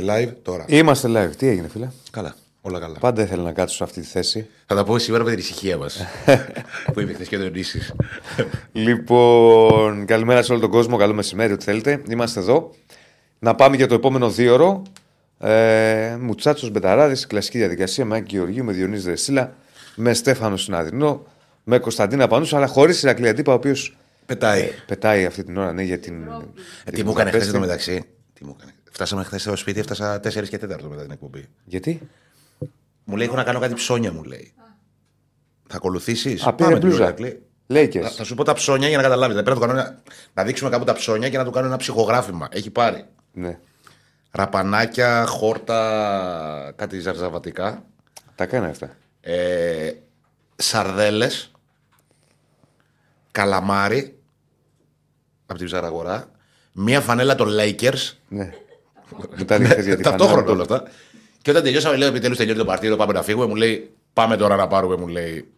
[0.00, 0.64] είμαστε live τώρα.
[0.68, 1.36] Είμαστε live.
[1.36, 2.34] Τι έγινε, φίλε; Καλά.
[2.60, 2.98] Όλα καλά.
[2.98, 4.48] Πάντα ήθελα να κάτσω σε αυτή τη θέση.
[4.66, 6.00] Θα τα πω σήμερα με την ησυχία μας.
[6.92, 7.80] που είπε χθες και τον ίσει.
[8.72, 10.96] λοιπόν, καλημέρα σε όλο τον κόσμο.
[10.96, 12.02] Καλό μεσημέρι, ό,τι θέλετε.
[12.08, 12.70] Είμαστε εδώ.
[13.38, 14.82] Να πάμε για το επόμενο δύο ώρο.
[15.38, 19.54] Ε, Μουτσάτσος Μπεταράδης, κλασική διαδικασία με Άκη Γεωργίου, με Διονύση Δεσίλα,
[19.96, 21.26] με Στέφανο Συναδρινό,
[21.64, 24.70] με Κωνσταντίνα Πανούσα, αλλά χωρίς Ηρακλή Αντίπα, ο οποίος Πετάει.
[24.86, 26.22] πετάει αυτή την ώρα ναι, για την.
[26.22, 27.52] Ε, την τι μου έκανε χθες Βουδαπέστη.
[27.52, 28.04] το μεταξύ.
[28.32, 28.75] Τι μου έκανε.
[28.96, 31.48] Φτάσαμε χθες στο σπίτι, έφτασα 4 και 4 μετά την εκπομπή.
[31.64, 32.08] Γιατί;
[33.04, 34.52] Μου λέει: Έχω να κάνω κάτι ψώνια, μου λέει.
[35.68, 37.14] Θα ακολουθήσεις; Α, πήρε μπλούζα.
[37.66, 38.04] Λέικες.
[38.04, 39.34] Θα, θα σου πω τα ψώνια για να καταλάβεις.
[39.42, 40.02] Πρέπει να, του κάνω ένα-
[40.34, 42.48] να δείξουμε κάπου τα ψώνια και να του κάνω ένα ψυχογράφημα.
[42.50, 43.04] Έχει πάρει.
[43.32, 43.58] Ναι.
[44.30, 47.84] Ραπανάκια, χόρτα, κάτι ζαρζαβατικά.
[48.34, 48.96] Τα κάνει αυτά.
[49.20, 49.92] Ε,
[50.56, 51.50] σαρδέλες,
[53.32, 54.18] καλαμάρι
[55.46, 56.30] από την ψαραγορά,
[56.72, 58.12] μία φανέλα των Lakers.
[58.28, 58.54] Ναι.
[59.36, 60.82] Μου τα δείχνει γιατί Ταυτόχρονα όλα αυτά.
[61.42, 63.46] Και όταν τελειώσαμε, λέω επιτέλους τελειώνει το παρτίδο, πάμε να φύγουμε.
[63.46, 65.48] Μου λέει, Πάμε τώρα να πάρουμε, μου λέει.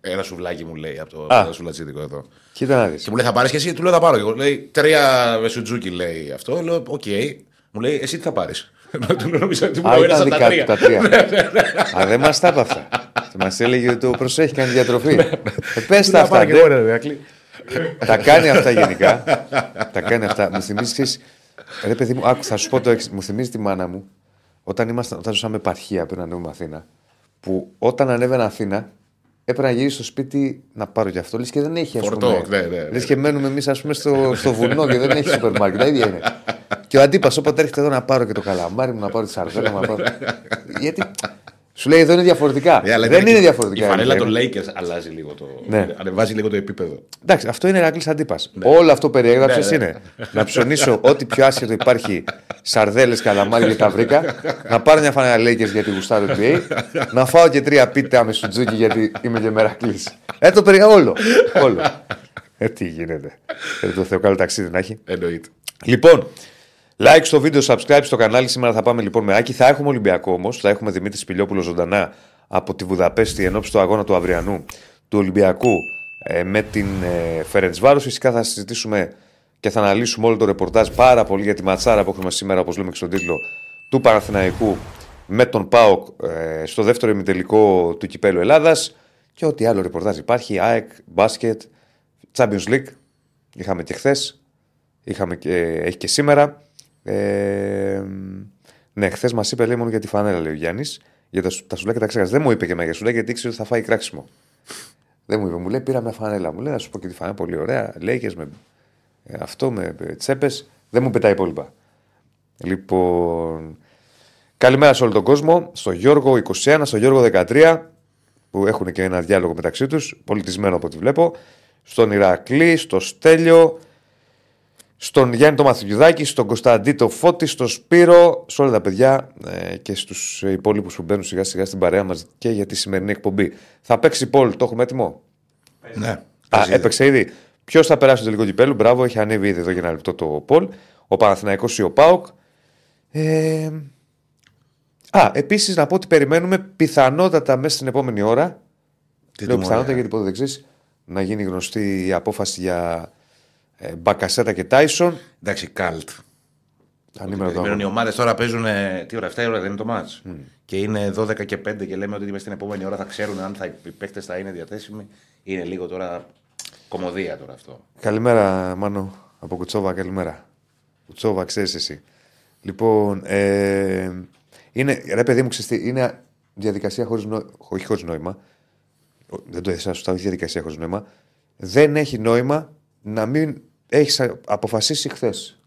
[0.00, 1.38] Ένα σουβλάκι μου λέει από το, Α.
[1.38, 2.24] από το σουβλατσίδικο εδώ.
[2.52, 3.02] Κοίτα να δεις.
[3.04, 4.14] Και μου λέει, Θα πάρεις και εσύ, του λέω, Θα πάρω.
[4.14, 6.60] Και εγώ λέει, Τρία με σουτζούκι λέει αυτό.
[6.62, 7.02] Λέω, ΟΚ.
[7.70, 8.72] Μου λέει, Εσύ τι θα πάρεις;
[9.18, 11.00] Του λέω, Νομίζω ότι μου Α, λέει ένα ήταν από τα δικά του τρία.
[11.00, 11.98] τα τρία.
[12.02, 12.88] Α, δεν μας τα είπε αυτά.
[13.38, 15.14] Μας έλεγε ότι το προσέχει, κάνει διατροφή.
[15.14, 16.44] ε, πες τα αυτά.
[16.46, 17.16] ντε.
[18.06, 19.22] Τα κάνει αυτά γενικά.
[19.92, 20.50] Τα κάνει αυτά.
[20.52, 21.18] Μου θυμίζεις.
[21.86, 23.10] Ρε παιδί μου, άκου, θα σου πω το εξή.
[23.12, 24.08] Μου θυμίζει τη μάνα μου
[24.62, 26.86] όταν, ήμασταν, όταν ζούσαμε επαρχία πριν ανέβουμε Αθήνα.
[27.40, 28.90] Που όταν ανέβαινα Αθήνα
[29.44, 31.38] έπρεπε να γυρίσει στο σπίτι να πάρω κι αυτό.
[31.38, 32.58] Λες και δεν έχει ας Φορτό, πούμε.
[32.58, 32.88] ναι, ναι, ναι.
[32.90, 35.80] Λες και μένουμε εμείς πούμε στο, στο βουνό και δεν έχει σούπερ μάρκετ.
[35.80, 36.20] Τα ίδια είναι.
[36.86, 39.32] Και ο αντίπας όποτε έρχεται εδώ να πάρω και το καλαμάρι μου, να πάρω τη
[39.32, 39.80] σαρδέλα μου.
[39.80, 40.04] Να πάρω...
[40.80, 41.02] Γιατί
[41.80, 42.82] σου λέει εδώ είναι διαφορετικά.
[42.84, 43.86] Ναι, αλλά δεν και- είναι διαφορετικά.
[43.86, 44.24] Η φανέλα είναι.
[44.24, 45.48] των Lakers αλλάζει λίγο το.
[45.68, 45.86] Ναι.
[45.96, 47.02] Ανεβάζει λίγο το επίπεδο.
[47.22, 48.52] Εντάξει, αυτό είναι Ερακλής αντίπας.
[48.62, 49.74] Όλο αυτό που περιέγραψε Ναι, ναι.
[49.84, 50.00] είναι
[50.32, 52.24] να ψωνίσω ό,τι πιο άσχετο υπάρχει
[52.62, 54.34] σαρδέλες, καλαμάρι και τα βρήκα.
[54.68, 56.60] να πάρω μια φανέλα Lakers γιατί γουστάρω NBA.
[57.12, 59.94] να φάω και τρία πίτα με σουτζούκι γιατί είμαι και μερακλή.
[60.38, 61.16] Ε, το περιγράψω όλο.
[61.62, 61.80] όλο.
[62.58, 63.38] ε, τι γίνεται.
[63.80, 64.98] Ε, το Θεό καλό ταξίδι να έχει.
[65.04, 65.48] Εννοείται.
[65.84, 66.26] Λοιπόν,
[67.02, 68.48] like στο βίντεο, subscribe στο κανάλι.
[68.48, 69.52] Σήμερα θα πάμε λοιπόν με Άκη.
[69.52, 70.58] Θα έχουμε Ολυμπιακό όμως.
[70.58, 72.12] Θα έχουμε Δημήτρης Σπηλιόπουλο ζωντανά
[72.48, 74.64] από τη Βουδαπέστη ενώπιση του αγώνα του αυριανού
[75.08, 75.74] του Ολυμπιακού
[76.22, 77.98] ε, με την ε, Φερεντσβάρο.
[77.98, 79.12] Φυσικά θα συζητήσουμε
[79.60, 82.76] και θα αναλύσουμε όλο το ρεπορτάζ πάρα πολύ για τη ματσάρα που έχουμε σήμερα, όπως
[82.76, 83.34] λέμε και στον τίτλο,
[83.90, 84.76] του Παναθηναϊκού
[85.26, 88.96] με τον ΠΑΟΚ ε, στο δεύτερο ημιτελικό του κυπέλου Ελλάδας.
[89.32, 90.58] Και ό,τι άλλο ρεπορτάζ υπάρχει.
[90.58, 91.62] ΑΕΚ, μπάσκετ,
[92.36, 92.86] Champions League.
[93.54, 94.40] Είχαμε και χθες.
[95.04, 96.62] Είχαμε και, έχει και σήμερα.
[97.02, 98.02] Ε,
[98.92, 101.00] ναι, χθες μας είπε λέει μόνο για τη φανέλα, λέει ο Γιάννης.
[101.30, 102.32] Για τα, σου- τα σουλάκια τα ξέχασε.
[102.32, 104.28] Δεν μου είπε και για σουλάκια γιατί ήξερε ότι θα φάει κράξιμο.
[105.26, 105.56] Δεν μου είπε.
[105.56, 106.52] Μου λέει πήρα μια φανέλα.
[106.52, 107.94] Μου λέει να σου πω και τη φανέλα πολύ ωραία.
[108.00, 108.48] Λέικε με
[109.24, 110.70] ε, αυτό, με τσέπες.
[110.90, 111.72] Δεν μου πετάει υπόλοιπα.
[112.64, 113.78] Λοιπόν.
[114.56, 115.70] Καλημέρα σε όλο τον κόσμο.
[115.72, 117.80] Στο Γιώργο 21, στο Γιώργο 13,
[118.50, 120.20] που έχουν και ένα διάλογο μεταξύ τους.
[120.24, 121.32] Πολιτισμένο από ό,τι βλέπω.
[121.82, 123.78] Στον Ηρακλή, στο Στέλιο,
[125.02, 129.76] στον Γιάννη το Μαθιουδάκη, στον Κωνσταντί το Φώτη, στον Σπύρο, σε όλα τα παιδιά ε,
[129.76, 133.52] και στους υπόλοιπους που μπαίνουν σιγά σιγά στην παρέα μας και για τη σημερινή εκπομπή.
[133.80, 135.22] Θα παίξει Πολ, το έχουμε έτοιμο;
[135.94, 136.08] Ναι.
[136.08, 136.18] Α,
[136.48, 136.72] Παίζει.
[136.72, 137.30] έπαιξε ήδη.
[137.64, 140.26] Ποιος θα περάσει το τελικό κυπέλου; Μπράβο, έχει ανέβει ήδη εδώ για ένα λεπτό το
[140.26, 140.68] Πολ.
[141.08, 142.26] Ο Παναθηναϊκός ή ο Πάοκ.
[143.10, 143.70] Ε,
[145.10, 148.46] α, επίσης να πω ότι περιμένουμε πιθανότατα μέσα στην επόμενη ώρα.
[148.48, 149.58] Τι Λέω τιμωρία.
[149.58, 150.64] πιθανότατα γιατί ποτέ δεν ξέρεις
[151.04, 153.10] να γίνει γνωστή η απόφαση για
[153.82, 155.18] ε, Μπακασέτα και Τάισον.
[155.42, 156.08] Εντάξει, καλτ.
[157.18, 157.86] Ανήμερο το Περιμένουν οι αγώνα.
[157.86, 158.64] ομάδες τώρα παίζουν.
[158.64, 160.22] ε, Τι ώρα, 7 η ώρα δεν είναι το μάτς.
[160.64, 163.54] Και είναι 12 και 5 και λέμε ότι μέσα στην επόμενη ώρα θα ξέρουν αν
[163.54, 165.06] θα, οι παίκτες θα είναι διαθέσιμοι.
[165.42, 166.26] Είναι λίγο τώρα
[166.88, 167.80] κομμωδία τώρα αυτό.
[168.00, 170.46] Καλημέρα, Μάνο, από Κουτσόβα, καλημέρα.
[171.06, 172.02] Κουτσόβα, ξέρεις εσύ.
[172.62, 174.10] Λοιπόν, ε,
[174.72, 176.22] είναι, ρε παιδί μου, ξέρεις τι, είναι
[176.54, 177.44] διαδικασία χωρίς, νο...
[177.58, 178.38] όχι χωρίς νόημα.
[179.30, 181.06] Ο- Δεν το έθεσα σωστά, όχι διαδικασία χωρίς νόημα.
[181.56, 182.72] Δεν έχει νόημα
[183.02, 183.60] να μην
[183.90, 185.58] έχεις αποφασίσει χθες.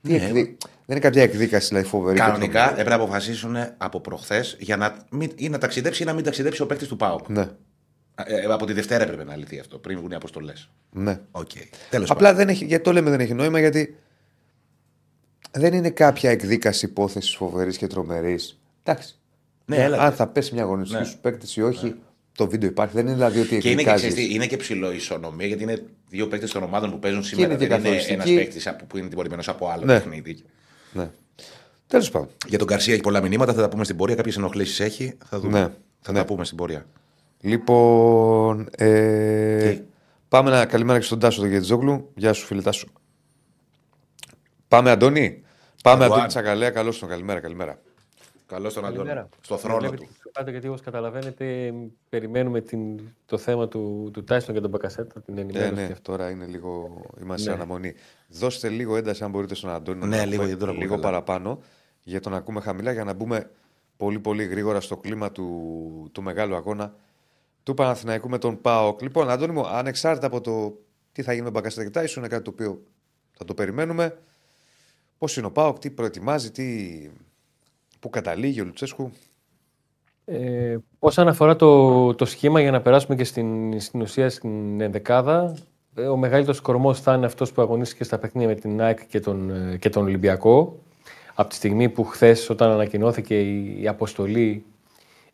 [0.00, 0.18] Ναι.
[0.18, 0.56] Δεν
[0.86, 2.16] είναι κάποια εκδίκαση δηλαδή, φοβερή.
[2.16, 2.80] και Κανονικά τρομερή.
[2.80, 6.62] έπρεπε να αποφασίσουν από προχθές για να μην, ή να ταξιδέψει ή να μην ταξιδέψει
[6.62, 7.28] ο παίκτης του ΠΑΟΚ.
[7.28, 7.48] Ναι,
[8.14, 10.70] Ε, από τη Δευτέρα έπρεπε να λυθεί αυτό, πριν βγουν οι αποστολές.
[10.90, 11.20] ναι.
[11.30, 11.50] ΟΚ.
[11.90, 13.98] Τέλος Απλά δεν έχει, γιατί το λέμε δεν έχει νόημα, γιατί
[15.50, 18.60] δεν είναι κάποια εκδίκαση υπόθεσης φοβερής και τρομερής.
[18.82, 19.18] Εντάξει.
[19.64, 19.98] Ναι, έλα.
[19.98, 21.06] Αν θα πέσει μια αγωνιστική Ναι.
[21.06, 21.94] στου παίκτε ή όχι,
[22.36, 22.94] το βίντεο υπάρχει.
[22.94, 24.06] Δεν είναι δηλαδή ότι Και είναι και, εκδικάζεις.
[24.08, 27.52] ξέρεις τι, είναι και ψηλό ισονομία γιατί είναι δύο παίκτες των ομάδων που παίζουν σήμερα.
[27.54, 28.36] είναι και δεν είναι ένας καθοριστική.
[28.36, 29.92] παίκτης που είναι τιμωρημένος από άλλο Ναι.
[29.94, 30.42] παιχνίδι.
[30.92, 31.10] Ναι.
[31.86, 32.28] Τέλος πάντων.
[32.46, 34.14] Για τον Καρσία έχει πολλά μηνύματα, θα τα πούμε στην πορεία.
[34.14, 35.16] Κάποιες ενοχλήσεις έχει.
[35.24, 35.60] Θα δούμε.
[35.60, 35.68] Ναι.
[36.00, 36.18] Θα Ναι.
[36.18, 36.86] τα πούμε στην πορεία.
[37.40, 38.68] Λοιπόν.
[38.76, 39.80] Ε, Τι;
[40.28, 42.10] πάμε να καλημέρα και στον Τάσο τον Γετζόγλου.
[42.14, 42.86] Γεια σου, φίλε Τάσο.
[44.68, 45.42] Πάμε, Αντώνη.
[45.82, 46.28] Πάμε Εγώ από αν.
[46.28, 46.70] την Τσακαλέα.
[46.70, 47.40] Καλώς τον καλημέρα.
[47.40, 47.80] καλημέρα.
[48.46, 48.96] Καλό στον Αντώνη.
[49.06, 49.28] Καλημέρα.
[49.40, 50.08] Στο θρόνο Βλέπετε του.
[50.22, 51.72] και Κάτω, γιατί όπως καταλαβαίνετε,
[52.08, 55.72] περιμένουμε την, το θέμα του, του Τάισον και τον Μπακασέτα, την Ναι, ενημέρωση.
[55.74, 56.00] ναι, αυτή.
[56.00, 57.00] τώρα είναι λίγο.
[57.20, 57.54] Είμαστε σε Ναι.
[57.62, 57.94] αναμονή.
[58.28, 59.98] Δώστε λίγο ένταση, αν μπορείτε, στον Αντώνη.
[60.00, 61.12] να Ναι, τον λίγο, ακούμε γιατί τώρα λίγο πολύ καλά.
[61.12, 61.60] παραπάνω
[62.02, 63.50] για τον ακούμε χαμηλά για να μπούμε
[63.96, 66.94] πολύ πολύ γρήγορα στο κλίμα του, του μεγάλου αγώνα
[67.62, 69.02] του Παναθηναϊκού με τον ΠΑΟΚ.
[69.02, 70.78] Λοιπόν, Αντώνη μου, ανεξάρτητα από το
[71.12, 72.82] τι θα γίνει με Μπακασέτα και Τάισον, είναι κάτι το οποίο
[73.32, 74.18] θα το περιμένουμε.
[75.18, 76.64] Πώς είναι ο ΠΑΟΚ, τι προετοιμάζει, τι...
[78.04, 79.10] πού καταλήγει ο Λουτσέσκου;
[80.24, 85.56] Ε, όσον αφορά το, το σχήμα, για να περάσουμε και στην, στην ουσία στην ενδεκάδα,
[85.94, 89.20] ε, ο μεγαλύτερος κορμός θα είναι αυτός που αγωνίστηκε στα παιχνίδια με την ΑΕΚ και
[89.20, 90.78] τον, ε, και τον Ολυμπιακό.
[91.34, 94.64] Από τη στιγμή που χθες, όταν ανακοινώθηκε η, η αποστολή,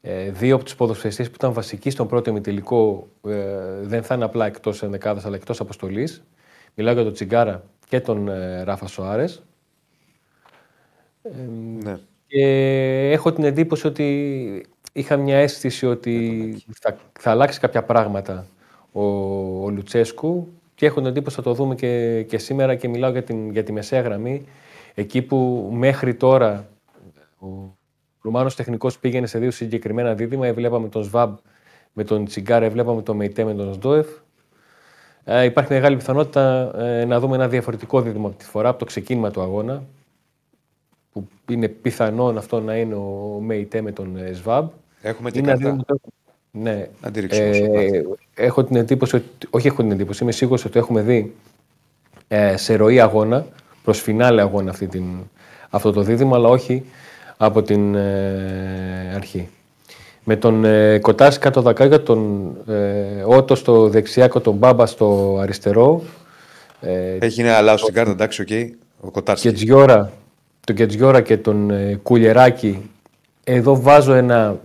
[0.00, 4.25] ε, δύο από τους ποδοσφαιριστές που ήταν βασικοί στον πρώτο ημιτελικό ε, δεν θα είναι
[4.25, 6.23] απλά εκτός ενδεκάδας αλλά εκτός αποστολής.
[6.75, 9.43] Μιλάω για τον Τσιγκάρα και τον ε, Ράφα Σοάρες.
[11.82, 11.99] Ναι.
[12.31, 18.47] Και έχω την εντύπωση ότι είχα μια αίσθηση ότι θα, θα αλλάξει κάποια πράγματα
[18.93, 19.03] ο,
[19.65, 23.23] ο Λουτσέσκου και έχω την εντύπωση θα το δούμε και, και σήμερα και μιλάω για,
[23.23, 24.47] την, για τη μεσαία γραμμή.
[24.94, 26.69] Εκεί που μέχρι τώρα
[27.38, 27.47] ο
[28.21, 31.37] Ρουμάνος τεχνικός πήγαινε σε δύο συγκεκριμένα δίδυμα έβλεπαμε τον Σβάμπ
[31.93, 34.06] με τον Τσιγκάρα, έβλεπαμε τον Μεϊτέ με τον Σντόεφ.
[35.25, 38.85] Ε, υπάρχει μεγάλη πιθανότητα ε, να δούμε ένα διαφορετικό δίδυμο από τη φορά από το
[38.85, 39.83] ξεκίνημα του αγώνα
[41.12, 44.69] που είναι πιθανόν αυτό να είναι ο Μεϊτέ με τον ε, Σβάμπ.
[45.03, 45.69] Έχουμε και Είναι κάρτα.
[45.69, 46.01] αδύνατο-
[46.51, 46.89] Ναι.
[47.03, 48.03] Να τη ρίξουμε στο Ε,
[48.35, 51.35] έχω την εντύπωση ότι, όχι έχω την εντύπωση, είμαι σίγουρος ότι έχουμε δει
[52.29, 53.47] ε, σε ροή αγώνα,
[53.85, 55.05] προς φινάλε αγώνα αυτή την,
[55.71, 56.83] αυτό το δίδυμο, αλλά όχι
[57.37, 59.49] από την ε, αρχή.
[60.25, 65.39] Με τον ε, Κοτάση κάτω δακάρια, τον ε, Ότο στο δεξιά και τον Μπάμπα στο
[65.41, 66.03] αριστερό.
[66.81, 68.49] Ε, Έχει ένα αλλάω στην κάρτα, εντάξει, οκ.
[69.01, 69.49] Ο Κοτάρσκι.
[69.49, 70.12] και Τζιόρα,
[70.65, 72.91] τον Κετζιόρα και τον ε, Κουλιεράκη,
[73.45, 74.59] εδώ βάζω ένα,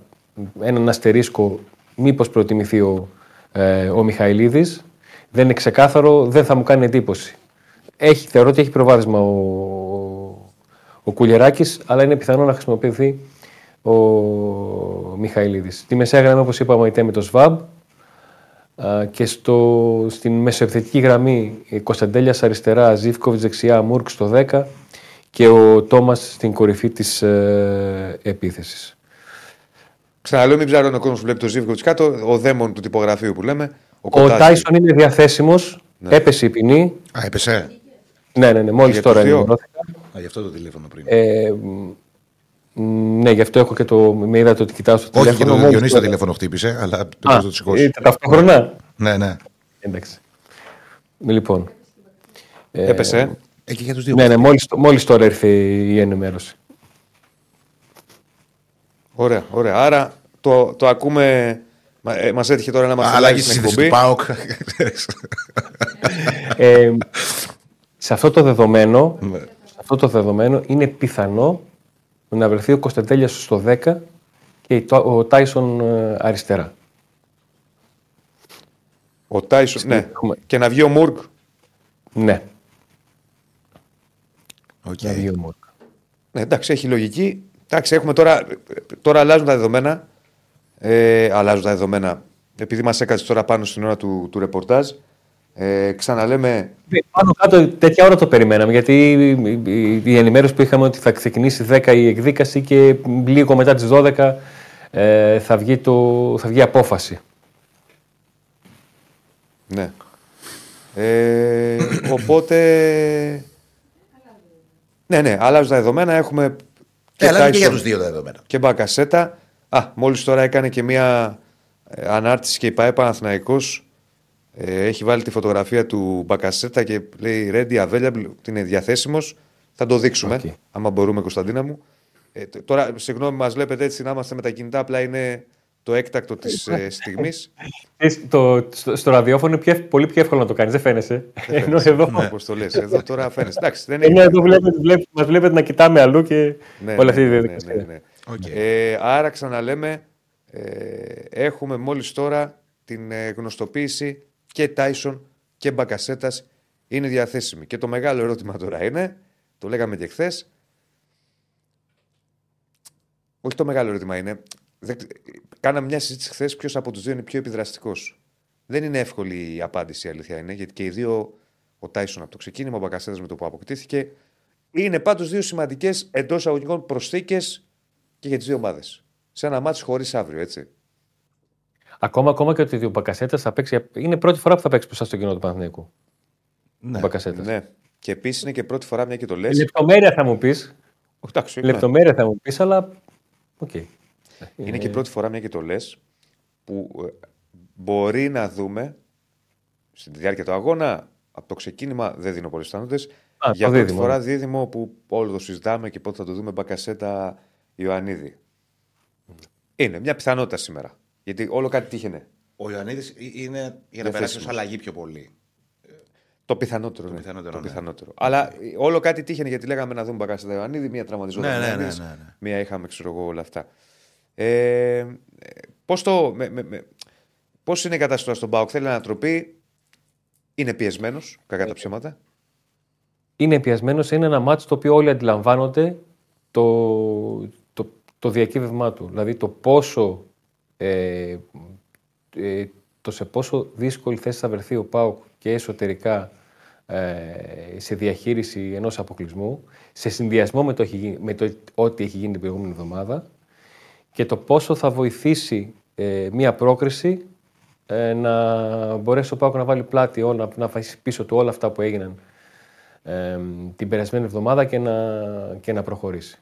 [0.61, 1.59] έναν αστερίσκο
[1.95, 3.07] μήπως προτιμηθεί ο,
[3.51, 4.83] ε, ο Μιχαηλίδης.
[5.31, 7.35] Δεν είναι ξεκάθαρο, δεν θα μου κάνει εντύπωση.
[7.97, 9.31] Έχει, θεωρώ ότι έχει προβάδισμα ο,
[11.03, 13.19] ο Κουλιεράκης, αλλά είναι πιθανό να χρησιμοποιηθεί
[13.81, 13.91] ο
[15.17, 15.85] Μιχαηλίδης.
[15.87, 17.57] Τη μεσαία γραμμή, όπως είπαμε, ήταν με το ΣΒΑΜ,
[18.75, 24.63] Α, και στο, στην μεσοεπιθετική γραμμή η Κωνσταντέλιας αριστερά, Ζήφκοβιτς δεξιά, Μούρκ στο 10
[25.35, 28.97] και ο Τόμας στην κορυφή της ε, επίθεσης.
[30.21, 33.41] Ξαναλέω, μην ψάρωνε ο κόσμος που βλέπει το Ζήβκοβιτ κάτω, ο δαίμον του τυπογραφείου που
[33.41, 33.71] λέμε.
[33.91, 34.37] Ο, Ο Κοτάρσκι.
[34.39, 35.79] Τάισον είναι διαθέσιμος,
[36.09, 36.93] έπεσε η ποινή.
[37.11, 37.71] Α, έπεσε.
[38.33, 39.35] Ναι, ναι, ναι, μόλις Για τώρα τους δύο.
[39.35, 39.79] ενημερώθηκα.
[40.17, 41.05] Α, γι' αυτό το τηλέφωνο πριν.
[41.07, 41.89] Ε, μ,
[42.73, 44.13] μ, ναι, γι' αυτό έχω και το.
[44.13, 45.37] Με είδατε ότι κοιτάω στο Όχι, τηλέφωνο.
[45.37, 46.05] και το μόλις Διονύση το τώρα.
[46.05, 47.83] τηλέφωνο χτύπησε, αλλά Α, δεν το σηκώσει.
[47.83, 48.73] είτε ταυτόχρονα.
[48.95, 49.35] Ναι, ναι.
[49.79, 50.17] Εντάξει.
[51.17, 51.69] Λοιπόν.
[52.71, 53.37] Έπεσε.
[53.65, 53.71] Ε.
[53.71, 54.15] Εκεί για τους δύο.
[54.15, 56.55] Ναι, ναι, μόλις, μόλις τώρα ήρθε η ενημέρωση.
[59.13, 59.75] Ωραία, ωραία.
[59.75, 61.59] Άρα το, το ακούμε.
[62.01, 64.21] Μα ε, μας έτυχε τώρα να μα Αλλαγή στη σύνθεση του ΠΑΟΚ.
[66.57, 66.91] Ε,
[67.97, 69.37] σε αυτό το δεδομένο, Ναι.
[69.65, 71.61] σε αυτό το δεδομένο είναι πιθανό
[72.29, 73.95] να βρεθεί ο Κωνσταντέλιας στο 10
[74.67, 76.73] και το- ο Τάισον ε, αριστερά.
[79.27, 79.81] Ο Τάισον.
[79.85, 80.07] Ναι.
[80.11, 80.35] Έχουμε.
[80.47, 81.17] Και να βγει ο Μουρκ.
[82.13, 82.41] Ναι,
[84.87, 85.01] Οκ.
[85.01, 85.55] να βγει ο Μουρκ.
[86.31, 87.43] Ναι, εντάξει, έχει λογική.
[87.69, 88.47] Εντάξει, έχουμε τώρα.
[89.01, 90.07] Τώρα αλλάζουν τα δεδομένα.
[90.79, 92.21] Ε, αλλάζουν τα δεδομένα.
[92.59, 94.89] Επειδή μας έκατσε τώρα πάνω στην ώρα του, του ρεπορτάζ.
[95.53, 96.49] Ε, ξαναλέμε.
[96.89, 100.97] Ε, Πάνω κάτω τέτοια ώρα το περιμέναμε γιατί η- η, η ενημέρωση που είχαμε ότι
[100.99, 104.33] θα ξεκινήσει 10 η εκδίκαση και λίγο μετά τις 12
[104.91, 107.19] ε, θα, βγει το, θα βγει απόφαση.
[109.67, 109.91] Ναι.
[110.95, 111.77] Ε,
[112.11, 112.55] οπότε.
[115.05, 116.13] Ναι, ναι, αλλάζουν τα δεδομένα.
[116.13, 116.55] Έχουμε.
[117.17, 118.39] Ε, αλλά είναι και για Τάισον τους δύο τα δεδομένα.
[118.47, 119.37] και Μπακασέτα.
[119.69, 121.37] Α, μόλις τώρα έκανε και μία
[121.89, 123.87] ε, ανάρτηση και η ΠΑΕ Παναθηναϊκός
[124.53, 129.35] ε, έχει βάλει τη φωτογραφία του Μπακασέτα και λέει ready, available, ότι είναι διαθέσιμος.
[129.73, 130.41] Θα το δείξουμε, Οκ.
[130.71, 131.79] άμα μπορούμε Κωνσταντίνα μου.
[132.31, 135.45] Ε, τ- τώρα, συγγνώμη, μας βλέπετε έτσι να είμαστε με τα κινητά, απλά είναι
[135.85, 137.51] το έκτακτο της ε, στιγμής.
[137.97, 140.81] Ε, Το, στο, στο ραδιόφωνο είναι πιο, ευ- πολύ πιο εύκολο να το κάνεις, δεν
[140.81, 141.25] φαίνεσαι.
[141.47, 142.73] Ενώ εδώ, Όπως το λες.
[142.75, 143.53] Εδώ τώρα φαίνεται.
[143.57, 144.27] Εντάξει, δεν ενώ έχει...
[144.29, 147.39] εδώ βλέπετε, βλέπετε, μας βλέπετε να κοιτάμε αλλού και Ναι, όλη αυτή ναι, τη ναι,
[147.41, 147.75] διαδικασία.
[147.75, 148.01] ναι, ναι.
[148.27, 148.45] Οκ.
[148.53, 150.05] Ε, άρα ξαναλέμε,
[150.51, 150.61] ε,
[151.29, 155.21] έχουμε μόλις τώρα την ε, γνωστοποίηση και Τάισον
[155.57, 156.47] και Μπακασέτας
[156.87, 157.65] είναι διαθέσιμοι.
[157.65, 159.17] Και το μεγάλο ερώτημα τώρα είναι,
[159.57, 160.49] το λέγαμε και χθες.
[163.41, 164.39] όχι το μεγάλο ερώτημα είναι,
[164.79, 164.97] δεν,
[165.65, 168.21] κάναμε μια συζήτηση χθες ποιος από τους δύο είναι πιο επιδραστικός.
[168.65, 171.37] Δεν είναι εύκολη η απάντηση, η αλήθεια είναι, γιατί και οι δύο,
[171.79, 174.11] ο Τάισον από το ξεκίνημα, ο Μπακασέτας με το που αποκτήθηκε,
[174.71, 177.67] Είναι πάντως δύο σημαντικές εντός αγωγικών προσθήκες
[178.19, 179.03] και για τις δύο ομάδες.
[179.31, 180.67] Σε ένα μάτσο χωρίς αύριο, έτσι.
[181.99, 183.85] Ακόμα, ακόμα και ότι ο Μπακασέτας θα παίξει.
[183.93, 185.91] Είναι πρώτη φορά που θα παίξει μπροστά στο κοινό του Παναθηναϊκού.
[186.79, 186.97] Ναι.
[186.97, 187.45] Ο Μπακασέτας.
[187.45, 187.69] Ναι.
[187.99, 189.57] Και επίσης είναι και πρώτη φορά, μια και το λες.
[189.57, 190.75] Λεπτομέρεια θα μου πεις.
[191.27, 191.65] Εντάξει, ναι.
[191.65, 192.89] Λεπτομέρεια θα μου πεις, αλλά.
[193.57, 193.71] Οκ.
[194.55, 195.97] Είναι και πρώτη φορά, μια και το λες,
[196.63, 197.27] που ε,
[197.73, 198.97] μπορεί να δούμε
[199.91, 203.13] στη διάρκεια του αγώνα, από το ξεκίνημα δεν δίνω πολλές πιθανότητες.
[203.37, 204.23] Α, Για το πρώτη δίδυμο, φορά ναι.
[204.23, 207.39] δίδυμο που όλο το συζητάμε και πότε θα το δούμε Μπακασέτα
[207.75, 208.37] Ιωαννίδη.
[209.75, 210.97] Είναι μια πιθανότητα σήμερα.
[211.23, 212.27] Γιατί όλο κάτι τύχαινε.
[212.55, 214.47] Ο Ιωαννίδης είναι για να περάσει ως Διαθέσιμος.
[214.47, 215.31] αλλαγή πιο πολύ.
[216.45, 217.09] Το πιθανότερο.
[217.09, 217.15] ναι.
[217.17, 217.67] πιθανότερο, το ναι.
[217.67, 218.11] πιθανότερο.
[218.15, 221.51] Αλλά ε, όλο κάτι τύχαινε γιατί λέγαμε να δούμε Μπακασέτα Ιωαννίδη, μία τραυματιζόταν.
[221.51, 222.35] Ναι, ναι, Ιωαννίδης, ναι, ναι, ναι.
[222.39, 223.67] Μία είχαμε, ξέρω εγώ, όλα αυτά.
[224.35, 225.05] Ε,
[225.85, 226.33] Πώς το.
[226.35, 226.85] Με, με, με,
[227.63, 229.55] πώς είναι η κατάσταση τώρα στον Πάοκ, θέλει ανατροπή,
[230.55, 232.17] είναι πιεσμένος, κακά τα ψέματα.
[233.35, 235.97] είναι πιασμένο, είναι ένα μάτσο το οποίο όλοι αντιλαμβάνονται
[236.51, 237.89] το, το,
[238.19, 239.07] το διακύβευμά του.
[239.07, 240.25] Δηλαδή το πόσο.
[240.77, 241.37] Ε,
[242.35, 242.65] ε,
[243.01, 246.31] το σε πόσο δύσκολη θέση θα βρεθεί ο Πάουκ και εσωτερικά
[246.85, 249.63] ε, σε διαχείριση ενός αποκλεισμού,
[249.93, 253.25] σε συνδυασμό με το, έχει γίνει- με το ό,τι έχει γίνει την προηγούμενη εβδομάδα
[254.15, 257.25] και το πόσο θα βοηθήσει ε, μία πρόκριση
[257.85, 261.69] ε, να μπορέσει ο Πάουκ να βάλει πλάτη, όλα, να αφήσει πίσω του όλα αυτά
[261.71, 262.15] που έγιναν
[263.03, 263.39] ε,
[263.75, 264.93] την περασμένη εβδομάδα και να,
[265.61, 266.37] και να προχωρήσει.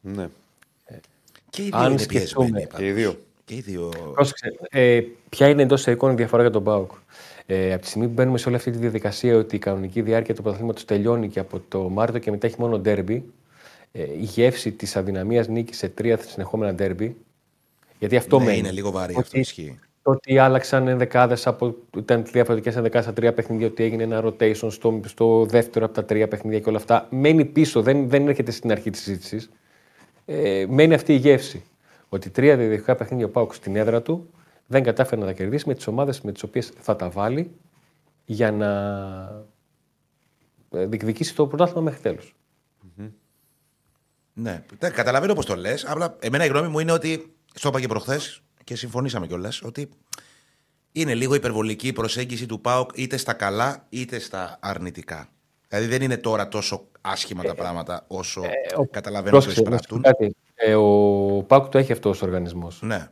[0.00, 0.28] Ναι.
[1.50, 2.66] Και οι δύο Αν είναι σκεφτούμε- πιεσμένοι.
[2.76, 3.14] Και οι δύο.
[3.44, 3.90] Και οι δύο.
[4.14, 6.90] Πρόσεξε, ε, ποια είναι εντός εικόνα η διαφορά για τον Πάουκ.
[7.46, 10.34] Ε, από τη στιγμή που μπαίνουμε σε όλη αυτή τη διαδικασία ότι η κανονική διάρκεια
[10.34, 13.22] του πρωταθλήματος τελειώνει και από το Μάρτιο και μετά έχει μόνο ντέρμπι, ε,
[13.98, 17.16] η γεύση της αδυναμίας νίκης σε τρία συνεχόμενα ντέρμπι.
[17.98, 18.58] Γιατί αυτό Ναι, μένει.
[18.58, 19.38] είναι λίγο βαρύ Ότι- αυτό.
[19.38, 19.78] Ισχύει.
[20.02, 21.74] Το ότι άλλαξαν ενδεκάδες από.
[21.96, 26.04] ήταν διαφορετικές ενδεκάδες στα τρία παιχνίδια, ότι έγινε ένα rotation στο, στο δεύτερο από τα
[26.04, 27.06] τρία παιχνίδια και όλα αυτά.
[27.10, 29.50] Μένει πίσω, δεν, δεν έρχεται στην αρχή της συζήτησης.
[30.26, 31.62] Ε, μένει αυτή η γεύση.
[32.08, 34.30] Ότι τρία διαδικτυακά παιχνίδια ο Πάουκ στην έδρα του
[34.66, 37.50] δεν κατάφερε να τα κερδίσει με τις ομάδες με τις οποίες θα τα βάλει
[38.24, 38.70] για να
[40.70, 42.22] ε, διεκδικήσει το πρωτάθλημα μέχρι τέλου.
[44.34, 45.84] Ναι, Τε- καταλαβαίνω πώς το λες.
[45.84, 47.34] Απλά εμένα η γνώμη μου είναι ότι.
[47.54, 49.62] Στο είπα και προχθές και συμφωνήσαμε κιόλας.
[49.62, 49.88] Ότι
[50.92, 55.28] είναι λίγο υπερβολική η προσέγγιση του ΠΑΟΚ είτε στα καλά είτε στα αρνητικά.
[55.68, 58.42] Δηλαδή δεν είναι τώρα τόσο άσχημα τα πράγματα όσο
[58.90, 60.02] καταλαβαίνω ότι Πρόσεξε, να σου πω εισπράττουν.
[60.02, 60.36] κάτι.
[60.54, 62.80] Ε, ο Πάουκ το έχει αυτός ω οργανισμός.
[62.82, 63.08] Ναι.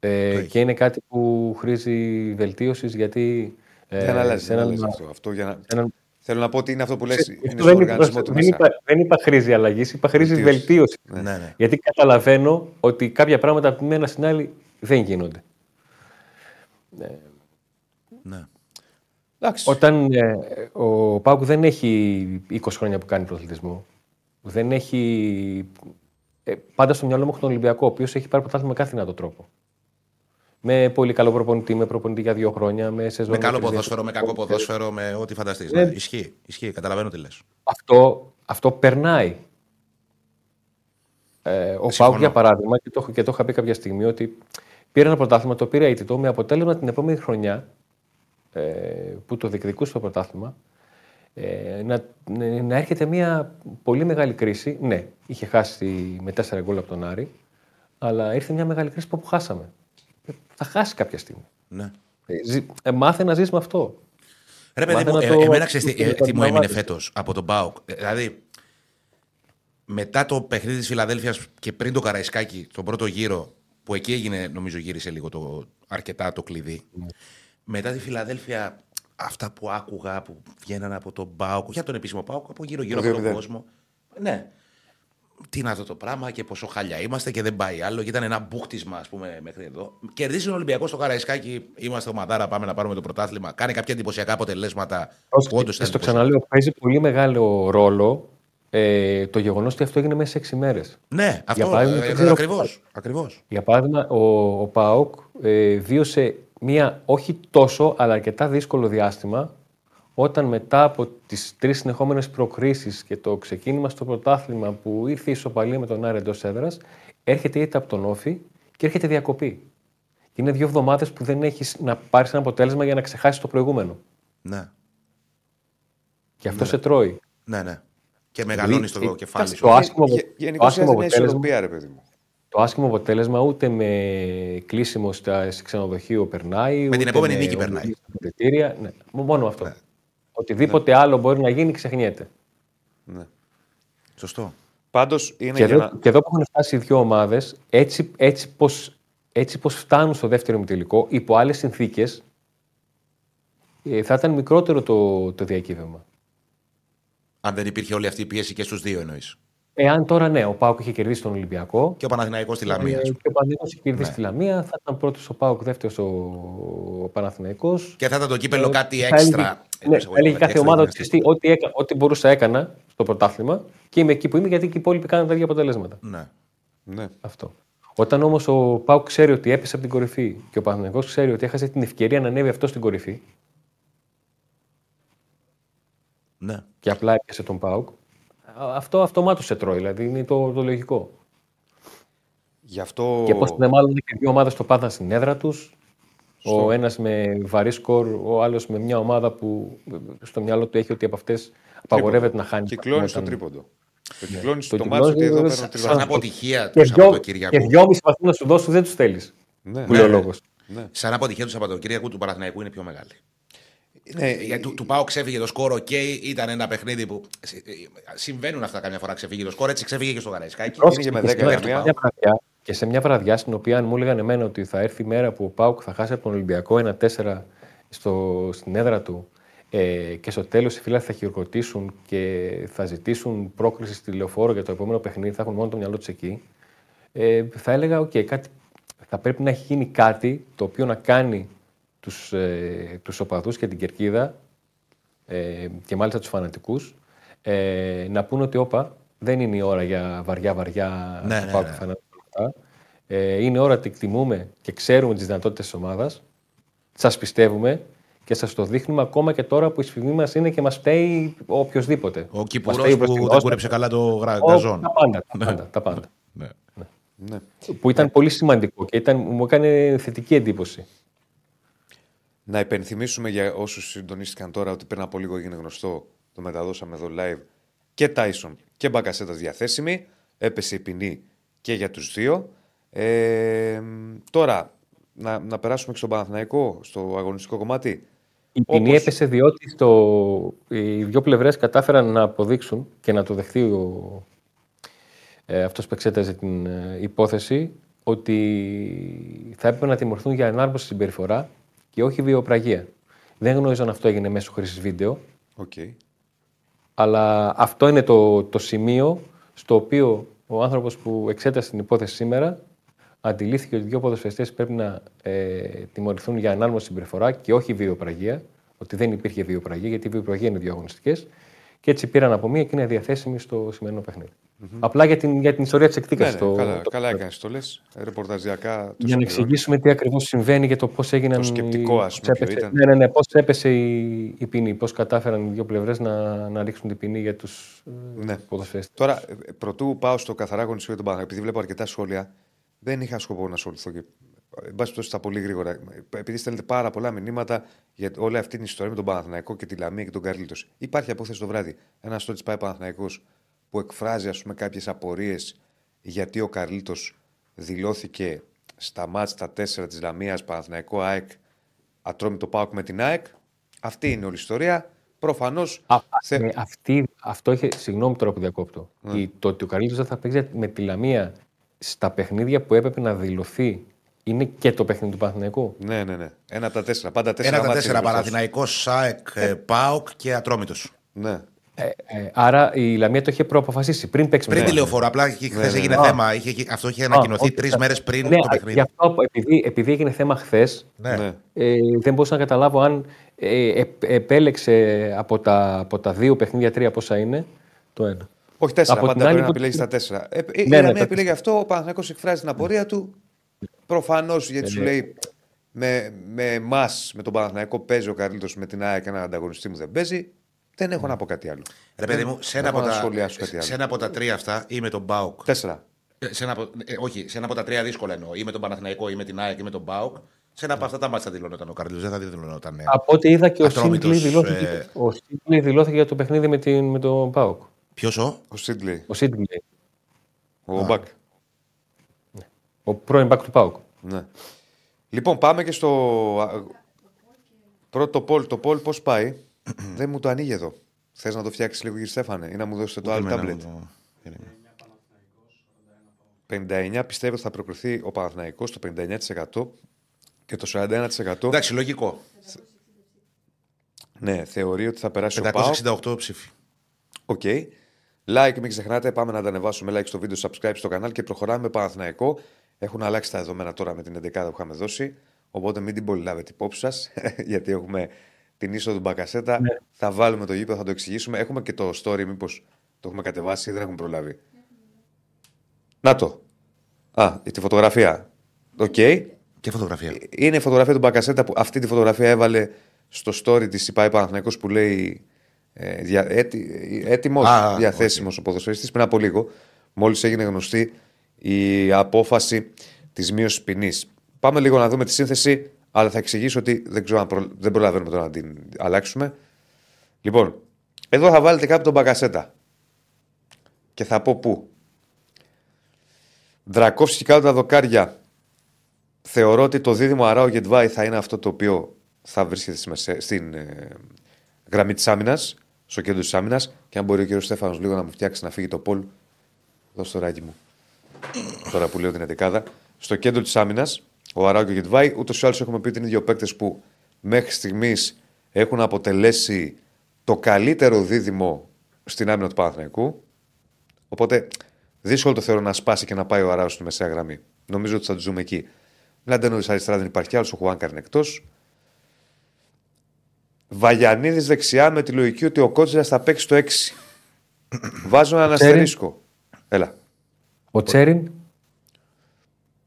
[0.00, 0.48] Ε, έχει.
[0.48, 3.54] και είναι κάτι που χρήζει βελτίωσης γιατί.
[3.88, 5.04] Ε, δεν αλλάζει, σε δεν έναν- αλλάζει αυτό.
[5.10, 5.60] αυτό για να...
[5.72, 5.94] έναν-
[6.26, 8.32] Θέλω να πω ότι είναι αυτό που λες, είναι Αυτό στο δεν, είπα, οργανισμό του
[8.32, 8.56] δεν, μέσα.
[8.56, 10.58] είπα, δεν είπα χρήση αλλαγής, είπα χρήση Βελτίωσης.
[10.66, 10.98] βελτίωσης.
[11.24, 11.54] Ναι, ναι.
[11.56, 15.42] Γιατί καταλαβαίνω ότι κάποια πράγματα από τη μία στην άλλη δεν γίνονται.
[18.22, 18.46] ναι.
[19.38, 19.70] Εντάξει.
[19.70, 20.32] Όταν ε,
[20.72, 23.86] ο Πάουκ δεν έχει 20 χρόνια που κάνει πρωταθλητισμό,
[24.42, 25.68] δεν έχει.
[26.44, 28.90] Ε, πάντα στο μυαλό μου έχω τον Ολυμπιακό, ο οποίος έχει πάρει πρωτάθλημα με κάθε
[28.90, 29.48] δυνατό τρόπο.
[30.66, 33.32] Με πολύ καλό προπονητή, με προπονητή για δύο χρόνια, με σεζόν.
[33.32, 35.72] Με καλό τρεις ποδόσφαιρο, με κακό ποδόσφαιρο, με ό,τι φανταστείς.
[35.72, 35.84] Ναι.
[35.84, 37.42] Ναι, ισχύει, ισχύει, καταλαβαίνω τι λες.
[37.62, 39.36] Αυτό, αυτό περνάει.
[41.42, 41.90] Ε, ο Συμφωνώ.
[42.08, 44.38] Πάουκ, για παράδειγμα, και το, έχω- και το είχα πει κάποια στιγμή, ότι
[44.92, 47.68] πήρε ένα πρωτάθλημα, το πήρε αίτητο, με αποτέλεσμα την επόμενη χρονιά
[48.52, 48.62] ε,
[49.26, 50.56] που το διεκδικούσε το πρωτάθλημα,
[51.34, 51.94] ε, να,
[52.44, 54.78] ε, να έρχεται μια πολύ μεγάλη κρίση.
[54.80, 57.30] Ναι, είχε χάσει με 4 γκολ από τον Άρη,
[57.98, 59.72] αλλά ήρθε μια μεγάλη κρίση που χάσαμε.
[60.54, 61.44] Ε, θα χάσει κάποια στιγμή.
[61.68, 61.90] Ναι.
[62.26, 64.02] Ε, ζη- ε, μάθε να ζεις με αυτό.
[64.74, 66.26] Ρε παιδί Μάθε μου, να ε, το- εμένα ξέρεις τι, να ε, το τι μου
[66.28, 66.74] έμεινε αντιλαμβάνεσαι.
[66.74, 67.76] φέτος από τον Μπάουκ.
[67.84, 68.42] Ε, Δηλαδή,
[69.84, 74.46] μετά το παιχνίδι της Φιλαδέλφιας και πριν το Καραϊσκάκι, τον πρώτο γύρο, που εκεί έγινε,
[74.48, 76.82] νομίζω γύρισε λίγο το, αρκετά το κλειδί.
[76.92, 77.06] Ναι.
[77.64, 78.78] Μετά τη Φιλαδέλφια,
[79.16, 83.08] αυτά που άκουγα που βγαίναν από τον Μπάουκ, για τον επίσημο Μπάουκ, από γύρω-γύρω Το
[83.08, 83.34] από τον 2-0.
[83.34, 83.64] κόσμο.
[84.20, 84.50] Ναι.
[85.48, 88.02] Τι είναι αυτό το πράγμα και πόσο χάλια είμαστε και δεν πάει άλλο.
[88.02, 89.92] Και ήταν ένα μπούχτισμα, ας πούμε, μέχρι εδώ.
[90.12, 91.64] Κερδίζει ο Ολυμπιακός στο Καραϊσκάκι.
[91.76, 93.52] Είμαστε ομαδάρα, πάμε να πάρουμε το πρωτάθλημα.
[93.52, 95.08] Κάνει κάποια εντυπωσιακά αποτελέσματα.
[95.28, 95.98] που όντως Και ήταν στο εντυπωσιακά.
[96.12, 98.28] ξαναλέω, παίζει πολύ μεγάλο ρόλο
[98.70, 100.98] ε, το γεγονός ότι αυτό έγινε μέσα σε 6 μέρες.
[101.08, 103.44] Ναι, αυτό παράδειγμα, ε, το ξέρω ακριβώς, ακριβώς.
[103.48, 109.54] Για παράδειγμα, ο, ο Πάοκ ε, βίωσε μία όχι τόσο, αλλά αρκετά δύσκολο διάστημα
[110.14, 115.32] όταν μετά από τις τρεις συνεχόμενες προκρίσεις και το ξεκίνημα στο πρωτάθλημα που ήρθε η
[115.32, 116.78] ισοπαλία με τον Άρη εντός έδρας,
[117.24, 118.38] έρχεται είτε από τον Όφη
[118.76, 119.62] και έρχεται διακοπή.
[120.32, 123.48] Και είναι δύο εβδομάδες που δεν έχεις να πάρεις ένα αποτέλεσμα για να ξεχάσεις το
[123.48, 123.98] προηγούμενο.
[124.42, 124.68] Ναι,
[126.36, 127.20] Και αυτό σε τρώει.
[127.44, 127.80] ναι, ναι.
[128.32, 129.60] Και μεγαλώνεις Δηλαδή, το ε, κεφάλι σου.
[129.62, 132.02] το άσχημο, Γε- το Γενικώς άσχημο χρειάζεται μια αποτέλεσμα, ισορροπία, ρε παιδί μου.
[132.48, 136.88] το άσχημο αποτέλεσμα ούτε με κλείσιμο στα σε ξενοδοχείο περνάει.
[136.88, 137.76] την ούτε επόμενη νίκη περνάει.
[137.76, 138.76] οδηγίες στα απαιτητήρια.
[138.82, 139.72] Ναι, μόνο αυτό.
[140.36, 142.28] Οτιδήποτε άλλο μπορεί να γίνει ξεχνιέται.
[143.04, 143.26] Ναι.
[144.16, 144.52] Σωστό.
[144.90, 145.92] Πάντως είναι Και για εδώ, να.
[146.00, 148.68] και εδώ που έχουν φτάσει οι δύο ομάδες, έτσι, έτσι πω
[149.32, 152.22] έτσι πως φτάνουν στο δεύτερο ημιτελικό, υπό άλλες συνθήκες,
[154.02, 156.04] θα ήταν μικρότερο το, το διακύβευμα.
[157.40, 159.36] Αν δεν υπήρχε όλη αυτή η πίεση και στους δύο εννοείς.
[159.74, 161.94] Εάν τώρα ναι, ο Πάουκ είχε κερδίσει τον Ολυμπιακό.
[161.98, 162.96] Και ο Παναθηναϊκός στη Λαμία.
[162.96, 163.18] ε, ας πούμε.
[163.22, 166.02] Και ο Παναθηναϊκός είχε κερδίσει τη Λαμία, θα ήταν πρώτος ο Πάουκ, δεύτερος ο,
[167.02, 167.94] ο Παναθηναϊκός.
[167.98, 169.62] Και θα ήταν το κύπελο Ε, κάτι θα έξτρα.
[169.86, 171.70] Έλεγε- εντός Ναι, εισαγωγικών, έλεγε κάτι κάθε έξτρα ομάδα ήταν ότι «Ξέρεις τι, ό,τι, έκα-
[171.74, 175.26] ό,τι μπορούσα έκανα στο πρωτάθλημα και είμαι εκεί που είμαι γιατί και οι υπόλοιποι κάνουν
[175.26, 175.98] τα ίδια αποτελέσματα.
[176.00, 176.28] Ναι.
[176.84, 177.08] Ναι.
[177.20, 177.52] Αυτό.
[177.96, 181.44] Όταν όμως ο Πάουκ ξέρει ότι έπεσε από την κορυφή και ο Παναθηναϊκός ξέρει ότι
[181.44, 183.20] έχασε την ευκαιρία να ανέβει αυτός στην κορυφή
[186.38, 186.56] ναι.
[186.80, 189.76] και απλά έπιασε τον Πάουκ, α- αυτό αυτομάτως σε τρώει.
[189.76, 191.10] Δηλαδή είναι το, το λογικό.
[192.60, 193.22] Γι' αυτό.
[193.26, 195.74] Και πώς δεν μάλλον και δύο ομάδες το πάθαν στην έδρα τους.
[196.46, 199.78] Ο ένας με βαρύ σκορ, ο άλλος με μια ομάδα που
[200.22, 202.66] στο μυαλό του έχει ότι από αυτές απαγορεύεται να χάνει.
[202.66, 203.64] Κυκλώνεις στο Όταν- τρίποντο.
[204.20, 206.12] Το κυκλώνεις Το το μάτσο ότι κυκλώνεις, εδώ βέβαια, παίρνω σαν- τρία Σαν βαθμού.
[206.14, 207.56] αποτυχία Και του δυο, Σαββατοκύριακου.
[207.56, 209.34] και δυόμιση βαθμού να σου δώσουν δεν τους θέλεις.
[209.62, 209.84] Ναι.
[209.84, 210.40] Που λέει ο λόγος.
[210.66, 210.88] Ναι.
[210.90, 213.10] Σαν αποτυχία του Σαββατοκύριακου του Παναθηναϊκού είναι πιο μεγάλη.
[214.12, 215.90] Ναι, Για, του, του ΠΑΟΚ ξέφυγε το σκορ, οκ,
[216.22, 217.22] ήταν ένα παιχνίδι που.
[217.40, 217.48] ε,
[218.14, 220.80] συμβαίνουν αυτά καμιά φορά, ξεφύγει το σκορ, έτσι ξέφυγε και στο Καραϊσκάκη.
[220.84, 221.80] Είναι και με Και 10 σε μια γραμμιά.
[221.82, 225.06] βραδιά- Και σε μια βραδιά στην οποία αν μου έλεγαν εμένα ότι θα έρθει η
[225.06, 227.44] μέρα που ο ΠΑΟΚ θα χάσει από τον Ολυμπιακό ένα 4
[227.88, 229.28] στο, στην έδρα του
[229.70, 234.62] ε, και στο τέλος οι φίλοι θα χειροκροτήσουν και θα ζητήσουν πρόκριση στη λεωφόρο για
[234.62, 236.42] το επόμενο παιχνίδι, θα έχουν μόνο το μυαλό τους εκεί.
[237.12, 238.48] Ε, θα έλεγα: Οκ, κάτι,
[239.08, 241.48] θα πρέπει να έχει γίνει κάτι το οποίο να κάνει
[242.04, 244.34] τους, ε, τους οπαδούς και την κερκίδα
[245.26, 246.94] ε, και μάλιστα τους φανατικούς
[247.42, 251.64] ε, να πούνε ότι όπα δεν είναι η ώρα για βαριά-βαριά Ναι, του ναι, Πάουκ
[251.64, 251.70] ναι.
[251.70, 252.52] και φανατικά.
[253.06, 256.22] Ε, είναι ώρα ότι εκτιμούμε και ξέρουμε τις δυνατότητες της ομάδας.
[256.94, 257.80] Σας πιστεύουμε
[258.24, 261.36] και σας το δείχνουμε ακόμα και τώρα που η σφυγμή μας είναι και μας φταίει
[261.46, 262.26] οποιοδήποτε.
[262.30, 264.80] Ο Μας Κυπουρός φταίει ο που δεν Βρετανός, κούρεψε καλά το γρα- ο- γκαζόν.
[264.80, 265.68] Τα πάντα, τα πάντα.
[265.70, 266.00] Τα πάντα.
[266.32, 266.48] Ναι.
[267.16, 267.38] Ναι.
[267.80, 270.86] Που ήταν πολύ σημαντικό και ήταν, μου έκανε θετική εντύπωση.
[272.44, 277.08] Να υπενθυμίσουμε για όσους συντονίστηκαν τώρα ότι πριν από λίγο έγινε γνωστό, το μεταδώσαμε εδώ
[277.18, 277.38] live
[277.94, 280.06] και Tyson και Μπακασέτας διαθέσιμη.
[280.38, 281.22] Έπεσε η ποινή
[281.60, 282.48] και για τους δύο.
[282.90, 283.80] Ε,
[284.30, 284.74] τώρα,
[285.12, 288.06] να, να περάσουμε και στον Παναθηναϊκό, στο αγωνιστικό κομμάτι.
[288.52, 293.34] Η ποινή Όπως- έπεσε διότι στο, οι δύο πλευρές κατάφεραν να αποδείξουν και να το
[293.34, 294.26] δεχθεί ο,
[295.46, 301.48] ε, αυτός που εξέταζε την ε, υπόθεση ότι θα έπρεπε να τιμωρηθούν για ανάρμοστη συμπεριφορά
[301.94, 302.86] και όχι βιαιοπραγία.
[303.38, 305.18] Δεν γνώριζα αν αυτό έγινε μέσω χρήσης βίντεο,
[305.54, 305.72] Οκ.
[306.94, 309.20] αλλά αυτό είναι το, το σημείο
[309.54, 312.58] στο οποίο ο άνθρωπος που εξέτασε την υπόθεση σήμερα
[313.20, 315.60] αντιλήφθηκε ότι οι δύο ποδοσφαιριστές πρέπει να ε,
[315.92, 318.42] τιμωρηθούν για ανάρμοστη συμπεριφορά και όχι βιαιοπραγία,
[318.78, 321.26] ότι δεν υπήρχε βιαιοπραγία, γιατί η βιαιοπραγία είναι δύο αγωνιστικές
[321.80, 324.32] και έτσι πήραν απομία και είναι διαθέσιμη στο σημερινό παιχνίδι.
[324.78, 326.34] Απλά για την, για την ιστορία της Ναι, εκδίκασης.
[326.34, 327.82] ναι, το- καλά, το- καλά έκανες το λες.
[327.94, 328.70] Ρεπορταζιακά.
[328.76, 329.22] το για να συμπληρώνει.
[329.24, 331.38] εξηγήσουμε τι ακριβώς συμβαίνει και το πώς έγιναν.
[331.38, 332.70] Το σκεπτικό, ας πούμε, πώς ποιο έπεσε- ήταν.
[332.74, 336.62] Ναι, ναι, ναι, πώς έπεσε η, η ποινή, πώς κατάφεραν οι δύο πλευρές να, να
[336.62, 337.82] ρίξουν την ποινή για τους
[338.16, 338.36] Ναι.
[338.36, 338.96] ποδοσφαιριστές.
[338.96, 342.34] Τώρα, ε, πρωτού πάω στο καθαρά αγωνιστικό για τον Παναθηναϊκό, επειδή βλέπω αρκετά σχόλια,
[342.78, 343.98] δεν είχα σκοπό να ασχοληθώ και.
[343.98, 344.02] ε,
[344.56, 345.78] Εν πάση περιπτώσει, στα πολύ γρήγορα.
[346.16, 347.64] Επειδή στέλνετε πάρα πολλά μηνύματα
[347.94, 350.70] για όλη αυτή την ιστορία με τον Παναθηναϊκό και τη Λαμία και τον Καρλίτος.
[350.78, 351.76] Υπάρχει απόθεση το βράδυ.
[352.00, 353.22] Ένας στο πάει Παναθηναϊκός
[353.74, 355.56] που εκφράζει ας πούμε, κάποιες απορίες
[356.00, 357.14] γιατί ο Καρλίτος
[357.54, 358.42] δηλώθηκε
[358.76, 361.30] στα μάτς τα 4 της Λαμίας Παναθηναϊκό ΑΕΚ
[362.02, 363.26] ατρόμητο Πάοκ με την ΑΕΚ.
[363.80, 364.90] Αυτή είναι όλη η ιστορία.
[365.18, 365.82] Προφανώς.
[365.86, 365.96] Α,
[366.28, 367.68] ε, αυτή, αυτό είχε.
[367.76, 368.90] Συγγνώμη τώρα που διακόπτω.
[369.00, 369.18] Ναι.
[369.18, 371.34] Η, το ότι ο Καρλίτος δεν θα παίξει με τη Λαμία
[371.78, 373.86] στα παιχνίδια που έπρεπε να δηλωθεί
[374.22, 375.76] είναι και το παιχνίδι του Παναθηναϊκού.
[375.78, 376.30] Ναι, ναι, ναι.
[376.48, 377.10] Ένα από τα τέσσερα.
[377.10, 377.56] Πάντα τέσσερα.
[377.56, 377.98] Ένα από τα μάτια τέσσερα.
[377.98, 378.32] είναι μπροστά σου.
[378.32, 380.92] Παναθηναϊκός, ΣΑΕΚ, ε, ΠΑΟΚ και Ατρόμητος.
[381.12, 381.40] Ναι.
[381.76, 385.06] Ε, ε, άρα η Λαμία το είχε προαποφασίσει πριν παίξει με Πριν τον τη λεωφόρο,
[385.06, 386.06] απλά χθες ναι, έγινε ναι.
[386.06, 386.34] θέμα.
[386.34, 388.72] Είχε, αυτό είχε ανακοινωθεί όχι, τρεις θα- μέρες πριν Ναι, το α, παιχνίδι.
[388.72, 391.16] Γι' αυτό, επειδή, επειδή έγινε θέμα χθες, Ναι.
[391.16, 391.32] ναι.
[391.54, 393.06] ε, δεν μπορούσα να καταλάβω αν
[393.36, 397.44] ε, ε, επέλεξε από τα, από τα δύο παιχνίδια, τρία πόσα είναι,
[397.92, 398.28] το ένα.
[398.58, 398.98] Όχι τέσσερα.
[398.98, 400.26] Από πάντα την άλλη πρέπει να που- επιλέγεις τα τέσσερα.
[400.30, 401.58] Ε, ε, Ναι, η ναι, Λαμία τα επιλέγει αυτό.
[401.58, 403.14] Ο Παναθυνακό εκφράζει την απορία του.
[403.86, 404.84] Προφανώς γιατί σου ναι.
[404.84, 405.14] λέει
[405.72, 409.76] με, με εμάς, με τον Παναθηναϊκό παίζει ο Καρλίτο με την ΑΕΚ έναν ανταγωνιστή μου
[409.76, 410.28] δεν παίζει.
[410.76, 411.62] Δεν έχω να πω κάτι άλλο.
[411.96, 413.66] Ρε παιδί Δεν- μου, σε δεν ένα, έχω από να τα, σχολιάσω κάτι σε άλλο.
[413.74, 415.44] ένα από τα τρία αυτά ή με τον ΠΑΟΚ.
[415.44, 415.84] Τέσσερα.
[416.18, 418.34] Ε, Σε ένα, από- ε, όχι, σε ένα από τα τρία δύσκολα εννοώ.
[418.34, 420.16] Ή με τον Παναθηναϊκό ή με την ΑΕΚ ή με τον ΠΑΟΚ.
[420.52, 422.00] Σε ένα από αυτά τα μάτια θα δηλώνονταν ο Καρλίτο.
[422.00, 422.78] Δεν θα δηλώνονταν.
[422.80, 422.84] ε.
[422.86, 426.48] Από ό,τι είδα και ο Ατρόμητος, Σίγκλι δηλώθηκε, ε, ο Σίγκλι δηλώθηκε για το παιχνίδι
[426.48, 427.62] με, την, με τον Πάοκ.
[427.94, 429.04] Ποιος ο; Ο Σίτλι.
[429.06, 429.62] Ο Σίγκλι,
[430.64, 431.04] Ο Μπακ.
[432.84, 433.76] ο πρώην μπακ του Πάοκ.
[434.00, 434.24] Ναι.
[435.10, 435.88] Λοιπόν, πάμε και στο
[436.40, 436.62] α,
[437.90, 438.46] πρώτο πόλ.
[438.46, 439.34] Το πόλ πώς πάει;
[439.96, 440.74] δεν μου το ανοίγει εδώ.
[441.12, 443.48] Θες να το φτιάξεις λίγο, κύριε Στέφανε, ή να μου δώσετε το Ούτε άλλο εμένα
[443.48, 443.88] τάμπλετ; μου το-
[444.22, 444.56] Περίμενε.
[447.00, 449.66] 59 πιστεύω ότι θα προκριθεί ο Παναθηναϊκός στο 59%
[450.46, 452.20] και το 41% Εντάξει, λογικό.
[454.18, 455.70] ναι, θεωρεί ότι θα περάσει ο ΠΑΟ.
[456.02, 456.48] 568 ψήφοι.
[457.24, 457.40] OK.
[458.26, 461.62] Like, μην ξεχνάτε, πάμε να τα ανεβάσουμε like στο βίντεο, subscribe στο κανάλι και προχωράμε
[461.62, 462.38] με Παναθηναϊκό.
[462.78, 465.14] Έχουν αλλάξει τα δεδομένα τώρα με την 11 που είχαμε δώσει.
[465.50, 467.10] Οπότε μην την πολύ λάβετε υπόψη σας,
[467.46, 468.08] γιατί έχουμε
[468.58, 469.60] την είσοδο του Μπακασέτα.
[469.90, 471.38] Θα βάλουμε το γήπεδο, θα το εξηγήσουμε.
[471.38, 472.64] Έχουμε και το story, μήπως
[473.00, 474.38] το έχουμε κατεβάσει ή δεν έχουμε προλάβει.
[476.00, 476.42] Να το.
[477.10, 478.30] Α, τη φωτογραφία.
[478.76, 478.94] Οκ.
[479.60, 480.16] Και φωτογραφία.
[480.30, 482.68] Είναι η φωτογραφία του Μπακασέτα που αυτή τη φωτογραφία έβαλε
[483.08, 485.24] στο story της ΙΠΑΗ Παναθηναϊκός που λέει
[485.72, 489.50] ε, δια, έτι, έτοιμος, Α, διαθέσιμος ο ποδοσφαιριστής πριν από λίγο
[489.92, 490.92] μόλις έγινε γνωστή
[491.38, 492.70] η απόφαση
[493.12, 494.06] της μείωσης ποινής.
[494.40, 497.72] Πάμε λίγο να δούμε τη σύνθεση αλλά θα εξηγήσω ότι δεν, ξέρω αν προ- δεν
[497.72, 499.34] προλαβαίνουμε τώρα να την αλλάξουμε.
[500.20, 500.54] Λοιπόν,
[501.08, 502.54] εδώ θα βάλετε κάπου τον Μπακασέτα
[503.94, 504.68] και θα πω πού.
[506.64, 508.18] Δρακόφσκι κάτω τα δοκάρια
[509.22, 513.20] Θεωρώ ότι το δίδυμο Αράο Γετβάη θα είναι αυτό το οποίο θα βρίσκεται στη μεσέ-
[513.20, 513.88] στην ε,
[514.72, 515.54] γραμμή της άμυνας,
[515.86, 516.74] στο κέντρο της άμυνας.
[516.88, 519.04] Και αν μπορεί ο κύριος Στέφανος λίγο να μου φτιάξει να φύγει το Πολ.
[519.94, 520.54] Δώσε το ράκι μου.
[521.72, 522.62] Τώρα που λέω την 11.
[522.98, 524.02] Στο κέντρο της άμυνας,
[524.36, 526.82] ο Αράο και ο Γετβάη, ούτως ή άλλως έχουμε πει ότι είναι δύο παίκτες που
[527.20, 529.76] μέχρι στιγμής έχουν αποτελέσει
[530.24, 531.68] το καλύτερο δίδυμο
[532.04, 533.22] στην άμυνα του Παναθηναϊκού.
[534.08, 534.48] Οπότε
[535.00, 537.38] δύσκολο το θεωρώ να σπάσει και να πάει ο Αράο στη μεσαία γραμμή.
[537.66, 538.68] Νομίζω ότι θα τους ζούμε εκεί.
[539.24, 541.46] Λαντένοβι αριστερά δεν υπάρχει άλλος, ο Χουάνκαρ είναι εκτός.
[543.68, 546.68] Βαγιανίδης δεξιά με τη λογική ότι ο Κότσιρα θα παίξει στο 6.
[548.08, 548.72] Βάζω έναν Τσέριν.
[548.72, 549.22] αστερίσκο.
[549.68, 549.94] Έλα.
[550.70, 551.30] Ο Τσέριν.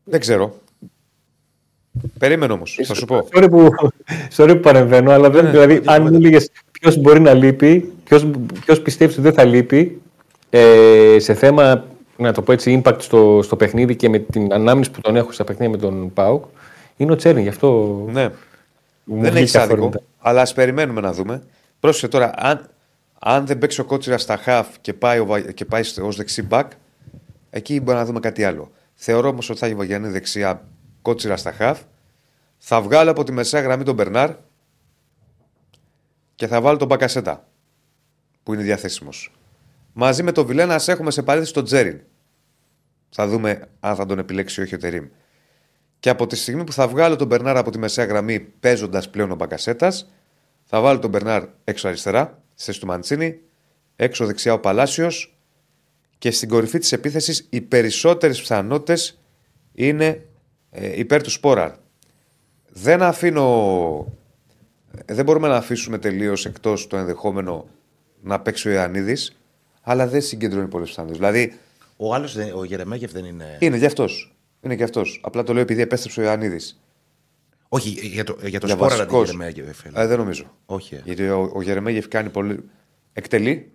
[0.04, 0.60] Δεν ξέρω.
[2.20, 3.28] Περίμενε όμως, θα σου πω.
[3.34, 3.70] Sorry που,
[4.36, 6.10] sorry που παρεμβαίνω, αλλά δεν, Ναι, δηλαδή, ναι, αν ναι.
[6.10, 10.02] μου έλεγες ποιος μπορεί να λείπει, ποιο πιστεύεις ότι δεν θα λείπει,
[10.50, 11.84] ε, σε θέμα,
[12.18, 15.32] να το πω έτσι, impact στο, στο παιχνίδι και με την ανάμνηση που τον έχω
[15.32, 16.44] στα παιχνίδια με τον Πάουκ,
[16.98, 17.42] είναι ο Τσέριν.
[17.44, 18.30] Γι' αυτό Ναι.
[19.04, 19.74] μου δεν βγήκε έχει άδικο.
[19.74, 20.02] αφορμητά.
[20.20, 21.42] Αλλά ας περιμένουμε να δούμε.
[21.80, 22.70] Πρόσεχε τώρα, αν,
[23.20, 26.42] αν δεν παίξει ο Κότσιρα στα χαφ και πάει, ο Βα- και πάει ως δεξί
[26.44, 26.72] μπακ,
[27.50, 28.72] εκεί μπορεί να δούμε κάτι άλλο.
[28.96, 30.62] Θεωρώ όμως ότι θα έχει Βαγιανή δεξιά
[31.08, 31.82] Κότσιρα στα χαφ.
[32.58, 34.36] Θα βγάλω από τη μεσαία γραμμή τον Μπερνάρ
[36.36, 37.48] και θα βάλω τον Μπακασέτα
[38.43, 39.32] που είναι διαθέσιμος.
[39.93, 42.02] Μαζί με τον Βιλένα ας έχουμε σε παρένθεση τον Τζέριν.
[43.10, 45.08] Θα δούμε αν θα τον επιλέξει ή όχι ο Τερήμ.
[46.00, 49.32] Και από τη στιγμή που θα βγάλω τον Μπερνάρ από τη μεσαία γραμμή παίζοντας πλέον
[49.32, 50.10] ο Μπακασέτας,
[50.63, 53.39] θα βάλω τον Μπερνάρ έξω αριστερά, στη θέση του Μαντσίνη,
[53.96, 55.38] έξω δεξιά ο Παλάσιος
[56.17, 59.22] και στην κορυφή της επίθεσης οι περισσότερες πιθανότητες
[59.74, 60.27] είναι
[60.80, 61.72] ε, υπέρ του Σπόραρ.
[62.74, 64.13] Δεν αφήνω.
[65.06, 67.68] Δεν μπορούμε να αφήσουμε τελείως εκτός το ενδεχόμενο
[68.22, 69.38] να παίξει ο Ιωαννίδης,
[69.82, 71.18] αλλά δεν συγκεντρώνει πολλέ πιθανότητε.
[71.18, 71.58] Δηλαδή
[71.98, 73.58] Ο άλλος, ο Γερεμέγεφ δεν είναι.
[73.60, 74.36] είναι γι' αυτός.
[74.62, 75.20] Είναι γι' αυτός.
[75.24, 76.82] Απλά το λέω επειδή επέστρεψε ο Ιωαννίδης.
[77.70, 79.26] Όχι, για το, για το Για σπόρα δεν βασικός.
[79.32, 79.78] Γερεμέγεφ.
[79.78, 80.02] φίλε.
[80.02, 80.56] Ε, δεν νομίζω.
[80.66, 80.96] Όχι.
[80.96, 81.02] ε.
[81.04, 82.60] Γιατί ο, ο Γερεμέγεφ κάνει πολύ.
[83.13, 83.72] Εκτελεί.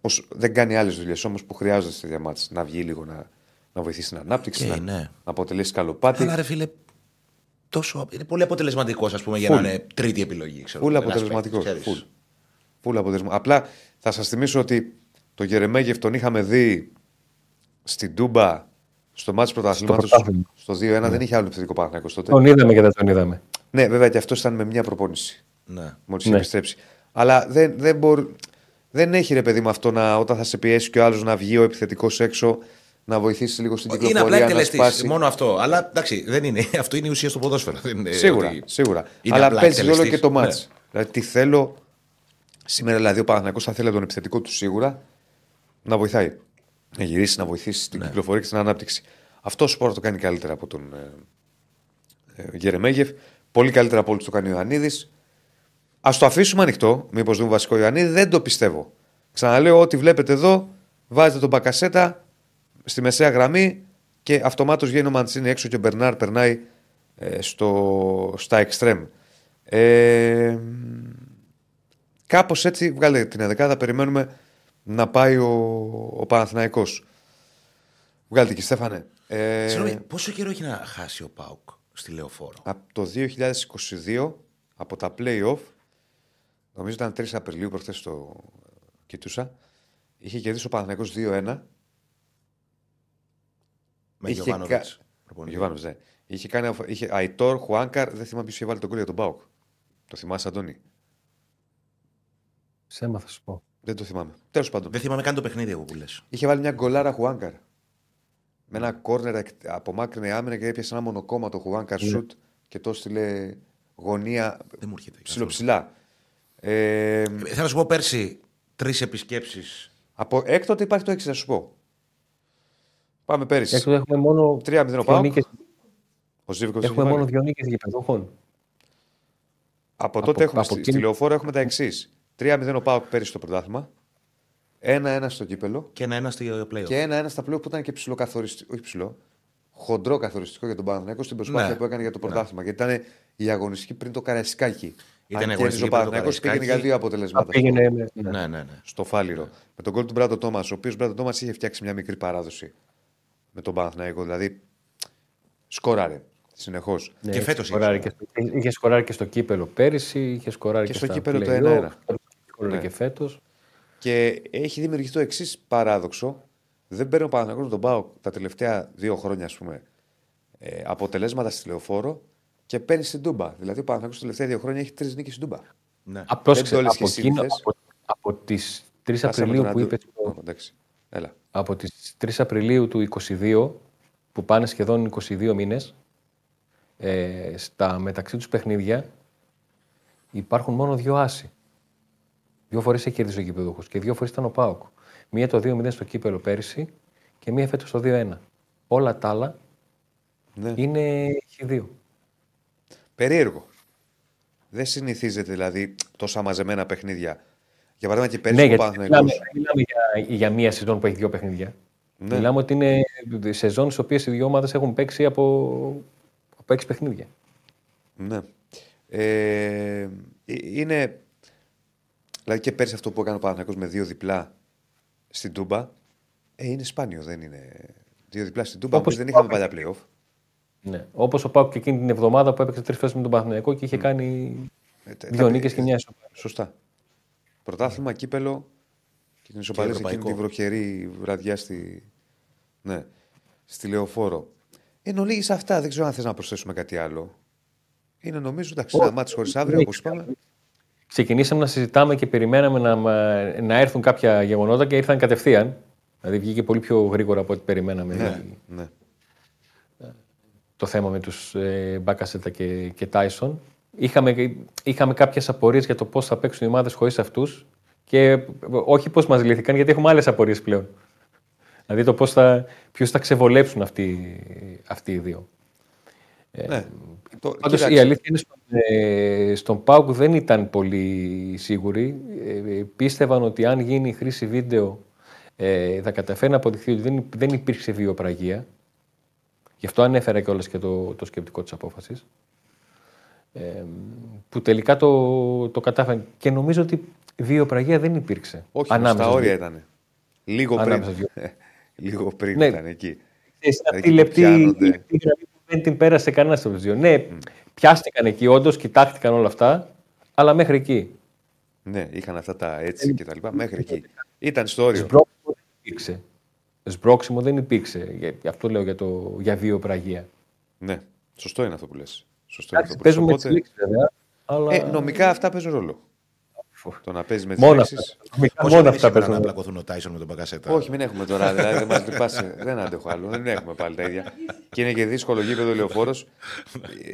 [0.00, 2.44] Ως, δεν κάνει άλλες δουλειές όμως που χρειάζονται στη διαμάτια.
[2.50, 3.30] Να βγει λίγο να,
[3.76, 4.92] να βοηθήσει την ανάπτυξη, Και να, ναι.
[4.92, 6.22] να αποτελέσει καλοπάτι.
[6.22, 6.66] Αλλά ρε φίλε,
[7.68, 9.60] τόσο, είναι πολύ αποτελεσματικός ας πούμε, για Φουλ.
[9.62, 10.62] να είναι τρίτη επιλογή.
[10.62, 11.64] Ξέρω, Φουλ ένας αποτελεσματικός.
[11.64, 11.98] παίκτης, ξέρεις.
[12.00, 12.08] Φουλ.
[12.80, 13.34] Φουλ αποτελεσμα...
[13.34, 13.66] Απλά
[13.98, 14.96] θα σας θυμίσω ότι
[15.34, 16.92] το Γερεμέγεφ τον είχαμε δει
[17.84, 18.66] στην Τούμπα
[19.12, 20.42] στο μάτι πρωταθλήματο πρωτάθλημα.
[20.54, 20.76] στο 2-1.
[21.10, 22.30] Δεν είχε άλλο επιθετικό Παναθηναϊκός τότε.
[22.30, 23.42] Τον είδαμε και δεν τον είδαμε.
[23.70, 25.44] Ναι, βέβαια και αυτός ήταν με μια προπόνηση.
[25.64, 25.94] Ναι.
[26.06, 26.36] Μόλις Ναι.
[26.36, 26.76] επιστρέψει.
[27.12, 28.34] Αλλά δεν, δεν, μπορεί,
[28.90, 31.36] δεν έχει ρε παιδί με αυτό να, όταν θα σε πιέσει και ο άλλος να
[31.36, 32.58] βγει ο επιθετικός έξω,
[33.04, 34.78] να βοηθήσεις λίγο στην Είναι απλά κυκλοφορία, να εκτελεστής.
[34.80, 35.06] σπάσει.
[35.06, 35.56] Μόνο αυτό.
[35.56, 36.66] Αλλά εντάξει, δεν είναι.
[36.80, 37.78] Αυτό είναι η ουσία στο ποδόσφαιρο.
[37.82, 39.04] Δεν είναι Σίγουρα, ότι σίγουρα.
[39.22, 40.14] είναι Αλλά απλά παίζει όλο εκτελεστής.
[40.20, 40.68] και το μάτς.
[40.70, 40.74] Ναι.
[40.90, 41.76] Δηλαδή, τι θέλω.
[42.66, 45.02] Σήμερα δηλαδή ο Παναθηναϊκός θα θέλει τον επιθετικό του σίγουρα
[45.82, 46.36] να βοηθάει.
[46.98, 48.06] Να γυρίσει, να βοηθήσει στην Ναι.
[48.06, 49.02] κυκλοφορία και στην ανάπτυξη.
[49.40, 50.82] Αυτό ο σπόρο το κάνει καλύτερα από τον
[52.36, 53.10] ε, ε, Γερεμέγεφ.
[53.52, 55.10] Πολύ καλύτερα από όλους το κάνει ο Ιωαννίδης.
[56.00, 57.08] Α το αφήσουμε ανοιχτό.
[57.10, 58.08] Μήπως δούμε βασικό Ιωαννίδη.
[58.12, 58.92] Δεν το πιστεύω.
[59.32, 60.68] Ξαναλέω, ό,τι βλέπετε εδώ,
[61.08, 62.23] βάζετε τον Μπακασέτα
[62.84, 63.84] στη μεσαία γραμμή
[64.22, 66.60] και αυτομάτως βγαίνει ο Μαντσίνη έξω και ο Μπερνάρ περνάει
[67.16, 69.04] ε, στο, στα εξτρέμ.
[69.64, 70.58] Ε,
[72.26, 74.38] κάπως έτσι βγάλε την εδεκάδα, περιμένουμε
[74.82, 75.50] να πάει ο,
[76.16, 77.04] ο Παναθηναϊκός.
[78.28, 79.06] Βγάλτε και Στέφανε.
[79.26, 83.10] Ε, Συγγνώμη, πόσο καιρό έχει να χάσει ο Πάουκ στη Λεωφόρο; από το
[84.06, 84.32] 2022,
[84.76, 85.58] από τα play-off,
[86.74, 88.36] νομίζω ήταν 3 Απριλίου, προχθές το
[89.06, 89.52] κοιτούσα,
[90.18, 91.58] είχε κερδίσει ο Παναθηναϊκός 2-1.
[94.24, 95.00] Με είχε Γιωβάνοβιτς.
[95.36, 95.96] κα- Γιωβάνοβιτς, ναι.
[96.26, 99.40] Είχε κάνει είχε Αϊτόρ, Χουάνκαρ, δεν θυμάμαι ποιος είχε βάλει τον κόλλο για τον Μπάουκ.
[100.08, 100.76] Το θυμάσαι, Αντώνη;
[102.86, 103.62] Σε έμαθα, σου πω.
[103.80, 104.32] Δεν το θυμάμαι.
[104.50, 104.92] Τέλος πάντων.
[104.92, 106.24] Δεν θυμάμαι καν το παιχνίδι εγώ που λες.
[106.28, 107.52] Είχε βάλει μια γκολάρα Χουάνκαρ.
[108.66, 112.30] Με ένα κόρνερ εκ- απομάκρυνε άμυνα και έπιασε ένα μονοκόμμα το Χουάνκαρ σουτ
[112.68, 113.54] και το έστειλε
[113.94, 115.18] γωνία Δεν μου έρχεται.
[115.22, 115.92] ψιλοψηλά.
[116.56, 118.40] Ε, Ε, Θέλω να σου πω πέρσι
[118.76, 119.92] τρεις επισκέψεις.
[120.14, 121.76] από έκτοτε υπάρχει το έξι, να σου πω.
[123.24, 123.76] Πάμε πέρυσι.
[123.76, 125.22] Έκτοτε έχουμε μόνο 3-0 ο δύο Πάοκ.
[125.22, 125.44] νίκες,
[126.44, 127.30] Ο Ζήβικος έχουμε είχε μόνο βάλει.
[127.36, 128.30] δύο νίκες γηπεδούχων.
[129.96, 132.10] Από από- τότε έχουμε από στη, εκείνη- στη λεωφόρο έχουμε τα εξής.
[132.36, 133.90] 3-0 ο Πάοκ πέρυσι στο πρωτάθλημα.
[134.80, 135.90] 1-1 στο κύπελο.
[135.92, 136.84] Και ένα-ένα στο playoff.
[136.84, 138.70] Και ένα-ένα στα πλέον που ήταν και ψηλό καθοριστικό.
[138.72, 139.16] Όχι ψηλό.
[139.70, 141.74] Χοντρό καθοριστικό για τον Παναθηναϊκό στην προσπάθεια Ναι.
[141.76, 142.62] που έκανε για το πρωτάθλημα.
[142.62, 143.02] Γιατί ήταν
[143.36, 144.94] η αγωνιστική πριν το Καραϊσκάκι.
[145.26, 146.86] Ήταν Αν η κέρδιζε αγωνιστική ο πριν το Παναθηναϊκός πήγαινε για Καραϊσκάκι.
[146.86, 147.46] δύο αποτελέσματα.
[147.46, 148.80] Πήγαινε με- Ναι, ναι, ναι.
[148.84, 149.48] Στο Φάληρο.
[149.76, 152.72] Με τον κόλ του Μπράντο Τόμας, ο οποίος Μπράντο Τόμας είχε φτιάξει μια μικρή παράδοση
[153.54, 154.22] με τον Παναθηναϊκό.
[154.22, 154.60] Δηλαδή
[155.68, 156.22] σκόραρε
[156.54, 157.14] συνεχώς.
[157.20, 158.08] Ναι, Και είχε φέτος σκοράρει είχε.
[158.08, 161.38] και στο- Είχε σκοράρει και στο κύπελο πέρυσι, είχε σκοράρει Και και, στο στα κύπελο
[161.38, 161.90] το play-off, 1-1.
[162.46, 162.80] Σκόραρε Ναι.
[162.82, 163.40] και φέτος.
[163.98, 166.42] Και έχει δημιουργηθεί το εξής παράδοξο.
[166.88, 169.82] Δεν παίρνει ο Παναθηναϊκός με τον Πάο τα τελευταία δύο χρόνια, ας πούμε,
[170.58, 172.22] ε, αποτελέσματα στη λεωφόρο
[172.66, 173.54] και παίρνει στην Τούμπα.
[173.58, 175.62] Δηλαδή ο Παναθηναϊκός τα τελευταία δύο χρόνια έχει τρεις νίκες στην Τούμπα.
[176.02, 176.24] ναι.
[176.26, 177.60] Απλώς Δεν το λες και από, εσύ εκείνο- τι θες.
[177.60, 180.06] από, από τις 3 Χάσαμε Απριλίου τον που Αντου- είπες.
[180.14, 180.74] Ω, εντάξει.
[181.08, 181.34] Έλα.
[181.56, 183.70] Από τις 3 Απριλίου του 22,
[184.32, 185.94] που πάνε σχεδόν 22 μήνες,
[186.98, 189.04] ε, στα μεταξύ τους παιχνίδια
[190.30, 191.50] υπάρχουν μόνο δύο άσοι.
[192.68, 194.82] Δύο φορές έχει κερδίσει ο κυπεδούχος και δύο φορές ήταν ο ΠΑΟΚ.
[195.30, 196.88] Μία το 2-0 στο κύπελο πέρυσι
[197.38, 198.40] και μία φέτος το 2-1.
[198.88, 199.58] Όλα τα άλλα
[200.54, 200.72] Ναι.
[200.76, 201.26] είναι
[201.58, 201.84] χ2.
[203.14, 203.66] Περίεργο.
[204.70, 207.44] Δεν συνηθίζεται δηλαδή τόσα μαζεμένα παιχνίδια.
[208.04, 209.20] Για παράδειγμα και πέρυσι Ναι, ο γιατί Παναθηναϊκός.
[209.20, 209.82] μιλάμε, δεν μιλάμε
[210.26, 211.74] για, για μία σεζόν που έχει δύο παιχνίδια.
[212.18, 212.34] Ναι.
[212.36, 213.00] Μιλάμε ότι είναι
[213.50, 216.02] σεζόν στις οποίες οι δύο ομάδες έχουν παίξει από,
[216.56, 217.26] από έξι παιχνίδια.
[218.16, 218.40] Ναι.
[219.08, 220.08] Ε, ε,
[220.62, 221.18] είναι.
[222.44, 224.52] Δηλαδή και πέρσι αυτό που έκανε ο Παναθηναϊκός με δύο διπλά
[225.30, 225.88] στην Τούμπα.
[226.56, 227.70] Ε, είναι σπάνιο, δεν είναι.
[228.30, 229.96] Δύο διπλά στην Τούμπα, Όπως όπως δεν είχαμε το παλιά playoff.
[230.80, 231.06] Ναι.
[231.12, 233.84] Όπως ο Πάουκ και εκείνη την εβδομάδα που έπαιξε τρεις φορέ με τον Παναθηναϊκό και
[233.84, 234.56] είχε κάνει
[235.04, 236.28] Ε, τα- δύο τα- νίκες και μια ισοπαλία.
[236.32, 236.72] Σωστά.
[237.64, 238.70] Πρωτάθλημα, κύπελο
[239.42, 240.36] και την ισοπαλία σε εκείνη ευρωπαϊκό.
[240.40, 242.02] τη βροχερή βραδιά στη,
[242.82, 243.04] ναι,
[243.64, 244.52] στη Λεωφόρο.
[245.02, 247.38] Εν ολίγης αυτά, δεν ξέρω αν θες να προσθέσουμε κάτι άλλο.
[248.18, 250.26] Είναι νομίζω, εντάξει, ένα μάτι χωρίς αύριο, Ναι, όπως είπαμε.
[251.06, 252.94] Ξεκινήσαμε να συζητάμε και περιμέναμε να,
[253.60, 255.76] να έρθουν κάποια γεγονότα και ήρθαν κατευθείαν.
[256.20, 258.88] Δηλαδή βγήκε πολύ πιο γρήγορα από ό,τι περιμέναμε Ναι, ναι.
[260.76, 263.60] το θέμα με τους ε, Μπάκασετα και, και Τάισον.
[263.96, 267.66] Είχαμε, είχαμε κάποιες απορίες για το πώς θα παίξουν οι ομάδες χωρίς αυτούς
[268.04, 268.46] και ε,
[268.84, 270.88] όχι πώς μας λύθηκαν γιατί έχουμε άλλες απορίες πλέον.
[271.86, 274.40] Δηλαδή το πώς θα, ποιους θα ξεβολέψουν αυτοί,
[274.86, 275.48] αυτοί οι δύο.
[276.66, 276.84] ναι.
[277.38, 282.20] Το, Πάντως κοίταξε, η αλήθεια είναι στον, ε, στον ΠΑΟΚ δεν ήταν πολύ σίγουροι.
[282.44, 285.04] Ε, ε, πίστευαν ότι αν γίνει η χρήση βίντεο
[285.56, 288.66] ε, θα καταφέρει να αποδειχθεί ότι δεν, δεν υπήρξε βιοπραγία.
[289.78, 292.24] Γι' αυτό ανέφερα κιόλας και το, το σκεπτικό της απόφασης.
[293.56, 293.82] Ε,
[294.48, 296.26] που τελικά το, το κατάφεραν.
[296.38, 297.04] Και νομίζω ότι
[297.36, 298.64] βιοπραγία δεν υπήρξε.
[298.72, 299.66] όχι, ανάμεσα στα στους όρια δύο.
[299.66, 299.82] ήταν.
[300.44, 301.28] Λίγο Ανάμεσα πριν.
[301.30, 301.50] στους
[301.96, 302.66] Λίγο πριν Ναι.
[302.66, 303.16] ήταν εκεί.
[303.58, 304.86] Ξέρεις, Εκεί αυτή η που λεπτή, πιάνονται.
[304.86, 306.94] η λεπτή γραμμή που δεν την πέρασε κανένας από τους δύο.
[306.94, 307.26] Ναι,
[307.74, 309.90] πιάστηκαν εκεί, όντως, κοιτάχτηκαν όλα αυτά,
[310.34, 311.10] αλλά μέχρι εκεί.
[311.82, 313.52] Ναι, είχαν αυτά τα έτσι και τα λοιπά.
[313.54, 314.02] Μέχρι εκεί.
[314.38, 315.00] Ήταν στο όριο.
[315.00, 316.20] Σμπρόξιμο δεν υπήρξε.
[316.84, 318.14] Σμπρόξιμο δεν υπήρξε.
[318.18, 320.26] Για- Γι' αυτό λέω για, το, για βιοπραγία.
[320.78, 321.00] Ναι,
[321.36, 322.26] σωστό είναι αυτό που λες.
[322.54, 323.14] Σωστό είναι Εντάξει, αυτό που λες.
[323.14, 324.10] παίζουμε με τι Οπότε, λήξει βέβαια.
[324.44, 324.74] Αλλά...
[324.74, 325.98] ε, νομικά αυτά παίζουν ρόλο.
[327.04, 327.98] Το να παίζεις με τις μόνο λέξεις.
[327.98, 328.16] αυτά.
[328.34, 329.42] Νομικά Πόσο Μόνο δεν αυτά σήμερα να παίζουν.
[329.42, 330.72] πλακωθούν ο Τάισον με τον Μπακασέτα.
[330.72, 331.54] Όχι, μην έχουμε τώρα.
[331.54, 332.54] Δηλαδή δεν μας λυπάσαι.
[332.58, 333.28] δεν αντέχω άλλο.
[333.28, 334.32] Δεν έχουμε πάλι τα ίδια.
[334.70, 336.26] Και είναι και δύσκολο γήπεδο λεωφόρος.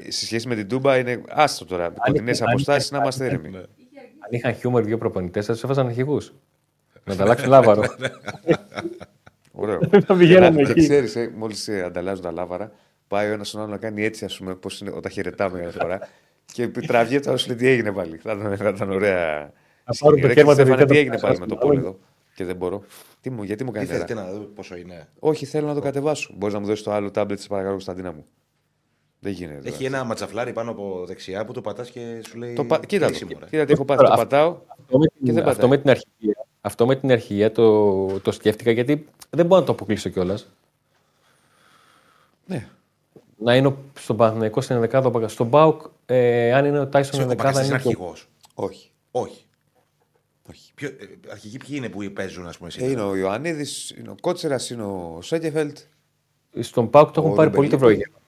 [0.09, 1.91] Σε σχέση με την Τούμπα είναι άστο τώρα.
[1.91, 3.57] Με κοντινές αν- αποστάσεις να αν- είμαστε αν- ήρεμοι.
[3.57, 3.65] Αν
[4.31, 6.33] είχαν χιούμορ δύο προπονητές, θα τους έβαζαν αρχηγούς.
[7.05, 7.83] να τα αλλάξουν λάβαρο.
[9.53, 9.81] Ωραίο.
[10.07, 10.81] Θα πηγαίναμε Και εκεί.
[10.81, 12.73] ξέρεις, μόλις ανταλλάζουν τα λάβαρα,
[13.11, 15.71] πάει ο ένας τον άλλο να κάνει έτσι, ας πούμε, πώς είναι όταν χαιρετάμε μια
[15.71, 16.09] φορά.
[16.53, 18.17] Και τραβιέται, σου λέει τι έγινε πάλι.
[18.17, 19.53] Θα ήταν, θα ήταν ωραία.
[19.99, 21.71] πάρουν το Ρε, κέρμα Στέφανε, τελικά, τι το έγινε πάλι με το πιάσουν.
[21.71, 21.99] πόλ εδώ.
[22.35, 22.83] Και δεν μπορώ.
[23.21, 24.23] Τι μου, γιατί μου Τι κάνει θέλετε ένα.
[24.23, 26.35] να δω πόσο είναι; Όχι, θέλω να το κατεβάσω.
[26.37, 28.27] Μπορείς να μου δώσεις το άλλο τάμπλετ, σε παρακαλώ, Κωνσταντίνα μου.
[29.21, 29.69] Δεν γίνεται.
[29.69, 32.55] Έχει ένα ματσαφλάρι πάνω από δεξιά που το πατάς και σου λέει.
[32.55, 32.81] Το πα...
[32.87, 33.11] Κοίτα το.
[33.11, 33.47] κλείσιμο, ρε.
[33.47, 34.01] Κοίτα τι έχω πάθει.
[34.03, 34.57] Τώρα, Το πατάω.
[34.79, 35.69] Αυτό με, Και την, δεν αυτό πατάει.
[35.71, 39.73] με την αρχηγία, αυτό με την αρχηγία το, το σκέφτηκα γιατί δεν μπορώ να το
[39.73, 40.49] αποκλείσω κιόλας.
[42.47, 42.69] Ναι.
[43.43, 46.87] Να είναι ο- στον Παναθηναϊκό στην ενδεκάδα ο Μπακα- Στον Μπάουκ, ε, αν είναι ο
[46.89, 48.29] Τάισον Ξέρω, Ο ενδεκάδα, Μπακασέτα είναι είναι και ο- αρχηγός.
[48.55, 48.91] Όχι.
[49.11, 49.45] Όχι.
[50.49, 50.73] Όχι.
[50.75, 52.93] Ποιο, ε, αρχηγοί ποιοι είναι που παίζουν, ας πούμε, Ε, σήμερα.
[52.93, 55.79] είναι ο Ιωαννίδης, είναι ο Κότσερας, είναι ο Σέκεφελτ.
[56.61, 57.79] Στον Πάουκ το έχουν Ο πάρει Ρούμπεν πολύ την Λίπερ.
[57.79, 58.25] προηγούμενη.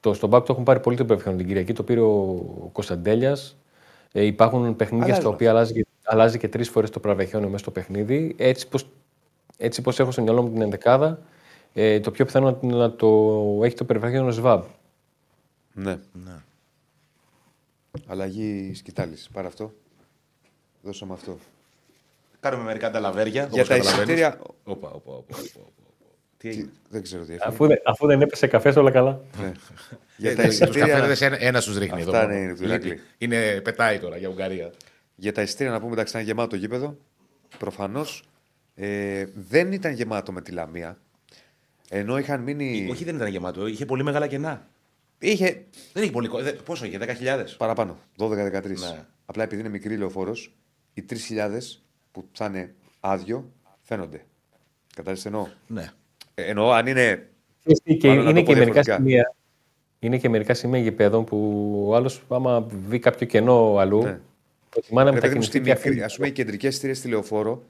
[0.00, 1.72] Το, στον Πάουκ το έχουν πάρει πολύ την προηγούμενη την Κυριακή.
[1.72, 3.56] Το πήρε ο Κωνσταντέλιας.
[4.12, 5.32] Ε, υπάρχουν παιχνίδια στα Αλλάζουν.
[5.34, 8.34] οποία αλλάζει, αλλάζει και τρεις φορές το πραβεχιόνιο μέσα στο παιχνίδι.
[8.38, 8.86] Έτσι πως,
[9.56, 11.22] έτσι πως έχω στο μυαλό μου την ενδεκάδα,
[11.72, 13.08] ε, το πιο πιθανό είναι να το
[13.64, 14.62] έχει το πραβεχιόνιο Σβάμπ.
[15.74, 15.98] Ναι.
[18.06, 19.28] Αλλαγή σκητάλης.
[19.32, 19.74] Πάρε αυτό.
[20.82, 21.38] Δώσαμε αυτό.
[22.40, 23.32] Κάνουμε μερικά ταλαβέρια.
[23.32, 23.92] Για όπως τα καταλαβαίνεις.
[23.98, 24.38] εισιτήρια.
[24.64, 25.70] Όπα, όπα, όπα, όπα, όπα.
[26.36, 27.48] Τι έγινε; Δεν ξέρω τι έφυγε.
[27.48, 29.20] Αφού, δεν- αφού δεν έπεσε καφές, όλα καλά.
[29.40, 29.52] Ναι.
[30.16, 30.86] Για τα Ε, τους εισιτήρια.
[30.86, 32.32] καφέδες ένα, ένας τους ρίχνει Αυτά εδώ.
[32.32, 33.00] είναι, είναι του Ηράκλη.
[33.18, 34.70] Είναι, πετάει τώρα για Ουγγαρία.
[35.16, 36.96] Για τα εισιτήρια να πούμε εντάξει, ήταν γεμάτο γήπεδο.
[37.58, 38.24] Προφανώς
[38.74, 40.98] ε, δεν ήταν γεμάτο με τη Λαμία.
[41.94, 42.88] Ενώ είχαν μείνει.
[42.90, 43.66] Όχι, δεν ήταν γεμάτο.
[43.66, 44.68] Είχε πολύ μεγάλα κενά.
[45.18, 46.28] Είχε Δεν είχε πολύ.
[46.28, 47.56] κο- δε- Πόσο είχε, 10.000.
[47.58, 47.98] παραπάνω.
[48.16, 48.80] 12-13.
[48.80, 49.04] Ναι.
[49.26, 50.52] Απλά επειδή είναι μικρή λεωφόρος,
[50.94, 53.50] οι 3.000 που θα είναι άδειο
[53.82, 54.24] φαίνονται.
[54.94, 55.46] Κατάλαβες εννοώ.
[55.66, 55.90] Ναι.
[56.34, 57.28] Ε, εννοώ αν είναι.
[57.84, 58.96] Και, και Μάλλον να είναι, το πω και μερικά διαφορετικά.
[58.96, 59.34] σημεία,
[59.98, 61.36] είναι και μερικά σημεία γηπέδων που
[61.88, 64.20] ο άλλος, άμα δει κάποιο κενό αλλού, Ναι.
[64.70, 66.02] προτιμά να Ρε παιδί μου, στη μετακινηθεί και μικρή, αφήνει.
[66.04, 67.62] ας πούμε, οι κεντρικές εισιτήρια στη λεωφόρο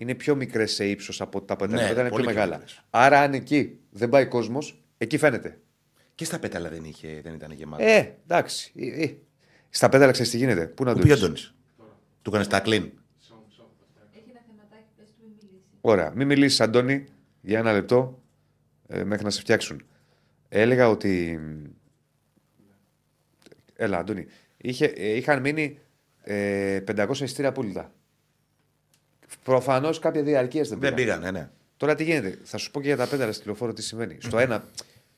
[0.00, 1.86] είναι πιο μικρές σε ύψος από τα πεντάλεπτα.
[1.86, 2.56] Ναι, είναι πιο πολύ πιο μεγάλα.
[2.56, 2.84] μικρές.
[2.90, 5.60] Άρα, αν εκεί δεν πάει κόσμος, εκεί φαίνεται.
[6.14, 7.82] Και στα πέταλα δεν, είχε, δεν ήταν γεμάτο.
[7.82, 8.72] Ε, εντάξει.
[8.76, 9.16] Ε, ε.
[9.70, 10.66] Στα πέταλα ξέρεις τι γίνεται.
[10.66, 11.54] Πού να Πού το πήγες ο έχεις; Αντώνης;
[12.22, 12.82] Του έκανες τα κλίν.
[12.82, 12.92] Έχει
[14.30, 15.66] ένα θεματάκι, πες του μην μιλήσεις.
[15.80, 16.12] Ωραία.
[16.14, 17.04] Μην μιλήσεις, Αντώνη,
[17.40, 18.22] για ένα λεπτό
[18.88, 19.86] ε, μέχρι να σε φτιάξουν.
[20.48, 21.40] Έλεγα ότι.
[23.74, 24.26] Έλα, Αντώνη.
[24.56, 25.78] Είχε, ε, είχαν μείνει
[26.22, 27.92] ε, 500 εισιτήρια απόλυτα.
[29.42, 31.18] Προφανώς κάποια διαρκείας δεν Δεν πήγαν.
[31.20, 31.50] πήγαν, ναι.
[31.76, 34.16] Τώρα τι γίνεται; Θα σου πω και για τα πέταλα στη λεωφόρο τι συμβαίνει.
[34.20, 34.64] Στο ένα,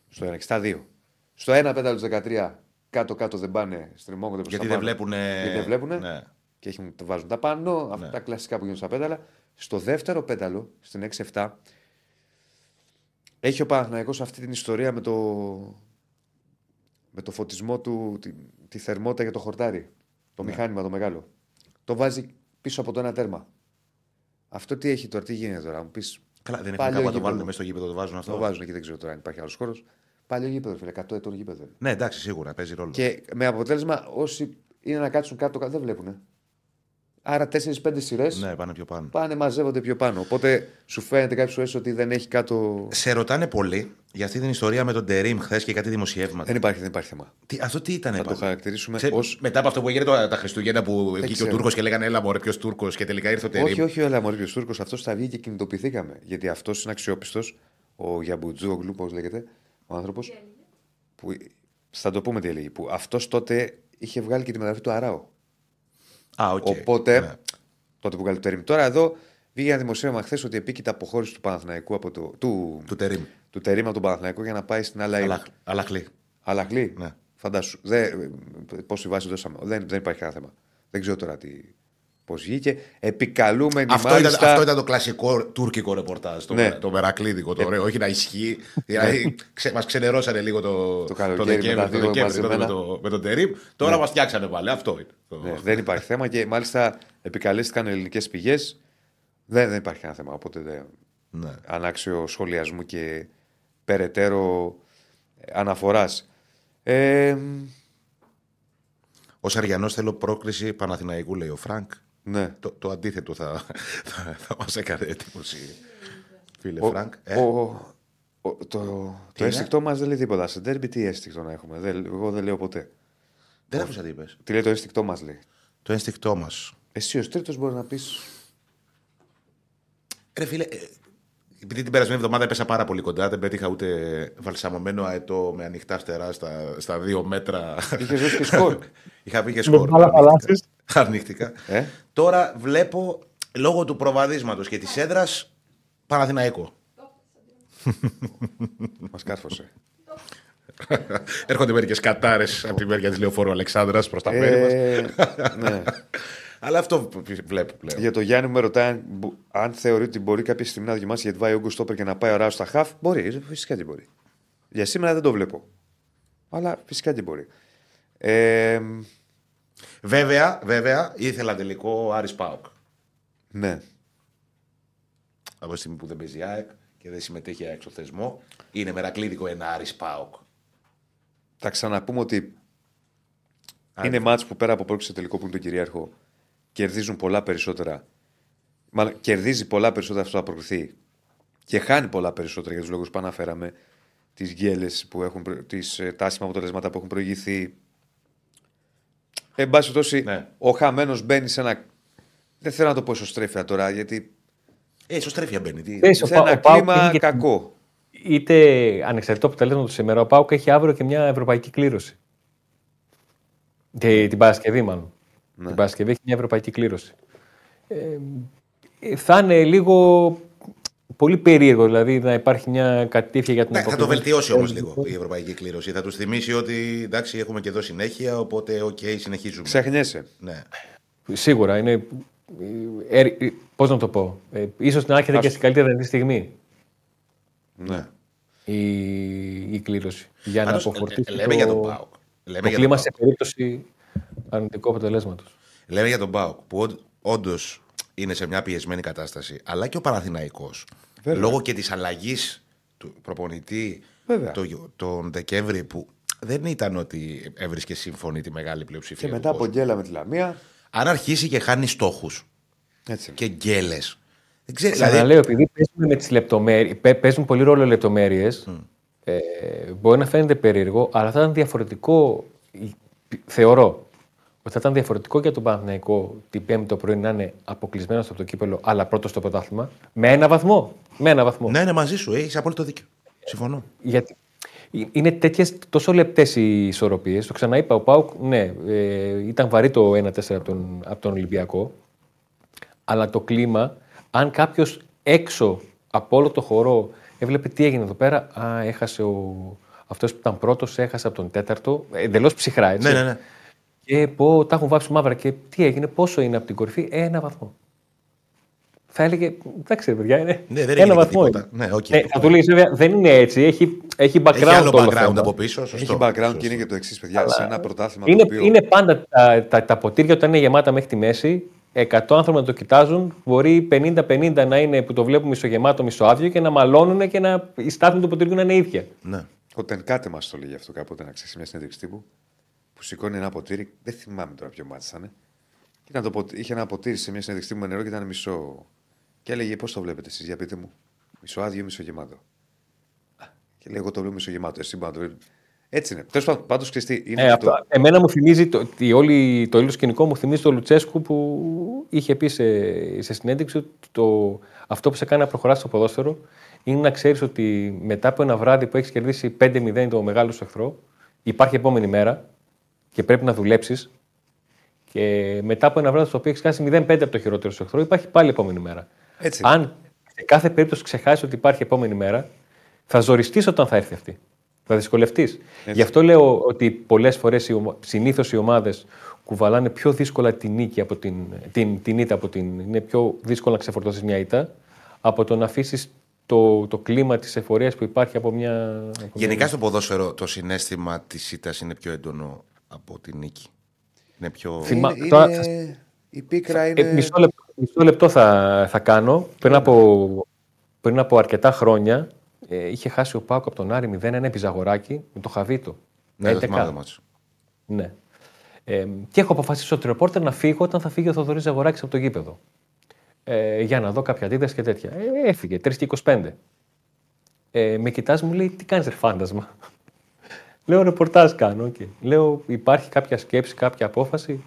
[0.08, 0.86] στο ένα και στα δύο.
[1.34, 2.50] Στο ένα πέταλο του 13
[2.90, 5.06] κάτω-κάτω δεν πάνε, στριμώγονται προς Γιατί τα δεν πάνω.
[5.06, 5.12] βλέπουν.
[5.42, 5.96] Γιατί δεν βλέπουνε.
[5.98, 6.22] Ναι.
[6.58, 8.12] και έχουν, το βάζουν τα πάνω, αυτά Ναι.
[8.12, 9.20] τα κλασικά που γίνονται στα πέταλα.
[9.54, 11.50] Στο δεύτερο πέταλο, στην 6-7,
[13.40, 15.14] έχει ο Παναθηναϊκός αυτή την ιστορία με το,
[17.10, 18.32] με το φωτισμό του, τη,
[18.68, 19.90] τη θερμότητα για το χορτάρι.
[20.34, 20.50] Το Ναι.
[20.50, 21.28] μηχάνημα το μεγάλο.
[21.84, 23.46] Το βάζει πίσω από το ένα τέρμα.
[24.52, 26.18] Αυτό τι έχει τώρα, τι γίνεται τώρα, μου πεις.
[26.42, 27.30] Καλά, δεν έχουν Παλιό κάπου να το γήπεδο.
[27.30, 28.32] βάλουν μέσα στο γήπεδο, το βάζουν αυτό.
[28.32, 29.84] Το βάζουν εκεί, δεν ξέρω τώρα αν υπάρχει άλλος χώρος.
[30.26, 31.62] Παλιό γήπεδο, φίλε, 100 ετών γήπεδο.
[31.62, 31.72] είναι.
[31.78, 32.90] Ναι, εντάξει, σίγουρα παίζει ρόλο.
[32.90, 36.20] Και με αποτέλεσμα όσοι είναι να κάτσουν κάτω, κάτω δεν βλέπουν.
[37.32, 39.08] Άρα 4-5 σειρές Ναι, πάνε πιο πάνω.
[39.10, 40.20] πάνε, μαζεύονται πιο πάνω.
[40.20, 42.88] Οπότε σου φαίνεται κάποιος φορέ ότι δεν έχει κάτω.
[42.92, 46.44] Σε ρωτάνε πολύ για αυτή την ιστορία με τον Τερήμ χθες και κάτι δημοσιεύματα.
[46.44, 47.34] Δεν υπάρχει, δεν υπάρχει θέμα.
[47.46, 49.38] Τι, αυτό τι ήταν, Θα το χαρακτηρίσουμε Ξέ- ως...
[49.40, 51.50] Μετά από αυτό που έγινε τώρα τα Χριστούγεννα που βγήκε ο ξέρω.
[51.50, 53.66] Τούρκος και λέγανε Έλα, μωρέ, ποιος Τούρκος και τελικά ήρθε ο Τερήμ.
[53.66, 56.18] Όχι, όχι, αλλά Μωρή Τούρκος, αυτός θα βγει και κινητοποιηθήκαμε.
[56.22, 57.58] Γιατί αυτός είναι αξιόπιστος,
[57.96, 59.44] ο Σαμπουντζούογλου, πώς λέγεται,
[59.86, 60.42] ο άνθρωπος.
[61.16, 61.32] Που...
[61.90, 62.70] Θα το πούμε τι έλεγε.
[62.70, 65.28] Που αυτός τότε είχε βγάλει και τη μεταγραφή του Αράου.
[66.36, 66.66] Α, οκ.
[66.66, 67.32] Οπότε, Ναι.
[67.98, 68.62] τότε που βγάλει το Τερίμ.
[68.64, 69.16] Τώρα εδώ
[69.52, 72.32] βγήκε ένα δημοσίευμα χθες ότι επίκειται αποχώρηση του Παναθηναϊκού από το.
[72.38, 73.20] του, Του Τερίμ.
[73.50, 75.22] του Τερίμ από τον Παναθηναϊκό για να πάει στην Αλ Αχλί.
[75.22, 76.06] Αλλά- Αλ Αχλί.
[76.40, 76.94] Αλ Αχλί.
[76.98, 77.14] Ναι.
[77.34, 77.78] Φαντάσου.
[77.82, 78.32] Δεν,
[78.86, 79.56] πόση βάση δώσαμε.
[79.62, 80.52] Δεν, δεν υπάρχει κανένα θέμα.
[80.90, 81.48] Δεν ξέρω τώρα τι,
[82.30, 82.78] πώς βγήκε.
[83.00, 84.36] Επικαλούμενοι Αυτό, μάλιστα.
[84.36, 86.44] ήταν, αυτό ήταν το κλασικό τουρκικό ρεπορτάζ.
[86.44, 86.70] Το, Ναι.
[86.72, 87.82] το μερακλίδικο, το ωραίο.
[87.82, 88.58] Όχι να ισχύει.
[88.86, 92.48] δηλαδή, ξε, μας ξενερώσανε λίγο το, Το καλοκαίρι Δεκέμβρη, με τα το δύο Δεκέμβρη τότε
[92.56, 92.66] με, μαζεμένα.
[92.86, 93.50] το, με τον Τερίμ.
[93.76, 94.70] Τώρα μας φτιάξανε πάλι.
[94.70, 95.06] Αυτό είναι.
[95.28, 98.80] Το- Ναι, δεν υπάρχει θέμα και μάλιστα επικαλέστηκαν ελληνικές πηγές.
[99.46, 100.32] Δεν, δεν υπάρχει κανένα θέμα.
[100.34, 100.84] Οπότε δεν,
[101.30, 101.50] Ναι.
[101.66, 103.26] ανάξιο σχολιασμού και
[103.84, 104.74] περαιτέρω
[105.52, 106.30] αναφοράς.
[106.82, 107.36] Ε,
[109.42, 111.90] Ως Αρειανός θέλω πρόκριση Παναθηναϊκού, λέει ο Φρανκ.
[112.22, 112.54] Ναι.
[112.60, 113.64] Το, το αντίθετο θα,
[114.04, 115.56] θα, θα μας έκανε εντύπωση.
[116.60, 117.14] Φίλε Ο, Φρανκ.
[117.24, 117.94] Ε, ο-
[118.42, 120.46] ο- το το είναι; ένστικτό μας δεν λέει τίποτα.
[120.46, 122.90] Σε ντέρμπι τι ένστικτο να έχουμε; Δεν, εγώ δεν λέω ποτέ.
[123.68, 124.36] δεν άκουσα τι είπες.
[124.44, 125.38] Τι λέει το ένστικτό μας, λέει.
[125.82, 126.72] Το ένστικτό μας.
[126.92, 128.18] Εσύ ως τρίτος μπορείς να πεις.
[130.38, 130.76] Ρε φίλε, ε,
[131.62, 135.98] επειδή την περασμένη εβδομάδα έπεσα πάρα πολύ κοντά, δεν πέτυχα ούτε βαλσαμωμένο αετό με ανοιχτά
[135.98, 137.74] φτερά στα, στα δύο μέτρα.
[137.98, 138.78] Είχες δώσει και σκορ.
[139.22, 139.88] Είχα πει και σκορ.
[140.94, 141.44] μπάλα αρνήθηκα.
[141.46, 141.76] Αρνήθηκα.
[141.76, 143.22] Ε; Τώρα βλέπω
[143.56, 145.52] λόγω του προβαδίσματος και της έδρας
[146.06, 146.72] Παναθηναϊκό.
[149.10, 149.70] Μας κάρφωσε.
[151.46, 154.72] Έρχονται μερικές κατάρες από τη μεριά της Λεωφόρου Αλεξάνδρας προς τα μέρη μας.
[154.72, 155.82] ε, ναι.
[156.62, 157.08] Αλλά αυτό
[157.44, 158.00] βλέπω πλέον.
[158.00, 160.94] Για το Γιάννη μου με ρωτάει αν, μπο- αν θεωρεί ότι μπορεί κάποια στιγμή να
[160.94, 162.90] δοκιμάσει γιατί βάει όγκος στόπερ και να πάει ο Ράος στα χαφ.
[163.00, 164.08] Μπορεί, φυσικά και μπορεί.
[164.68, 165.68] Για σήμερα δεν το βλέπω.
[166.50, 167.46] Αλλά φυσικά και μπορεί.
[168.18, 168.80] Ε,
[170.02, 172.64] Βέβαια, βέβαια, ήθελα τελικό Άρης Πάοκ.
[173.50, 173.82] ναι.
[175.62, 178.42] Από τη στιγμή που δεν παίζει η ΑΕΚ και δεν συμμετέχει η ΑΕΚ στο θεσμό,
[178.72, 180.34] είναι μερακλείδικο ένα Άρης Πάοκ.
[181.56, 182.58] Θα ξαναπούμε ότι
[183.94, 184.08] Άρη.
[184.08, 186.12] είναι μάτς που πέρα από πρόκληση στο τελικό που είναι το κυρίαρχο
[186.72, 188.06] κερδίζουν πολλά περισσότερα.
[188.90, 190.94] Μάλλον κερδίζει πολλά περισσότερα αυτό που θα προκριθεί
[191.64, 193.72] και χάνει πολλά περισσότερα για τους λόγους που αναφέραμε.
[194.34, 197.74] Τις γκέλες που έχουν, προ- τις, ε, τα άσχημα αποτελέσματα που έχουν προηγηθεί.
[199.60, 200.46] Εν πάση περιπτώσει, Ναι.
[200.58, 201.84] ο χαμένος μπαίνει σε ένα
[202.58, 204.34] Δεν θέλω να το πω ισοστρέφεια τώρα, γιατί
[205.06, 205.82] Ε, ισοστρέφεια μπαίνει.
[205.82, 205.98] Τι...
[205.98, 207.74] Ξέρεις, ο σε Πα- ένα ο Πάοκ κλίμα είναι και- κακό.
[208.24, 208.54] Είτε
[209.06, 212.18] ανεξαρτήτω αποτελέσματο σήμερα, ο Πάουκ έχει αύριο και μια ευρωπαϊκή κλήρωση.
[213.98, 215.12] Και την Παρασκευή, μάλλον.
[215.56, 217.14] Την Παρασκευή έχει μια ευρωπαϊκή κλήρωση.
[217.88, 217.96] Ε,
[219.00, 220.36] ε, θα είναι λίγο
[221.20, 224.14] πολύ περίεργο, δηλαδή να υπάρχει μια κατήφεια για την Ναι, θα το αποκλεισμό.
[224.22, 225.92] βελτιώσει όμως λίγο η ευρωπαϊκή κλήρωση.
[225.92, 229.62] Θα τους θυμίσει ότι εντάξει, έχουμε και εδώ συνέχεια, οπότε οκ, συνεχίζουμε.
[229.62, 230.26] Ξεχνιέσαι.
[230.38, 230.62] Ναι.
[231.32, 232.02] Σίγουρα είναι.
[233.10, 234.40] Ε, ε, Πώς να το πω.
[234.52, 236.50] Ε, ίσως να έρχεται και στην καλύτερη δυνατή στιγμή
[237.76, 238.06] Ναι.
[238.64, 240.28] η, η κλήρωση.
[240.44, 241.24] Για να Πάντως, αποφορτίσει.
[241.28, 242.08] ε, ε, λέμε για τον ΠΑΟΚ.
[242.44, 243.84] Λέμε Το για κλίμα τον σε περίπτωση
[244.48, 245.54] αρνητικού αποτελέσματος.
[245.86, 247.82] Λέμε για τον Πάοκ που όντως
[248.14, 250.84] είναι σε μια πιεσμένη κατάσταση, αλλά και ο Παναθηναϊκός
[251.24, 252.64] λόγω και της αλλαγής
[252.98, 254.50] του προπονητή Βέβαια.
[254.50, 256.06] το, τον Δεκέμβρη που
[256.40, 259.28] δεν ήταν ότι έβρισκε σύμφωνη τη μεγάλη πλειοψηφία.
[259.28, 259.72] Και του μετά από κόσμου.
[259.72, 260.56] γκέλα με τη Λαμία.
[260.90, 262.46] Αν αρχίσει και χάνει στόχους
[263.06, 263.32] Έτσι.
[263.32, 264.18] και γκέλες.
[264.64, 264.92] Δεν ξέρω.
[264.92, 268.68] Ξαναλέω, Δηλαδή, επειδή παίζουν με τις λεπτομέρειες, παίζουν πολύ ρόλο οι λεπτομέρειες,
[269.24, 269.38] ε,
[270.00, 272.44] μπορεί να φαίνεται περίεργο, αλλά θα ήταν διαφορετικό,
[273.46, 274.09] θεωρώ,
[274.62, 278.36] ότι θα ήταν διαφορετικό για τον Παναθηναϊκό την Πέμπτη το πρωί να είναι αποκλεισμένος από
[278.36, 280.92] το κύπελο, αλλά πρώτος στο πρωτάθλημα, με ένα βαθμό.
[281.18, 281.70] Με ένα βαθμό.
[281.70, 282.32] ναι, είναι μαζί σου.
[282.32, 283.04] Έχεις απόλυτο δίκιο.
[283.44, 283.82] Συμφωνώ.
[284.02, 284.36] Γιατί
[285.12, 287.46] είναι τέτοιες τόσο λεπτές οι ισορροπίες.
[287.46, 291.92] Το ξαναείπα, ο Πάουκ, ναι, ε, ήταν βαρύ το 1-4 από τον, από τον Ολυμπιακό.
[293.04, 293.96] Αλλά το κλίμα,
[294.30, 295.80] αν κάποιος έξω
[296.10, 299.54] από όλο το χορό έβλεπε τι έγινε εδώ πέρα, Α, έχασε ο.
[300.06, 302.04] Αυτός που ήταν πρώτος, έχασε από τον τέταρτο.
[302.12, 303.08] Εντελώς ψυχρά, έτσι.
[303.08, 303.38] Ναι, ναι, ναι.
[304.10, 305.34] Και πω, τα έχουν βάψει μαύρα.
[305.34, 307.74] Και τι έγινε, πόσο είναι από την κορυφή, ένα βαθμό.
[309.12, 311.44] Θα έλεγε, εντάξει, ρε παιδιά, είναι Ναι, δεν ένα έγινε βαθμό.
[311.44, 311.68] τίποτα.
[311.74, 311.86] είναι.
[311.86, 312.10] Ναι, οκ.
[312.10, 313.62] Ε, θα του λέει, βέβαια, δεν είναι έτσι.
[313.62, 314.54] Έχει, έχει background.
[314.54, 315.40] Έχει άλλο όλο background θέμα.
[315.40, 315.86] από πίσω.
[315.86, 316.12] Σωστό.
[316.12, 316.56] Έχει background Σωστό.
[316.56, 317.48] και είναι και το εξής, παιδιά.
[317.48, 318.64] Σε ένα πρωτάθλημα Είναι, το οποίο.
[318.64, 321.62] είναι πάντα τα, τα, τα ποτήρια όταν είναι γεμάτα μέχρι τη μέση.
[321.92, 323.34] 100 άνθρωποι να το κοιτάζουν.
[323.44, 327.90] Μπορεί 50-50 να είναι που το βλέπουν μισογεμάτο, μισοάδιο και να μαλώνουν και να, η
[327.90, 329.04] στάθμη του ποτηριού να είναι ίδια.
[329.22, 329.44] Ναι.
[329.74, 332.24] Ο Τενκάτε μας το λέγει αυτό κάποτε να ξέρεις σε μια συνέντευξη τύπου.
[333.00, 333.92] Που σηκώνει ένα ποτήρι.
[334.02, 335.22] Δεν θυμάμαι τώρα ποιο μάτι ήταν.
[336.04, 338.26] Και ήταν το ποτη- είχε ένα ποτήρι σε μια συνέντευξη τύπου με νερό και ήταν
[338.26, 338.86] μισό.
[339.42, 340.90] Και έλεγε πώς το βλέπετε εσείς, για πείτε μου.
[341.40, 342.34] Μισό άδειο, μισό γεμάτο;
[343.36, 343.44] Α,
[343.78, 344.80] Και λέει: Εγώ το βλέπω μισό γεμάτο.
[344.80, 345.44] Εσύ μπορεί να το βλέπει.
[345.88, 346.22] Έτσι είναι.
[346.32, 347.30] Τέλος πάντων, πάντως ξέρεις τι.
[347.32, 350.62] Είναι Ε, και αυτό, εμένα μου θυμίζει, το, τη, όλη, το όλο σκηνικό μου θυμίζει
[350.62, 355.48] το Λουτσέσκου που είχε πει σε, σε συνέντευξη ότι το, αυτό που σε κάνει να
[355.48, 356.38] προχωράς στο ποδόσφαιρο
[356.84, 360.64] είναι να ξέρεις ότι μετά από ένα βράδυ που έχεις κερδίσει 5-0 το μεγάλο σου
[360.64, 361.02] εχθρό
[361.42, 362.50] υπάρχει επόμενη μέρα
[363.12, 364.10] και πρέπει να δουλέψεις
[365.12, 368.00] και μετά από ένα βράδυ στο οποίο έχεις χάσει 0-5 από το χειρότερο σου εχθρό
[368.00, 369.08] υπάρχει πάλι επόμενη μέρα.
[369.38, 369.72] Έτσι είναι.
[369.72, 369.94] Αν
[370.34, 372.48] σε κάθε περίπτωση ξεχάσεις ότι υπάρχει επόμενη μέρα,
[373.06, 374.38] θα ζοριστείς όταν θα έρθει αυτή.
[374.84, 375.58] Θα δυσκολευτείς.
[375.92, 379.06] Γι' αυτό λέω ότι πολλές φορές συνήθως οι ομάδες
[379.44, 381.34] κουβαλάνε πιο δύσκολα την νίκη από την,
[381.72, 382.80] την, την ήττα από την.
[382.80, 384.74] Είναι πιο δύσκολο να ξεφορτώσεις μια ήττα
[385.20, 386.10] από το να αφήσεις
[386.46, 389.02] το, το κλίμα της εφορίας που υπάρχει από μια.
[389.18, 393.66] από Γενικά στο ποδόσφαιρο το συνέστημα της ήττας είναι πιο έντονο από τη νίκη.
[394.40, 394.82] Είναι πιο.
[394.82, 395.98] Θυμά- Είναι, τώρα είναι-
[396.30, 397.00] Η πίκρα είναι.
[397.00, 399.46] Ε, μισό, λεπτό, μισό λεπτό θα, θα κάνω.
[399.60, 400.46] Πριν από,
[401.00, 402.28] πριν από αρκετά χρόνια
[402.68, 405.96] ε, είχε χάσει ο Πάκο από τον Άρη 0-1 επιζαγοράκι με το Χαβίτο.
[406.36, 406.60] Ναι, το 11.
[406.60, 407.22] θυμάμαι το μάτσο.
[407.86, 408.12] Ναι.
[408.84, 412.10] Ε, και έχω αποφασίσει ότι ρεπόρτερ να φύγω όταν θα φύγει ο Θοδωρής Ζαγοράκης από
[412.10, 412.60] το γήπεδο.
[413.44, 415.10] Ε, για να δω κάποια αντίδραση και τέτοια.
[415.10, 416.50] Ε, έφυγε, 3 και 25.
[417.70, 419.68] Ε, με κοιτάζει, μου λέει: Τι κάνεις, ρε φάντασμα.
[420.84, 421.86] Λέω ρεπορτάζ κάνω.
[421.86, 422.06] Okay.
[422.20, 424.62] Λέω: Υπάρχει κάποια σκέψη, κάποια απόφαση.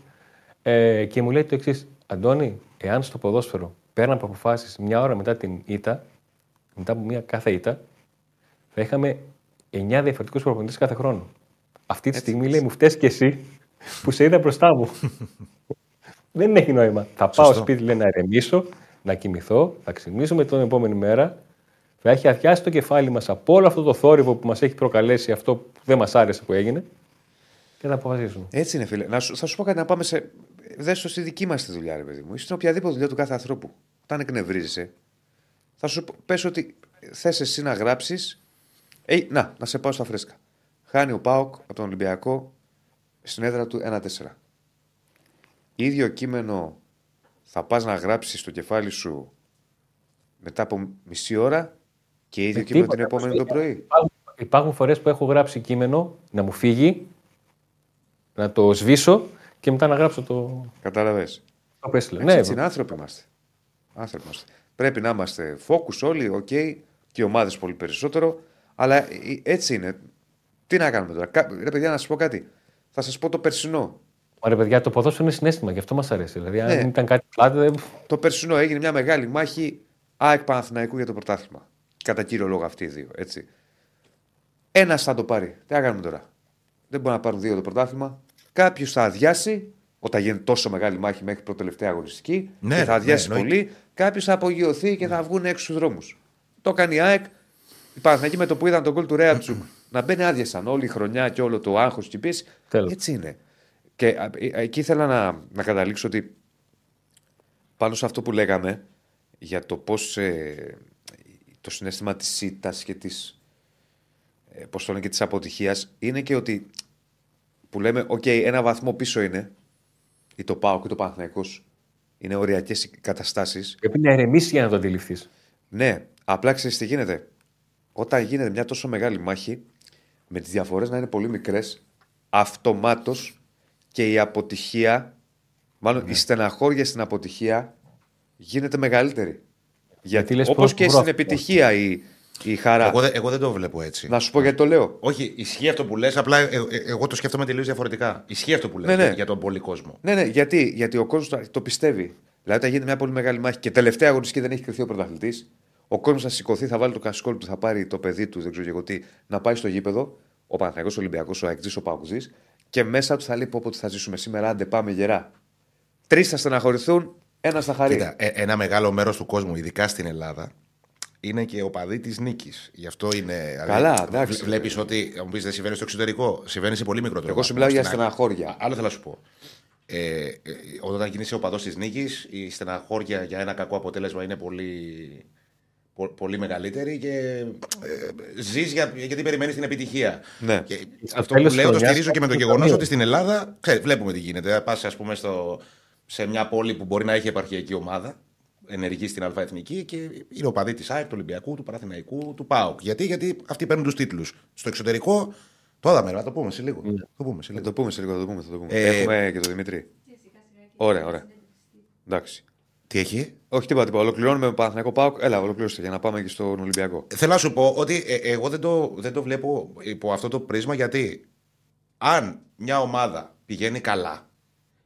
[0.62, 5.36] Ε, και μου λέει το εξής: Αντώνη, εάν στο ποδόσφαιρο παίρναμε αποφάσεις μια ώρα μετά
[5.36, 6.04] την ήττα,
[6.76, 7.80] μετά από μια κάθε ήττα,
[8.74, 9.18] θα είχαμε
[9.70, 11.28] 9 διαφορετικούς προπονητές κάθε χρόνο.
[11.86, 13.46] Αυτή τη στιγμή λέει: Μου φταίει και εσύ
[14.04, 14.90] που σε είδα μπροστά μου.
[16.32, 17.08] Δεν έχει νόημα.
[17.16, 17.62] Θα πάω Σωστό.
[17.62, 18.66] σπίτι λέει, να ηρεμήσω,
[19.04, 21.38] να κοιμηθώ, θα ξυπνήσουμε την επόμενη μέρα.
[22.04, 25.32] Θα έχει αδειάσει το κεφάλι μας από όλο αυτό το θόρυβο που μας έχει προκαλέσει
[25.32, 26.84] αυτό που δεν μας άρεσε που έγινε
[27.80, 28.48] και θα αποφασίσουμε.
[28.52, 29.08] Έτσι είναι, φίλε.
[29.08, 30.32] Να σου, θα σου πω κάτι να πάμε σε.
[30.78, 32.34] Δες το στη δική μας τη δουλειά, ρε παιδί μου.
[32.34, 33.74] Ή στην οποιαδήποτε δουλειά του κάθε ανθρώπου.
[34.04, 34.94] Όταν εκνευρίζεσαι,
[35.76, 36.76] θα σου πες ότι
[37.12, 38.42] θες εσύ να γράψεις.
[39.06, 40.34] Ε, να, να σε πάω στα φρέσκα.
[40.84, 42.54] Χάνει ο Πάοκ από τον Ολυμπιακό
[43.24, 44.00] στην έδρα του 1-4.
[45.76, 46.78] Ίδιο κείμενο
[47.44, 49.32] θα πας να γράψεις στο κεφάλι σου
[50.38, 51.78] μετά από μισή ώρα
[52.34, 53.16] και ίδιο Με κείμενο την τίποτα.
[53.16, 53.70] επόμενη το πρωί.
[53.70, 57.08] Υπάρχουν, υπάρχουν φορές που έχω γράψει κείμενο να μου φύγει,
[58.36, 59.26] να το σβήσω
[59.60, 60.66] και μετά να γράψω το.
[60.82, 61.44] Κατάλαβες.
[61.80, 62.20] το που έστειλα.
[62.22, 63.22] Έτσι, Ναι, έτσι είναι, άνθρωποι είμαστε.
[63.94, 64.52] Άνθρωποι είμαστε.
[64.76, 66.76] Πρέπει να είμαστε focus όλοι, οκ, και
[67.16, 68.40] οι ομάδες πολύ περισσότερο.
[68.76, 69.06] Αλλά ε,
[69.44, 70.00] έτσι είναι.
[70.68, 72.48] Τι να κάνουμε τώρα; Κα- Ρε παιδιά, να σας πω κάτι.
[72.90, 74.00] Θα σας πω το περσινό.
[74.44, 76.40] Μα ρε παιδιά, το ποδόσφαιρο είναι συναίσθημα, γι' αυτό μας αρέσει.
[76.40, 76.82] Δηλαδή, αν Ναι.
[76.88, 77.74] ήταν κάτι πλάτη, δεν.
[78.08, 79.80] Το περσινό έγινε μια μεγάλη μάχη
[80.18, 81.68] ΑΕΚ Παναθηναϊκού για το πρωτάθλημα.
[82.04, 83.08] Κατά κύριο λόγο αυτοί οι δύο.
[83.16, 83.48] Έτσι.
[84.72, 85.56] Ένας θα το πάρει.
[85.68, 86.30] Τι να κάνουμε τώρα;
[86.88, 88.22] Δεν μπορεί να πάρουν δύο το πρωτάθλημα.
[88.54, 92.50] Κάποιος θα αδειάσει όταν γίνει τόσο μεγάλη μάχη μέχρι προτελευταία αγωνιστική.
[92.60, 93.48] Ναι, και θα ναι, αδειάσει εννοείται.
[93.48, 93.72] πολύ.
[93.94, 96.20] Κάποιος θα απογειωθεί και θα βγουν έξω στους δρόμους.
[96.62, 97.26] Το κάνει η ΑΕΚ.
[97.96, 100.88] Οι Παναθηναϊκοί με το που είδαν τον κόλ του Ρέατσουκ να μπαίνει άδειασαν όλη η
[100.88, 102.46] χρονιά και όλο το άγχος και η πίεση.
[102.70, 102.92] Τέλος.
[102.92, 103.38] Έτσι είναι.
[103.96, 106.36] Και α, ε, εκεί ήθελα να, να καταλήξω ότι
[107.78, 108.84] πάνω σε αυτό που λέγαμε
[109.40, 110.78] για το πώς ε,
[111.64, 113.40] το συναίσθημα της ήττας και της
[114.52, 116.70] ε, πώς το λένε και της αποτυχίας είναι και ότι
[117.70, 119.52] που λέμε οκ ένα βαθμό πίσω είναι
[120.36, 121.64] ή το ΠΑΟΚ ή το Παναθηναϊκός
[122.18, 125.30] είναι οριακές οι καταστάσεις Πρέπει να ηρεμήσει για να το αντιληφθείς.
[125.70, 127.28] ναι, απλά ξέρεις τι γίνεται.
[127.92, 129.64] Όταν γίνεται μια τόσο μεγάλη μάχη,
[130.28, 131.86] με τις διαφορές να είναι πολύ μικρές,
[132.30, 133.42] αυτομάτως
[133.92, 135.18] και η αποτυχία,
[135.80, 137.78] μάλλον η στεναχώρια στην αποτυχία,
[138.38, 139.44] γίνεται μεγαλύτερη.
[140.06, 141.22] Γιατί λες όπως πώς και βρω στην αυτό.
[141.22, 142.00] επιτυχία η,
[142.44, 142.88] η χαρά.
[142.88, 144.08] Εγώ, δεν- εγώ δεν το βλέπω έτσι.
[144.10, 144.98] Να σου πω γιατί το λέω.
[145.00, 148.24] Όχι, ισχύει αυτό που λες, απλά ε, ε, εγώ το σκέφτομαι τελείως διαφορετικά.
[148.28, 149.14] Ισχύει αυτό που λες Ναι, ναι.
[149.16, 149.98] για τον πολύ κόσμο.
[150.02, 152.16] Ναι, ναι, γιατί, γιατί ο κόσμος το πιστεύει.
[152.44, 155.52] Δηλαδή, όταν γίνεται μια πολύ μεγάλη μάχη και τελευταία αγωνιστική δεν έχει κρυφθεί ο πρωταθλητής,
[155.88, 158.52] ο κόσμος θα σηκωθεί, θα βάλει το κασκόλ του, θα πάρει το παιδί του, δεν
[158.52, 161.82] ξέρω και εγώ τι, να πάει στο γήπεδο, ο Παναθηναϊκός, ο Ολυμπιακός, ο Αεκτζής, ο
[161.82, 162.18] Παγκουζή,
[162.70, 165.32] και μέσα του θα λέει: Πω, πω, τι θα ζήσουμε σήμερα, άντε πάμε γερά.
[166.08, 167.16] Τρεις θα στεναχωρηθούν,
[167.46, 167.94] ένα θα χαρεί.
[167.94, 170.52] Κοίτα, ε, ένα μεγάλο μέρος του κόσμου, ειδικά στην Ελλάδα,
[171.20, 172.70] είναι και ο παδί της νίκης.
[172.74, 173.64] Γι' αυτό είναι.
[173.68, 174.44] Καλά, εντάξει.
[174.44, 175.14] Βλέπεις ότι.
[175.18, 176.44] Μου πεις δεν συμβαίνει στο εξωτερικό.
[176.46, 177.32] Συμβαίνει σε πολύ μικρότερο.
[177.34, 178.12] Εγώ σου βαθμό μιλάω για στην ΑΕΚ.
[178.12, 178.50] στεναχώρια.
[178.50, 179.18] Α, Άλλο θέλω να σου πω.
[179.86, 180.32] Ε, ε,
[180.82, 185.26] όταν γίνεσαι ο παδός της νίκης, η στεναχώρια για ένα κακό αποτέλεσμα είναι πολύ,
[185.94, 187.10] πο- πολύ μεγαλύτερη και
[188.38, 190.22] ε, ζεις για, γιατί περιμένεις την επιτυχία.
[190.40, 190.62] Ναι.
[190.66, 190.76] Και
[191.06, 192.76] Στο αυτό που τέλος λέω το χρονιάς στηρίζω και με το θα γεγονός ταμείο.
[192.76, 194.62] ότι στην Ελλάδα ξέρεις, βλέπουμε τι γίνεται.
[194.62, 195.62] Πας, ας πούμε, στο,
[196.06, 198.22] σε μια πόλη που μπορεί να έχει επαρχιακή ομάδα,
[198.68, 199.96] ενεργεί στην ΑΕ Εθνική και
[200.30, 202.82] είναι ο παδί της ΑΕΚ, του Ολυμπιακού, του Παραθυναϊκού, του ΠΑΟΚ.
[202.82, 204.34] Γιατί, γιατί αυτοί παίρνουν τους τίτλους.
[204.54, 205.34] Στο εξωτερικό,
[205.80, 206.82] το είδαμε, να το πούμε σε λίγο.
[207.18, 207.66] Το πούμε σε Θα λίγο.
[207.66, 208.42] το πούμε σε λίγο, θα το πούμε.
[208.42, 208.68] Θα το πούμε.
[208.74, 209.90] Ε, Έχουμε και τον Δημήτρη.
[210.76, 211.26] Ωραία, ωραία.
[212.08, 212.44] Εντάξει.
[212.88, 214.04] Τι έχει; Όχι τίποτα, τίποτα.
[214.04, 215.18] Ολοκληρώνουμε με Παναθηναϊκό Πάοκ.
[215.22, 217.08] Έλα, ολοκληρώστε για να πάμε και στον Ολυμπιακό.
[217.16, 220.40] Θέλω να σου πω ότι ε, εγώ δεν το, δεν το βλέπω υπό αυτό το
[220.40, 221.26] πρίσμα γιατί
[221.98, 224.30] αν μια ομάδα πηγαίνει καλά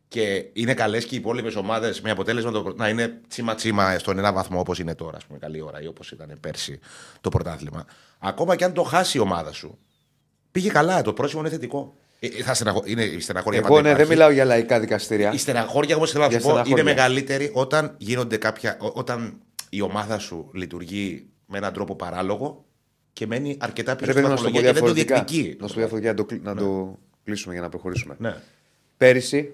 [0.07, 4.33] και είναι καλές και οι υπόλοιπες ομάδες με αποτέλεσμα το, να είναι τσίμα-τσίμα στον ένα
[4.33, 6.79] βαθμό όπως είναι τώρα, ας πούμε, καλή ώρα ή όπως ήταν πέρσι
[7.21, 7.85] το πρωτάθλημα.
[8.19, 9.77] Ακόμα και αν το χάσει η ομάδα σου,
[10.51, 11.95] πήγε καλά, το πρόσημο είναι θετικό.
[12.19, 12.81] Ε, ε, θα στεναχω...
[12.85, 14.13] Είναι η στεναχώρια Εγώ πάντα ναι, δεν υπάρχει.
[14.13, 15.31] μιλάω για λαϊκά δικαστήρια.
[15.33, 16.93] Η στεναχώρια όμως θέλω να Για σου πω είναι στεναχώρια.
[16.95, 18.77] μεγαλύτερη όταν γίνονται κάποια.
[18.81, 22.65] ό- όταν η ομάδα σου λειτουργεί με έναν τρόπο παράλογο
[23.13, 25.33] και μένει αρκετά πίσω Πρέπει στην να σου το πω βαθμολογία και δεν το διαφορετικά.
[25.33, 25.61] διεκδικεί.
[25.61, 28.15] Να σου το πω διαφορετικά, να το, κλει- να το κλείσουμε για να προχωρήσουμε.
[28.19, 28.35] Ναι.
[28.97, 29.53] Πέρυσι,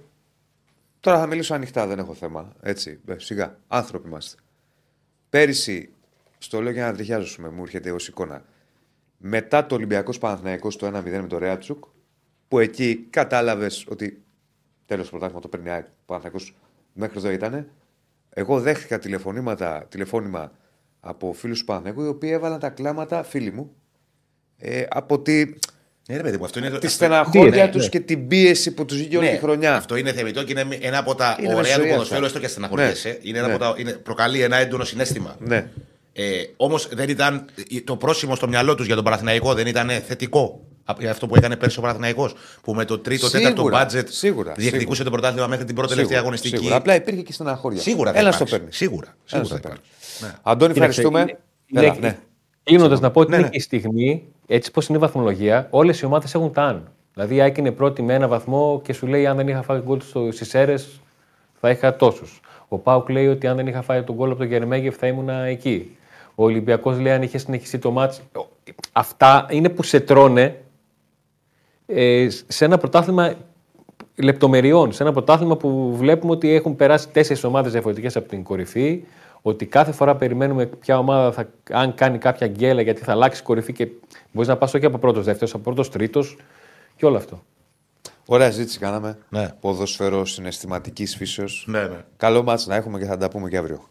[1.04, 2.54] τώρα θα μιλήσω ανοιχτά, δεν έχω θέμα.
[2.62, 3.60] Έτσι, ε, σιγά.
[3.68, 4.42] Άνθρωποι είμαστε.
[5.30, 5.94] Πέρυσι,
[6.38, 8.46] στο λέω για να τριχιάζουμε, μου έρχεται ως εικόνα.
[9.18, 11.84] Μετά το Ολυμπιακός Παναθυναϊκό το 1-0 με το Ρέατσουκ,
[12.48, 14.24] που εκεί κατάλαβες ότι
[14.86, 16.56] τέλος πρωτάθλημα το παίρνει ΑΕΚ, ο Παναθηναϊκός
[16.94, 17.70] μέχρι εδώ ήταν.
[18.30, 20.52] Εγώ δέχτηκα τηλεφωνήματα, τηλεφώνημα
[21.00, 23.76] από φίλους του Παναθηναϊκού, οι οποίοι έβαλαν τα κλάματα, φίλοι μου,
[24.58, 25.54] ε, από τη,
[26.08, 26.70] Ναι, ρε παιδί μου, αυτό είναι.
[26.70, 27.90] τη αυτό- στεναχώρια ναι, τους ναι.
[27.90, 29.76] και την πίεση που τους βγήκε όλη Ναι, τη χρονιά.
[29.76, 32.26] Αυτό είναι θεμητό και είναι ένα από τα Είναι ωραία του μεσοεία ποδοσφαίρου, αυτά.
[32.26, 33.10] έστω και στεναχωριέσαι.
[33.10, 33.18] Ναι.
[33.22, 33.54] Είναι ένα Ναι.
[33.54, 35.36] από τα, είναι, προκαλεί ένα έντονο συνέστημα.
[35.40, 35.68] Ναι.
[36.14, 36.24] Ε,
[36.58, 37.46] Όμως δεν ήταν
[37.84, 40.62] το πρόσημο στο μυαλό τους για τον Παναθηναϊκό δεν ήταν θετικό.
[40.86, 44.54] Α- Αυτό που έκανε πέρσι ο Παναθηναϊκός που με το τρίτο, Σίγουρα, τέταρτο budget σίγουρα,
[44.58, 45.04] διεκδικούσε σίγουρα.
[45.04, 46.56] το πρωτάθλημα μέχρι την πρώτη τελευταία αγωνιστική.
[46.58, 46.76] Σίγουρα.
[46.76, 47.82] Απλά υπήρχε και στεναχώρια.
[47.82, 48.48] Σίγουρα θα Έλα υπάρξει.
[48.50, 48.78] στο παίρνεις.
[48.78, 49.08] Σίγουρα.
[49.08, 49.80] Έλα Σίγουρα στο θα παίρνεις.
[50.20, 50.36] υπάρξει.
[50.36, 50.52] Ναι.
[50.52, 51.38] Αντώνη, Κοίταξε, ευχαριστούμε.
[51.72, 52.18] είναι- Έλα, είναι- ναι.
[52.64, 53.52] Κλείνοντας, να πω ότι Ναι, είναι ναι.
[53.52, 56.88] και η στιγμή, έτσι πώ είναι η βαθμολογία, όλες οι ομάδες έχουν τα αν.
[57.14, 59.80] Δηλαδή, η ΑΕΚ είναι πρώτη με ένα βαθμό και σου λέει: Αν δεν είχα φάει
[59.80, 61.02] γκολ στις αίρες,
[61.60, 62.42] θα είχα τόσους.
[62.68, 65.30] Ο Πάουκ λέει ότι αν δεν είχα φάει τον γκολ από τον Γερμέγεφ, θα ήμουν
[65.30, 65.98] εκεί.
[66.36, 68.22] Ο Ολυμπιακός λέει: Αν είχε συνεχιστεί το μάτς.
[68.92, 70.56] Αυτά είναι που σε τρώνε
[71.86, 73.34] ε, σε ένα πρωτάθλημα
[74.16, 74.92] λεπτομεριών.
[74.92, 79.04] Σε ένα πρωτάθλημα που βλέπουμε ότι έχουν περάσει τέσσερις ομάδες διαφορετικές από την κορυφή.
[79.46, 83.44] Ότι κάθε φορά περιμένουμε ποια ομάδα θα, αν κάνει κάποια γκέλα γιατί θα αλλάξει η
[83.44, 83.88] κορυφή και
[84.32, 86.38] μπορείς να πας όχι από πρώτος δεύτερος, από πρώτος τρίτος
[86.96, 87.44] και όλο αυτό.
[88.26, 89.18] Ωραία συζήτηση κάναμε.
[89.30, 89.50] Ναι.
[89.60, 91.66] Ποδοσφαιρό συναισθηματικής φύσεως.
[91.68, 92.06] Ναι, ναι.
[92.18, 93.90] Καλό μάτς να έχουμε και θα τα πούμε και αύριο.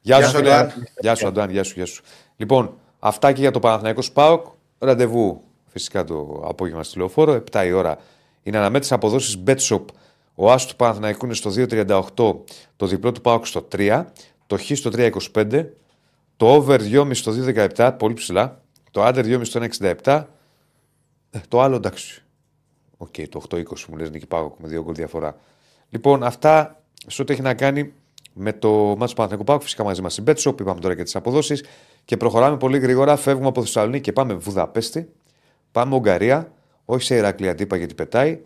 [0.00, 0.58] Γεια, Γεια σου, σου, Αντουάν.
[0.58, 0.86] Αντουάν.
[1.00, 1.50] Γεια σου, Αντουάν.
[1.50, 2.02] Γεια σου, γεια σου.
[2.36, 4.46] Λοιπόν, αυτά και για το Παναθηναϊκός ΠΑΟΚ.
[4.78, 7.42] Ραντεβού φυσικά το απόγευμα στη λεωφόρο.
[7.52, 7.98] 7 η ώρα
[8.42, 9.84] είναι αναμέτρηση αποδόσεις BetShop.
[10.34, 12.34] Ο Άσο του Παναθηναϊκού είναι στο 2,38.
[12.76, 14.04] Το διπλό του ΠΑΟΚ στο 3.
[14.46, 15.66] Το Χ στο 3,25.
[16.36, 17.32] Το over 2,5 στο
[17.76, 17.94] 2,17.
[17.98, 18.60] Πολύ ψηλά.
[18.90, 19.60] Το under 2,5 στο
[20.04, 20.24] 1,67.
[21.30, 22.22] Ε, Το άλλο εντάξει.
[22.96, 25.36] Οκ, το 8-20 μου λες νίκη ΠΑΟ με δύο γκολ διαφορά.
[25.88, 27.92] Λοιπόν, αυτά σε ό,τι έχει να κάνει
[28.32, 29.60] με το μάτσο του Παναθηναϊκού Πάγου.
[29.60, 31.64] Φυσικά μαζί μας η Betshop, είπαμε τώρα και τις αποδόσεις.
[32.04, 33.16] Και προχωράμε πολύ γρήγορα.
[33.16, 35.12] Φεύγουμε από Θεσσαλονίκη και πάμε Βουδαπέστη.
[35.72, 36.52] Πάμε Ουγγαρία.
[36.84, 38.40] Όχι σε Ηρακλή αντίπα γιατί πετάει.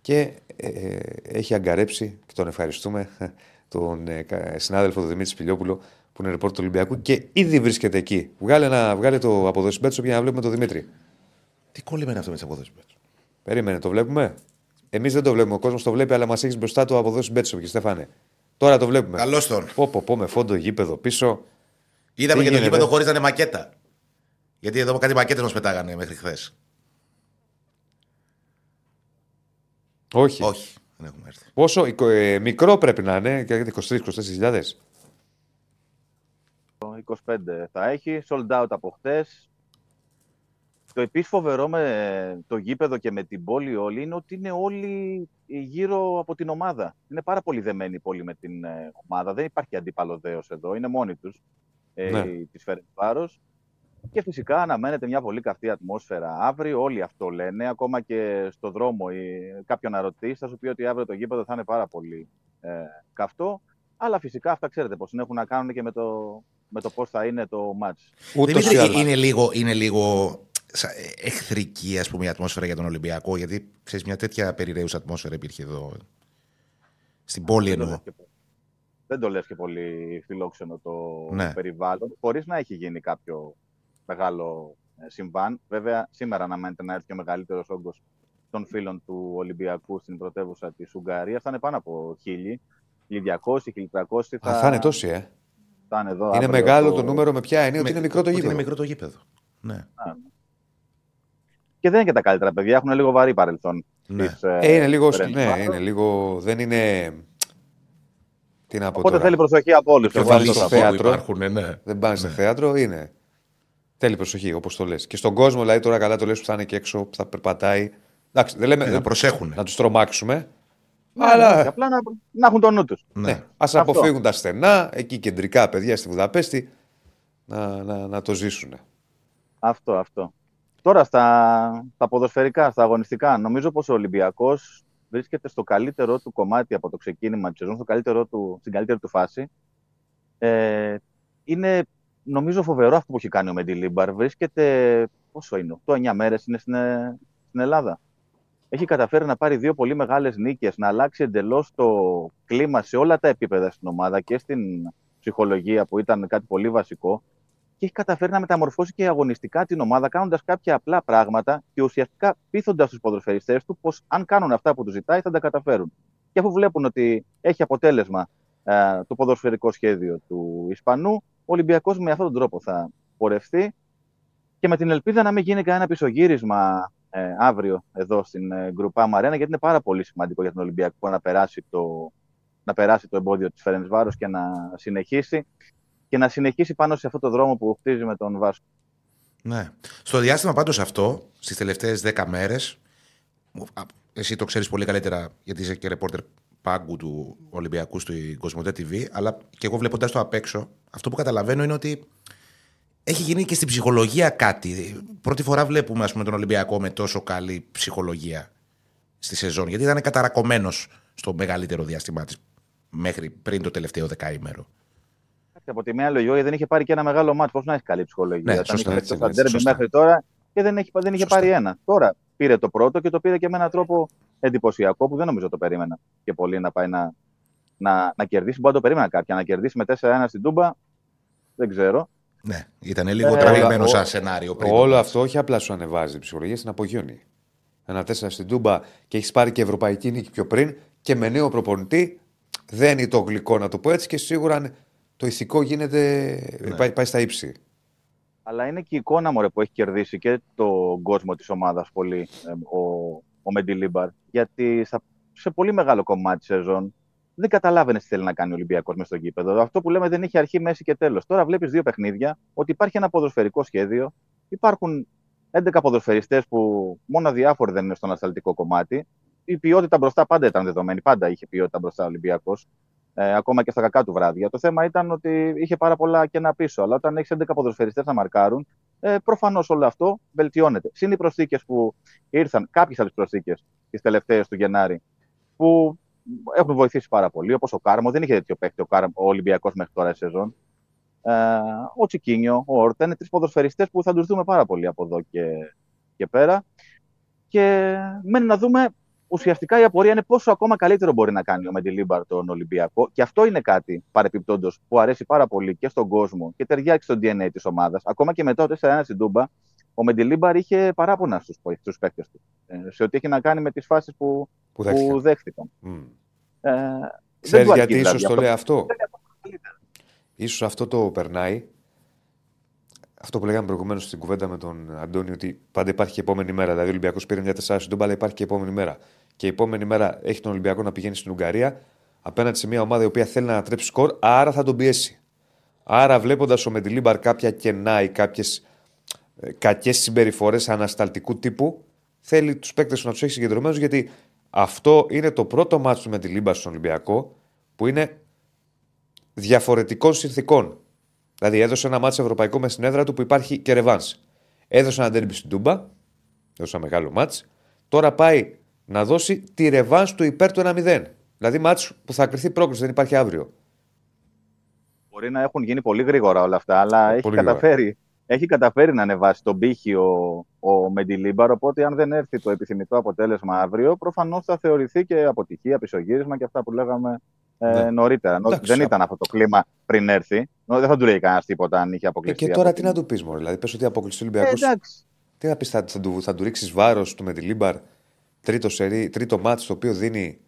[0.00, 3.08] Και ε, ε, έχει αγκαρέψει και τον ευχαριστούμε
[3.78, 5.80] τον ε, κα- συνάδελφο του Δημήτρη Πιλιόπουλο
[6.12, 8.30] που είναι ρεπόρτερ του Ολυμπιακού και ήδη βρίσκεται εκεί.
[8.38, 10.88] Βγάλε, ένα, βγάλε το αποδόση Betshop για να βλέπουμε τον Δημήτρη.
[11.72, 12.72] Τι κόλλημα είναι αυτό με τις αποδόσεις.
[13.42, 14.34] Περίμενε, το βλέπουμε;
[14.90, 15.54] Εμείς δεν το βλέπουμε.
[15.54, 18.08] Ο κόσμος το βλέπει, αλλά μας έχεις μπροστά το αποδόσεις Μπέτσοπ και Στέφανε.
[18.56, 19.16] Τώρα το βλέπουμε.
[19.16, 19.66] Καλώς τον.
[19.74, 21.42] Πω, πω, πω, με φόντο γήπεδο πίσω.
[22.14, 23.72] Είδαμε Τι και το γίνεται; γήπεδο χωρί να είναι μακέτα.
[24.58, 26.54] Γιατί εδώ κάτι μακέτες μας πετάγανε μέχρι χθες.
[30.14, 30.42] Όχι.
[30.42, 31.44] Όχι, δεν έχουμε έρθει.
[31.54, 34.80] Πόσο εικο- ε, μικρό πρέπει να είναι, γιατί 23-24 χιλιάδες.
[36.78, 39.26] Το 25 θα έχει, sold out από χτε.
[40.94, 45.28] Το επίσης φοβερό με το γήπεδο και με την πόλη όλη είναι ότι είναι όλοι
[45.46, 46.96] γύρω από την ομάδα.
[47.10, 49.34] Είναι πάρα πολύ δεμένη η πόλη με την ε, ομάδα.
[49.34, 51.42] Δεν υπάρχει αντίπαλο δέος εδώ, είναι μόνοι τους.
[51.94, 52.22] Ε, Ναι.
[52.52, 53.40] Της Φερεντσβάρος.
[54.12, 56.82] Και φυσικά αναμένεται μια πολύ καυτή ατμόσφαιρα αύριο.
[56.82, 57.68] Όλοι αυτό λένε.
[57.68, 61.44] Ακόμα και στο δρόμο ή κάποιον να ρωτήσει, θα σου πει ότι αύριο το γήπεδο
[61.44, 62.28] θα είναι πάρα πολύ
[62.60, 62.70] ε,
[63.12, 63.60] καυτό.
[63.96, 67.26] Αλλά φυσικά αυτά ξέρετε πώ έχουν να κάνουν και με το, με το πώς θα
[67.26, 68.12] είναι το match.
[68.36, 69.00] Ούτως Δημήτρη, ή άλλως.
[69.02, 70.30] είναι λίγο, είναι λίγο
[70.66, 70.90] σα-
[71.26, 75.62] εχθρική ας πούμε, η ατμόσφαιρα για τον Ολυμπιακό, γιατί ξέρεις, μια τέτοια περιραίουσα ατμόσφαιρα υπήρχε
[75.62, 75.92] εδώ.
[77.24, 77.96] Στην πόλη Δεν το εννοώ.
[77.96, 78.28] λες και πο-
[79.06, 80.92] Δεν το λες και πολύ φιλόξενο το
[81.34, 81.52] Ναι.
[81.52, 83.54] περιβάλλον, χωρίς να έχει γίνει κάποιο
[84.06, 85.60] μεγάλο ε, συμβάν.
[85.68, 88.02] Βέβαια, σήμερα αναμένεται να έρθει και ο μεγαλύτερος όγκος
[88.50, 91.42] των φίλων του Ολυμπιακού στην πρωτεύουσα της Ουγγαρίας.
[91.42, 92.30] Θα είναι πάνω από 1.000,
[93.08, 93.58] 1.200,
[93.90, 94.38] 1.300.
[94.48, 95.28] Α, θα είναι τόσοι, ε.
[95.88, 98.22] θα είναι εδώ Είναι αύριο μεγάλο το νούμερο με ποια έννοια ότι Με- είναι μικρό
[98.22, 98.52] το ότι γήπεδο.
[98.52, 99.18] Είναι μικρό το γήπεδο.
[99.60, 99.86] Ναι.
[101.78, 103.84] Και δεν είναι και τα καλύτερα παιδιά, έχουν λίγο βαρύ παρελθόν.
[104.08, 104.26] Ναι.
[104.26, 105.12] της, ε, Ε, είναι λίγο.
[105.12, 105.56] Φερεντσβάρος.
[105.56, 106.36] Ναι, είναι λίγο.
[106.40, 107.12] Δεν είναι.
[108.66, 109.24] Τι να πω Οπότε τώρα.
[109.24, 110.12] θέλει προσοχή από όλους.
[110.12, 111.08] Και βάλει στο θέατρο.
[111.08, 111.80] Υπάρχουν, ναι.
[111.84, 113.12] Δεν πάνε στο θέατρο, είναι.
[113.98, 115.06] Θέλει προσοχή, όπως το λες.
[115.06, 117.26] Και στον κόσμο, δηλαδή τώρα καλά το λες που θα είναι και έξω, που θα
[117.26, 117.90] περπατάει.
[118.32, 119.52] Εντάξει, δεν λέμε Ε, να, να προσέχουν.
[119.56, 120.48] να τους τρομάξουμε.
[121.18, 121.48] Αλλά...
[121.50, 121.98] αλλά Απλά να,
[122.30, 123.04] να έχουν το νου τους.
[123.12, 123.42] ναι, Ναι.
[123.56, 123.90] ας Αυτό.
[123.92, 126.70] αποφύγουν τα στενά, εκεί κεντρικά παιδιά στη Βουδαπέστη,
[127.44, 128.74] να, να, να το ζήσουν.
[129.58, 130.32] Αυτό, αυτό.
[130.82, 136.74] Τώρα στα, στα ποδοσφαιρικά, στα αγωνιστικά, νομίζω πως ο Ολυμπιακός βρίσκεται στο καλύτερό του κομμάτι
[136.74, 139.46] από το ξεκίνημα της σεζόν, στο καλύτερό του, στην καλύτερη του φάση.
[140.38, 140.96] Ε,
[141.44, 141.82] είναι,
[142.26, 144.12] νομίζω, φοβερό αυτό που έχει κάνει ο Μεντιλίμπαρ.
[144.12, 147.18] Βρίσκεται, πόσο είναι, 8-9 μέρες είναι στην, ε,
[147.48, 148.00] στην Ελλάδα.
[148.68, 151.86] Έχει καταφέρει να πάρει δύο πολύ μεγάλες νίκες, να αλλάξει εντελώς το
[152.44, 154.60] κλίμα σε όλα τα επίπεδα στην ομάδα και στην
[155.20, 157.22] ψυχολογία που ήταν κάτι πολύ βασικό
[157.78, 162.36] και έχει καταφέρει να μεταμορφώσει και αγωνιστικά την ομάδα, κάνοντας κάποια απλά πράγματα και ουσιαστικά
[162.50, 165.92] πείθοντας τους ποδοσφαιριστές του πως αν κάνουν αυτά που τους ζητάει θα τα καταφέρουν.
[166.32, 168.28] Και αφού βλέπουν ότι έχει αποτέλεσμα
[168.64, 173.74] ε, το ποδοσφαιρικό σχέδιο του Ισπανού, ο Ολυμπιακός με αυτόν τον τρόπο θα πορευτεί
[174.58, 179.06] και με την ελπίδα να μην γίνει κανένα πισωγύρισμα ε, αύριο εδώ στην ε, Γκρουπά
[179.06, 182.12] Μαρένα, γιατί είναι πάρα πολύ σημαντικό για τον Ολυμπιακό να περάσει το,
[182.64, 184.40] να περάσει το εμπόδιο της Φερενσβάρος και να
[184.74, 185.46] συνεχίσει
[186.08, 188.64] και να συνεχίσει πάνω σε αυτό το δρόμο που χτίζει με τον Βάσκο.
[189.42, 189.70] Ναι.
[190.02, 192.78] Στο διάστημα πάντως αυτό, στις τελευταίες 10 μέρες,
[194.12, 196.20] εσύ το ξέρεις πολύ καλύτερα γιατί είσαι και ρεπόρτερ
[196.66, 201.16] πάγκου του Ολυμπιακού στο Κοσμοτέ TV, αλλά και εγώ βλέποντας το απ' έξω, αυτό που
[201.16, 202.04] καταλαβαίνω είναι ότι
[203.04, 205.00] έχει γίνει και στην ψυχολογία κάτι.
[205.20, 208.50] Πρώτη φορά βλέπουμε ας πούμε, τον Ολυμπιακό με τόσο καλή ψυχολογία
[209.18, 212.36] στη σεζόν, γιατί ήταν καταρακωμένος στο μεγαλύτερο διάστημά της
[212.90, 214.66] μέχρι πριν το τελευταίο δεκαήμερο.
[215.64, 217.50] Από τη μία λογική δεν είχε πάρει και ένα μεγάλο μάτι.
[217.50, 218.52] Πώς να έχεις καλή ψυχολογία.
[218.52, 219.70] Ναι, Όταν σωστά, είχε έτσι παίξει είναι, τα ντέρμπι σωστά.
[219.70, 221.36] μέχρι τώρα και δεν, έχει, δεν είχε Σωστά.
[221.36, 221.78] πάρει ένα.
[221.84, 224.08] Τώρα πήρε το πρώτο και το πήρε και με έναν τρόπο
[224.40, 227.12] εντυπωσιακό που δεν νομίζω το περίμενα και πολύ να πάει να,
[227.76, 228.60] να, να κερδίσει.
[228.60, 229.34] Μπορεί να το περίμενα κάποια.
[229.34, 230.70] Να κερδίσει με 4-1 στην Τούμπα.
[231.54, 232.08] Δεν ξέρω.
[232.42, 234.72] Ναι, ήταν λίγο Ε, τραβηγμένο ο- σαν σενάριο πριν.
[234.72, 237.20] Όλο αυτό όχι απλά σου ανεβάζει την ψυχολογία, στην απογειώνει.
[237.84, 241.48] Ένα τέσσερα στην Τούμπα και έχεις πάρει και ευρωπαϊκή νίκη πιο πριν και με νέο
[241.48, 242.20] προπονητή.
[242.72, 244.70] Δεν είναι το γλυκό να το πω έτσι και σίγουρα
[245.16, 246.00] το ηθικό γίνεται.
[246.60, 246.76] Ναι.
[246.76, 247.54] Πάει, πάει στα ύψη.
[248.42, 252.28] Αλλά είναι και η εικόνα μωρέ, που έχει κερδίσει και τον κόσμο της ομάδας πολύ
[252.46, 254.08] ε, ο, ο Μεντιλίμπαρ.
[254.30, 255.00] Γιατί στα-
[255.32, 256.94] σε πολύ μεγάλο κομμάτι της σεζόν
[257.34, 259.60] δεν καταλάβαινες τι θέλει να κάνει ο Ολυμπιακός μέσα στο γήπεδο.
[259.60, 261.26] Αυτό που λέμε δεν είχε αρχή, μέση και τέλος.
[261.26, 264.12] Τώρα βλέπεις δύο παιχνίδια ότι υπάρχει ένα ποδοσφαιρικό σχέδιο.
[264.48, 265.06] Υπάρχουν
[265.50, 266.58] 11 ποδοσφαιριστές που
[267.06, 269.06] μόνο διάφοροι δεν είναι στο ανασταλτικό κομμάτι.
[269.44, 271.02] Η ποιότητα μπροστά πάντα ήταν δεδομένη.
[271.02, 272.66] Πάντα είχε ποιότητα μπροστά ο Ολυμπιακός.
[273.14, 274.50] Ε, ακόμα και στα κακά του βράδια.
[274.50, 276.82] Το θέμα ήταν ότι είχε πάρα πολλά κενά πίσω.
[276.82, 278.66] Αλλά όταν έχεις 11 ποδοσφαιριστές να μαρκάρουν
[279.00, 280.90] Ε, Προφανώς όλο αυτό βελτιώνεται.
[280.92, 281.94] Συν οι προσθήκες που
[282.30, 285.02] ήρθαν, κάποιες από τι προσθήκες τις τελευταίες του Γενάρη,
[285.56, 285.98] που
[286.56, 288.10] έχουν βοηθήσει πάρα πολύ, όπως ο Κάρμο.
[288.10, 290.54] Δεν είχε τέτοιο παίκτη ο, Κάρμο, ο Ολυμπιακός μέχρι τώρα η σεζόν.
[291.22, 291.32] Ε,
[291.96, 295.20] ο Τσικίνιο, ο Όρτα είναι τρεις ποδοσφαιριστές που θα τους δούμε πάρα πολύ από εδώ
[295.20, 295.42] και,
[296.16, 296.64] και πέρα.
[297.48, 298.88] Και μένει να δούμε
[299.28, 303.10] ουσιαστικά η απορία είναι πόσο ακόμα καλύτερο μπορεί να κάνει ο Μεντιλίμπαρ τον Ολυμπιακό.
[303.12, 307.14] Και αυτό είναι κάτι παρεπιπτόντως που αρέσει πάρα πολύ και στον κόσμο και ταιριάζει στο
[307.22, 308.02] DNA της ομάδας.
[308.04, 309.44] Ακόμα και μετά το 4-1 στην Τούμπα,
[309.94, 311.40] ο Μεντιλίμπαρ είχε παράπονα
[311.80, 312.40] στους παίκτες του.
[312.66, 315.20] Ε, σε ό,τι έχει να κάνει με τις φάσεις που, Που που, δέχτηκαν.
[315.20, 315.70] δέχτηκαν.
[315.78, 315.94] Μμ.
[316.60, 317.10] Ε, δεν
[317.40, 318.86] Ξέρεις του γιατί αρκεί, ίσως δηλαδή, το λέει αυτό; αυτό.
[320.34, 321.64] Ίσως αυτό το περνάει.
[323.20, 326.70] Αυτό που λέγαμε προηγουμένως στην κουβέντα με τον Αντώνη, ότι πάντα υπάρχει και επόμενη μέρα.
[326.70, 328.98] Δηλαδή, ο Ολυμπιακός πήρε μια τεσσάρα στην Τούμπα, αλλά υπάρχει και επόμενη μέρα.
[329.36, 331.80] Και η επόμενη μέρα έχει τον Ολυμπιακό να πηγαίνει στην Ουγγαρία
[332.22, 335.20] απέναντι σε μια ομάδα η οποία θέλει να ανατρέψει σκορ, άρα θα τον πιέσει.
[335.82, 338.66] Άρα, βλέποντας ο Μεντιλίμπαρ κάποια κενά ή κάποιες
[339.58, 341.84] κακές συμπεριφορές ανασταλτικού τύπου,
[342.20, 344.10] θέλει τους παίκτες να τους έχει συγκεντρωμένους γιατί
[344.50, 347.36] αυτό είναι το πρώτο μάτσο του Μεντιλίμπαρ στον Ολυμπιακό
[347.76, 348.20] που είναι
[349.34, 350.78] διαφορετικών συνθήκων.
[351.38, 354.14] Δηλαδή έδωσε ένα μάτσο ευρωπαϊκό μες στην έδρα του που υπάρχει και ρεβάνς.
[354.68, 355.72] Έδωσε ένα ντέρμπι στην Τούμπα,
[356.58, 357.46] έδωσε ένα μεγάλο μάτς.
[357.88, 361.02] Τώρα πάει να δώσει τη ρεβάνς του υπέρ του 1-0.
[361.38, 363.52] Δηλαδή ματς που θα κριθεί πρόκριση, δεν υπάρχει αύριο.
[365.10, 367.56] Μπορεί να έχουν γίνει πολύ γρήγορα όλα αυτά, αλλά έχει Πολύ γρήγορα.
[367.58, 371.50] καταφέρει, έχει καταφέρει να ανεβάσει τον πήχη ο, ο Μεντιλίμπαρ.
[371.50, 376.44] Οπότε, αν δεν έρθει το επιθυμητό αποτέλεσμα αύριο, προφανώς θα θεωρηθεί και αποτυχία, πισωγύρισμα και
[376.44, 377.18] αυτά που λέγαμε
[377.58, 377.90] ε, Ναι.
[377.90, 378.36] νωρίτερα.
[378.36, 380.36] Ενώ Εντάξει, δεν α- ήταν αυτό το κλίμα πριν έρθει.
[380.68, 382.44] Ενώ δεν θα του λέει κανένας τίποτα αν είχε Ε, αποκλειστεί.
[382.44, 383.38] και από τώρα την- τι να του πεις, Μωρέ.
[383.38, 384.62] Δηλαδή, πες ότι αποκλειστεί ο Ε, Ολυμπιακός.
[384.62, 385.04] εντάξει.
[385.38, 387.76] τι να πεις, θα, θα του, θα του ρίξεις βάρος του Μεντιλίμπαρ.
[388.40, 390.38] Τρίτο, σερί, τρίτο μάτς το οποίο δίνει.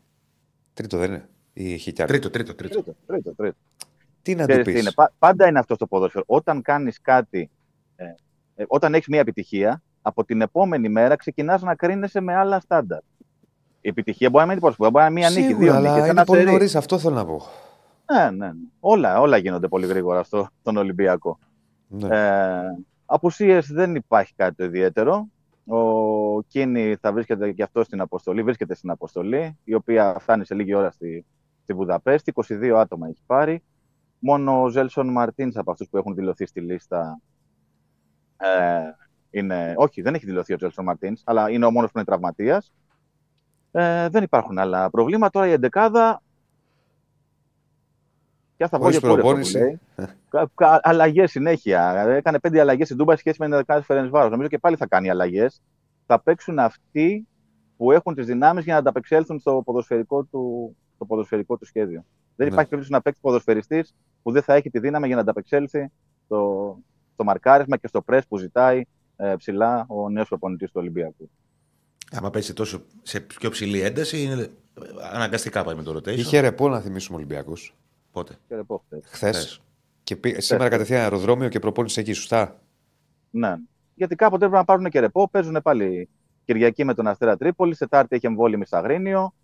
[0.75, 1.29] Τρίτο δεν είναι.
[1.53, 2.75] Ή έχει κι άλλο; Τρίτο, τρίτο, τρίτο.
[2.83, 3.57] Τρίτο, τρίτο, τρίτο.
[4.23, 4.91] Τι να του Ξέρεις τι πεις; είναι.
[4.95, 6.25] Πα- Πάντα είναι αυτό στο ποδόσφαιρο.
[6.27, 7.51] Όταν κάνεις κάτι,
[7.97, 8.05] ε,
[8.57, 13.01] ε, όταν έχεις μια επιτυχία, από την επόμενη μέρα ξεκινάς να κρίνεσαι με άλλα στάνταρ.
[13.89, 16.05] Η επιτυχία μπορεί να μην είναι μπορεί να είναι μία νίκη, δύο Σίγουρα, νίκες, αλλά
[16.05, 16.51] ένα είναι πολύ σερί.
[16.53, 17.43] νωρίς, αυτό θέλω να πω.
[18.13, 18.53] Ναι, ναι, ναι.
[18.81, 21.39] Όλα, όλα γίνονται πολύ γρήγορα στο, στον Ολυμπιακό.
[21.89, 22.17] Ναι.
[22.17, 22.61] Ε,
[23.07, 25.29] απουσίες δεν υπάρχει κάτι το ιδιαίτερο.
[25.67, 30.55] Ο Κίνη θα βρίσκεται και αυτό στην αποστολή, βρίσκεται στην αποστολή, η οποία φτάνει σε
[30.55, 31.25] λίγη ώρα στη,
[31.63, 32.33] στη Βουδαπέστη.
[32.35, 33.63] 22 άτομα έχει πάρει.
[34.19, 37.21] Μόνο ο Ζέλσον Μαρτίνς από αυτούς που έχουν δηλωθεί στη λίστα.
[38.37, 38.49] Ε,
[39.31, 42.73] είναι, όχι, δεν έχει δηλωθεί ο Ζέλσον Μαρτίνς, αλλά είναι ο μόνος που είναι τραυματίας.
[43.71, 45.31] Ε, δεν υπάρχουν άλλα προβλήματα.
[45.31, 46.23] Τώρα η εντεκάδα.
[48.57, 49.59] Και θα βγω Χωρίς και πόρε αυτό που προπόνηση.
[49.59, 49.79] λέει.
[50.83, 52.05] Αλλαγές συνέχεια.
[52.09, 54.29] Έκανε πέντε αλλαγές στην Τούμπα σχέση με την Εντεκάδα Φερενσβάρο.
[54.29, 55.63] Νομίζω και πάλι θα κάνει αλλαγές.
[56.07, 57.27] Θα παίξουν αυτοί
[57.77, 62.05] που έχουν τις δυνάμεις για να ανταπεξέλθουν στο ποδοσφαιρικό του, στο ποδοσφαιρικό του σχέδιο.
[62.37, 62.53] Δεν Ναι.
[62.53, 65.91] υπάρχει περίπτωση να παίξει ποδοσφαιριστής που δεν θα έχει τη δύναμη για να ανταπεξέλθει
[66.25, 66.77] στο,
[67.13, 68.83] στο μαρκάρισμα και στο πρέσ που ζητάει
[69.17, 71.31] ε, ψηλά ο νέος προπονητής του Ολυμπιακού.
[72.13, 74.51] Άμα παίζει τόσο σε πιο ψηλή ένταση, είναι
[75.13, 76.17] αναγκαστικά πάει με το rotation.
[76.19, 77.53] Είχε ρεπό να θυμίσουμε Ολυμπιακού.
[78.13, 79.03] Πότε; Και δεν πω χθες.
[79.05, 79.37] Χθες.
[79.37, 79.61] Χθες.
[80.03, 82.61] Και πή- σήμερα κατευθείαν αεροδρόμιο και προπόνησε εκεί, σωστά;
[83.31, 83.57] Ναι.
[83.95, 85.29] Γιατί κάποτε έπρεπε να πάρουν και ρεπό.
[85.29, 86.09] Παίζουν πάλι
[86.45, 87.79] Κυριακή με τον Αστέρα Τρίπολης.
[87.79, 89.35] Τετάρτη έχει εμβόλυμη στα Αγρίνιο.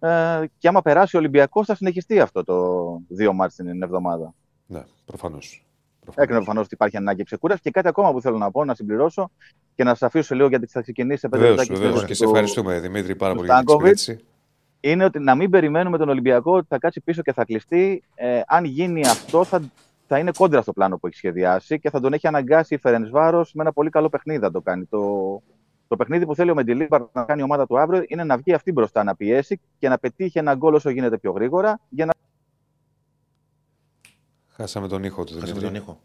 [0.00, 2.84] Ε, και άμα περάσει ο Ολυμπιακός, θα συνεχιστεί αυτό το
[3.18, 4.34] 2 Μάρτιο την εβδομάδα.
[4.66, 5.66] Ναι, προφανώς.
[6.14, 7.60] Έκανε προφανώς ότι υπάρχει ανάγκη ξεκούραση.
[7.62, 9.30] Και κάτι ακόμα που θέλω να πω, να συμπληρώσω
[9.74, 12.00] και να σα αφήσω λίγο γιατί θα ξεκινήσει σε πέντε Βεβαίως, λεπτάκια βεβαίως.
[12.00, 13.92] του- Και σε ευχαριστούμε, Δημήτρη, πάρα του πολύ για την Στάνκοβιτς.
[14.08, 14.32] εξυπηρέτηση.
[14.80, 18.02] Είναι ότι να μην περιμένουμε τον Ολυμπιακό ότι θα κάτσει πίσω και θα κλειστεί.
[18.14, 19.62] Ε, αν γίνει αυτό, θα,
[20.06, 23.52] θα είναι κόντρα στο πλάνο που έχει σχεδιάσει και θα τον έχει αναγκάσει η Φερενσβάρος
[23.54, 24.84] με ένα πολύ καλό παιχνίδι να το κάνει.
[24.84, 24.98] Το,
[25.88, 28.52] το παιχνίδι που θέλει ο Μεντιλίμπαρ να κάνει η ομάδα του αύριο είναι να βγει
[28.52, 32.12] αυτή μπροστά να πιέσει και να πετύχει ένα γκολ όσο γίνεται πιο γρήγορα για να
[34.60, 35.66] Χάσαμε τον ήχο του Χάσαμε Δημήτρη.
[35.66, 36.00] τον ήχο.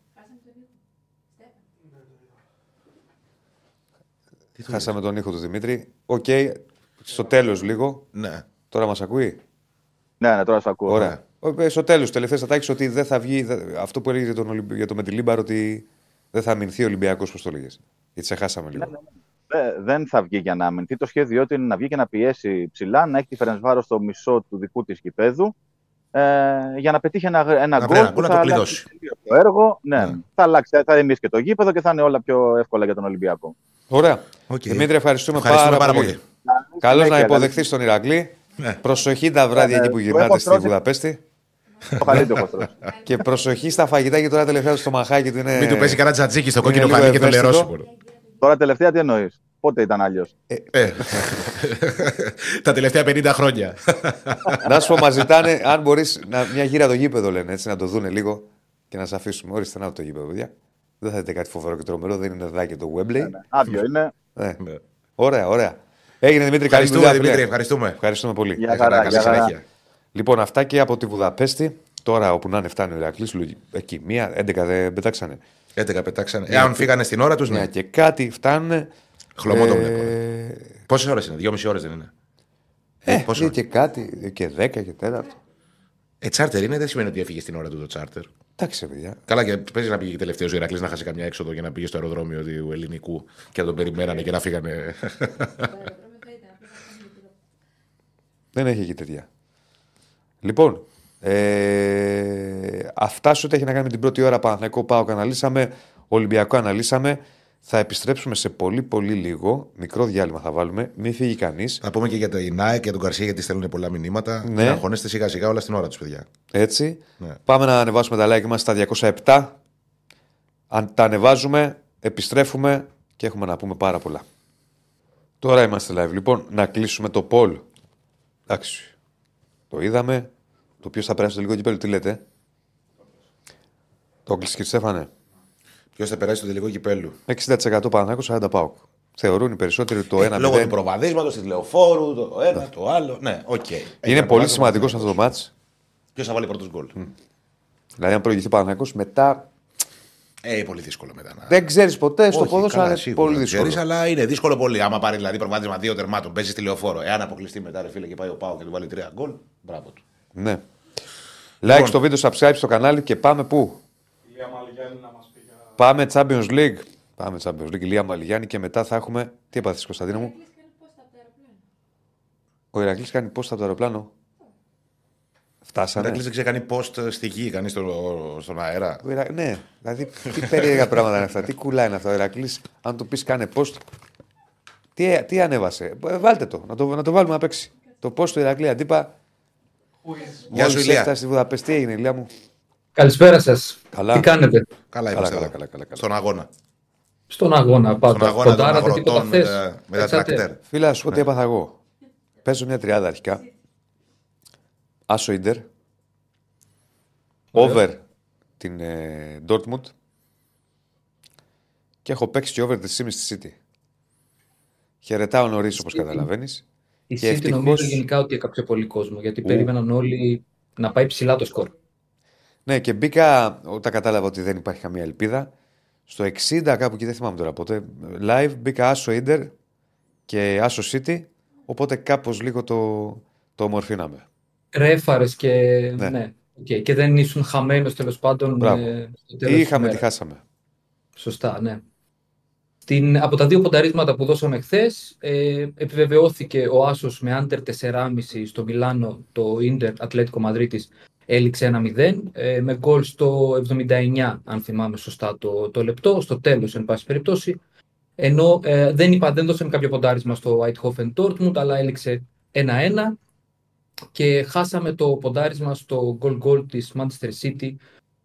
[4.52, 5.92] Τι του Χάσαμε τον ήχο του Δημήτρη.
[6.06, 6.26] Οκ,
[7.04, 8.08] στο τέλος λίγο.
[8.12, 8.46] Ναι.
[8.70, 9.40] Τώρα μας ακούει;
[10.18, 10.92] Ναι, ναι, τώρα σας ακούω.
[10.92, 11.24] Ωραία.
[11.58, 13.42] Ε, Στο τέλος, τελευταία θα τάξει ότι δεν θα βγει.
[13.44, 15.88] δε- Αυτό που έλεγε για τον, Ολυμπ- για τον Μεντιλίμπαρ ότι
[16.32, 17.80] δεν θα αμυνθεί ο Ολυμπιακός, πώς το λέγες.
[18.14, 19.04] Γιατί σε χάσαμε λίγο.
[19.48, 20.96] Ε, δεν θα βγει για να αμυνθεί.
[20.98, 24.00] Το σχέδιό του είναι να βγει και να πιέσει ψηλά, να έχει τη Φερεντσβάρος στο
[24.00, 25.56] μισό του δικού της γηπέδου
[26.16, 26.22] ε,
[26.78, 28.52] για να πετύχει ένα, ένα Να βρει γκολ ένα που γκολ να θα το αλλάξει
[28.52, 28.86] κλειδώσει.
[28.86, 29.80] τελείως το έργο.
[29.82, 30.12] Ναι, Ναι.
[30.36, 33.04] θα αλλάξει, θα εμείς και το γήπεδο και θα είναι όλα πιο εύκολα για τον
[33.04, 33.56] Ολυμπιακό.
[33.88, 34.20] Ωραία.
[34.48, 34.62] Οκ.
[34.62, 36.06] Δημήτρη, ευχαριστούμε, Ευχαριστούμε πάρα, πάρα πολύ.
[36.06, 36.20] πολύ.
[36.80, 38.30] Καλώς να Συνέχεια, υποδεχθείς τον Ηρακλή.
[38.56, 38.78] Ναι.
[38.82, 40.62] Προσοχή τα βράδια Ναι, εκεί που το γυρνάτε έχω στη τρώσει.
[40.62, 41.24] Βουδαπέστη.
[42.00, 42.70] Το καλύτερο έχω τρώσει.
[43.04, 45.58] και προσοχή στα φαγητά γιατί τώρα τελευταία στο μαχάκι του είναι.
[45.60, 47.52] Μην του παίζει κανένα τζατζίκι στο είναι κόκκινο λίγο χαλί και το ευαίσθητο.
[47.52, 47.96] λερόσιμο.
[48.40, 50.92] Τώρα τελευταία τι εννοείς; Πότε ήταν αλλιώς; Ε.
[52.64, 53.74] Τα τελευταία 50 χρόνια.
[54.70, 56.20] να σου πω, μας ζητάνε αν μπορείς
[56.54, 58.44] μια γύρα το γήπεδο λένε έτσι να το δούνε λίγο
[58.88, 59.54] και να σε αφήσουμε.
[59.56, 60.52] Ορίστε να το γήπεδο, παιδιά.
[61.00, 63.06] Δεν θα δείτε κάτι φοβερό και τρομερό, δεν είναι εδώ και το Wembley.
[63.14, 64.14] Ναι, Άδειο είναι.
[64.34, 64.56] Ναι.
[64.60, 64.74] Ναι.
[65.16, 65.78] Ωραία, ωραία.
[66.20, 67.12] Έγινε Δημήτρη, καλή Ευχαριστούμε, δουλειά.
[67.14, 67.44] Δημήτρη, φίλε.
[67.46, 67.90] ευχαριστούμε.
[67.90, 68.56] Ευχαριστούμε πολύ.
[68.56, 69.36] Γεια Καλή χαρά, καλή γεια χαρά.
[69.36, 69.64] συνέχεια.
[70.12, 71.78] Λοιπόν, αυτά και από τη Βουδαπέστη.
[72.04, 75.38] Τώρα όπου να είναι φτάνει ο Ηρακλής, λογι- εκεί μία, 11 δεν πετάξανε.
[75.74, 76.46] 11 πετάξανε.
[76.50, 77.66] Εάν φύγανε στην ώρα τους, Μια ναι.
[77.66, 78.88] και κάτι φτάνουν.
[79.36, 80.04] Χλωμό το ε, βλέπω.
[80.86, 82.14] Πόσες ώρες είναι, 2,5 ώρες δεν είναι;
[83.00, 85.22] Ε, πόσο δύο είναι; και κάτι, δύο και 10 και 4.
[86.20, 88.24] Ε, τσάρτερ είναι, δεν σημαίνει ότι έφυγε στην ώρα του το τσάρτερ.
[88.56, 89.18] Εντάξει, παιδιά.
[89.26, 91.72] Καλά, και παίζεις να πήγε και τελευταίος ο Ηρακλής να χάσει καμιά έξοδο για να
[91.72, 94.70] πήγε στο αεροδρόμιο του ελληνικού και να τον περιμένανε και να φύγανε.
[94.70, 95.08] Το
[95.60, 96.50] αεροδρόμιο θα ήταν.
[96.54, 97.30] απλά θα κάνει τηλεοπτικό.
[98.52, 99.30] Δεν έχει εκεί τέτοια.
[100.40, 100.86] Λοιπόν,
[101.20, 105.74] ε, αυτά σου ό,τι έχει να κάνει με την πρώτη ώρα Παναθηναϊκό Πάο αναλύσαμε,
[106.08, 107.20] Ολυμπιακό αναλύσαμε.
[107.66, 109.72] Θα επιστρέψουμε σε πολύ πολύ λίγο.
[109.76, 110.92] Μικρό διάλειμμα θα βάλουμε.
[110.96, 111.80] Μην φύγει κανείς.
[111.82, 114.44] Θα πούμε και για το ΙΝΑΕ και τον Καρσία γιατί στέλνουν πολλά μηνύματα.
[114.48, 114.64] Ναι.
[114.64, 114.70] Ναι.
[114.70, 116.28] Αγχώνεστε σιγά σιγά όλα στην ώρα τους, παιδιά.
[116.52, 116.98] Έτσι.
[117.18, 117.36] Ναι.
[117.46, 118.88] Πάμε να ανεβάσουμε τα like μας στα
[119.24, 119.50] 207.
[120.68, 124.22] Αν τα ανεβάζουμε, επιστρέφουμε και έχουμε να πούμε πάρα πολλά.
[125.40, 126.12] Τώρα είμαστε live.
[126.12, 127.60] Λοιπόν, να κλείσουμε το poll.
[128.44, 128.98] Εντάξει.
[129.68, 130.30] Το είδαμε.
[130.80, 132.26] Το ποιο θα περάσει τελικό κυπέλλου, τι λέτε;
[134.24, 135.10] Το κλείσει κι ο Στέφανε.
[135.96, 137.14] Ποιο θα περάσει το τελικό κυπέλλου.
[137.26, 138.76] 60% Παναθηναϊκός, 40 ΠΑΟΚ.
[139.18, 140.32] Θεωρούν οι περισσότεροι ότι το 1-0.
[140.32, 143.18] Ε, Λόγω του προβαδίσματος, της λεωφόρου, το ένα, το άλλο.
[143.22, 143.66] Ναι, οκ.
[144.06, 145.54] είναι πολύ σημαντικός σε αυτό το μάτς.
[146.14, 146.86] Ποιος θα βάλει πρώτος γκολ;
[147.96, 149.50] Δηλαδή, αν προηγηθεί ο Παναθηναϊκός, μετά
[150.42, 151.34] Ε, πολύ δύσκολο μετά.
[151.40, 151.46] Να...
[151.48, 153.70] δεν ξέρεις ποτέ στο Όχι, ποδόσφαιρο, καλά, αλλά είναι σίγουρα πολύ δεν δύσκολο.
[153.70, 154.82] ξέρεις, αλλά είναι δύσκολο πολύ.
[154.82, 157.02] Άμα πάρει δηλαδή προβάδισμα δύο τερμάτων, παίζει στη λεωφόρο.
[157.02, 159.32] Εάν αποκλειστεί μετά, ρε φίλε, και πάει ο Πάο και του βάλει τρία γκολ,
[159.62, 160.04] μπράβο του.
[160.34, 160.60] Ναι.
[161.60, 161.84] Λοιπόν.
[161.84, 163.80] Like στο βίντεο, subscribe στο κανάλι και πάμε πού;
[165.76, 166.78] Πάμε Champions League.
[167.16, 169.34] Πάμε Champions League, Ηλία Μαλιγιάννη και μετά θα έχουμε.
[169.50, 171.58] Τι έπαθες Κωνσταντίνο μου; Ηρακλής κάνει πώς από το αεροπλάνο.
[172.72, 174.12] Ο Ηρακλής κάνει πώς από το αεροπλάνο;
[175.62, 176.10] Φτάσανε.
[176.10, 178.98] Δεν δεν ξέρει κάνει post στη γη, κανεί στο, στον αέρα.
[179.06, 181.42] Ο Ηρα- Ναι, δηλαδή τι περίεργα πράγματα είναι αυτά.
[181.42, 182.10] Τι κουλά είναι αυτό.
[182.10, 183.74] Ο Ηρακλής, αν του πεις κάνε post.
[184.94, 187.72] Τι, τι ανέβασε; Ε, Βάλτε το να, το, να το βάλουμε να παίξει.
[188.00, 189.16] Το post του Ηρακλή αντίπα.
[190.52, 190.98] Γεια σου, Μόλις Ηλία.
[191.00, 192.28] έφτασε στη Βουδαπέστη, τι έγινε, Ηλία μου;
[192.94, 193.78] Καλησπέρα σας.
[193.90, 194.14] Καλά.
[194.14, 195.52] Τι κάνετε; Καλά Καλά, είμαστε καλά, εδώ.
[195.54, 195.96] καλά, καλά, καλά.
[195.96, 196.50] Στον αγώνα.
[197.28, 198.16] στον αγώνα πάντα.
[198.16, 199.44] Στον αγώνα των Ποντάρατε τίποτα αγροτών με χθε.
[199.52, 200.52] τα, με τα τρακτέρ.
[200.62, 201.84] Φίλα, να σου πω τι έπαθα εγώ.
[202.44, 203.42] Παίζω μια τριάδα αρχικά.
[205.06, 205.58] Άσο Ιντερ.
[207.52, 207.90] Over
[208.58, 209.82] την ε, Dortmund.
[212.02, 213.50] Και έχω παίξει και over τη Sims στη City.
[215.00, 216.68] Χαιρετάω νωρίς όπως καταλαβαίνεις.
[217.08, 219.48] Η Και City ευτυχώς- νομίζω γενικά ότι έκαψε πολύ κόσμο γιατί Ου.
[219.48, 220.46] περίμεναν όλοι
[220.78, 221.70] να πάει ψηλά το σκορ.
[222.64, 225.54] Ναι, και μπήκα όταν κατάλαβα ότι δεν υπάρχει καμία ελπίδα.
[226.06, 227.84] Στο 60 κάπου εκεί δεν θυμάμαι τώρα πότε.
[228.22, 229.42] Live μπήκα Άσο Ίντερ
[230.26, 231.24] και Άσο City.
[231.66, 232.76] Οπότε κάπως λίγο το,
[233.56, 234.28] το ομορφύναμε.
[234.76, 235.50] Ρέφαρε και.
[235.98, 236.10] Ναι.
[236.10, 236.34] Ναι.
[236.60, 236.66] οκ.
[236.84, 238.56] Και δεν ήσουν χαμένος τέλος πάντων.
[238.56, 238.82] Μπράβο.
[238.88, 240.00] ε, στο Ή τέλος της είχαμε, της ημέρας.
[240.00, 240.44] χάσαμε.
[241.16, 241.80] Σωστά, ναι.
[242.78, 248.46] Στην, από τα δύο πονταρίσματα που δώσαμε χθες, ε, επιβεβαιώθηκε ο Άσος με under 4,5
[248.46, 250.90] στο Μιλάνο, το Ίντερ Ατλέτικο Μαδρίτης
[251.26, 256.76] έληξε 1-0, ε, με γκολ στο 79, αν θυμάμαι σωστά το, το λεπτό, στο τέλος,
[256.76, 257.62] εν πάση περιπτώσει.
[258.16, 262.62] Ενώ ε, δεν, είπα, δεν δώσαμε κάποιο ποντάρισμα στο Eindhoven Dortmund, αλλά έληξε 1-1
[264.12, 267.76] και χάσαμε το ποντάρισμα στο goal goal της Manchester City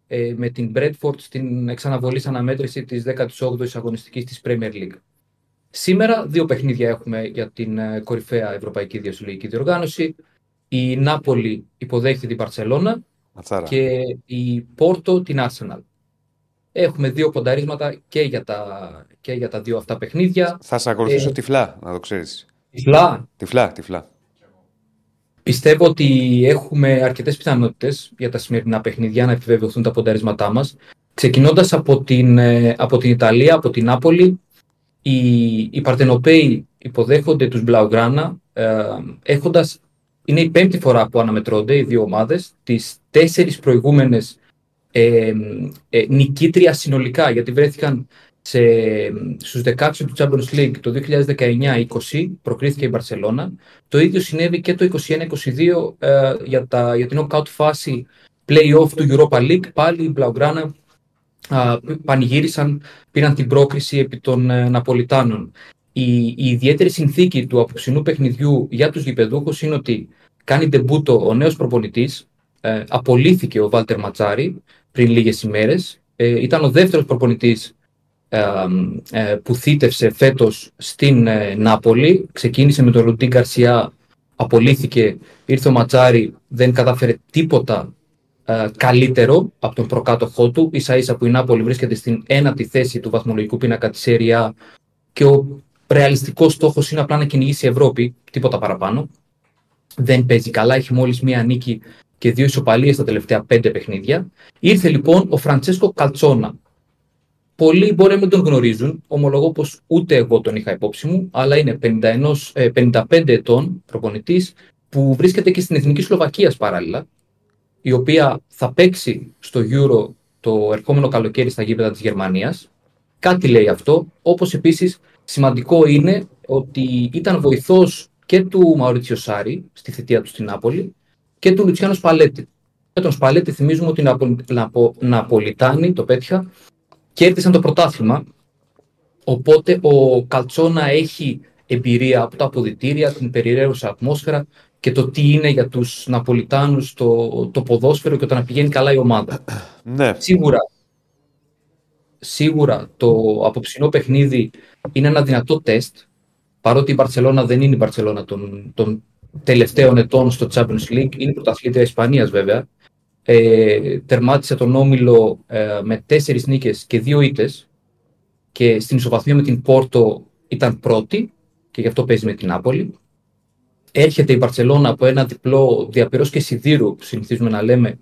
[0.07, 4.97] ε, με την Bradford στην εξαναβολής αναμέτρηση της 18ης αγωνιστικής της Premier League.
[5.69, 10.15] Σήμερα δύο παιχνίδια έχουμε για την ε, κορυφαία Ευρωπαϊκή Διασυλλογική Διοργάνωση.
[10.69, 13.01] Η Νάπολη υποδέχεται την Παρσελώνα
[13.33, 13.67] Ματσάρα.
[13.67, 15.79] και η Πόρτο την Arsenal.
[16.71, 20.57] Έχουμε δύο πονταρίσματα και για τα, και για τα δύο αυτά παιχνίδια.
[20.61, 22.45] Θα σε ακολουθήσω Ε, τυφλά, να το ξέρεις.
[22.71, 24.07] Τυφλά, Τυφλά, τυφλά.
[25.43, 30.75] Πιστεύω ότι έχουμε αρκετές πιθανότητες για τα σημερινά παιχνίδια να επιβεβαιωθούν τα πονταρίσματά μας.
[31.13, 34.39] Ξεκινώντας από την, ε, από την Ιταλία, από την Νάπολη,
[35.01, 38.83] οι, οι Παρτενοπαίοι υποδέχονται τους Μπλαουγκράνα, ε,
[39.23, 39.79] έχοντας,
[40.29, 44.37] είναι η πέμπτη φορά που αναμετρώνται οι δύο ομάδες, τις τέσσερις προηγούμενες
[44.91, 45.33] ε,
[45.89, 48.07] ε, νικήτρια συνολικά, γιατί βρέθηκαν
[48.41, 48.61] σε,
[49.37, 50.93] στους 16 του Champions League το
[51.37, 53.51] 2019-20, προκρίθηκε η Μπαρσελώνα.
[53.87, 58.05] Το ίδιο συνέβη και το 21-22 ε, για, τα, για την knockout φάση
[58.45, 59.73] play-off του Europa League.
[59.73, 60.71] Πάλι οι Blaugrana
[61.49, 65.51] α, πανηγύρισαν, πήραν την πρόκριση επί των ε, Ναπολιτάνων.
[65.91, 70.09] Η, η ιδιαίτερη συνθήκη του απόψινού παιχνιδιού για τους γηπεδούχους είναι ότι
[70.49, 72.27] κάνει ντεμπούτο ο νέος προπονητής,
[72.61, 77.75] ε, απολύθηκε ο Βάλτερ Ματσάρη πριν λίγες ημέρες, ε, ήταν ο δεύτερος προπονητής
[78.29, 78.41] ε,
[79.11, 82.27] ε, που θύτευσε φέτος στην ε, Νάπολη.
[82.31, 83.93] Ξεκίνησε με τον Ρουντίν Γκαρσιά,
[84.35, 87.93] απολύθηκε, ήρθε ο Ματσάρη, δεν κατάφερε τίποτα
[88.45, 90.71] ε, καλύτερο από τον προκάτοχό του.
[90.73, 94.53] σα ίσα που η Νάπολη βρίσκεται στην ένατη θέση του βαθμολογικού πίνακα της ΣΕΡΙΑ
[95.13, 99.09] και ο ρεαλιστικός στόχος είναι απλά να κυνηγήσει η Ευρώπη, τίποτα παραπάνω.
[99.95, 101.81] Δεν παίζει καλά, έχει μόλις μία νίκη
[102.17, 104.27] και δύο ισοπαλίες στα τελευταία πέντε παιχνίδια.
[104.59, 106.55] Ήρθε λοιπόν ο Φραντσέσκο Καλτσόνα.
[107.55, 111.57] Πολλοί μπορεί να μην τον γνωρίζουν, ομολογώ πως ούτε εγώ τον είχα υπόψη μου, αλλά
[111.57, 114.53] είναι 51, 55 ε, ετών προπονητής
[114.89, 117.07] που βρίσκεται και στην Εθνική Σλοβακίας παράλληλα,
[117.81, 122.69] η οποία θα παίξει στο Euro το ερχόμενο καλοκαίρι στα γήπεδα της Γερμανίας.
[123.19, 129.91] Κάτι λέει αυτό, όπως επίσης σημαντικό είναι ότι ήταν βοηθός και του Μαουρίτσιο Σάρη στη
[129.91, 130.95] θητεία του στην Νάπολη
[131.39, 132.47] και του Λουτσιάνο Σπαλέτη.
[132.93, 134.05] Με τον Σπαλέτη θυμίζουμε ότι οι
[134.99, 136.51] Ναπολιτάνοι, το πέτυχα,
[137.13, 138.23] κέρδισαν το πρωτάθλημα.
[139.23, 144.47] Οπότε ο Καλτσόνα έχει εμπειρία από τα αποδητήρια, την περιραίουσα ατμόσφαιρα
[144.79, 148.97] και το τι είναι για τους Ναπολιτάνους το, το ποδόσφαιρο και όταν πηγαίνει καλά η
[148.97, 149.43] ομάδα.
[149.83, 150.13] Ναι.
[150.17, 150.57] Σίγουρα,
[152.19, 154.51] σίγουρα το απόψινό παιχνίδι
[154.91, 155.97] είναι ένα δυνατό τεστ,
[156.61, 159.03] παρότι η Μπαρτσελώνα δεν είναι η Μπαρτσελώνα των, των
[159.43, 162.67] τελευταίων ετών στο Champions League, είναι πρωταθλήτρια Ισπανίας βέβαια.
[163.23, 167.67] Ε, τερμάτισε τον Όμιλο ε, με τέσσερις νίκες και δύο ήττες
[168.51, 171.33] και στην ισοβαθμία με την Πόρτο ήταν πρώτη
[171.71, 172.93] και γι' αυτό παίζει με την Νάπολη
[173.91, 177.99] έρχεται η Μπαρσελόνα από ένα διπλό διαπυρός και σιδήρου, που συνηθίζουμε να λέμε,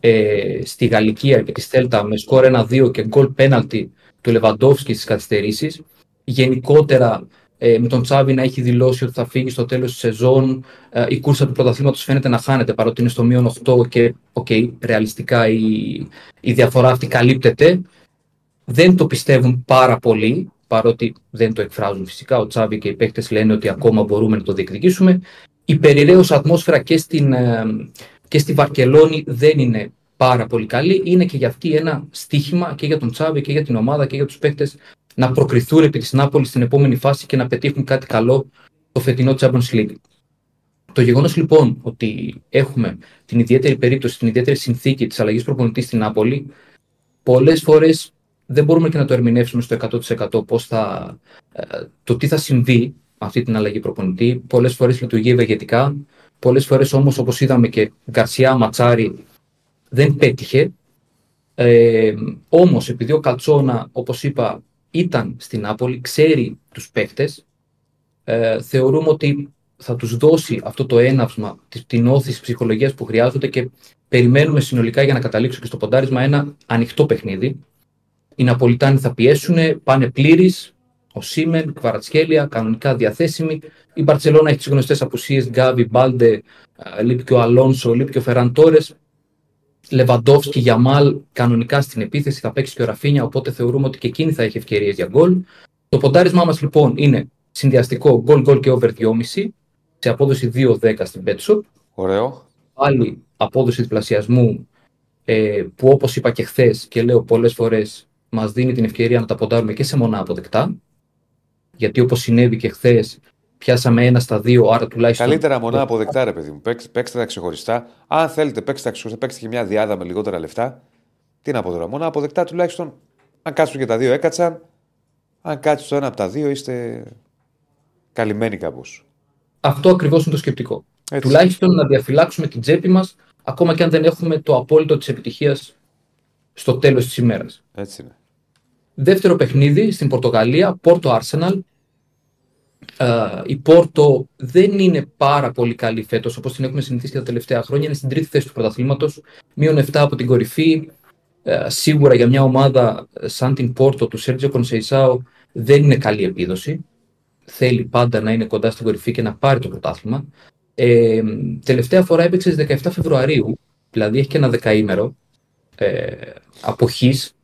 [0.00, 5.04] ε, στη Γαλλικία και τη Στέλτα με σκορ 1-2 και γκολ πέναλτι του Λεβαντόφσκι στις
[5.04, 5.82] καθυστερήσεις.
[6.24, 7.26] Γενικότερα
[7.62, 10.64] ε, με τον Τσάβη να έχει δηλώσει ότι θα φύγει στο τέλος της σεζόν.
[10.90, 14.70] Ε, η κούρσα του πρωταθλήματος φαίνεται να χάνεται παρότι είναι στο μείον 8 και okay,
[14.80, 15.60] ρεαλιστικά η,
[16.40, 17.80] η διαφορά αυτή καλύπτεται.
[18.64, 22.38] Δεν το πιστεύουν πάρα πολύ παρότι δεν το εκφράζουν φυσικά.
[22.38, 25.20] Ο Τσάβη και οι παίχτε λένε ότι ακόμα μπορούμε να το διεκδικήσουμε.
[25.64, 27.64] Η περιραίωση ατμόσφαιρα και, στην, ε,
[28.28, 31.02] και στη Βαρκελόνη δεν είναι πάρα πολύ καλή.
[31.04, 34.16] Είναι και για αυτή ένα στίχημα και για τον Τσάβη και για την ομάδα και
[34.16, 34.70] για τους παίχτε
[35.14, 38.50] να προκριθούν επί της Νάπολης στην επόμενη φάση και να πετύχουν κάτι καλό
[38.92, 39.94] το φετινό Champions League.
[40.92, 45.98] Το γεγονός λοιπόν ότι έχουμε την ιδιαίτερη περίπτωση, την ιδιαίτερη συνθήκη της αλλαγής προπονητής στην
[45.98, 46.46] Νάπολη,
[47.22, 48.12] πολλές φορές
[48.46, 51.16] δεν μπορούμε και να το ερμηνεύσουμε στο 100% πώς θα,
[51.52, 54.42] ε, το τι θα συμβεί με αυτή την αλλαγή προπονητή.
[54.46, 55.96] Πολλές φορές λειτουργεί ευεργετικά,
[56.38, 59.24] πολλές φορές όμως όπως είδαμε και Γκαρσιά Ματσάρι
[59.88, 60.72] δεν πέτυχε.
[61.54, 62.14] Ε,
[62.48, 67.46] όμως επειδή ο Καλτσόνα όπως είπα ήταν στην Νάπολη, ξέρει τους παίχτες,
[68.24, 73.70] ε, θεωρούμε ότι θα τους δώσει αυτό το έναυσμα, την όθηση ψυχολογίας που χρειάζονται και
[74.08, 77.60] περιμένουμε συνολικά για να καταλήξω και στο ποντάρισμα ένα ανοιχτό παιχνίδι
[78.40, 80.74] οι Ναπολιτάνοι θα πιέσουν, πάνε πλήρης.
[81.12, 83.60] Ο Σίμεν, Κβαρατσχέλια, κανονικά διαθέσιμοι.
[83.94, 85.48] Η Μπαρσελόνα έχει τις γνωστές απουσίες.
[85.48, 86.42] Γκάβι, Μπάλντε,
[87.02, 88.78] λείπει και ο Αλόνσο, λείπει και ο Φεραντόρε.
[89.90, 92.40] Λεβαντόφσκι, Γιαμάλ, κανονικά στην επίθεση.
[92.40, 95.42] Θα παίξει και ο Ραφίνια, οπότε θεωρούμε ότι και εκείνη θα έχει ευκαιρίες για γκολ.
[95.88, 99.48] Το ποντάρισμά μας λοιπόν είναι συνδυαστικό γκολ γκολ και over 2,5
[99.98, 101.60] σε απόδοση 2-10 στην Betshop.
[101.94, 102.46] Ωραίο.
[102.74, 104.68] Άλλη απόδοση διπλασιασμού
[105.24, 109.26] ε, που όπως είπα και χθες και λέω πολλές φορές μας δίνει την ευκαιρία να
[109.26, 110.74] τα ποντάρουμε και σε μονά αποδεκτά.
[111.76, 113.18] Γιατί όπως συνέβη και χθες,
[113.60, 115.26] πιάσαμε ένα στα δύο, άρα τουλάχιστον.
[115.26, 116.60] Καλύτερα μονά αποδεκτά, ρε παιδί μου.
[116.92, 117.86] Παίξτε, τα ξεχωριστά.
[118.06, 120.82] Αν θέλετε, παίξτε τα ξεχωριστά, παίξτε και μια διάδα με λιγότερα λεφτά.
[121.42, 122.94] Τι να πω τώρα, μονά αποδεκτά τουλάχιστον.
[123.42, 124.62] Αν κάτσουν και τα δύο έκατσαν.
[125.42, 127.04] Αν κάτσει το ένα από τα δύο, είστε
[128.12, 129.06] καλυμμένοι κάπως.
[129.60, 130.84] Αυτό ακριβώς είναι το σκεπτικό.
[131.10, 131.26] Έτσι.
[131.28, 135.76] Τουλάχιστον να διαφυλάξουμε την τσέπη μας, ακόμα και αν δεν έχουμε το απόλυτο της επιτυχίας
[136.52, 137.62] στο τέλος της ημέρας.
[137.74, 138.16] Έτσι είναι.
[138.94, 141.58] Δεύτερο παιχνίδι στην Πορτογαλία, Πόρτο Arsenal.
[143.46, 147.62] Η Πόρτο δεν είναι πάρα πολύ καλή φέτος όπως την έχουμε συνηθίσει και τα τελευταία
[147.62, 147.84] χρόνια.
[147.84, 149.22] Είναι στην τρίτη θέση του πρωταθλήματος.
[149.54, 150.90] Μείον 7 από την κορυφή.
[151.66, 155.22] σίγουρα για μια ομάδα σαν την Πόρτο του Σέρτζιο Κονσεϊσάου
[155.52, 156.84] δεν είναι καλή επίδοση.
[157.44, 160.24] Θέλει πάντα να είναι κοντά στην κορυφή και να πάρει το πρωτάθλημα.
[160.74, 161.22] Ε,
[161.64, 163.58] τελευταία φορά έπαιξε στις 17 Φεβρουαρίου,
[163.90, 165.16] δηλαδή έχει και ένα δεκαήμερο
[165.74, 166.16] ε,
[166.60, 167.34] αποχής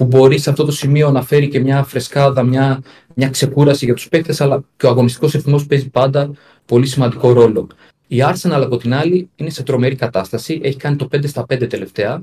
[0.00, 2.82] που μπορεί σε αυτό το σημείο να φέρει και μια φρεσκάδα, μια,
[3.14, 6.30] μια ξεκούραση για τους παίκτες, αλλά και ο αγωνιστικός ευθυνός παίζει πάντα
[6.66, 7.68] πολύ σημαντικό ρόλο.
[8.06, 11.68] Η Arsenal από την άλλη είναι σε τρομερή κατάσταση, έχει κάνει το 5 στα 5
[11.68, 12.22] τελευταία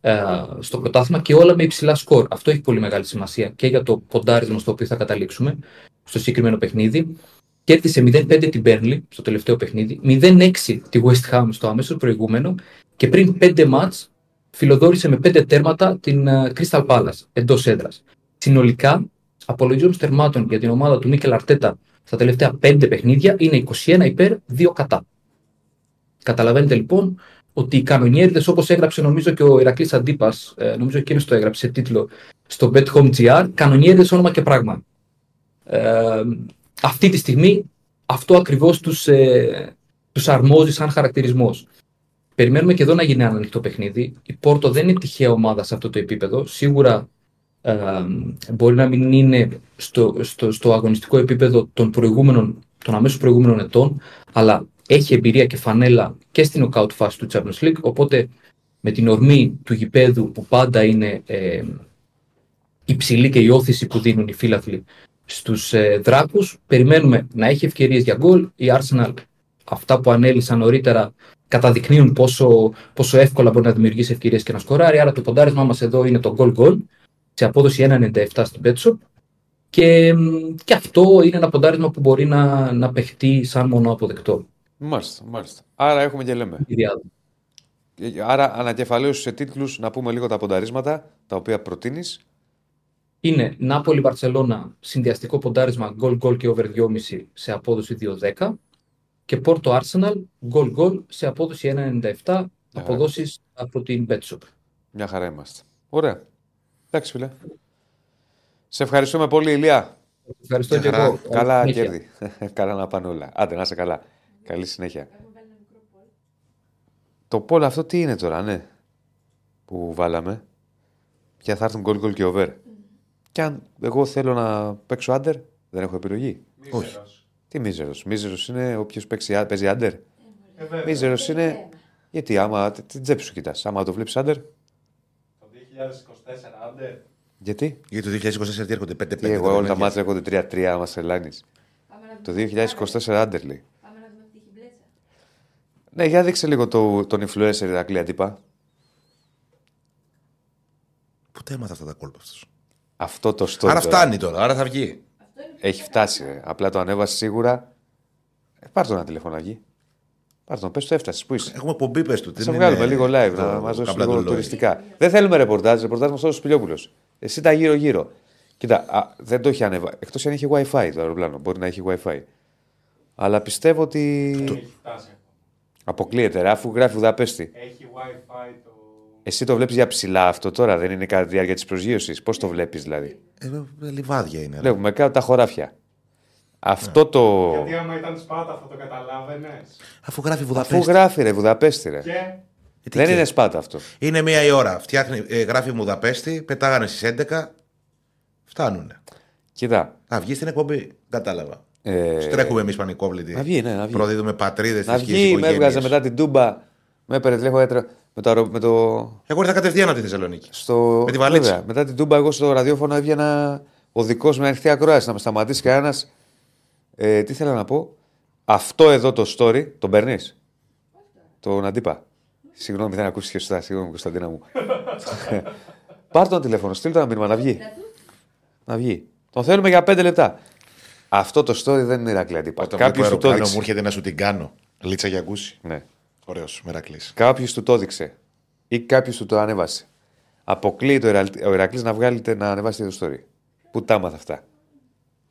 [0.00, 0.14] ε,
[0.58, 2.26] στο πρωτάθλημα και όλα με υψηλά σκορ.
[2.30, 5.58] Αυτό έχει πολύ μεγάλη σημασία και για το ποντάρισμα στο οποίο θα καταλήξουμε
[6.04, 7.16] στο συγκεκριμένο παιχνίδι.
[7.64, 10.50] Κέρδισε 0-5 την Burnley στο τελευταίο παιχνίδι, 0-6
[10.88, 12.54] τη West Ham στο αμέσω προηγούμενο
[12.96, 14.10] και πριν 5 μάτς
[14.56, 18.04] φιλοδόρησε με πέντε τέρματα την ε, Crystal Palace εντός έδρας.
[18.38, 19.04] Συνολικά,
[19.44, 24.36] απολογισμό τερμάτων για την ομάδα του Μίκελ Αρτέτα στα τελευταία πέντε παιχνίδια είναι 21 υπέρ,
[24.58, 25.04] 2 κατά.
[26.22, 27.20] Καταλαβαίνετε λοιπόν
[27.52, 31.72] ότι οι κανονιέριδες, όπως έγραψε νομίζω και ο Ηρακλής Αντίπας, νομίζω εκείνο το έγραψε σε
[31.72, 32.08] τίτλο
[32.46, 34.82] στο Bet Home GR, κανονιέριδες όνομα και πράγμα.
[35.64, 36.22] Ε,
[36.82, 37.64] αυτή τη στιγμή
[38.06, 39.76] αυτό ακριβώς τους ε,
[40.12, 41.66] τους αρμόζει σαν χαρακτηρισμός.
[42.36, 44.14] Περιμένουμε και εδώ να γίνει ένα ανοιχτό παιχνίδι.
[44.26, 46.46] Η Πόρτο δεν είναι τυχαία ομάδα σε αυτό το επίπεδο.
[46.46, 47.08] Σίγουρα
[47.60, 47.74] ε,
[48.52, 54.00] μπορεί να μην είναι στο, στο, στο αγωνιστικό επίπεδο των, προηγούμενων, των αμέσως προηγούμενων ετών,
[54.32, 58.28] αλλά έχει εμπειρία και φανέλα και στην knockout φάση του Champions League, οπότε
[58.80, 61.62] με την ορμή του γηπέδου που πάντα είναι ε,
[62.84, 64.84] υψηλή και η όθηση που δίνουν οι φίλαθλοι
[65.24, 68.48] στους ε, δράκους, περιμένουμε να έχει ευκαιρίες για γκολ.
[68.56, 69.14] Η Arsenal,
[69.64, 71.14] αυτά που ανέλησαν νωρίτερα,
[71.48, 75.82] καταδεικνύουν πόσο, πόσο εύκολα μπορεί να δημιουργήσει ευκαιρίες και να σκοράρει, άρα το ποντάρισμά μας
[75.82, 76.76] εδώ είναι το goal-goal
[77.34, 78.96] σε απόδοση 1,97 στην Betshop
[79.70, 80.14] και,
[80.64, 84.46] και αυτό είναι ένα ποντάρισμα που μπορεί να, να παιχτεί σαν μόνο αποδεκτό.
[84.76, 85.62] Μάλιστα, μάλιστα.
[85.74, 86.58] Άρα έχουμε και λέμε.
[88.26, 92.20] Άρα ανακεφαλαίωση σε τίτλους να πούμε λίγο τα πονταρίσματα τα οποία προτείνεις.
[93.20, 97.96] Είναι Νάπολη Βαρσελόνα συνδυαστικό ποντάρισμα γκολ γκολ και over 2,5 σε απόδοση
[98.38, 98.52] 2,10
[99.26, 101.72] και Πόρτο Άρσεναλ γκολ γκολ σε απόδοση
[102.24, 104.38] 1,97 αποδόσεις από την Betshop.
[104.90, 105.62] Μια χαρά είμαστε.
[105.88, 106.22] Ωραία.
[106.90, 107.30] Εντάξει φίλε.
[108.68, 109.98] Σε ευχαριστούμε πολύ Ηλία.
[110.42, 111.18] Ευχαριστώ και εγώ.
[111.30, 112.08] Καλά κέρδη.
[112.52, 113.30] καλά να πάνε όλα.
[113.34, 114.02] Άντε να είσαι καλά.
[114.42, 115.08] Καλή συνέχεια.
[117.28, 118.66] Το πόλ αυτό τι είναι τώρα, ναι,
[119.64, 120.44] που βάλαμε;
[121.36, 122.48] Ποια θα έρθουν γκολ γκολ και over.
[123.32, 125.36] Και αν εγώ θέλω να παίξω άντερ,
[125.70, 126.44] δεν έχω επιλογή.
[126.70, 126.96] Όχι.
[127.56, 128.04] Τι μίζερος.
[128.04, 129.92] Μίζερος είναι όποιος παίζει άντερ.
[129.92, 130.00] Ε,
[130.84, 131.68] μίζερος είναι.
[132.10, 134.36] Γιατί άμα την τσέπη σου κοιτάς, άμα το βλέπεις άντερ.
[134.36, 136.94] Το 2024 άντερ.
[137.38, 139.22] Γιατί; Γιατί το 2024 τι έρχονται 5-5.
[139.22, 141.44] Εγώ όλα τα μάτια έρχονται 3-3 άμα σε λάνεις.
[142.22, 143.62] Το 2024 άντερ λέει.
[145.90, 148.38] Ναι, για δείξε λίγο το, τον influencer Ηρακλή αντίπα.
[151.32, 152.44] Πού έμαθα αυτά τα κόλπα αυτός;
[152.96, 153.68] Αυτό το story.
[153.68, 155.00] Άρα φτάνει τώρα, άρα θα βγει.
[155.60, 156.24] Έχει φτάσει.
[156.24, 156.40] Ρε.
[156.44, 157.72] Απλά το ανέβασε σίγουρα.
[158.60, 159.58] Ε, πάρ' το ένα τηλεφωνάκι.
[160.44, 161.24] Πάρ' τον, πες το έφτασες.
[161.24, 162.34] Πού είσαι; Έχουμε πομπή, πες του.
[162.34, 164.82] Θα σε βγάλουμε λίγο live να μας δώσεις λίγο τουριστικά.
[164.98, 165.82] Δεν θέλουμε ρεπορτάζ.
[165.82, 166.78] Ρεπορτάζ μας δώσει Πιλιόπουλο.
[167.18, 168.10] Εσύ τα γύρω-γύρω.
[168.56, 169.92] Κοίτα, α, δεν το έχει ανέβα.
[169.98, 171.38] Εκτός αν έχει WiFi το αεροπλάνο.
[171.38, 172.20] Μπορεί να έχει WiFi.
[173.14, 174.34] Αλλά πιστεύω ότι.
[174.42, 175.08] Έχει φτάσει.
[175.84, 177.50] Αποκλείεται, ρε, αφού γράφει Βουδαπέστη.
[177.54, 178.65] Έχει WiFi το.
[179.28, 182.38] Εσύ το βλέπεις για ψηλά αυτό τώρα, δεν είναι κατά τη διάρκεια της προσγείωσης; Πώς
[182.38, 183.46] το βλέπεις δηλαδή; Ε,
[183.86, 184.54] ε, λιβάδια είναι.
[184.54, 184.60] ρε.
[184.60, 185.74] Βλέπουμε κάτω τα χωράφια.
[186.58, 187.52] Αυτό το.
[187.56, 190.90] Γιατί άμα ήταν Σπάτας θα το καταλάβαινες; Αφού γράφει Αφού Βουδαπέστη.
[190.90, 192.00] γράφει ρε, Βουδαπέστη ρε.
[192.00, 193.78] Και; Ε, τι Δεν και- είναι σπάτα αυτό.
[193.98, 194.78] Είναι μία η ώρα.
[194.78, 197.54] Φτιάχνει, ε, γράφει Βουδαπέστη, πετάγανε στις 11.
[198.44, 199.00] Φτάνουνε.
[199.52, 199.96] Κοίτα.
[200.08, 200.92] Να βγει στην εκπομπή.
[201.08, 201.64] Κατάλαβα.
[201.82, 203.32] Ε, Στρέχουμε εμείς πανικόβλητοι.
[203.32, 203.92] Να βγει, ναι, να βγει.
[203.92, 206.56] Προδίδουμε πατρίδες Να τη βγει, με έβγαζε μετά την Τούμπα.
[207.06, 208.68] Με έπαιρνε τηλέφωνο έτρα- με το, αερο- με το,
[209.26, 210.48] Εγώ ήρθα κατευθείαν από τη Θεσσαλονίκη.
[210.52, 211.50] στο, Με τη Βαλίτσα.
[211.50, 213.62] βέβαια, μετά την Τούμπα, εγώ στο ραδιόφωνο έβγαινα
[213.92, 215.06] οδικό με ανοιχτή ακρόαση.
[215.06, 216.12] Να με σταματήσει κανένας.
[216.96, 217.94] Ε, τι θέλω να πω;
[218.44, 220.36] Αυτό εδώ το story, τον παίρνεις;
[221.40, 222.02] Τον αντίπα.
[222.52, 223.60] Συγγνώμη, δεν ακούστηκε σωστά.
[223.60, 224.40] Συγγνώμη, Κωνσταντίνα μου.
[226.12, 227.58] Πάρ τον τηλέφωνο, στείλ το ένα μήνυμα να βγει.
[228.64, 229.06] Να βγει.
[229.30, 230.38] Τον θέλουμε για πέντε λεπτά.
[231.08, 232.62] Αυτό το story δεν είναι Ηρακλή αντίπα.
[232.62, 233.70] Όταν Κάποιος βλέπω του το αεροπλάνο μου έδειξε.
[233.70, 234.52] έρχεται να σου την κάνω.
[234.80, 235.58] Λίτσα για ακούσει.
[235.62, 235.82] Ναι.
[236.28, 237.12] Ωραίος, μερακλής.
[237.14, 238.16] Κάποιος του το έδειξε.
[238.68, 239.86] Ή κάποιος του το ανέβασε.
[240.44, 243.18] Αποκλείεται ο, Ιρα- ο Ηρακλής να βγάλει να ανεβάσει το story.
[243.70, 244.44] Πού τα έμαθα αυτά;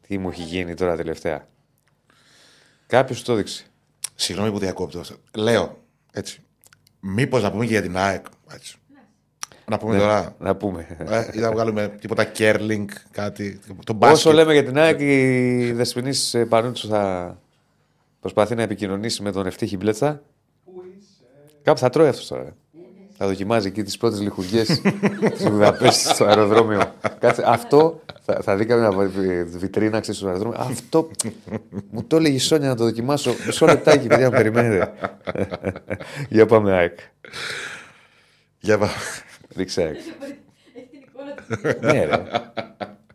[0.07, 1.47] Τι μου έχει γίνει τώρα τελευταία;
[2.87, 3.65] Κάποιος του το έδειξε.
[4.15, 5.15] Συγγνώμη που διακόπτω αυτό.
[5.35, 6.41] Λέω έτσι.
[6.99, 8.25] Μήπως να πούμε και για την ΑΕΚ.
[8.53, 8.77] Έτσι.
[9.65, 10.35] Να πούμε τώρα.
[10.39, 10.97] Να πούμε.
[10.99, 13.59] Ε, ή να βγάλουμε τίποτα κέρλινγκ, κάτι.
[13.85, 14.17] Το μπάσκετ.
[14.17, 17.37] Όσο λέμε για την ΑΕΚ, η Δεσποινής Πανούτσου θα
[18.19, 20.21] προσπαθεί να επικοινωνήσει με τον Ευτύχη Μπλέτσα.
[21.65, 22.55] Κάπου θα τρώει αυτός τώρα.
[23.17, 24.63] Θα δοκιμάζει εκεί τις πρώτες λιχουδιέ
[25.35, 26.93] στη Βουδαπέστη στο αεροδρόμιο.
[27.19, 30.57] Κάτσε, αυτό θα, θα δει καμιά βι- βιτρίνα ξέρεις, στο αεροδρόμιο.
[30.59, 31.09] Αυτό
[31.89, 33.33] μου το έλεγε η Σόνια να το δοκιμάσω.
[33.45, 34.93] Μισό λεπτάκι, παιδιά, να περιμένετε.
[36.29, 36.99] Για πάμε, ΑΕΚ.
[38.59, 38.89] Για πά-
[39.55, 39.95] Ρίξε ΑΕΚ.
[39.95, 41.33] Έχει την εικόνα
[41.73, 41.85] του.
[41.85, 42.23] ναι, ρε.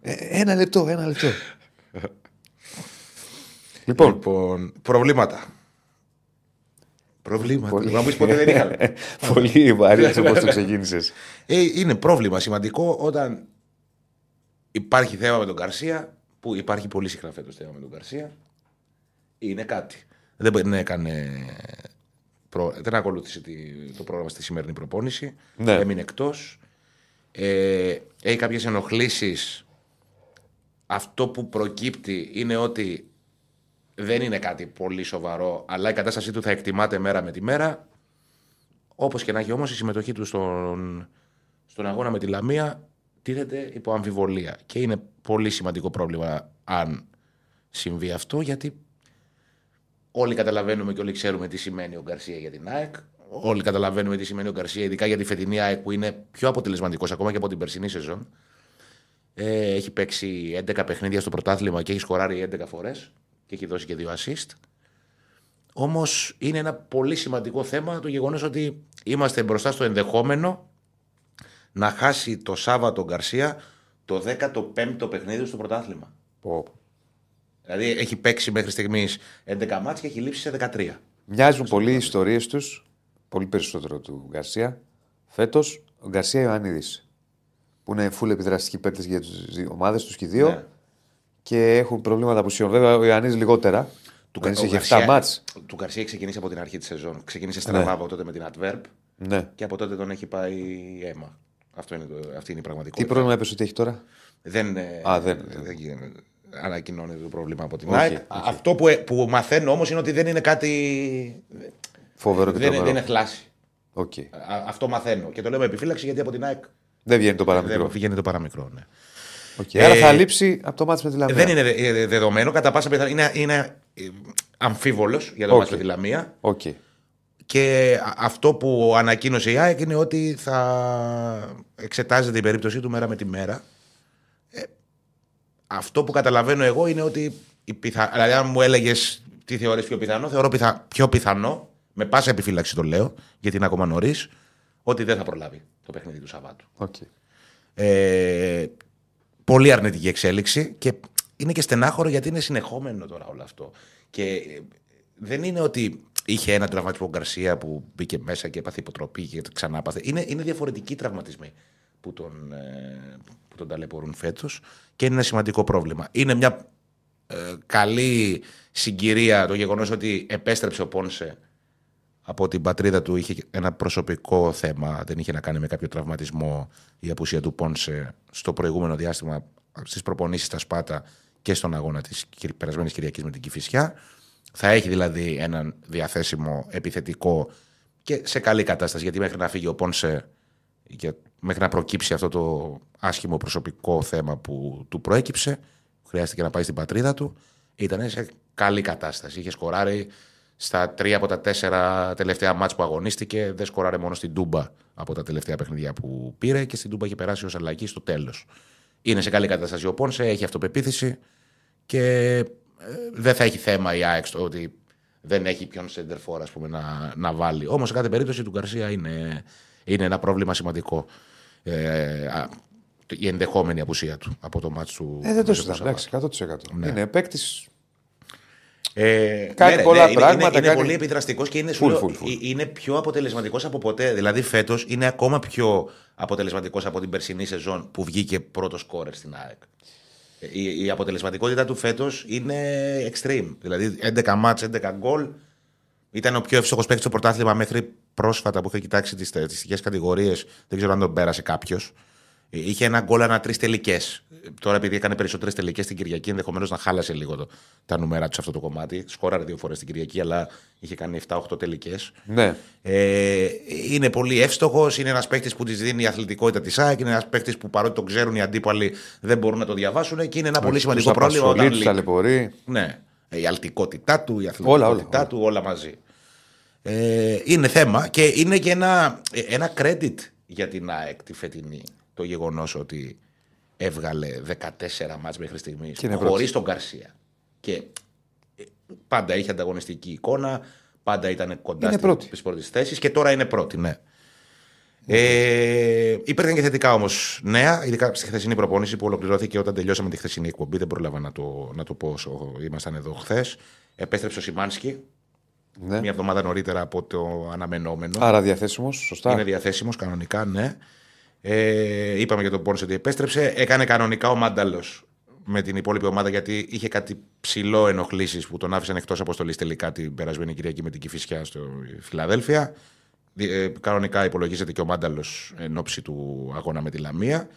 [0.02, 1.26] Ε, ένα λεπτό, ένα λεπτό.
[3.84, 5.44] λοιπόν, Λοιπόν, προβλήματα.
[7.22, 7.70] Προβλήματα.
[7.74, 7.90] Πολύ.
[7.92, 8.94] Να μου πεις ποτέ δεν είχαμε.
[9.34, 11.12] πολύ βαρύ όπω το ξεκίνησες.
[11.46, 13.46] Ε, είναι πρόβλημα σημαντικό όταν
[14.72, 18.30] υπάρχει θέμα με τον Καρσία, που υπάρχει πολύ συχνά φέτος θέμα με τον Καρσία.
[19.38, 19.96] Είναι κάτι.
[20.36, 21.30] Δεν, δεν έκανε.
[22.48, 25.34] προ- δεν ακολούθησε τη- το πρόγραμμα στη σημερινή προπόνηση.
[25.56, 25.72] Ναι.
[25.74, 26.58] Έμεινε εκτός.
[27.32, 29.64] Ε, έχει κάποιες ενοχλήσεις.
[30.86, 33.09] Αυτό που προκύπτει είναι ότι
[34.00, 37.88] δεν είναι κάτι πολύ σοβαρό, αλλά η κατάστασή του θα εκτιμάται μέρα με τη μέρα.
[38.94, 41.08] Όπως και να έχει όμως η συμμετοχή του στον,
[41.66, 42.88] στον αγώνα με τη Λαμία
[43.22, 44.58] τίθεται υπό αμφιβολία.
[44.66, 47.04] Και είναι πολύ σημαντικό πρόβλημα αν
[47.70, 48.76] συμβεί αυτό, γιατί
[50.10, 52.94] όλοι καταλαβαίνουμε και όλοι ξέρουμε τι σημαίνει ο Γκαρσία για την ΑΕΚ.
[53.28, 57.12] Όλοι καταλαβαίνουμε τι σημαίνει ο Γκαρσία, ειδικά για τη φετινή ΑΕΚ που είναι πιο αποτελεσματικός
[57.12, 58.28] ακόμα και από την περσινή σεζόν.
[59.34, 63.12] Ε, έχει παίξει 11 παιχνίδια στο πρωτάθλημα και έχει σκοράρει 11 φορές
[63.50, 64.46] και έχει δώσει και δύο assist.
[65.72, 70.70] Όμως είναι ένα πολύ σημαντικό θέμα το γεγονός ότι είμαστε μπροστά στο ενδεχόμενο
[71.72, 73.62] να χάσει το Σάββατο Γκαρσία
[74.04, 76.12] το 15ο παιχνίδι στο πρωτάθλημα.
[76.40, 76.64] Πω.
[77.62, 80.90] Δηλαδή έχει παίξει μέχρι στιγμής 11 μάτς και έχει λείψει σε 13.
[81.24, 82.86] Μοιάζουν πολύ οι ιστορίες τους,
[83.28, 84.80] πολύ περισσότερο του Γκαρσία.
[85.26, 87.08] Φέτος ο Γκαρσία Ιωαννίδης.
[87.84, 90.48] Που είναι full επιδραστικοί παίκτες για τις ομάδες τους και οι δύο.
[90.48, 90.64] Ναι.
[91.42, 92.70] Και έχουν προβλήματα απουσιών.
[92.70, 93.88] Βέβαια ο Ιωαννίδη λιγότερα.
[94.32, 95.44] Του Κα- ο είχε 7 Γκαρσία- μάτς.
[95.66, 97.20] Του Γκαρσία έχει ξεκινήσει από την αρχή της σεζόν.
[97.24, 97.90] Ξεκίνησε στραβά Ναι.
[97.90, 98.80] από τότε με την Adverb
[99.16, 99.48] Ναι.
[99.54, 100.54] και από τότε τον έχει πάει
[101.02, 101.38] αίμα.
[101.74, 103.06] Αυτό είναι το, αυτή είναι η Τι πραγματικότητα.
[103.08, 104.02] πρόβλημα έπεσε ότι έχει τώρα;
[104.42, 106.12] Δεν, ε, Α, δεν- δεν γίνεται.
[106.62, 108.12] ανακοινώνεται το πρόβλημα από την Όχι, ΑΕΚ.
[108.12, 108.42] όχι.
[108.44, 111.42] Αυτό που, που μαθαίνω όμως είναι ότι δεν είναι κάτι.
[112.14, 112.84] Φοβερό και Δεν, τρομερό.
[112.84, 113.44] δεν είναι θλάση.
[113.92, 114.12] Οκ.
[114.18, 115.30] Α- αυτό μαθαίνω.
[115.30, 116.64] Και το λέω με επιφύλαξη γιατί από την ΑΕΚ
[117.02, 117.82] Δεν βγαίνει το παραμικρό.
[117.82, 118.70] δεν βγαίνει το παραμικρό.
[118.74, 118.80] Ναι.
[119.60, 119.76] Οκ.
[119.82, 121.34] Άρα Ε, θα λείψει από το ματς με τη Λαμία.
[121.34, 122.50] Δεν είναι δε- ε, δεδομένο.
[122.52, 123.76] Κατά πάσα πιθανότητα είναι, είναι
[124.58, 125.58] αμφίβολος για το Οκ.
[125.58, 126.34] ματς με τη Λαμία.
[126.40, 126.60] Οκ.
[127.46, 133.08] Και α- αυτό που ανακοίνωσε η ΑΕΚ είναι ότι θα εξετάζεται η περίπτωσή του μέρα
[133.08, 133.62] με τη μέρα.
[134.50, 134.62] Ε,
[135.66, 137.32] αυτό που καταλαβαίνω εγώ είναι ότι
[137.64, 138.10] η πιθα...
[138.12, 140.84] δηλαδή, αν μου έλεγες τι θεωρείς πιο πιθανό, θεωρώ πιθα...
[140.88, 144.28] πιο πιθανό, με πάσα επιφύλαξη το λέω, γιατί είναι ακόμα νωρίς,
[144.82, 146.64] ότι δεν θα προλάβει το παιχνίδι του Σαββάτου.
[146.74, 146.94] Οκ.
[147.74, 148.66] Ε,
[149.52, 150.92] πολύ αρνητική εξέλιξη και
[151.36, 153.70] είναι και στενάχωρο γιατί είναι συνεχόμενο τώρα όλο αυτό.
[154.10, 154.60] Και ε,
[155.14, 160.00] δεν είναι ότι είχε ένα τραυματισμό Γκαρσία που μπήκε μέσα και έπαθε υποτροπή και ξανάπαθε.
[160.04, 161.52] Είναι, είναι διαφορετικοί τραυματισμοί
[162.00, 163.16] που τον, ε,
[163.48, 164.60] που τον ταλαιπωρούν φέτος
[164.96, 166.08] και είναι ένα σημαντικό πρόβλημα.
[166.12, 166.68] Είναι μια
[167.26, 167.36] ε,
[167.66, 171.38] καλή συγκυρία το γεγονός ότι επέστρεψε ο Πόνσε
[172.30, 176.68] από την πατρίδα του είχε ένα προσωπικό θέμα, δεν είχε να κάνει με κάποιο τραυματισμό
[177.00, 179.44] η απουσία του Πόνσε στο προηγούμενο διάστημα
[179.84, 181.02] στις προπονήσεις στα Σπάτα
[181.42, 183.94] και στον αγώνα της κυρ- περασμένης Κυριακής με την Κηφισιά.
[184.52, 187.50] Θα έχει δηλαδή έναν διαθέσιμο επιθετικό
[188.02, 190.28] και σε καλή κατάσταση γιατί μέχρι να φύγει ο Πόνσε
[190.96, 195.58] και μέχρι να προκύψει αυτό το άσχημο προσωπικό θέμα που του προέκυψε
[196.08, 197.36] χρειάστηκε να πάει στην πατρίδα του
[197.76, 199.40] ήταν σε καλή κατάσταση.
[199.40, 200.08] Είχε σκοράρει
[200.62, 203.52] στα τρία από τα τέσσερα τελευταία μάτς που αγωνίστηκε.
[203.54, 207.14] Δεν σκοράρε μόνο στην Τούμπα από τα τελευταία παιχνίδια που πήρε και στην Τούμπα είχε
[207.14, 208.46] περάσει ως αλλαγή στο τέλος.
[209.02, 211.18] Είναι σε καλή κατάσταση ο Πόνσε, έχει αυτοπεποίθηση
[211.86, 212.02] και
[212.36, 212.44] ε,
[213.12, 214.72] δεν θα έχει θέμα η ΑΕΚ στο ότι
[215.20, 217.66] δεν έχει ποιον σεντερφόρ ας πούμε, να, να βάλει.
[217.66, 219.42] Όμως σε κάθε περίπτωση του Γκαρσία είναι,
[219.84, 221.06] είναι ένα πρόβλημα σημαντικό.
[221.62, 222.48] Ε, α,
[223.08, 225.20] η ενδεχόμενη απουσία του από το μάτς του.
[225.22, 225.96] Ε, δεν το του συζητάμε.
[226.10, 226.44] Σαββάτου.
[226.44, 226.76] Εντάξει, 100%.
[226.78, 226.88] Ναι.
[226.88, 227.66] Είναι παίκτης.
[228.94, 232.00] Ε, Κάνει πολλά είναι- πράγματα, Είναι, είναι, κάνει- πολύ επιδραστικός και είναι, σου Full, λέω,
[232.00, 232.28] full, full.
[232.28, 234.12] ε, είναι πιο αποτελεσματικός από ποτέ.
[234.14, 239.34] Δηλαδή φέτος είναι ακόμα πιο αποτελεσματικός από την περσινή σεζόν που βγήκε πρώτος σκόρερ στην
[239.44, 239.58] ΑΕΚ.
[240.40, 242.56] Ε, Η, η αποτελεσματικότητα του φέτος είναι
[243.12, 243.56] extreme.
[243.60, 245.28] Δηλαδή 11 μάτς, 11 γκολ.
[246.10, 250.46] Ήταν ο πιο εύστοχος παίκτης στο πρωτάθλημα μέχρι πρόσφατα που είχε κοιτάξει τις στατιστικές κατηγορίες.
[250.68, 251.92] Δεν ξέρω αν τον πέρασε κάποιος.
[252.50, 254.22] Είχε ένα γκολ ανά τρεις τελικές.
[254.60, 257.48] Τώρα, επειδή έκανε περισσότερες τελικές την Κυριακή, ενδεχομένως να χάλασε λίγο το,
[257.86, 259.04] τα νούμερα του σε αυτό το κομμάτι.
[259.08, 260.48] Σκόραρε δύο φορές την Κυριακή, αλλά
[260.80, 262.12] είχε κάνει 7-8 τελικές.
[262.24, 262.56] Ναι.
[262.82, 263.46] Ε,
[263.90, 264.98] είναι πολύ εύστοχος.
[264.98, 267.00] Είναι ένας παίκτης που της δίνει η αθλητικότητα της ΑΕΚ.
[267.00, 270.38] Είναι ένας παίκτης που παρότι τον ξέρουν οι αντίπαλοι δεν μπορούν να το διαβάσουν και
[270.38, 271.44] είναι ένα πολύ σημαντικό πρόβλημα.
[271.44, 271.84] Του Όταν του λείπει.
[271.84, 272.52] ταλαιπωρεί.
[272.64, 272.98] Ναι.
[273.28, 275.26] Η αλτικότητά του, η Όλα, αθλητικότητά όλα.
[275.26, 275.94] του, όλα μαζί.
[276.82, 280.14] Ε, είναι θέμα και είναι και ένα, ε, ένα credit
[280.46, 281.82] για την ΑΕΚ τη φετινή
[282.20, 283.18] το γεγονός ότι
[283.76, 286.52] έβγαλε 14 μάτς μέχρι στιγμής Και είναι χωρίς πρώτη.
[286.52, 287.14] τον Γκαρσία.
[287.60, 287.82] Και
[288.56, 288.64] ε,
[289.08, 290.60] πάντα είχε ανταγωνιστική εικόνα,
[291.02, 292.28] πάντα ήταν κοντά Είναι στις πρώτη.
[292.42, 293.98] πρώτες θέσεις και τώρα είναι πρώτη, ναι.
[295.06, 300.16] Ε, υπήρχαν και θετικά όμως νέα, ειδικά στη χθεσινή προπόνηση που ολοκληρώθηκε όταν τελειώσαμε τη
[300.16, 300.76] χθεσινή εκπομπή.
[300.78, 303.56] Δεν πρόλαβα να το, να το πω όσο ήμασταν εδώ χθες.
[303.96, 304.96] Επέστρεψε ο Σιμάνσκι
[305.80, 306.00] Ναι.
[306.00, 308.18] μια εβδομάδα νωρίτερα από το αναμενόμενο.
[308.24, 309.32] Άρα διαθέσιμος, σωστά.
[309.32, 310.76] Είναι διαθέσιμος κανονικά, ναι.
[311.40, 313.52] Ε, είπαμε για τον Πόνσε ότι επέστρεψε.
[313.56, 315.04] Έκανε κανονικά ο Μάνταλος
[315.44, 319.92] με την υπόλοιπη ομάδα γιατί είχε κάτι ψηλό ενοχλήσεις που τον άφησαν εκτός αποστολής τελικά
[319.92, 321.60] την περασμένη Κυριακή με την Κυφυσιά στο
[322.00, 322.74] Φιλαδέλφια.
[323.32, 327.48] Δι- ε, κανονικά υπολογίζεται και ο Μάνταλος εν ώψη του αγώνα με τη Λαμία.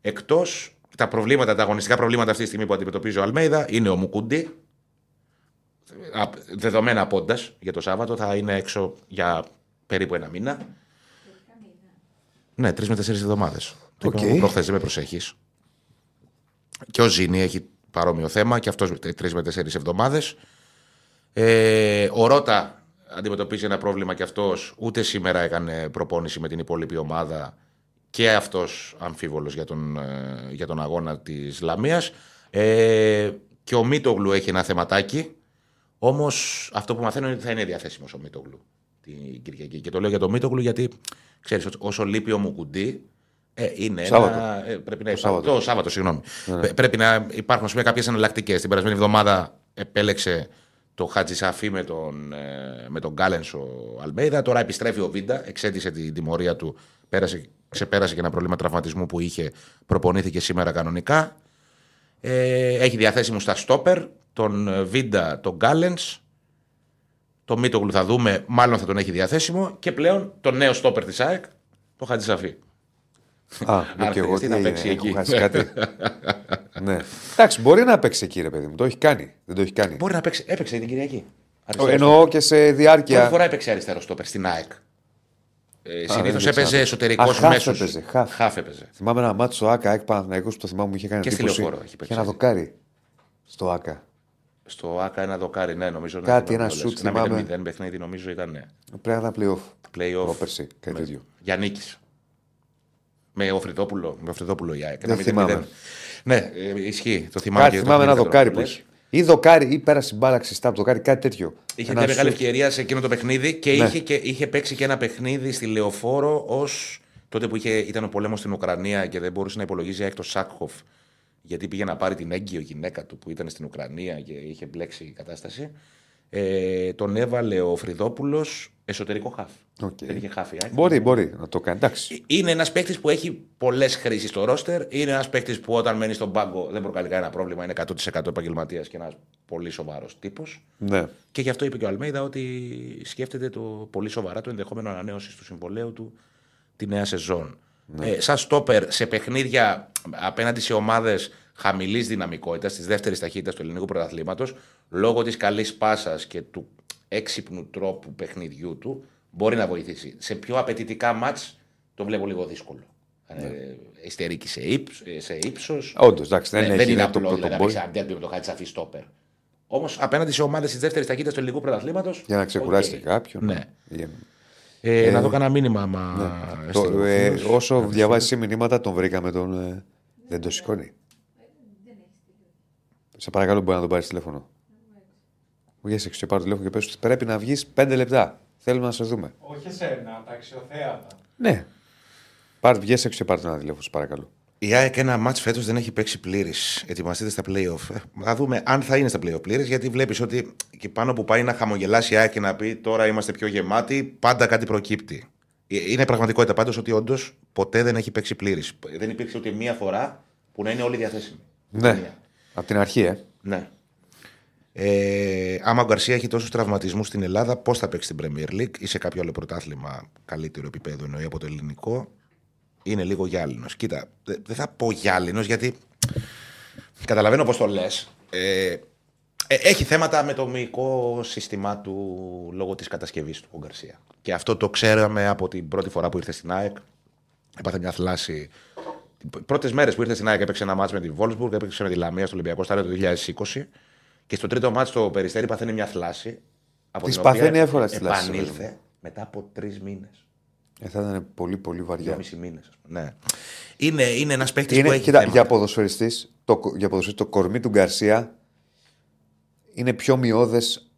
[0.00, 3.96] Εκτός τα προβλήματα, τα αγωνιστικά προβλήματα αυτή τη στιγμή που αντιμετωπίζει ο Αλμέιδα είναι ο
[3.96, 4.56] Μουκούντι.
[6.12, 9.44] Α, Δεδομένα Πόνσε για το Σάββατο θα είναι έξω για
[9.86, 10.58] περίπου ένα μήνα.
[12.58, 13.74] Ναι, τρεις με τέσσερις εβδομάδες.
[13.98, 14.14] Το Οκ.
[14.14, 15.34] είπα εγώ προχθές, δεν με προσέχεις.
[16.90, 20.36] Και ο Ζήνη έχει παρόμοιο θέμα και αυτός τρεις με τέσσερις εβδομάδες.
[21.32, 22.82] Ε, ο Ρότα
[23.16, 24.74] αντιμετωπίζει ένα πρόβλημα και αυτός.
[24.78, 27.56] Ούτε σήμερα έκανε προπόνηση με την υπόλοιπη ομάδα.
[28.10, 32.12] Και αυτός αμφίβολος για, τον, ε, για τον αγώνα της Λαμίας.
[32.50, 33.30] Ε,
[33.64, 35.30] και ο Μίτογλου έχει ένα θεματάκι.
[35.98, 38.60] Όμως αυτό που μαθαίνω είναι ότι θα είναι διαθέσιμος ο Μίτογλου
[39.00, 39.80] την Κυριακή.
[39.80, 40.88] Και το λέω για τον Μίτογλου γιατί
[41.46, 43.02] ξέρεις, όσο λείπει ο Μουκουντή,
[43.54, 44.34] ε, είναι Σάββατο.
[44.34, 44.68] ένα.
[44.68, 45.18] Ε, πρέπει να Το υπάρχει.
[45.20, 45.54] Σάββατο.
[45.54, 46.20] Το Σάββατο, συγγνώμη.
[46.60, 48.60] Πε- Πρέπει να υπάρχουν κάποιες εναλλακτικές.
[48.60, 50.48] Την περασμένη εβδομάδα επέλεξε
[50.94, 53.68] το Χατζησαφή με τον, ε, με τον Γκάλενς ο
[54.02, 54.42] Αλμέιδα.
[54.42, 56.76] Τώρα επιστρέφει ο Βίντα, εξέτησε την τιμωρία του,
[57.08, 59.52] πέρασε, ξεπέρασε και ένα πρόβλημα τραυματισμού που είχε,
[59.86, 61.36] προπονήθηκε σήμερα κανονικά.
[62.20, 64.02] Ε, έχει διαθέσιμο στα στόπερ
[64.32, 66.18] τον ε, Βίντα, τον Γκάλενς,
[67.46, 71.20] το Μίτογλου θα δούμε, μάλλον θα τον έχει διαθέσιμο και πλέον το νέο στόπερ της
[71.20, 71.44] ΑΕΚ,
[71.96, 72.54] το Χατζησαφή.
[73.66, 75.14] Α, Αν ναι, και εγώ χρειαστεί τι να έγινε, παίξει έχω εκεί.
[75.16, 75.58] χάσει κάτι.
[76.86, 76.96] ναι.
[77.32, 78.74] Εντάξει, μπορεί να παίξει εκεί, ρε παιδί μου.
[78.74, 79.32] Το έχει κάνει.
[79.44, 79.94] Δεν το έχει κάνει.
[79.96, 81.24] Μπορεί να παίξει, έπαιξε την Κυριακή.
[81.26, 83.28] Ο- Αριστερός Εννοώ και σε Πρώτη διάρκεια.
[83.28, 84.70] φορά έπαιξε αριστερό στόπερ στην ΑΕΚ.
[85.82, 87.80] Ε, δεν Συνήθως έπαιξε έπαιζε να- εσωτερικός Α, χαφ μέσος.
[87.80, 88.56] έπαιζε, χαφ.
[88.56, 88.88] έπαιζε.
[88.92, 91.40] Θυμάμαι ένα μάτσο στο ΑΚΑ, έκπανα να που το θυμάμαι μου είχε κάνει Και στη
[91.40, 91.60] εντύπωση.
[91.60, 92.12] Λεωφόρο έχει παίξει.
[92.14, 92.74] Και ένα δοκάρι
[93.44, 94.05] στο ΑΚΑ.
[94.66, 96.18] Στο ΑΚΑ ένα δοκάρι, ναι, νομίζω.
[96.20, 97.00] ναι, Κάτι, θυμάμαι ένα το σουτ, λες.
[97.00, 97.46] Ένα θυμάμαι.
[97.58, 98.50] 0-0 παιχνίδι, νομίζω ήταν.
[98.50, 98.62] Ναι.
[99.02, 99.98] Πρέπει να ήταν playoff.
[99.98, 100.24] Playoff.
[100.24, 101.24] Πρόπερση, κάτι τέτοιο.
[101.40, 101.80] Για νίκη.
[103.32, 105.00] Με ο Φρυδόπουλο, με ο Φρυδόπουλο η ΑΕΚ.
[105.00, 105.24] Δεν Ένα 0-0.
[105.24, 105.66] θυμάμαι.
[106.24, 107.28] Ναι, ε, ισχύει.
[107.32, 107.64] Το θυμάμαι.
[107.64, 108.76] Κάτι και το θυμάμαι ένα θυμήθηκα δοκάρι τώρα που λες.
[108.78, 108.84] έχει.
[109.10, 111.54] Ή δοκάρι ή πέρασε η μπάλα ξιστά από το δοκάρι, κάτι τέτοιο.
[111.74, 112.40] Είχε Ένας μια μεγάλη σουτ.
[112.40, 113.84] ευκαιρία σε εκείνο το παιχνίδι και, Ναι.
[113.84, 118.08] είχε, και είχε παίξει και ένα παιχνίδι στη Λεωφόρο ως τότε που είχε, ήταν ο
[118.08, 120.72] πόλεμος στην Ουκρανία και δεν μπορούσε να υπολογίζει τον Σάκχοφ
[121.46, 125.04] γιατί πήγε να πάρει την έγκυο γυναίκα του που ήταν στην Ουκρανία και είχε μπλέξει
[125.04, 125.70] η κατάσταση.
[126.30, 129.50] Ε, τον έβαλε ο Οφρυδόπουλος εσωτερικό χάφ.
[129.82, 129.98] Οκ.
[130.04, 130.52] Δεν είχε χαφ.
[130.52, 130.72] η ΑΕΚ.
[130.72, 131.76] Μπορεί, μπορεί να το κάνει.
[131.76, 132.22] Εντάξει.
[132.26, 134.82] Είναι ένας παίκτης που έχει πολλές χρήσεις στο ρόστερ.
[134.88, 137.64] Είναι ένας παίκτης που όταν μένει στον πάγκο δεν προκαλεί κανένα πρόβλημα.
[137.64, 139.16] Είναι 100% επαγγελματίας και ένας
[139.46, 140.66] πολύ σοβαρός τύπος.
[140.78, 141.06] Ναι.
[141.32, 145.34] Και γι' αυτό είπε και ο Αλμέιδα ότι σκέφτεται το πολύ σοβαρά το ενδεχόμενο ανανέωσης
[145.34, 146.12] του συμβολέου του
[146.76, 147.58] τη νέα σεζόν.
[148.00, 153.84] Ε, σαν στόπερ σε παιχνίδια απέναντι σε ομάδες χαμηλής δυναμικότητας, της δεύτερης ταχύτητας του ελληνικού
[153.84, 154.54] πρωταθλήματος,
[154.90, 156.68] λόγω της καλής πάσας και του
[157.08, 160.14] έξυπνου τρόπου παιχνιδιού του, μπορεί να βοηθήσει.
[160.18, 161.58] Σε πιο απαιτητικά μάτς
[161.94, 162.80] το βλέπω λίγο δύσκολο.
[163.26, 163.34] Ε,
[164.04, 165.94] Εστερική σε, ύψ, σε ύψος.
[165.98, 167.66] Όντως, εντάξει, δεν, Ναι, έχει δεν είναι το απλό δηλαδή, να πρωτομπόι.
[167.72, 169.00] παίξει ένα ντέρμπι με το Χάτσαφι στόπερ.
[169.66, 172.22] Όμως απέναντι σε ομάδες της δεύτερης ταχύτητας του ελληνικού πρωταθλήματος.
[172.26, 173.44] Για να ξεκουράσει και κάποιον.
[173.44, 173.64] Ναι.
[173.88, 174.08] Για-
[174.88, 175.82] Ε, να δω κανένα μήνυμα.
[175.82, 176.14] Άμα
[176.66, 176.72] Ναι.
[176.72, 177.44] Το- έστειλε ο ε, φίλος.
[177.54, 179.60] όσο διαβάζεις μηνύματα, τον βρήκαμε τον.
[179.70, 179.84] ε,
[180.28, 180.92] δεν το σηκώνει.
[183.16, 184.48] Σε παρακαλώ, μπορεί να τον πάρεις τηλέφωνο.
[185.82, 188.40] Βγες έξω και πάρω τηλέφωνο και πες ότι πρέπει να βγεις πέντε λεπτά.
[188.56, 189.32] Θέλουμε να σε δούμε.
[189.38, 191.06] Όχι εσένα, τα αξιοθέατα.
[191.36, 191.66] Ναι.
[192.60, 194.30] Πάρ, βγες έξω και πάρε ένα τηλέφωνο, σε παρακαλώ.
[194.58, 196.84] Η ΑΕΚ ένα μάτς φέτος δεν έχει παίξει πλήρης.
[196.86, 197.94] Ετοιμαστείτε στα playoff.
[197.94, 201.24] Ε, Θα δούμε αν θα είναι στα playoff πλήρης, γιατί βλέπεις ότι και πάνω που
[201.24, 205.24] πάει να χαμογελάσει η ΑΕΚ και να πει τώρα είμαστε πιο γεμάτοι, πάντα κάτι προκύπτει.
[205.66, 208.72] Ε, Είναι πραγματικότητα πάντως ότι όντως ποτέ δεν έχει παίξει πλήρης.
[208.98, 211.38] Δεν υπήρξε ούτε μία φορά που να είναι όλοι διαθέσιμοι.
[211.70, 211.94] Ναι.
[211.94, 212.18] Μία.
[212.54, 213.24] Από την αρχή, ε.
[213.42, 213.68] Ναι.
[214.72, 218.78] Ε, άμα ο Γκαρσία έχει τόσους τραυματισμούς στην Ελλάδα, πώς θα παίξει την Premier League
[218.78, 222.08] ή σε κάποιο άλλο πρωτάθλημα καλύτερο επίπεδο εννοεί από το ελληνικό;
[222.86, 223.76] Είναι λίγο γυάλινος.
[223.76, 225.74] Κοίτα, δε- δεν θα πω γυάλινος γιατί
[227.04, 228.08] καταλαβαίνω πώς το λες.
[228.30, 228.76] Ε,
[229.48, 231.94] ε, έχει θέματα με το μυϊκό σύστημά του
[232.52, 233.98] λόγω της κατασκευής του ο Γκαρσία.
[234.22, 236.76] Και αυτό το ξέραμε από την πρώτη φορά που ήρθε στην ΑΕΚ.
[237.58, 238.48] Έπαθε μια θλάση.
[239.46, 241.94] Πρώτες μέρες που ήρθε στην ΑΕΚ έπαιξε ένα μάτσο με τη Βόλσμπουργκ, έπαιξε με τη
[241.94, 243.68] Λαμία στο Ολυμπιακό Στάδιο το 2020.
[244.26, 246.38] Και στο τρίτο μάτσο το Περιστέρι παθαίνει μια θλάση.
[246.90, 250.25] Από Τις την οποία παθαίνει εύκολα στις θλάσεις, Επανήλθε μετά από τρεις μήνες.
[250.80, 252.04] Ε θα ήταν πολύ, πολύ βαριά.
[252.04, 252.70] Δυόμισι μήνες.
[252.88, 253.14] Ναι.
[253.76, 255.04] Είναι, είναι ένας παίκτης που Είναι, έχει.
[255.04, 255.38] κοίτα, θέματα.
[255.40, 258.34] για ποδοσφαιριστής, το, για ποδοσφαιριστή, το κορμί του Γκαρσία
[259.74, 260.90] είναι πιο μειώδες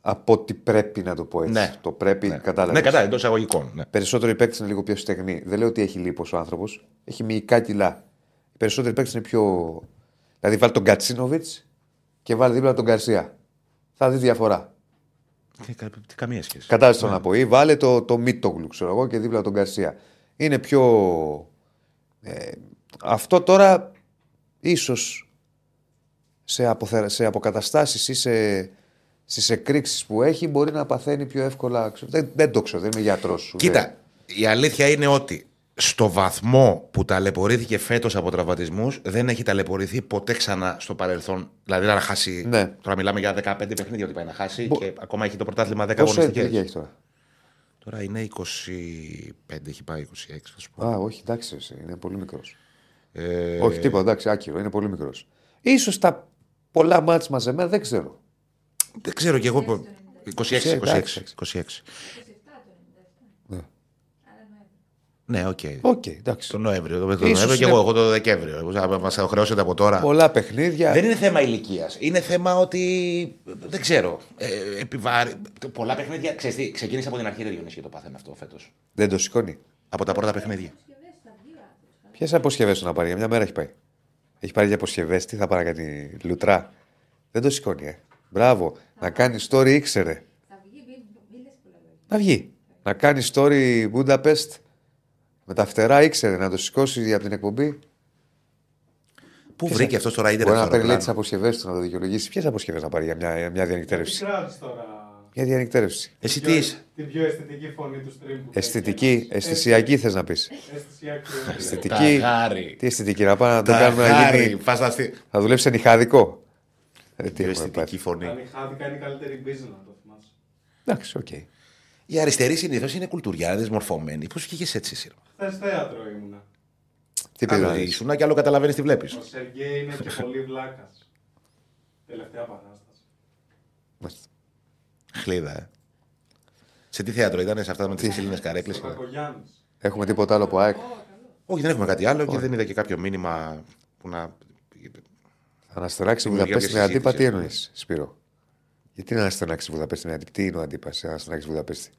[0.00, 1.52] από ότι πρέπει να το πω έτσι.
[1.52, 1.74] Ναι.
[1.80, 2.74] Το πρέπει, Ναι, κατάλαβες.
[2.82, 3.70] ναι κατά εντός εισαγωγικών.
[3.74, 3.84] Ναι.
[3.86, 5.42] Περισσότεροι παίκτες είναι λίγο πιο στεγνοί.
[5.46, 6.86] Δεν λέω ότι έχει λίπος ο άνθρωπος.
[7.04, 8.04] Έχει μυϊκά κιλά.
[8.52, 9.42] Οι περισσότεροι παίκτες είναι πιο.
[10.40, 11.66] Δηλαδή, βάλει τον Κατσίνοβιτς
[12.22, 13.36] και βάλει δίπλα τον Γκαρσία.
[13.94, 14.74] Θα δει διαφορά.
[15.66, 16.68] Τι, κα- τι καμία σχέση.
[16.68, 17.34] Κατάλαβε το να πω.
[17.34, 19.96] Ή βάλε το, το Μίτογλου, ξέρω εγώ, και δίπλα τον Γκαρσία.
[20.36, 20.82] Είναι πιο.
[22.20, 22.50] Ε,
[23.02, 23.92] αυτό τώρα
[24.60, 25.30] ίσως
[26.44, 27.08] σε, αποθε...
[27.08, 28.60] σε αποκαταστάσεις ή σε,
[29.24, 31.90] στις εκρήξεις που έχει μπορεί να παθαίνει πιο εύκολα.
[31.90, 32.10] ξέρω.
[32.10, 33.56] Δεν, δεν το ξέρω, δεν είμαι γιατρός σου.
[33.56, 33.96] Κοίτα,
[34.26, 35.46] η αλήθεια είναι ότι
[35.78, 41.50] στο βαθμό που ταλαιπωρήθηκε φέτος από τραυματισμούς, δεν έχει ταλαιπωρηθεί ποτέ ξανά στο παρελθόν.
[41.64, 42.44] Δηλαδή να χάσει.
[42.48, 42.66] Ναι.
[42.82, 45.84] Τώρα μιλάμε για 15 παιχνίδια ότι πάει να χάσει Μπο- και ακόμα έχει το πρωτάθλημα
[45.84, 46.42] 10 Πόσο αγωνιστικές.
[46.42, 46.96] ηλικία έχει τώρα;
[47.84, 50.86] Τώρα είναι 25, έχει πάει 26, θα σου πω.
[50.86, 52.56] Α, όχι, εντάξει, εσύ, είναι πολύ μικρός.
[53.12, 55.28] Ε, Όχι, τίποτα, εντάξει, άκυρο, είναι πολύ μικρός.
[55.78, 56.28] σω τα
[56.70, 58.20] πολλά μάτς μαζεμένα δεν ξέρω.
[59.02, 59.62] Δεν ξέρω κι εγώ.
[59.62, 59.84] πο-
[60.24, 61.22] 26, 26, εντάξει.
[61.34, 61.60] 26.
[65.28, 65.58] Ναι, οκ.
[65.80, 66.50] Οκ, εντάξει.
[66.50, 66.98] Το Νοέμβριο.
[66.98, 68.72] Το, το Ίσως Νοέμβριο και είναι- εγώ, εγώ το Δεκέμβριο.
[69.00, 70.00] Μα χρεώσετε από τώρα.
[70.00, 70.92] Πολλά παιχνίδια.
[70.92, 71.96] Δεν είναι θέμα ηλικίας.
[72.00, 73.34] Είναι θέμα ότι.
[73.68, 74.20] Δεν ξέρω.
[74.36, 74.48] Ε,
[74.80, 75.32] επιβάρει.
[75.72, 76.32] Πολλά παιχνίδια.
[76.34, 78.72] Ξέρεις τι, ξεκίνησε από την αρχή δεν και το πάθαινε αυτό φέτος.
[78.92, 79.58] Δεν το σηκώνει.
[79.88, 80.72] Από τα πρώτα παιχνίδια.
[82.12, 83.68] Ποιες αποσκευές του να πάρει, για μια μέρα έχει πάει.
[84.40, 86.72] Έχει πάρει για αποσκευές, τι θα πάρει να κάνει λουτρά.
[87.30, 87.98] Δεν το σηκώνει, ε.
[88.30, 88.76] Μπράβο.
[89.00, 90.22] Να κάνει story ήξερε.
[90.48, 91.98] Θα βγει, μη, μη λες πολλά λόγια.
[92.08, 92.50] Να βγει.
[92.82, 94.48] Να κάνει story Budapest
[95.48, 97.78] με τα φτερά ήξερε να το σηκώσει από την εκπομπή.
[99.56, 100.54] Πού βρήκε αυτός τώρα ίντερνετ.
[100.54, 102.28] Μπορεί να στο παίρνει τι αεροπλάνο; αποσκευέ του να το δικαιολογήσει.
[102.28, 104.84] Ποιες αποσκευές να πάρει για μια, για μια διανυκτέρευση; Κράτης τώρα.
[105.32, 106.12] Για διανυκτέρευση.
[106.20, 108.40] Εσύ Πιο- τι είσαι; Την πιο αισθητική φωνή του stream.
[108.44, 109.28] που Αισθητική, έχει.
[109.30, 110.50] αισθησιακή θες να πεις.
[110.74, 111.30] Αισθησιακή.
[111.56, 111.88] Αισθητική.
[112.20, 112.76] Ταγάρι.
[112.78, 114.42] Τι αισθητική, να πάμε να το κάνουμε να Ταγάρι.
[114.48, 114.60] γίνει.
[114.60, 115.14] Φανταστεί.
[115.30, 116.42] Να δουλέψει σε νυχαδικό.
[117.16, 117.98] Ε, τι Πιο έχουμε αισθητική πάθει.
[117.98, 118.24] φωνή.
[118.26, 120.28] Τα νυχάδικα είναι η καλύτερη business να το θυμάσαι.
[120.84, 121.28] Εντάξει, οκ.
[122.06, 124.26] Οι αριστεροί συνήθως είναι κουλτουριάδες, μορφωμένοι.
[124.26, 125.08] Πώς βγήκε έτσι, εσύ.
[125.08, 126.44] ρε; Χθε θέατρο ήμουνα.
[127.38, 127.82] Τι Άλλο πήρε.
[127.82, 129.14] ήσουν και άλλο καταλαβαίνεις τι βλέπεις.
[129.14, 131.08] Ο Σεργέη είναι και πολύ βλάκας.
[132.06, 133.00] Τελευταία παράσταση.
[135.12, 135.68] Χλίδα, ε.
[136.88, 139.42] Σε τι θέατρο ήταν, σε αυτά με τις ξύλινε καρέκλες; Ο Κακογιάννη.
[139.78, 140.76] Έχουμε τίποτα άλλο από ΑΕΚ;
[141.46, 143.64] Όχι, δεν έχουμε κάτι άλλο και δεν είδα και κάποιο μήνυμα
[143.98, 144.34] που να.
[145.68, 148.16] Θα αναστεράξει η Δημιουργεί Βουδαπέστη και με αντίπα, τι συζήτηση, εννοείς, Σπύρο;
[148.96, 151.90] Γιατί να αναστεράξει η Βουδαπέστη με αντίπα, τι είναι ο αντίπα, να αναστεράξει η Βουδαπέστη.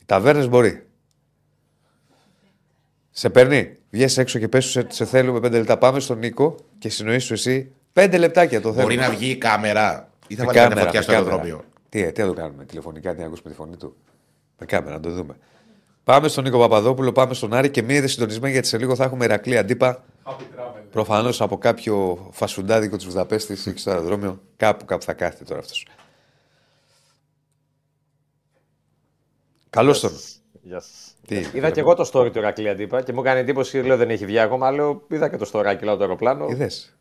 [0.00, 0.86] Οι ταβέρνες μπορεί.
[3.10, 5.78] Σε παίρνει, βγες έξω και πες τους σε, σε θέλουμε πέντε λεπτά.
[5.78, 8.82] Πάμε στον Νίκο και συνοήσου εσύ πέντε λεπτάκια το θέλουμε.
[8.94, 11.30] Μπορεί να βγει η κάμερα ή θα Με βάλει κανένα κάμερα, φωτιά με στο κάμερα.
[11.30, 11.64] αεροδρόμιο.
[11.88, 13.96] Τι, ε, τι θα το κάνουμε, τηλεφωνικά, τι να ακούσουμε τη φωνή του.
[14.58, 15.34] Με κάμερα, να το δούμε.
[16.04, 19.24] Πάμε στον Νίκο Παπαδόπουλο, πάμε στον Άρη και μείνετε συντονισμένοι γιατί σε λίγο θα έχουμε
[19.24, 20.04] Ηρακλή αντίπα.
[20.24, 20.82] Happy travel.
[20.90, 24.40] Προφανώς από κάποιο φασουντάδικο της Βουδαπέστης εκεί στο αεροδρόμιο.
[24.56, 25.86] Κάπου, κάπου θα κάθεται τώρα αυτός.
[29.70, 30.10] Καλώς τον.
[30.62, 31.14] Γεια σας.
[31.26, 34.10] Τι, Είδα και εγώ το story του Ηρακλή αντίπα και μου έκανε εντύπωση, λέω δεν
[34.10, 34.70] έχει βγει ακόμα.
[34.70, 36.46] Λέω, είδα και το story λέω το αεροπλάνο.
[36.48, 36.96] Είδες.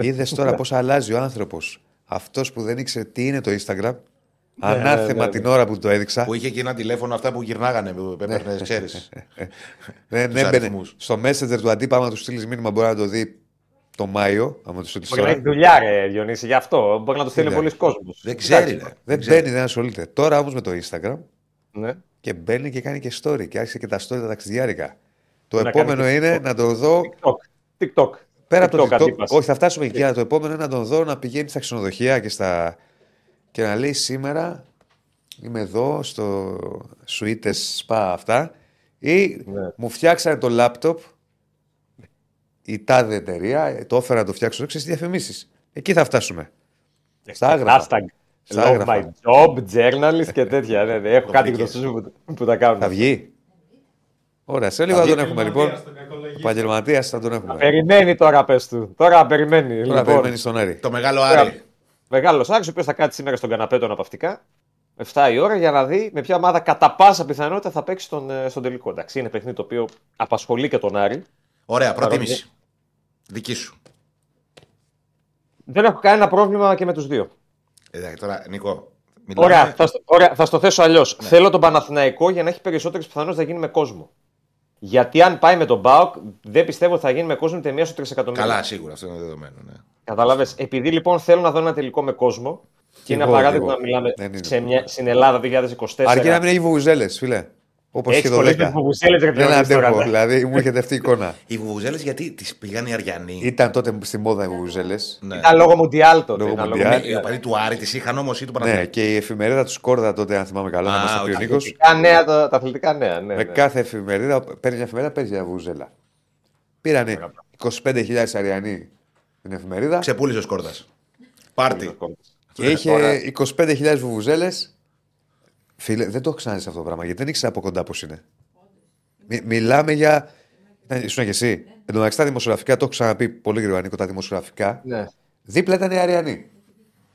[0.00, 1.82] Είδες τώρα πώς αλλάζει ο άνθρωπος.
[2.04, 3.94] Αυτός που δεν ήξερε τι είναι το Instagram.
[4.60, 5.28] Ανάθεμα ναι, ναι.
[5.30, 6.24] την ώρα που το έδειξα.
[6.24, 8.84] Που είχε και ένα τηλέφωνο αυτά που γυρνάγανε, που έπαιρνε, ξέρει.
[10.08, 10.46] Δεν τους έμπαινε.
[10.56, 10.94] αριθμούς.
[10.96, 13.38] Στο Messenger του αντίπα, άμα του στείλεις μήνυμα, μπορεί να το δει
[13.96, 14.60] το Μάιο.
[14.64, 15.52] Άμα του στείλεις Μπορεί να έχει τώρα.
[15.52, 17.00] δουλειά, ρε Διονύση, γι' αυτό.
[17.04, 17.60] Μπορεί να το στείλει Δουλειά.
[17.62, 18.20] πολλοί κόσμος.
[18.22, 18.90] Δεν ξέρει, ρε.
[19.04, 20.06] Δεν μπαίνει, δεν ασχολείται.
[20.12, 21.16] Τώρα όμως με το Instagram
[21.72, 21.92] Ναι.
[22.20, 23.48] και μπαίνει και κάνει και story.
[23.48, 24.96] Και άρχισε και τα story τα ταξιδιάρικα.
[25.48, 26.42] Το Να επόμενο κάνει και είναι TikTok.
[26.42, 27.00] να το δω.
[27.20, 27.34] TikTok.
[27.84, 28.10] TikTok.
[28.48, 28.92] Πέρα από το TikTok.
[28.92, 29.30] αντίπας.
[29.30, 30.02] Όχι, θα φτάσουμε εκεί.
[30.02, 32.76] αλλά Το επόμενο είναι να τον δω να πηγαίνει στα ξενοδοχεία και, στα...
[33.50, 34.64] και να λέει σήμερα
[35.42, 36.56] είμαι εδώ στο
[37.08, 37.52] suites
[37.86, 38.50] spa αυτά.
[38.98, 39.60] Ή Ναι.
[39.76, 40.98] μου φτιάξανε το λάπτοπ
[42.64, 44.66] η τάδε εταιρεία, το έφερα να το φτιάξω.
[44.66, 45.50] Ξέρεις τι διαφημίσεις.
[45.72, 46.50] Εκεί θα φτάσουμε.
[47.32, 47.86] Στα άγραφα.
[47.86, 48.04] Hashtag
[48.42, 49.12] Στα love άγραφα.
[49.24, 50.84] my job, journalist και τέτοια.
[50.84, 51.08] Ναι, ναι.
[51.10, 51.76] Έχω Το κάτι βρήκες.
[51.76, 52.80] γνωστού που, που τα κάνουν.
[52.80, 53.32] Θα βγει.
[54.44, 55.66] Ωραία, σε λίγο θα τον έχουμε λοιπόν.
[55.66, 56.36] Επαγγελματίας, τον κακολογήσει.
[56.40, 57.56] Επαγγελματίας θα τον έχουμε.
[57.56, 58.94] Περιμένει τώρα, πες του.
[58.96, 59.74] Τώρα περιμένει.
[59.82, 60.04] Τώρα λοιπόν.
[60.04, 60.74] περιμένει στον Άρη.
[60.76, 61.62] Το μεγάλο Άρη.
[62.12, 64.44] Μεγάλος Άρης, ο οποίος θα κάτσει σήμερα στον καναπέ του αναπαυτικά.
[65.12, 68.30] 7 η ώρα για να δει με ποια ομάδα κατά πάσα πιθανότητα θα παίξει στον,
[68.30, 68.90] ε, στον τελικό.
[68.90, 71.24] Εντάξει, είναι παιχνίδι το οποίο απασχολεί και τον Άρη.
[71.66, 72.50] Ωραία, προτίμηση.
[73.28, 73.76] Δική σου.
[75.64, 77.30] Δεν έχω κανένα πρόβλημα και με τους δύο.
[77.90, 78.92] Εντάξει, τώρα, Νίκο.
[79.24, 81.16] μιλάμε- Ωραία, θα, στο- ωραία, θα στο θέσω αλλιώς.
[81.20, 84.10] Θέλω τον Παναθηναϊκό για να έχει περισσότερες πιθανότητες να γίνει με κόσμο.
[84.82, 87.84] Γιατί αν πάει με τον Μπάουκ, δεν πιστεύω ότι θα γίνει με κόσμο ούτε μία
[87.84, 88.46] στο τρισεκατομμύριο.
[88.46, 89.56] Καλά, σίγουρα, αυτό είναι δεδομένο.
[89.66, 89.72] Ναι.
[90.04, 90.46] Καταλάβε.
[90.56, 92.60] Επειδή λοιπόν θέλω να δω ένα τελικό με κόσμο
[93.04, 93.80] και είναι εγώ, απαράδεκτο κι εγώ.
[93.80, 94.44] να μιλάμε Δεν είναι.
[94.44, 96.04] σε μια, στην Ελλάδα 2024.
[96.06, 97.46] Αρκεί να μην έχει βουβουζέλε, φίλε.
[97.92, 98.70] Όπως και Έτσι το πολλές 10.
[98.72, 99.98] βουβουζέλες, ρε Δεν Διονύση, τώρα, αντέχω.
[99.98, 100.04] ναι.
[100.04, 101.34] Δηλαδή μου έρχεται αυτή η εικόνα.
[101.46, 104.94] Οι βουβουζέλε γιατί τις πήγαν οι Αριανοί; Ήταν τότε στη μόδα οι βουβουζέλες.
[105.20, 105.36] Ναι.
[105.36, 106.42] Ήταν λόγω Μουντιάλ τότε.
[106.42, 107.00] Λόγω ήταν Μουντιάλ.
[107.00, 109.64] Ναι, οι οπαδοί του Άρη τις είχαν όμως ή του Ναι, Παναθηναϊκού; και η εφημερίδα
[109.64, 111.40] τους Σκόρδα τότε, αν θυμάμαι καλά, Α, να μα πει ο οκ.
[111.40, 111.56] Νίκος.
[111.56, 113.20] Αθλητικά νέα, τα, τα αθλητικά νέα.
[113.20, 113.44] Ναι, Με ναι.
[113.44, 115.92] κάθε εφημερίδα, παίρνει μια εφημερίδα, παίζει μια βουβουζέλα.
[116.80, 117.18] Πήρανε
[117.82, 118.88] 25.000 Αριανοί
[119.42, 120.88] την εφημερίδα Ξεπούλησε ο Σκόρδας.
[121.54, 121.86] Πάρτι.
[122.52, 124.74] και Τώρα- είχε 25.000 βουβουζέλες.
[125.80, 128.24] Φίλε, δεν το έχω ξαναδεί αυτό το πράγμα γιατί δεν ήξερα από κοντά πώς είναι.
[129.26, 130.30] Μι- μιλάμε για.
[130.84, 131.50] Ήταν- Ήσουν και εσύ.
[131.68, 134.80] Εν τω μεταξύ τα δημοσιογραφικά, το έχω ξαναπεί πολύ γρήγορα Νίκο, τα δημοσιογραφικά.
[134.84, 135.06] Ναι.
[135.42, 136.30] Δίπλα ήταν οι Αριανοί.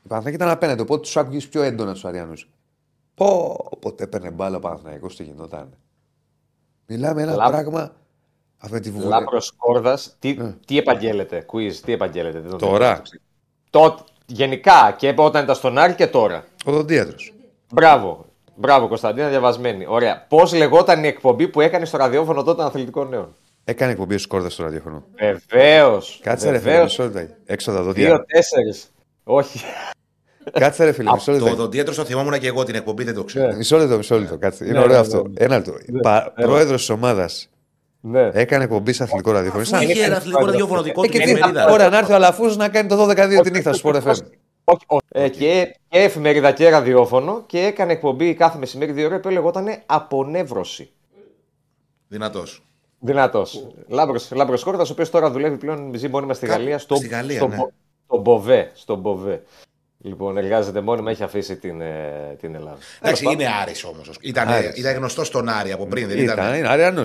[0.03, 2.49] Η Παναθηναϊκή ήταν απέναντι, οπότε τους άκουγες πιο έντονα τους Αριανούς.
[3.15, 5.69] Πω, οπότε έπαιρνε μπάλα ο Παναθηναϊκός, τι γινόταν.
[6.85, 7.95] Μιλάμε ένα Λα- πράγμα.
[8.57, 9.19] Αυτό με τη βουβουλία.
[9.19, 10.55] Λάπρο Κόρδας, τι, Ναι.
[10.65, 12.39] τι επαγγέλλεται, quiz, τι επαγγέλλεται.
[12.39, 12.99] δεν το Τώρα.
[13.03, 13.21] ξέρω.
[13.69, 16.45] Τότε, γενικά και όταν ήταν στον Άρη και τώρα.
[16.65, 17.33] Οδοντίατρος.
[17.73, 18.25] Μπράβο.
[18.55, 19.85] Μπράβο, Κωνσταντίνα, διαβασμένη.
[19.87, 20.25] Ωραία.
[20.29, 24.27] Πώς λεγόταν η εκπομπή που έκανε στο ραδιόφωνο τότε των αθλητικών νέων; Έκανε εκπομπή στου
[24.27, 25.03] κόρδε στο ραδιόφωνο.
[25.19, 26.19] Βεβαίως.
[26.23, 26.97] Κάτσε ρε φίλε, Βεβαίως.
[26.97, 27.33] μισό λεπτό.
[27.45, 28.05] Έξω τα δόντια.
[28.05, 28.73] Δύο-τέσσερι.
[29.23, 29.59] Όχι.
[30.51, 31.51] Κάτσε ρε φίλε, μισό Το λεπτό.
[31.51, 33.55] οδοντίατρο το θυμόμουν και εγώ την εκπομπή, δεν το ξέρω.
[33.55, 34.37] Μισό λεπτό, μισό λεπτό.
[34.37, 34.63] Κάτσε.
[34.65, 35.17] Είναι Ναι, ωραίο ναι, αυτό.
[35.27, 35.45] ναι.
[35.45, 35.73] Ένα λεπτό.
[36.35, 37.49] Πρόεδρος της ομάδας
[38.01, 38.29] ναι.
[38.33, 39.61] έκανε εκπομπή σε αθλητικό ραδιόφωνο.
[39.61, 41.71] Αφού Σαν- είχε ένα αθλητικό ραδιόφωνο δικό Ε, του και και τι, εφημερίδα.
[41.71, 44.13] Ωραία, να έρθει ο Αλαφούζο να κάνει το 12-2 τη νύχτα στο Sport FM.
[44.65, 45.03] Όχι, όχι.
[45.09, 49.67] Ε, και, και εφημερίδα και ραδιόφωνο και έκανε εκπομπή κάθε μεσημέρι δύο ώρα που λεγόταν
[49.85, 50.89] Απονεύρωση.
[52.07, 52.63] Δυνατός.
[52.99, 53.67] Δυνατός.
[54.31, 56.77] Λάμπρος Κόρτας, ο οποίος τώρα δουλεύει πλέον ζει μόνιμα στη Κάπου Γαλλία.
[56.77, 57.55] Στο, στη Γαλλία, στο, ναι.
[57.55, 57.71] Μπο-
[58.05, 58.71] στο Μποβέ.
[58.73, 59.43] Στο Μποβέ.
[59.97, 62.77] Λοιπόν, εργάζεται μόνιμα, έχει αφήσει την, ε, την Ελλάδα.
[63.01, 64.09] Εντάξει, Τέλος είναι Άρης όμως.
[64.21, 64.77] Ήταν, Άρης.
[64.77, 66.55] ήταν γνωστός στον Άρη από πριν, δεν Ήταν, ήταν.
[66.57, 67.01] είναι Αριανό.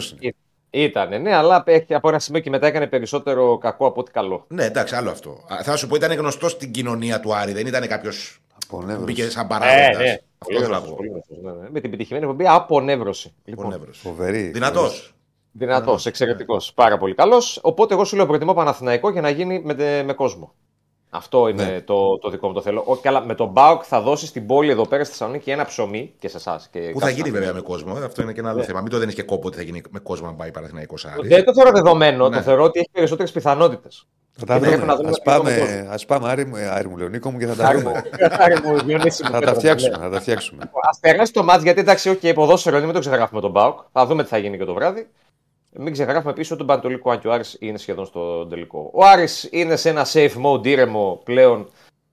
[0.70, 4.44] Ήτανε, ναι, αλλά έχει- από ένα σημείο και μετά έκανε περισσότερο κακό από ό,τι καλό.
[4.48, 5.30] Ναι, εντάξει, άλλο αυτό.
[5.30, 9.30] Α, Θα σου πω, ήταν γνωστό στην κοινωνία του Άρη, δεν ήταν κάποιος που μπήκε
[9.30, 9.98] σαν παράγοντα.
[9.98, 10.97] Αυτό Πολύ θέλω να γνωστός, πω.
[10.97, 11.68] πολύ γνωστός, ναι, ναι.
[11.70, 13.32] Με την επιτυχημένη εκπομπή Απονεύρωση.
[13.44, 13.98] Λοιπόν, Πονεύρος.
[13.98, 14.42] Φοβερή.
[14.42, 15.14] Δυνατός.
[15.52, 16.72] Δυνατός, εξαιρετικός.
[16.74, 17.59] Πάρα πολύ καλός.
[17.62, 20.55] Οπότε εγώ σου λέω προτιμώ Παναθηναϊκό για να γίνει με, τε- με κόσμο.
[21.12, 21.81] Αυτό είναι Ναι.
[21.81, 22.82] το, το δικό μου το θέλω.
[22.87, 26.15] Όχι, καλά, με τον Μπάουκ θα δώσει στην πόλη εδώ πέρα στη Θεσσαλονίκη ένα ψωμί
[26.19, 26.70] και σε εσάς.
[26.93, 27.95] Που θα γίνει βέβαια με κόσμο.
[28.01, 28.81] ε, Αυτό είναι και ένα άλλο θέμα.
[28.81, 31.28] Μην το δίνεις και κόπο ότι θα γίνει με κόσμο να πάει Παναθηναϊκός Άρης.
[31.28, 32.28] Δεν το θεωρώ δεδομένο.
[32.28, 32.37] Ναι.
[32.37, 34.07] Το θεωρώ ότι έχει περισσότερες πιθανότητες.
[34.32, 34.93] Θα τα Και πρέπει βρούμε.
[34.93, 37.31] να δούμε Ας να πάμε, φύγουμε ας πάμε Άρη, μου- ε, Άρη μου, λέω, Νίκο
[37.31, 38.03] μου και θα τα βρούμε.
[39.31, 40.62] Θα τα φτιάξουμε, θα τα φτιάξουμε.
[40.62, 43.78] Α περάσει το μάτς γιατί εντάξει, okay, ποδόσφαιρο είναι, μην το ξεγράφουμε τον Μπάουκ.
[43.93, 45.09] Θα δούμε τι θα γίνει και το βράδυ.
[45.72, 48.90] Μην ξεγράφουμε επίση ότι τον Πανατολικό αν και ο Άρης είναι σχεδόν στο τελικό.
[48.92, 51.68] Ο Άρης είναι σε ένα safe mode ήρεμο πλέον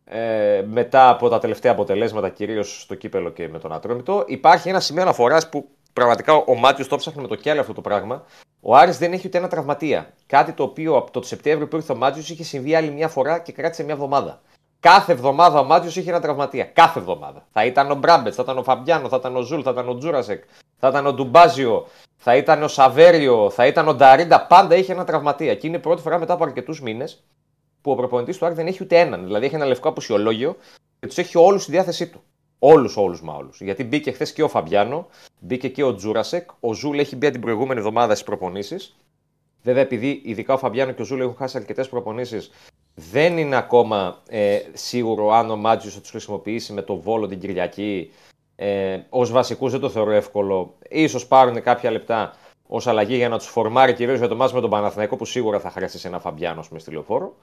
[0.06, 4.24] ε, μετά από τα τελευταία αποτελέσματα, κυρίως στο κύπελο και με τον Ατρόμητο.
[4.28, 7.82] Υπάρχει ένα σημείο αναφοράς που πραγματικά ο Μάτιος το ψάχνει με το κιάλι αυτό το
[7.82, 8.26] πράγμα.
[8.62, 10.14] Ο Άρης δεν έχει ούτε ένα τραυματία.
[10.26, 13.40] Κάτι το οποίο από το Σεπτέμβριο που ήρθε ο Μάτζιος είχε συμβεί άλλη μια φορά
[13.40, 14.42] και κράτησε μια εβδομάδα.
[14.80, 16.64] Κάθε εβδομάδα ο Μάτζιος είχε ένα τραυματία.
[16.66, 17.48] Κάθε εβδομάδα.
[17.52, 19.98] Θα ήταν ο Μπράμπετς, θα ήταν ο Φαμπιάνο, θα ήταν ο Ζουλ, θα ήταν ο
[19.98, 20.44] Τζούρασεκ,
[20.80, 21.88] θα ήταν ο Ντουμπάζιο,
[22.18, 24.46] θα ήταν ο Σαβέριο, θα ήταν ο Νταρίντα.
[24.46, 25.56] Πάντα είχε ένα τραυματία.
[25.56, 27.24] Και είναι η πρώτη φορά μετά από αρκετούς μήνες
[27.82, 29.24] που ο προπονητής του Άρη δεν έχει ούτε έναν.
[29.24, 30.56] Δηλαδή έχει ένα λευκό απουσιολόγιο
[31.00, 32.22] και τους έχει όλους στη διάθεσή του.
[32.60, 33.62] Όλους, όλους μα όλους.
[33.62, 35.08] Γιατί μπήκε χθες και ο Φαμπιάνο,
[35.40, 36.50] μπήκε και ο Τζούρασεκ.
[36.60, 38.96] Ο Ζουλ έχει μπει από την προηγούμενη εβδομάδα στις προπονήσεις.
[39.64, 42.52] Βέβαια, επειδή ειδικά ο Φαμπιάνο και ο Ζουλ έχουν χάσει αρκετές προπονήσεις,
[43.00, 47.40] δεν είναι ακόμα ε, σίγουρο αν ο Μάτζιος θα τους χρησιμοποιήσει με το Βόλο την
[47.40, 48.12] Κυριακή.
[48.56, 50.76] Ε, ως βασικούς δεν το θεωρώ εύκολο.
[51.08, 52.34] Ίσως πάρουν κάποια λεπτά
[52.68, 55.60] ως αλλαγή για να τους φορμάρει κυρίως για το ματς με τον Παναθηναϊκό που σίγουρα
[55.60, 57.36] θα χρειαστεί σε ένα Φαμπιάνο με στη λεωφόρο.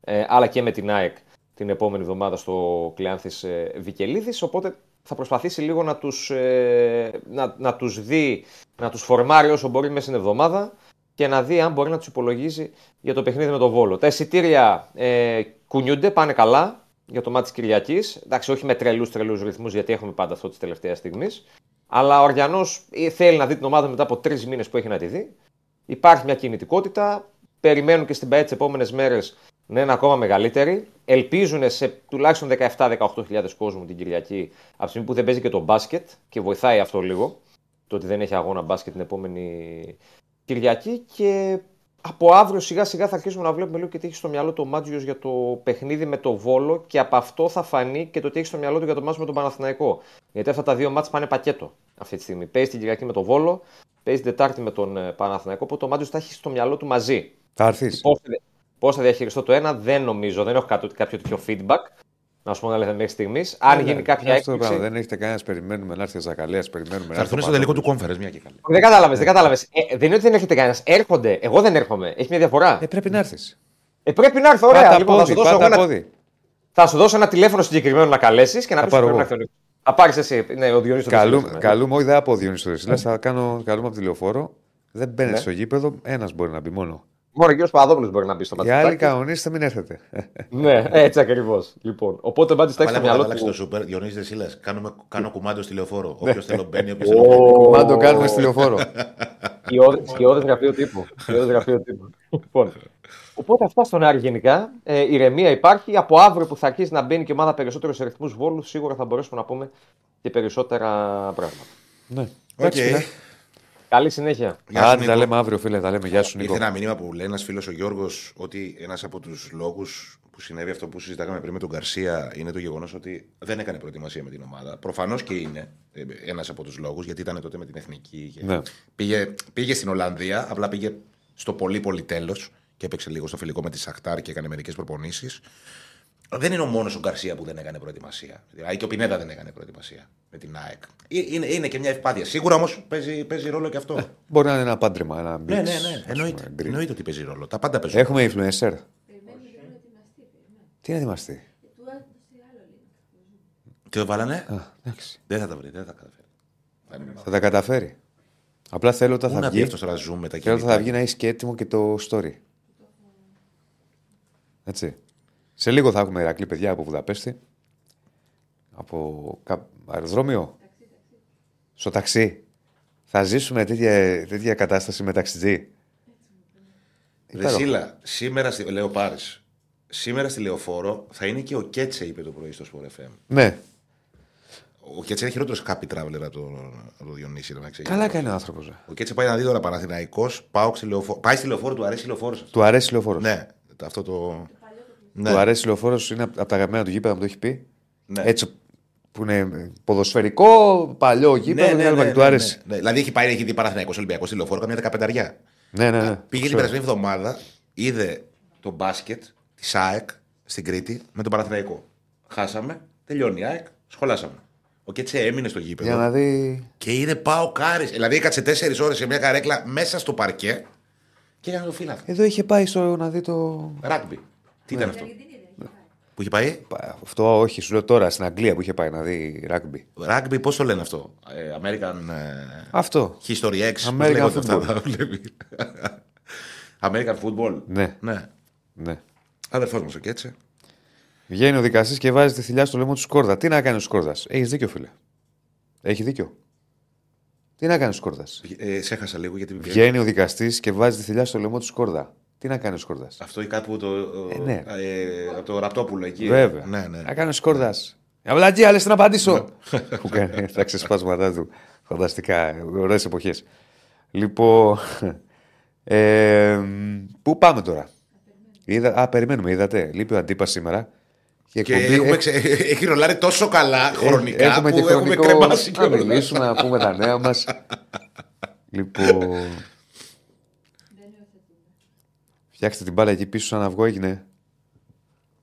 [0.00, 1.16] Ε, αλλά και με την ΑΕΚ
[1.54, 7.54] την επόμενη εβδομάδα στο Κλεάνθης ε, Βικελίδης, οπότε θα προσπαθήσει λίγο να τους, ε, να,
[7.58, 8.44] να τους δει,
[8.80, 10.72] να τους φορμάρει όσο μπορεί μέσα στην εβδομάδα
[11.20, 12.70] και να δει αν μπορεί να τους υπολογίζει
[13.00, 13.98] για το παιχνίδι με τον Βόλο.
[13.98, 18.16] Τα εισιτήρια ε, κουνιούνται, πάνε καλά για το μάτι της Κυριακής.
[18.16, 21.44] Εντάξει, όχι με τρελούς τρελούς ρυθμούς, γιατί έχουμε πάντα αυτό της τελευταίας στιγμής.
[21.86, 24.88] Αλλά ο Αριανός ε, θέλει να δει την ομάδα μετά από τρεις μήνες που έχει
[24.88, 25.36] να τη δει.
[25.86, 27.30] Υπάρχει μια κινητικότητα.
[27.60, 29.36] Περιμένουν και στην ΠαΕ τις επόμενες μέρες
[29.66, 30.88] να είναι ακόμα μεγαλύτερη.
[31.04, 35.60] Ελπίζουν σε τουλάχιστον 17-18.000 κόσμου την Κυριακή, από τη στιγμή που δεν παίζει και το
[35.60, 37.40] μπάσκετ και βοηθάει αυτό λίγο.
[37.86, 39.96] Το ότι δεν έχει αγώνα μπάσκετ την επόμενη
[40.54, 41.02] Κυριακή.
[41.16, 41.58] Και
[42.00, 44.62] από αύριο σιγά σιγά θα αρχίσουμε να βλέπουμε λίγο και τι έχει στο μυαλό του
[44.66, 48.30] ο Μάτζιος για το παιχνίδι με το Βόλο και από αυτό θα φανεί και το
[48.30, 50.00] τι έχει στο μυαλό του για το μάτς με τον Παναθηναϊκό.
[50.32, 52.46] Γιατί αυτά τα δύο μάτς πάνε πακέτο αυτή τη στιγμή.
[52.46, 53.62] Παίζει την Κυριακή με το Βόλο,
[54.02, 56.86] παίζει την Τετάρτη με τον ε, Παναθηναϊκό, οπότε ο Μάτζιος τα έχει στο μυαλό του
[56.86, 57.32] μαζί.
[57.54, 58.00] Θα έρθεις.
[58.00, 58.28] Πώς θα,
[58.78, 61.78] πώς θα διαχειριστώ το ένα, δεν νομίζω, δεν έχω κάποιο, κάποιο τέτοιο feedback.
[62.42, 63.56] Να σου πω να λέτε μέχρι στιγμής.
[63.60, 64.58] Αν γίνει κάποια Αυτό το έκπληξη.
[64.58, 64.78] πράγμα.
[64.78, 65.38] Δεν έχετε κανένα.
[65.44, 66.62] Περιμένουμε να έρθει ο Ζακαλέα.
[66.70, 67.22] Περιμένουμε να Θα έρθει.
[67.22, 68.16] έρθουν ο στο τελικό του Παπαδόπουλος.
[68.16, 68.54] conference, μια και καλή.
[68.66, 69.62] Δεν κατάλαβες, δεν κατάλαβες.
[69.62, 70.82] Ε, δεν είναι ότι δεν έρχεται κανένας.
[70.86, 71.32] Έρχονται.
[71.42, 72.08] Εγώ δεν έρχομαι.
[72.16, 72.78] Έχει μια διαφορά.
[72.82, 73.58] Ε, πρέπει να έρθεις.
[74.02, 74.68] Ε, πρέπει να έρθω.
[74.68, 74.82] Ωραία.
[74.82, 75.42] Πάτα λοιπόν, θα, σου πόδι.
[75.42, 76.06] δώσω Πάτα εγώ ένα, πόδι.
[76.72, 79.24] θα σου δώσω ένα τηλέφωνο συγκεκριμένο να καλέσεις και να Θα πεις πάρω πρέπει να
[79.24, 79.34] εγώ.
[79.40, 79.52] έρθει.
[79.52, 80.46] ο- Θα πάρεις εσύ.
[80.56, 81.68] Ναι, ο Διονύσης το Καλούμε, Δεσίλας, ναι.
[81.68, 84.52] καλούμε, όχι δεν από Διονύσης το Δεσίλα, θα κάνω, καλούμε από τη λεωφόρο.
[84.92, 85.40] Δεν μπαίνετε Ναι.
[85.40, 87.04] στο γήπεδο, ένας μπορεί να μπει μόνο.
[87.32, 88.96] Μόνο ο κύριος Παπαδόπουλο μπορεί να μπει στο Οι άλλοι ματσάκι.
[88.96, 90.00] κανονίστε μην έρθετε.
[90.48, 91.74] Ναι, έτσι ακριβώς.
[91.82, 93.56] Λοιπόν, οπότε μπάντι στα έχει στο Βάλε μου μυαλό αλλάξει το του.
[93.56, 94.58] σούπερ, Διονύσης Δεσίλας.
[94.60, 96.08] Κάνουμε- Κάνω κουμάντο στη λεωφόρο.
[96.08, 96.30] Ναι.
[96.30, 97.52] Όποιος θέλω μπαίνει, όποιος θέλω μπαίνει.
[97.52, 98.78] Κουμάντο κάνουμε στη λεωφόρο.
[100.04, 101.04] Σκιώδε γραφείο τύπου.
[101.16, 102.10] Σκιώδες γραφείο τύπου.
[102.30, 102.72] Λοιπόν,
[103.34, 104.70] οπότε αυτά στον Άρη γενικά.
[104.82, 105.96] Ε, ηρεμία υπάρχει.
[105.96, 108.94] Από αύριο που θα αρχίσει να μπαίνει και η ομάδα περισσότερο σε ρυθμού βόλους, σίγουρα
[108.94, 109.70] θα μπορέσουμε να πούμε
[110.22, 110.88] και περισσότερα
[111.34, 111.64] πράγματα.
[112.06, 112.28] ναι.
[112.56, 112.72] Οκ.
[113.92, 114.28] Εντάξει, φίλε.
[114.28, 114.58] Καλή συνέχεια.
[114.68, 115.10] Γεια σου, Άντε, Νίκο.
[115.10, 115.80] τα λέμε αύριο, φίλε.
[115.80, 116.08] Τα λέμε.
[116.08, 116.52] Γεια σου, Νίκο.
[116.52, 120.40] Ήρθε ένα μήνυμα που λέει ένας φίλος ο Γιώργος ότι ένας από τους λόγους που
[120.40, 124.22] συνέβη αυτό που συζητάγαμε πριν με τον Γκαρσία είναι το γεγονός ότι δεν έκανε προετοιμασία
[124.22, 124.76] με την ομάδα.
[124.78, 125.72] Προφανώς και είναι
[126.26, 128.32] ένας από τους λόγους, γιατί ήταν τότε με την εθνική.
[128.34, 128.60] και Ναι.
[128.96, 130.92] Πήγε, πήγε στην Ολλανδία, απλά πήγε
[131.34, 134.74] στο πολύ πολύ τέλος και έπαιξε λίγο στο φιλικό με τη Σαχτάρ και έκανε μερικές
[134.74, 135.40] προπονήσεις.
[136.38, 138.44] Δεν είναι ο μόνος ο Γκαρσία που δεν έκανε προετοιμασία.
[138.50, 140.82] Δηλαδή και ο Πινέδα δεν έκανε προετοιμασία με την ΑΕΚ.
[141.08, 142.24] Ε, Είναι, είναι και μια ευπάθεια.
[142.24, 144.08] Σίγουρα όμως παίζει, παίζει ρόλο και αυτό.
[144.28, 145.70] Μπορεί να είναι ένα πάντρεμα, ένα ναι, mix, ναι, ναι.
[145.70, 146.68] ας Εννοείται, πούμε, γκρι.
[146.68, 147.46] εννοείται ότι παίζει ρόλο.
[147.46, 148.00] Τα πάντα παίζουν.
[148.00, 148.30] Έχουμε influencer.
[148.30, 150.22] Περιμένουμε για να ετοιμαστεί.
[150.32, 150.64] περιμένουμε.
[150.80, 151.42] Τι να ετοιμαστεί.
[151.60, 152.04] Του έδωσε
[152.50, 153.80] άλλο link.
[153.90, 155.20] Τι το βάλανε; Α, εντάξει.
[155.26, 157.14] Δεν θα τα βρει, δεν θα τα καταφέρει.
[157.24, 157.96] Θα τα καταφέρει.
[158.70, 159.62] Απλά θέλω όταν Πού θα να πει βγει.
[159.64, 160.72] αυτός τώρα zoom με τα Θέλω όταν κινητά.
[160.74, 162.32] θα βγει να έχει και έτοιμο και το story.
[164.64, 164.96] Έτσι.
[165.62, 167.38] Σε λίγο θα έχουμε Ηρακλή παιδιά από Βουδαπέστη.
[168.72, 170.58] Από κα- αεροδρόμιο.
[171.74, 172.42] Στο ταξί.
[173.04, 175.68] Θα ζήσουμε τέτοια, τέτοια κατάσταση με ταξιτζή.
[177.32, 179.42] Ρεσίλα, σήμερα στη, λέω Πάρης,
[179.88, 183.08] σήμερα στη Λεωφόρο θα είναι και ο Κέτσε, είπε το πρωί στο Sport FM.
[183.26, 183.58] Ναι.
[184.98, 187.52] Ο Κέτσε είναι χειρότερος happy traveler από τον από το Διονύση.
[187.52, 187.90] να ξέρεις.
[187.90, 188.72] Καλά κάνει ο άνθρωπος.
[188.86, 191.20] Ο Κέτσε πάει να δει τώρα Παναθηναϊκός, πάω στη Λεωφόρο.
[191.20, 192.36] Πάει στη Λεωφόρο, του αρέσει η Λεωφόρο.
[192.50, 193.22] Του αρέσει λεωφόρος.
[193.22, 193.46] Ναι,
[193.84, 194.46] αυτό το.
[195.12, 195.30] Ναι.
[195.30, 197.66] Του αρέσει λεωφόρος, είναι από τα αγαπημένα του γήπεδα, μου το έχει πει.
[198.06, 198.22] Ναι.
[198.24, 198.54] Έτσι
[199.12, 202.58] που είναι ποδοσφαιρικό, παλιό γήπεδο, ναι, ναι, του αρέσει.
[202.64, 202.76] ναι.
[202.76, 205.36] Δηλαδή έχει πάει, έχει δει Παναθηναϊκός Ολυμπιακός στη Λεωφόρο, καμιά δεκαπενταριά.
[205.70, 206.16] Ναι, ναι, ναι.
[206.28, 207.38] Πήγε την περασμένη εβδομάδα,
[207.74, 208.24] είδε
[208.60, 209.22] το μπάσκετ
[209.54, 210.08] της ΑΕΚ
[210.44, 211.84] στην Κρήτη με τον Παναθηναϊκό.
[212.28, 214.34] Χάσαμε, τελειώνει η ΑΕΚ, σχολάσαμε.
[214.84, 215.88] Ο Κέτσε έμεινε στο γήπεδο.
[215.88, 216.62] Για να δει.
[216.78, 217.90] Και είδε πάω κάρις.
[217.90, 220.64] Δηλαδή έκατσε τέσσερις ώρες σε μια καρέκλα μέσα στο παρκέ
[221.40, 222.00] και έκανε το φύλακο.
[222.04, 223.70] Εδώ είχε πάει στο, να δει το.
[223.80, 224.18] Ράγκμπι.
[224.70, 225.68] Τι ήταν αυτό; Αργεντινή δεν έχει πάει.
[226.14, 229.02] Που είχε πάει; Πα- Αυτό όχι, σου λέω τώρα στην Αγγλία που είχε πάει να
[229.02, 229.86] δει ράγκμπι.
[230.00, 233.18] Ράγκμπι, πώ το λένε αυτό; Ε, American ε, Αυτό.
[233.26, 233.72] History X.
[233.72, 234.66] πώς American λέγονται αυτά football.
[234.66, 235.20] τα βλέπει.
[236.80, 237.62] American football.
[237.66, 238.28] Ναι, Ναι.
[238.72, 239.00] ναι.
[239.50, 240.34] Αδερφός μας ο Κέτσε.
[241.26, 243.36] Βγαίνει ο δικαστής και βάζει τη θηλιά στο λαιμό του Σκόρδας.
[243.36, 244.88] Τι να κάνει ο Σκόρδας; Έχεις δίκιο, φίλε.
[245.82, 246.36] Έχει δίκιο.
[247.56, 249.54] Τι να κάνει ο Σκόρδας; Ε, σε έχασα λίγο γιατί.
[249.54, 252.14] Βγαίνει ο δικαστής και βάζει τη θηλιά στο λαιμό του Σκόρδα.
[252.40, 253.86] Τι να κάνεις ο Σκόρδας; Αυτό ή κάπου το.
[254.34, 254.62] Ε, ναι.
[254.66, 256.26] ε, από το ραπτόπουλο εκεί.
[256.28, 256.64] Βέβαια.
[256.66, 257.02] Ναι, ναι.
[257.02, 257.98] Να κάνεις ο Σκόρδας.
[258.24, 259.44] Αυλατζή, λε να απαντήσω.
[260.00, 261.48] Που κάνει τα ξεσπάσματά του.
[261.82, 262.54] Φανταστικά.
[262.76, 263.44] Ωραίες εποχές.
[264.10, 264.78] Λοιπόν.
[265.84, 266.60] Ε,
[267.22, 267.88] πού πάμε τώρα;
[268.64, 269.90] Είδα, α, περιμένουμε, είδατε.
[269.94, 270.88] Λείπει ο Αντίπας σήμερα.
[271.52, 272.30] Και, Και εκπομπή- έχουμε ε, ξε...
[272.70, 276.04] έχει ρολάρει τόσο καλά χρονικά έχουμε που και έχουμε χρονικό κρεμάσει να κιόλας.
[276.04, 277.44] μιλήσουμε, να πούμε τα νέα μας.
[278.70, 279.48] λοιπόν, Δεν υιοθετούμε.
[282.60, 284.26] Φτιάξτε την μπάλα εκεί πίσω σαν αυγό έγινε.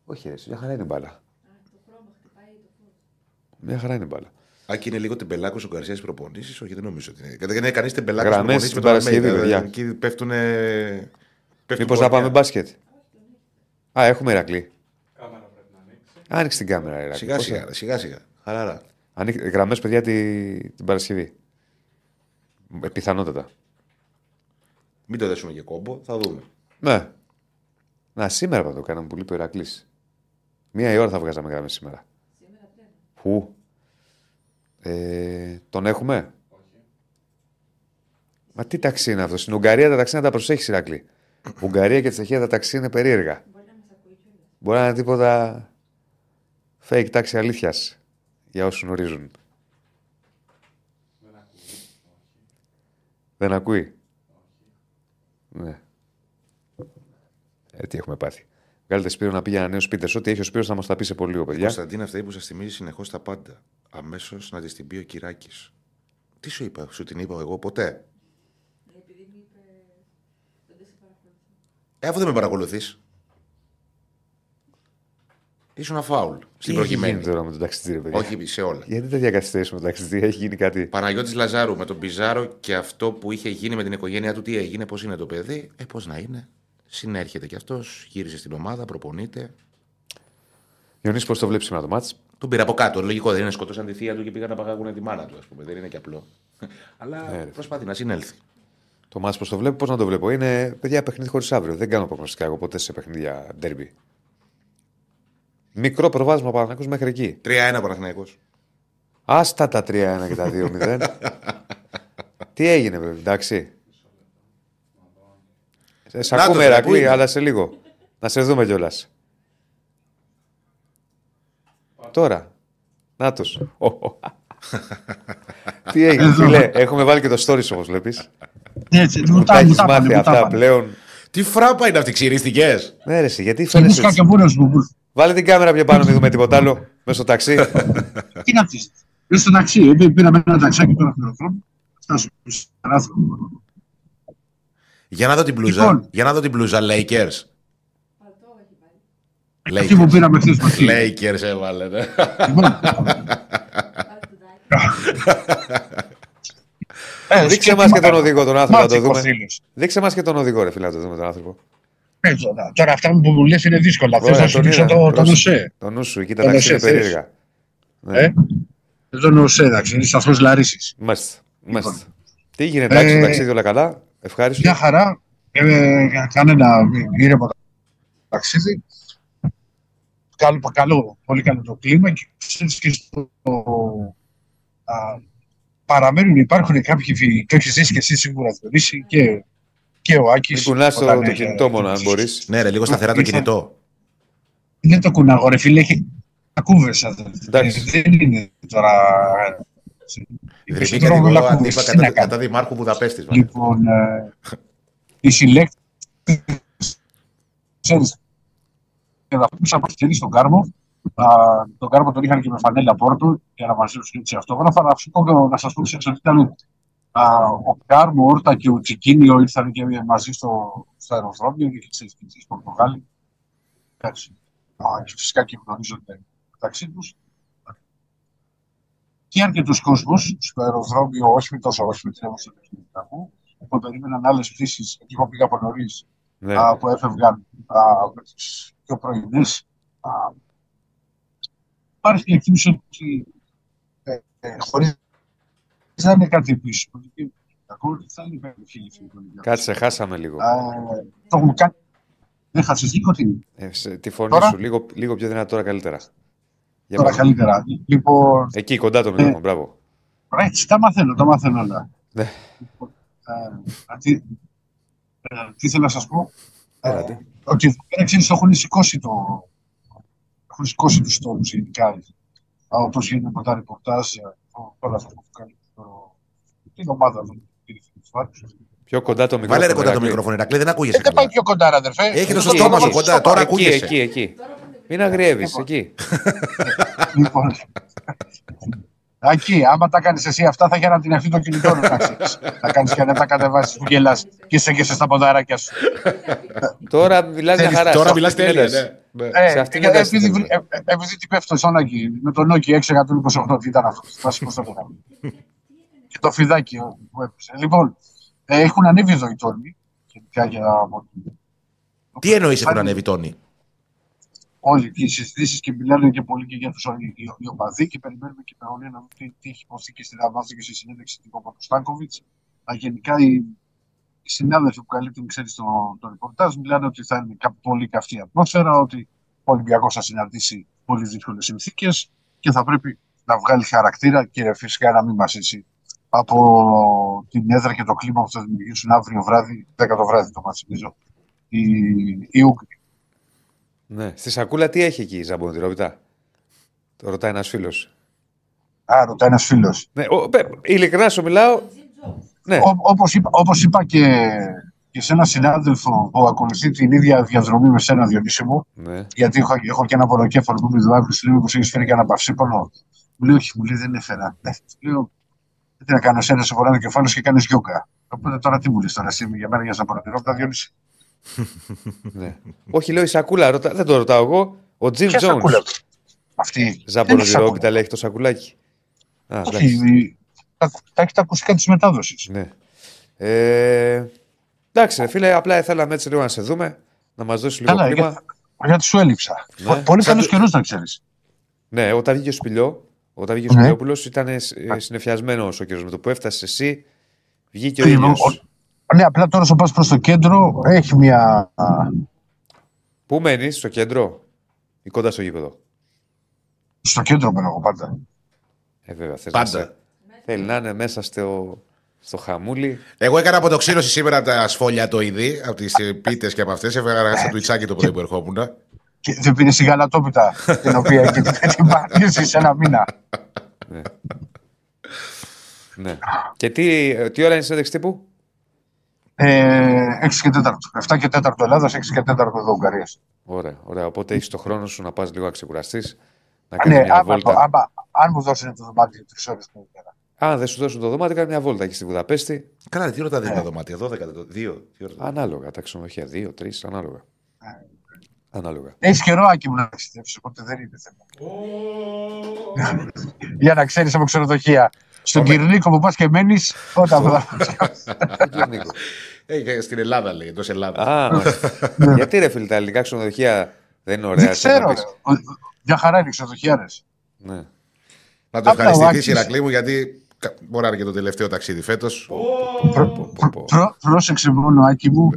[0.05, 1.07] Όχι, ρε, μια χαρά είναι η μπάλα.
[1.07, 1.11] Α,
[1.71, 2.93] το χρώμα χτυπάει το φως.
[3.59, 4.31] Μια χαρά είναι η μπάλα.
[4.65, 7.37] Άκη είναι λίγο τεμπελάκος ο Γκαρσίας προπονήσεις; Όχι, δεν νομίζω ότι είναι.
[7.47, 9.59] Δεν είναι κανείς τεμπελάκος Γραμμές προπονήσεις στην με τον Παρασκευή, Αλμέιδα.
[9.61, 9.83] παιδιά.
[9.83, 10.31] Εκεί πέφτουν.
[11.79, 12.67] Μήπως να πάμε μπάσκετ;
[13.99, 14.71] Α, έχουμε Ηρακλή.
[15.17, 16.13] Κάμερα πρέπει να ανοίξει.
[16.29, 17.17] Άνοιξε την κάμερα, Ηρακλή.
[17.17, 18.17] Σιγά Πώς σιγά, θα- σιγά σιγά.
[18.43, 18.81] Χαλαρά.
[19.13, 20.57] Ανοίξ- Γραμμές, παιδιά, τη...
[20.69, 21.33] την Παρασκευή.
[22.83, 23.49] Ε, πιθανότατα.
[25.05, 26.41] Μην το δέσουμε και κόμπο, θα δούμε.
[26.79, 27.09] Ναι.
[28.13, 29.87] Να, σήμερα θα το κάναμε που λείπει ο Ηρακλής.
[30.71, 32.05] Μία η ώρα θα βγάζαμε γραμμές σήμερα.
[32.37, 32.91] Σήμερα πρέπει.
[33.21, 33.55] Πού;
[34.81, 36.33] Ε, τον έχουμε;
[38.53, 41.05] Μα τι ταξί είναι αυτό; Στην Ουγγαρία τα ταξί να τα προσέχεις, Ηρακλή.
[41.61, 43.43] Ουγγαρία και Τσεχία τα ταξί είναι περίεργα.
[43.51, 44.41] Μπορεί να μας ακούει κιόλας.
[44.59, 45.71] Μπορεί να είναι τίποτα
[46.89, 47.99] fake τάξη αλήθειας
[48.51, 49.31] για όσους γνωρίζουν.
[53.37, 53.93] Δεν ακούει.
[55.49, 55.79] Ναι.
[57.77, 58.45] Ε, τι έχουμε πάθει.
[58.87, 60.17] Βγάλετε Σπύρο να πει για ένα νέο σπίτι.
[60.17, 61.61] Ό,τι έχει ο Σπύρος θα μας τα πει σε πολύ λίγο, παιδιά.
[61.63, 63.63] Κωνσταντίνα αυτή που σας θυμίζει συνεχώς τα πάντα.
[63.89, 65.73] Αμέσως να τη την πει ο Κυράκης.
[66.39, 68.05] Τι σου είπα, σου την είπα εγώ ποτέ;
[68.91, 69.59] Ναι, επειδή μου είπε.
[70.67, 71.35] Δεν σε παρακολουθώ.
[71.99, 72.99] Ε, αφού δεν με παρακολουθείς.
[75.73, 77.13] Ήσουν φάουλ στην Τι έχει προκειμένη.
[77.13, 78.83] γίνει τώρα με τον ταξιτζή, ρε παιδιά; Όχι σε όλα.
[78.85, 82.75] Γιατί τέτοια καθυστέρηση με τον ταξιτζή, έχει γίνει κάτι; Παναγιώτης Λαζάρου με τον Πιζάρο και
[82.75, 85.71] αυτό που είχε γίνει με την οικογένειά του, τι έγινε, πώς είναι το παιδί.
[85.75, 86.49] Ε, πώς να είναι.
[86.87, 89.53] Συνέρχεται κι αυτός, γύρισε στην ομάδα, προπονείται.
[91.01, 93.01] Ιωνίς, πώς το βλέπεις σήμερα το μάτς; Τον πήρα από κάτω.
[93.01, 95.45] Λογικό δεν είναι σκοτώσαν τη θεία του και πήγαν να παγάγουν τη μάνα του, ας
[95.45, 95.63] πούμε.
[95.63, 96.27] Δεν είναι και απλό.
[96.97, 97.49] Αλλά Ε, ρε.
[97.49, 98.35] προσπαθεί να συνέλθει.
[99.07, 101.75] Το μάτς πώς το βλέπω, πώς να το βλέπω; Είναι παιδιά παιχνίδι χωρίς αύριο.
[101.75, 103.93] Δεν κάνω προγνωστικά εγώ ποτέ σε παιχνίδια ντέρμπι.
[105.73, 107.37] Μικρό προβάδισμα Παναθηναϊκός μέχρι εκεί.
[107.45, 108.37] 3-1 Παναθηναϊκός.
[109.25, 111.07] Άστα τα 3-1 και τα 2-0.
[112.53, 113.71] Τι έγινε, βέβαια, εντάξει.
[116.07, 117.69] Σε σ' Να το, ακούμε, ρε, πού Ερακλή, είναι; αλλά σε λίγο.
[118.19, 119.09] Να σε δούμε κιόλας.
[122.11, 122.51] Τώρα.
[123.17, 123.61] Νάτος.
[125.91, 126.69] Τι έγινε, φίλε.
[126.73, 128.29] Έχουμε βάλει και το stories όπως βλέπεις.
[128.89, 130.55] Έτσι, Μου μου τα τα έχεις μου τα μάθει πάνε, μου τα αυτά πάνε.
[130.55, 130.87] πλέον.
[131.31, 134.19] Τι φράπα είναι αυτή, ξυρίστηκες; Ναι, ρε, εσύ, γιατί φαίνεσαι Ξενίσκα έτσι.
[134.19, 134.69] και βούρος μου.
[134.71, 136.73] που- Βάλε την κάμερα πιο πάνω, μην δούμε τίποτα άλλο.
[137.03, 137.55] Μέσα στο ταξί.
[138.43, 138.91] Τι να πεις.
[139.27, 141.59] Είσαι στο ταξί, επειδή πήραμε ένα ταξάκι τώρα στο αεροδρόμιο.
[142.01, 143.15] Φτάσουμε στο παράθυρο.
[145.07, 145.81] Για να δω την μπλούζα.
[145.81, 146.07] Λοιπόν.
[146.11, 147.37] Για να δω την μπλούζα, Lakers.
[148.17, 148.75] Παλτό έχει
[149.63, 149.83] βάλει.
[149.83, 150.89] Εκεί που πήραμε χθες το χείλη.
[151.19, 152.05] Lakers έβαλε, ναι.
[152.47, 152.79] Λοιπόν,
[157.29, 159.33] ε, Δείξε μας και τον οδηγό τον άνθρωπο να το Μάτσικος δούμε.
[159.33, 159.61] φίλος.
[159.73, 161.57] Δείξε μας και τον οδηγό, ρε φίλε, να το δούμε τον άνθρωπο.
[162.19, 164.19] Ε, τώρα- Τώρα αυτά που μου λες είναι δύσκολα.
[164.19, 164.93] Θες Ωραία, να σου τον δείξω είδα.
[164.95, 165.29] το, το Πρόσεχε.
[165.49, 165.73] νοσέ.
[165.77, 166.93] Το νου σου, εκεί τα Τον ταξίδια Οσέ θες.
[166.95, 167.29] περίεργα.
[167.99, 168.19] Ναι.
[168.19, 168.33] Ε;
[169.09, 170.93] Το νοσέ, εντάξει, είναι σταθμός Λαρίσης.
[170.97, 171.37] Μάλιστα.
[171.65, 171.91] μάλιστα.
[171.91, 172.13] Λοιπόν.
[172.57, 174.01] Τι γίνεται, εντάξει, το Ε, ταξίδι όλα καλά.
[174.21, 174.61] Ευχάριστο.
[174.65, 175.21] Μια χαρά.
[175.51, 176.79] Ε, κάνε ένα
[177.17, 177.49] ήρεμο
[178.29, 178.83] ταξίδι.
[180.35, 183.29] Καλό, καλό, πολύ καλό το κλίμα και ξέρεις και στο,
[184.83, 184.93] α,
[185.85, 189.43] παραμένουν, υπάρχουν κάποιοι φίλοι, το έχεις ζήσει και εσύ σίγουρα Διονύση, και,
[190.01, 190.65] και ο Άκης.
[190.65, 192.45] Μην κουνάς το, όταν, το ε, κινητό μόνο, αν μπορείς.
[192.47, 193.77] Ναι, ρε, λίγο σταθερά το Ήρθα- κινητό.
[194.79, 196.05] Δεν το κουνάγω ρε φίλε, έχει
[196.53, 197.03] ακούβες.
[197.03, 197.31] αδελφέ.
[197.47, 197.79] Εντάξει.
[198.01, 198.91] Δεν είναι τώρα...
[200.67, 201.75] Δρυμμή Τώρα κατηγορώ όλα αντίπα ακούβες.
[201.75, 202.13] Τι κατά, να κάνω.
[202.13, 203.25] κατά Δημάρχου Βουδαπέστης.
[203.25, 203.43] μάλλον.
[203.43, 204.33] Λοιπόν, ε,
[205.19, 206.43] οι συλλέκτες,
[207.79, 208.17] ξέρεις,
[209.27, 210.73] και θα πούσα από χέρι στον Κάρμο.
[211.15, 211.25] Α,
[211.77, 214.81] τον Κάρμο τον είχαν και με φανέλα πόρτου για να μαζέψουν έτσι αυτόγραφα.
[214.81, 216.55] Να, σου πω, να σας πω ξέρεις, ότι ήταν
[217.11, 217.23] α,
[217.65, 222.13] ο Κάρμο, ο Όρτα και ο Τσικίνιο ήρθαν και μαζί στο, στο αεροδρόμιο και ξέρεις,
[222.13, 223.07] και στις Πορτογάλοι.
[223.97, 224.31] Εντάξει.
[224.77, 226.19] Α, και φυσικά και γνωρίζονται
[226.51, 227.15] μεταξύ τους.
[229.27, 233.31] Και αρκετό κόσμο στο αεροδρόμιο, όχι με τόσο, όχι με την έμβαση του Ελληνικού,
[233.67, 234.97] που περίμεναν άλλες πτήσεις.
[235.01, 236.05] Εκεί εγώ πήγα από νωρίς,
[236.37, 236.55] Ναι.
[236.79, 237.79] που έφευγαν α,
[238.15, 238.33] με τι
[238.85, 239.67] πιο πρωινές.
[241.97, 243.25] Υπάρχει η εκτίμηση ότι
[244.03, 244.97] ε, ε, χωρίς
[246.03, 246.89] να είναι κάτι πίσω.
[247.01, 247.33] γιατί
[247.69, 249.41] Ακούω ότι θα είναι υπέρ του χίλιου Ολυμπιακού.
[249.41, 250.37] Κάτσε, χάσαμε λίγο.
[250.41, 250.71] Α,
[251.27, 251.73] Το έχουμε κάνει.
[252.51, 253.25] Δεν χάσεις λίγο τι.
[253.55, 255.99] Ε, σε- τη φωνή Τώρα; σου, λίγο, λίγο πιο δυνατά τώρα καλύτερα.
[256.87, 257.21] Για Τώρα πάμε.
[257.21, 257.63] καλύτερα.
[257.85, 259.77] Λοιπόν, Εκεί κοντά το μικρόφωνο, μπράβο.
[260.27, 261.89] Ωραία, έτσι, τα μαθαίνω, τα μαθαίνω όλα.
[262.11, 262.29] Ναι.
[262.59, 262.89] Λοιπόν,
[263.27, 263.33] ε,
[263.93, 264.11] α, τι,
[265.21, 266.31] ε, τι θέλω να σας πω;
[266.79, 267.15] Έλα, Ε, τι.
[267.43, 269.09] ότι εδώ πέρα ξέρεις, το έχουν σηκώσει το...
[270.51, 271.85] Έχουν σηκώσει τους τόνους γενικά.
[271.87, 271.95] Α,
[272.67, 276.15] Όπως γίνεται με τα ρεπορτάζ, ε, το- τώρα αυτό που κάνει το-
[276.75, 277.41] την ομάδα των
[278.83, 279.59] Πιο κοντά το μικρόφωνο.
[279.59, 280.07] Βάλε ρε κοντά το Ηρακλή.
[280.07, 281.27] μικρόφωνο, Ηρακλή, δεν ακούγεσαι Δεν πάει καλά.
[281.27, 282.03] πιο κοντά, ρε, αδερφέ.
[282.05, 282.95] Έχει το Δεν στο Εκεί, στόμα σου εκεί.
[282.95, 283.85] κοντά, τώρα Εκεί, ακούγεσαι.
[283.85, 284.33] εκεί, εκεί.
[284.89, 285.93] Μην αγριεύεις, εκεί.
[287.15, 287.51] Λοιπόν,
[289.19, 292.39] Ακεί, άμα τα κάνεις εσύ αυτά, θα είχε να την ευθύνη το κινητό να ξέρεις.
[292.61, 295.73] Θα κάνεις και να τα κατεβάσεις που γελάς και είσαι και είσαι στα ποδαράκια σου.
[296.89, 297.93] Τώρα μιλάς μια χαράς.
[297.93, 298.91] Τώρα σε μιλάς αυτή την τέλεια, ένταση.
[299.11, 299.25] ναι.
[299.25, 299.45] ναι.
[299.45, 300.47] Ε, Σε αυτήν ε, την ένταση επειδή, θέλουμε.
[300.59, 302.79] βρ- ε, ε, επειδή τι πέφτω στον Άκη με τον Nokia
[303.55, 304.95] 6128, τι ήταν αυτό, θα σηκώσω το πράγμα.
[306.07, 306.77] Και το φιδάκι
[307.11, 307.51] που έπεσε.
[307.57, 307.97] Λοιπόν,
[308.45, 309.75] ε, έχουν ανέβει εδώ οι τόρμοι.
[310.05, 310.65] Γενικά για
[312.19, 313.35] Τι εννοείς έχουν ανέβει τόνοι.
[314.71, 316.87] Όλοι και οι συζητήσεις και μιλάνε και πολύ και για τους
[317.37, 320.55] οι οπαδοί και περιμένουμε και τα να δούμε τι, τι έχει υποθεί και στην Δαμάσο
[320.55, 322.13] και στη συνέντευξη του Παπαστάνκοβιτ.
[322.73, 323.33] Γενικά οι,
[324.21, 325.63] οι συνάδελφοι που καλύπτουν ξέρεις, το,
[325.99, 329.07] το ρεπορτάζ μιλάνε ότι θα είναι κα- πολύ καυτή ατμόσφαιρα, ότι
[329.43, 334.91] ο Ολυμπιακός θα συναντήσει πολύ δύσκολες συνθήκες και θα πρέπει να βγάλει χαρακτήρα και φυσικά
[334.91, 335.65] να μην μας έτσι
[336.09, 340.41] από την έδρα και το κλίμα που θα δημιουργήσουν αύριο βράδυ, 10 το βράδυ το
[340.41, 340.95] μάτι, νομίζω.
[341.49, 341.61] Οι,
[342.29, 342.76] οι Ούγγροι.
[343.87, 344.13] Ναι.
[344.15, 345.99] Στη σακούλα τι έχει εκεί η Ζαμπονδυρόπιτα.
[346.95, 347.91] Το ρωτάει ένας φίλος.
[348.85, 349.89] Α, ρωτάει ένας φίλος.
[349.93, 351.61] Ναι, ο, πε, ειλικρινά σου μιλάω.
[352.43, 354.29] Ναι, Όπως είπα, όπως είπα και,
[354.89, 359.07] και σε ένα συνάδελφο που ακολουθεί την ίδια διαδρομή με σένα Διονύση μου, ναι.
[359.15, 361.85] γιατί έχω, έχω και ένα πονοκέφαλο που με δουλεύει στο λίγο που σου έχεις φέρει
[361.85, 362.71] και ένα παυσίπονο.
[363.15, 364.37] Μου λέει, Όχι, μου λέει, δεν έφερα.
[364.41, 365.11] Ναι, του λέω,
[365.85, 367.87] τι να κάνω, σένα σε φορά το κεφάλαιο και κάνεις γιόγκα.
[368.07, 370.73] Οπότε τώρα τι μου λες τώρα, εσύ για μένα για να παρατηρώ τα Διονύση.
[372.01, 372.35] Ναι.
[372.69, 373.51] Όχι, λέω η σακούλα.
[373.51, 373.73] Ρωτα...
[373.73, 374.57] Δεν το ρωτάω εγώ.
[374.77, 375.35] Ο Τζιμ Ποια Τζόουνς.
[375.41, 375.63] σακούλα;
[376.35, 376.61] Αυτή.
[376.63, 378.53] δεν είναι Ζαμπονδυρόπιτα σακούλα; λέει έχει το σακουλάκι.
[379.27, 379.55] Α, εντάξει.
[379.55, 380.17] Όχι,
[380.57, 382.27] τα, τα έχει τα ακουστικά της μετάδοσης.
[382.31, 382.51] Ναι.
[383.17, 384.05] Ε,
[384.71, 386.79] εντάξει, ρε φίλε, απλά θέλαμε έτσι λίγο να σε δούμε,
[387.15, 388.09] να μας δώσεις λίγο Καλά, κλίμα.
[388.09, 388.23] για-
[388.65, 389.45] γιατί σου έλειψα.
[389.57, 389.75] Ναι.
[389.81, 391.01] Πολύ Σαν καλό το- καιρό να ξέρεις.
[391.69, 393.61] Ναι, όταν βγήκε ο Σπηλιό, όταν βγήκε ο Ναι.
[393.61, 394.39] Σπηλιόπουλος, ήταν ε,
[394.77, 395.83] συνεφιασμένος ο καιρός.
[395.83, 396.85] Με το που έφτασε εσύ,
[397.51, 398.41] βγήκε ο Λοιπόν, ήλιο.
[398.93, 401.51] Ο- Ναι, απλά τώρα όσο πας προς το κέντρο έχει μια.
[403.05, 404.23] Πού μένεις, στο κέντρο
[404.83, 405.59] ή κοντά στο γήπεδο;
[406.81, 407.97] Στο κέντρο μένω εγώ πάντα.
[408.85, 409.59] Ε, βέβαια, θες Πάντα.
[409.59, 409.73] Να σε...
[410.25, 411.57] Θέλει να είναι μέσα στο,
[411.99, 412.79] στο χαμούλι.
[412.97, 416.75] Εγώ έκανα αποτοξίνωση σήμερα τα σφόλια το είδη, από τις πίτες και από αυτές.
[416.75, 418.37] Έφερα στο τουιτσάκι το πρωί που ερχόμουν.
[418.99, 421.21] Και δεν πήρε η γαλατόπιτα την οποία και
[421.55, 422.85] την παγίωση σε ένα μήνα.
[425.75, 425.97] Ναι.
[426.37, 428.07] Και τι, τι ώρα είναι η συνέντευξη τύπου,
[429.19, 430.57] Ε, 6 και 4.
[430.87, 432.99] 7 και 4 Ελλάδας, 6 και 4 εδώ Ουγγαρίας.
[433.25, 433.85] Ωραία, ωραία.
[433.85, 435.97] Οπότε έχεις το χρόνο σου να πας λίγο να ξεκουραστείς,
[436.49, 437.31] να κάνεις Ναι, μια άμα, βόλτα.
[437.41, 439.95] άμα, αν μου δώσουν το δωμάτιο 3 ώρες την ημέρα.
[440.19, 442.49] Αν δεν σου δώσουν το δωμάτιο, κάνει μια βόλτα εκεί στη Βουδαπέστη.
[442.69, 443.33] Καλά, τι ρωτάτε Ναι.
[443.35, 444.67] τα δωμάτια, 12, το- δύο.
[444.77, 447.01] τι ώρα το- Ανάλογα τα ξενοδοχεία, δύο, τρεις, ανάλογα.
[447.43, 447.57] Ναι.
[448.29, 448.75] Ανάλογα.
[448.79, 451.05] Έχεις καιρό άκη μου να ταξιδέψεις, οπότε δεν είναι θέμα.
[453.39, 454.69] Για να ξέρεις από ξενοδοχεία.
[455.07, 455.35] Στον Πάμε.
[455.35, 458.69] Κυρνίκο που πας και μένεις, όταν θα Νίκο.
[459.25, 460.87] Ε, στην Ελλάδα λέει, εντός Ελλάδας.
[460.87, 461.51] Α, μάλιστα.
[461.95, 463.53] Γιατί ρε φίλε, τα ελληνικά ξενοδοχεία
[463.83, 464.23] δεν είναι ωραία.
[464.25, 464.59] Δεν ξέρω.
[464.59, 464.73] να ρε.
[464.73, 464.81] πεις.
[464.83, 466.85] Ο- Μια χαρά είναι οι ξενοδοχειάρες.
[467.17, 467.33] Ναι.
[468.31, 470.91] Να το Απλά ο ευχαριστηθεί, Άκης- Ηρακλή μου, γιατί κα- μπορεί να είναι και το
[470.91, 472.09] τελευταίο ταξίδι φέτος.
[472.71, 475.09] Προ- προ- προ- Πρόσεξε μόνο, Άκη μου.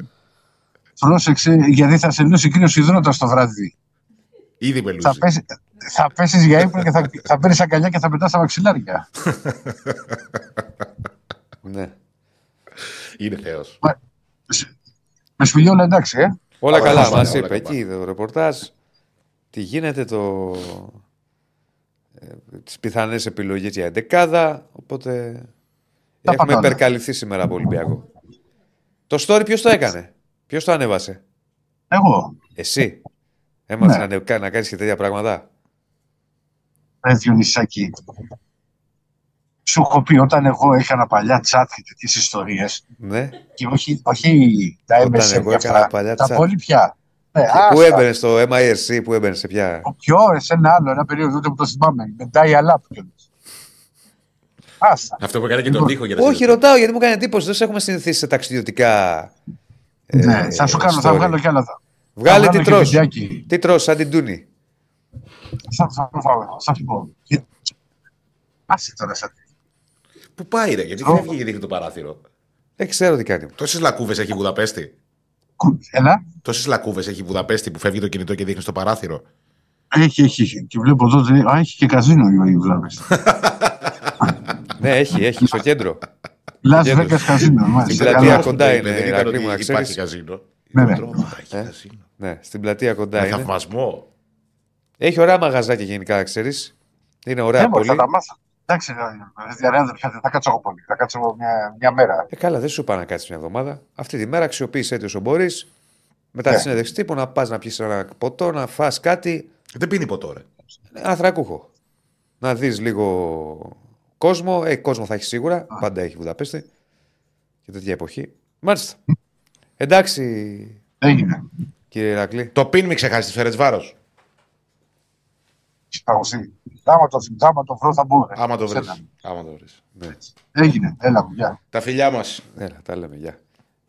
[0.99, 3.75] Πρόσεξε, γιατί θα σε λούσει κρύος υδρότας το βράδυ.
[4.59, 4.97] Ήδη με
[5.89, 6.15] Θα, λούζει.
[6.15, 9.11] πέσεις, θα πέσεις για ύπνο και θα, θα παίρνεις αγκαλιά και θα πετάς τα μαξιλάρια.
[11.61, 11.93] ναι.
[13.19, 13.79] Είναι Θεός.
[15.37, 16.23] Με σπηλιό όλα εντάξει, ε.
[16.23, 17.55] Όλα Όλα καλά, καλά, μα όλα είπε καλά.
[17.55, 18.59] εκεί το ρεπορτάζ.
[19.51, 20.53] Τι γίνεται, το...
[22.15, 22.27] ε,
[22.65, 25.33] τις πιθανές επιλογές για εντεκάδα, οπότε
[26.23, 26.67] Τα έχουμε πατάτα.
[26.67, 28.11] υπερκαλυφθεί σήμερα από Ολυμπιακό.
[29.07, 30.15] Το story ποιος το έκανε,
[30.47, 31.23] ποιος το ανέβασε,
[31.89, 33.03] Εγώ, εσύ.
[33.67, 33.99] Έμαθες Ναι.
[33.99, 35.51] να, ανεβ- να κάνεις και τέτοια πράγματα;
[37.07, 37.91] Ρε Διονυσάκη.
[39.63, 43.29] Σου έχω πει όταν εγώ έκανα παλιά chat και τέτοιες ιστορίες Ναι.
[43.55, 46.37] και όχι, όχι τα Όταν MSN εγώ και έκανα αυτά, παλιά τα chat.
[46.37, 46.97] πολύ πια.
[47.33, 47.87] Ναι, Πού άστα.
[47.87, 49.81] έμπαινε στο MIRC, πού έμπαινε σε ποια.
[49.99, 52.05] Ποιο, σε ένα άλλο, ένα περίοδο τότε που το θυμάμαι.
[52.17, 53.31] Με dial-up κιόλας.
[54.79, 55.17] Άστα.
[55.21, 56.53] Αυτό που έκανε και τον τοίχο για να Όχι, συνδεθεί.
[56.61, 57.47] ρωτάω γιατί μου κάνει εντύπωση.
[57.47, 59.21] Δεν σε έχουμε συνηθίσει σε ταξιδιωτικά.
[60.07, 61.17] ε, Ναι, θα σου κάνω, θα story.
[61.17, 61.65] βγάλω κι άλλα.
[61.65, 61.81] Θα,
[62.15, 62.91] Βγάλε θα τι βγάλω και τρως.
[62.91, 63.45] βιντεάκι.
[63.49, 64.47] Τι τρως, σαν την Τούνη.
[65.77, 66.21] Θα, θα, θα,
[66.65, 67.09] θα σου πω.
[68.67, 69.31] Άσε τώρα σαν
[70.35, 71.15] Πού πάει, ρε, γιατί Ω.
[71.17, 72.21] φεύγει και δείχνει το παράθυρο.
[72.77, 73.47] Δεν ξέρω τι κάνει.
[73.55, 74.95] Τόσες λακκούβες έχει η Βουδαπέστη.
[75.57, 76.25] Κου- Έλα.
[76.43, 79.23] Τόσες λακκούβες έχει η Βουδαπέστη που φεύγει το κινητό και δείχνει στο παράθυρο.
[79.97, 80.65] Έχει, έχει, έχει.
[80.67, 83.01] Και βλέπω εδώ ότι α, έχει και καζίνο η Βλάβες.
[84.81, 85.99] Ναι, έχει, έχει στο κέντρο.
[86.73, 87.05] Las Κέντρο.
[87.05, 87.61] Vegas καζίνο.
[87.63, 88.05] Στην μάλιστα.
[88.05, 88.43] πλατεία Καλά.
[88.43, 89.63] κοντά Δεν είναι, ήταν Ηρακλή ότι μου, να Υπάρχει
[89.93, 89.95] ξέρεις.
[89.97, 90.41] καζίνο.
[90.71, 90.95] Ναι, ναι.
[90.95, 91.63] Τρόμα, έχει Ε.
[91.63, 91.95] καζίνο.
[92.17, 93.37] Ναι, στην πλατεία κοντά Με είναι.
[93.37, 94.10] θαυμασμό.
[95.03, 96.77] Έχει ωραία μαγαζάκια γενικά, να ξέρεις.
[97.27, 97.99] Είναι ωραία Ναι, μωρέ, πολύ.
[97.99, 98.37] θα τα μάθω.
[98.67, 98.99] Εντάξει, ρε,
[99.69, 100.81] ρε, ρε, αδερφέ, δεν θα κάτσω εγώ πολύ.
[100.87, 102.27] Θα κάτσω εγώ μια, μια μέρα.
[102.29, 103.83] Ε, καλά, δεν σου είπα να κάτσεις μια εβδομάδα.
[103.95, 105.73] Αυτή τη μέρα αξιοποίησε έτσι όσο μπορείς.
[106.31, 106.57] Μετά Ναι.
[106.57, 109.51] τη συνέντευξη τύπου να πας να πιεις ένα ποτό, να φας κάτι.
[109.75, 110.41] Δεν πίνει ποτό, ρε.
[111.03, 111.71] Ανθρακούχο.
[112.39, 113.77] Να δεις λίγο
[114.19, 114.63] κόσμο.
[114.67, 115.67] Ε, κόσμο θα έχει σίγουρα.
[115.81, 116.65] Πάντα έχει Βουδαπέστη.
[117.63, 118.33] Και τέτοια εποχή.
[118.61, 118.95] Μάλιστα.
[119.77, 120.23] Εντάξει,
[120.99, 121.43] Έγινε.
[121.89, 122.47] κύριε Ηρακλή.
[122.49, 123.55] Το πιν μην ξεχάσεις τη Φέρετ
[126.05, 126.19] Βάρο.
[126.19, 126.53] Παγωσή.
[126.85, 128.27] Άμα το, άμα το βρω θα μπω.
[128.27, 128.35] ρε.
[128.37, 128.85] Άμα το βρεις.
[128.87, 128.99] Σένα.
[129.23, 129.83] Άμα το βρεις.
[129.93, 130.09] Ναι.
[130.53, 130.97] Έγινε.
[131.01, 131.61] Έλα μου, γεια.
[131.71, 132.43] Τα φιλιά μας.
[132.57, 133.39] Έλα, τα λέμε, γεια.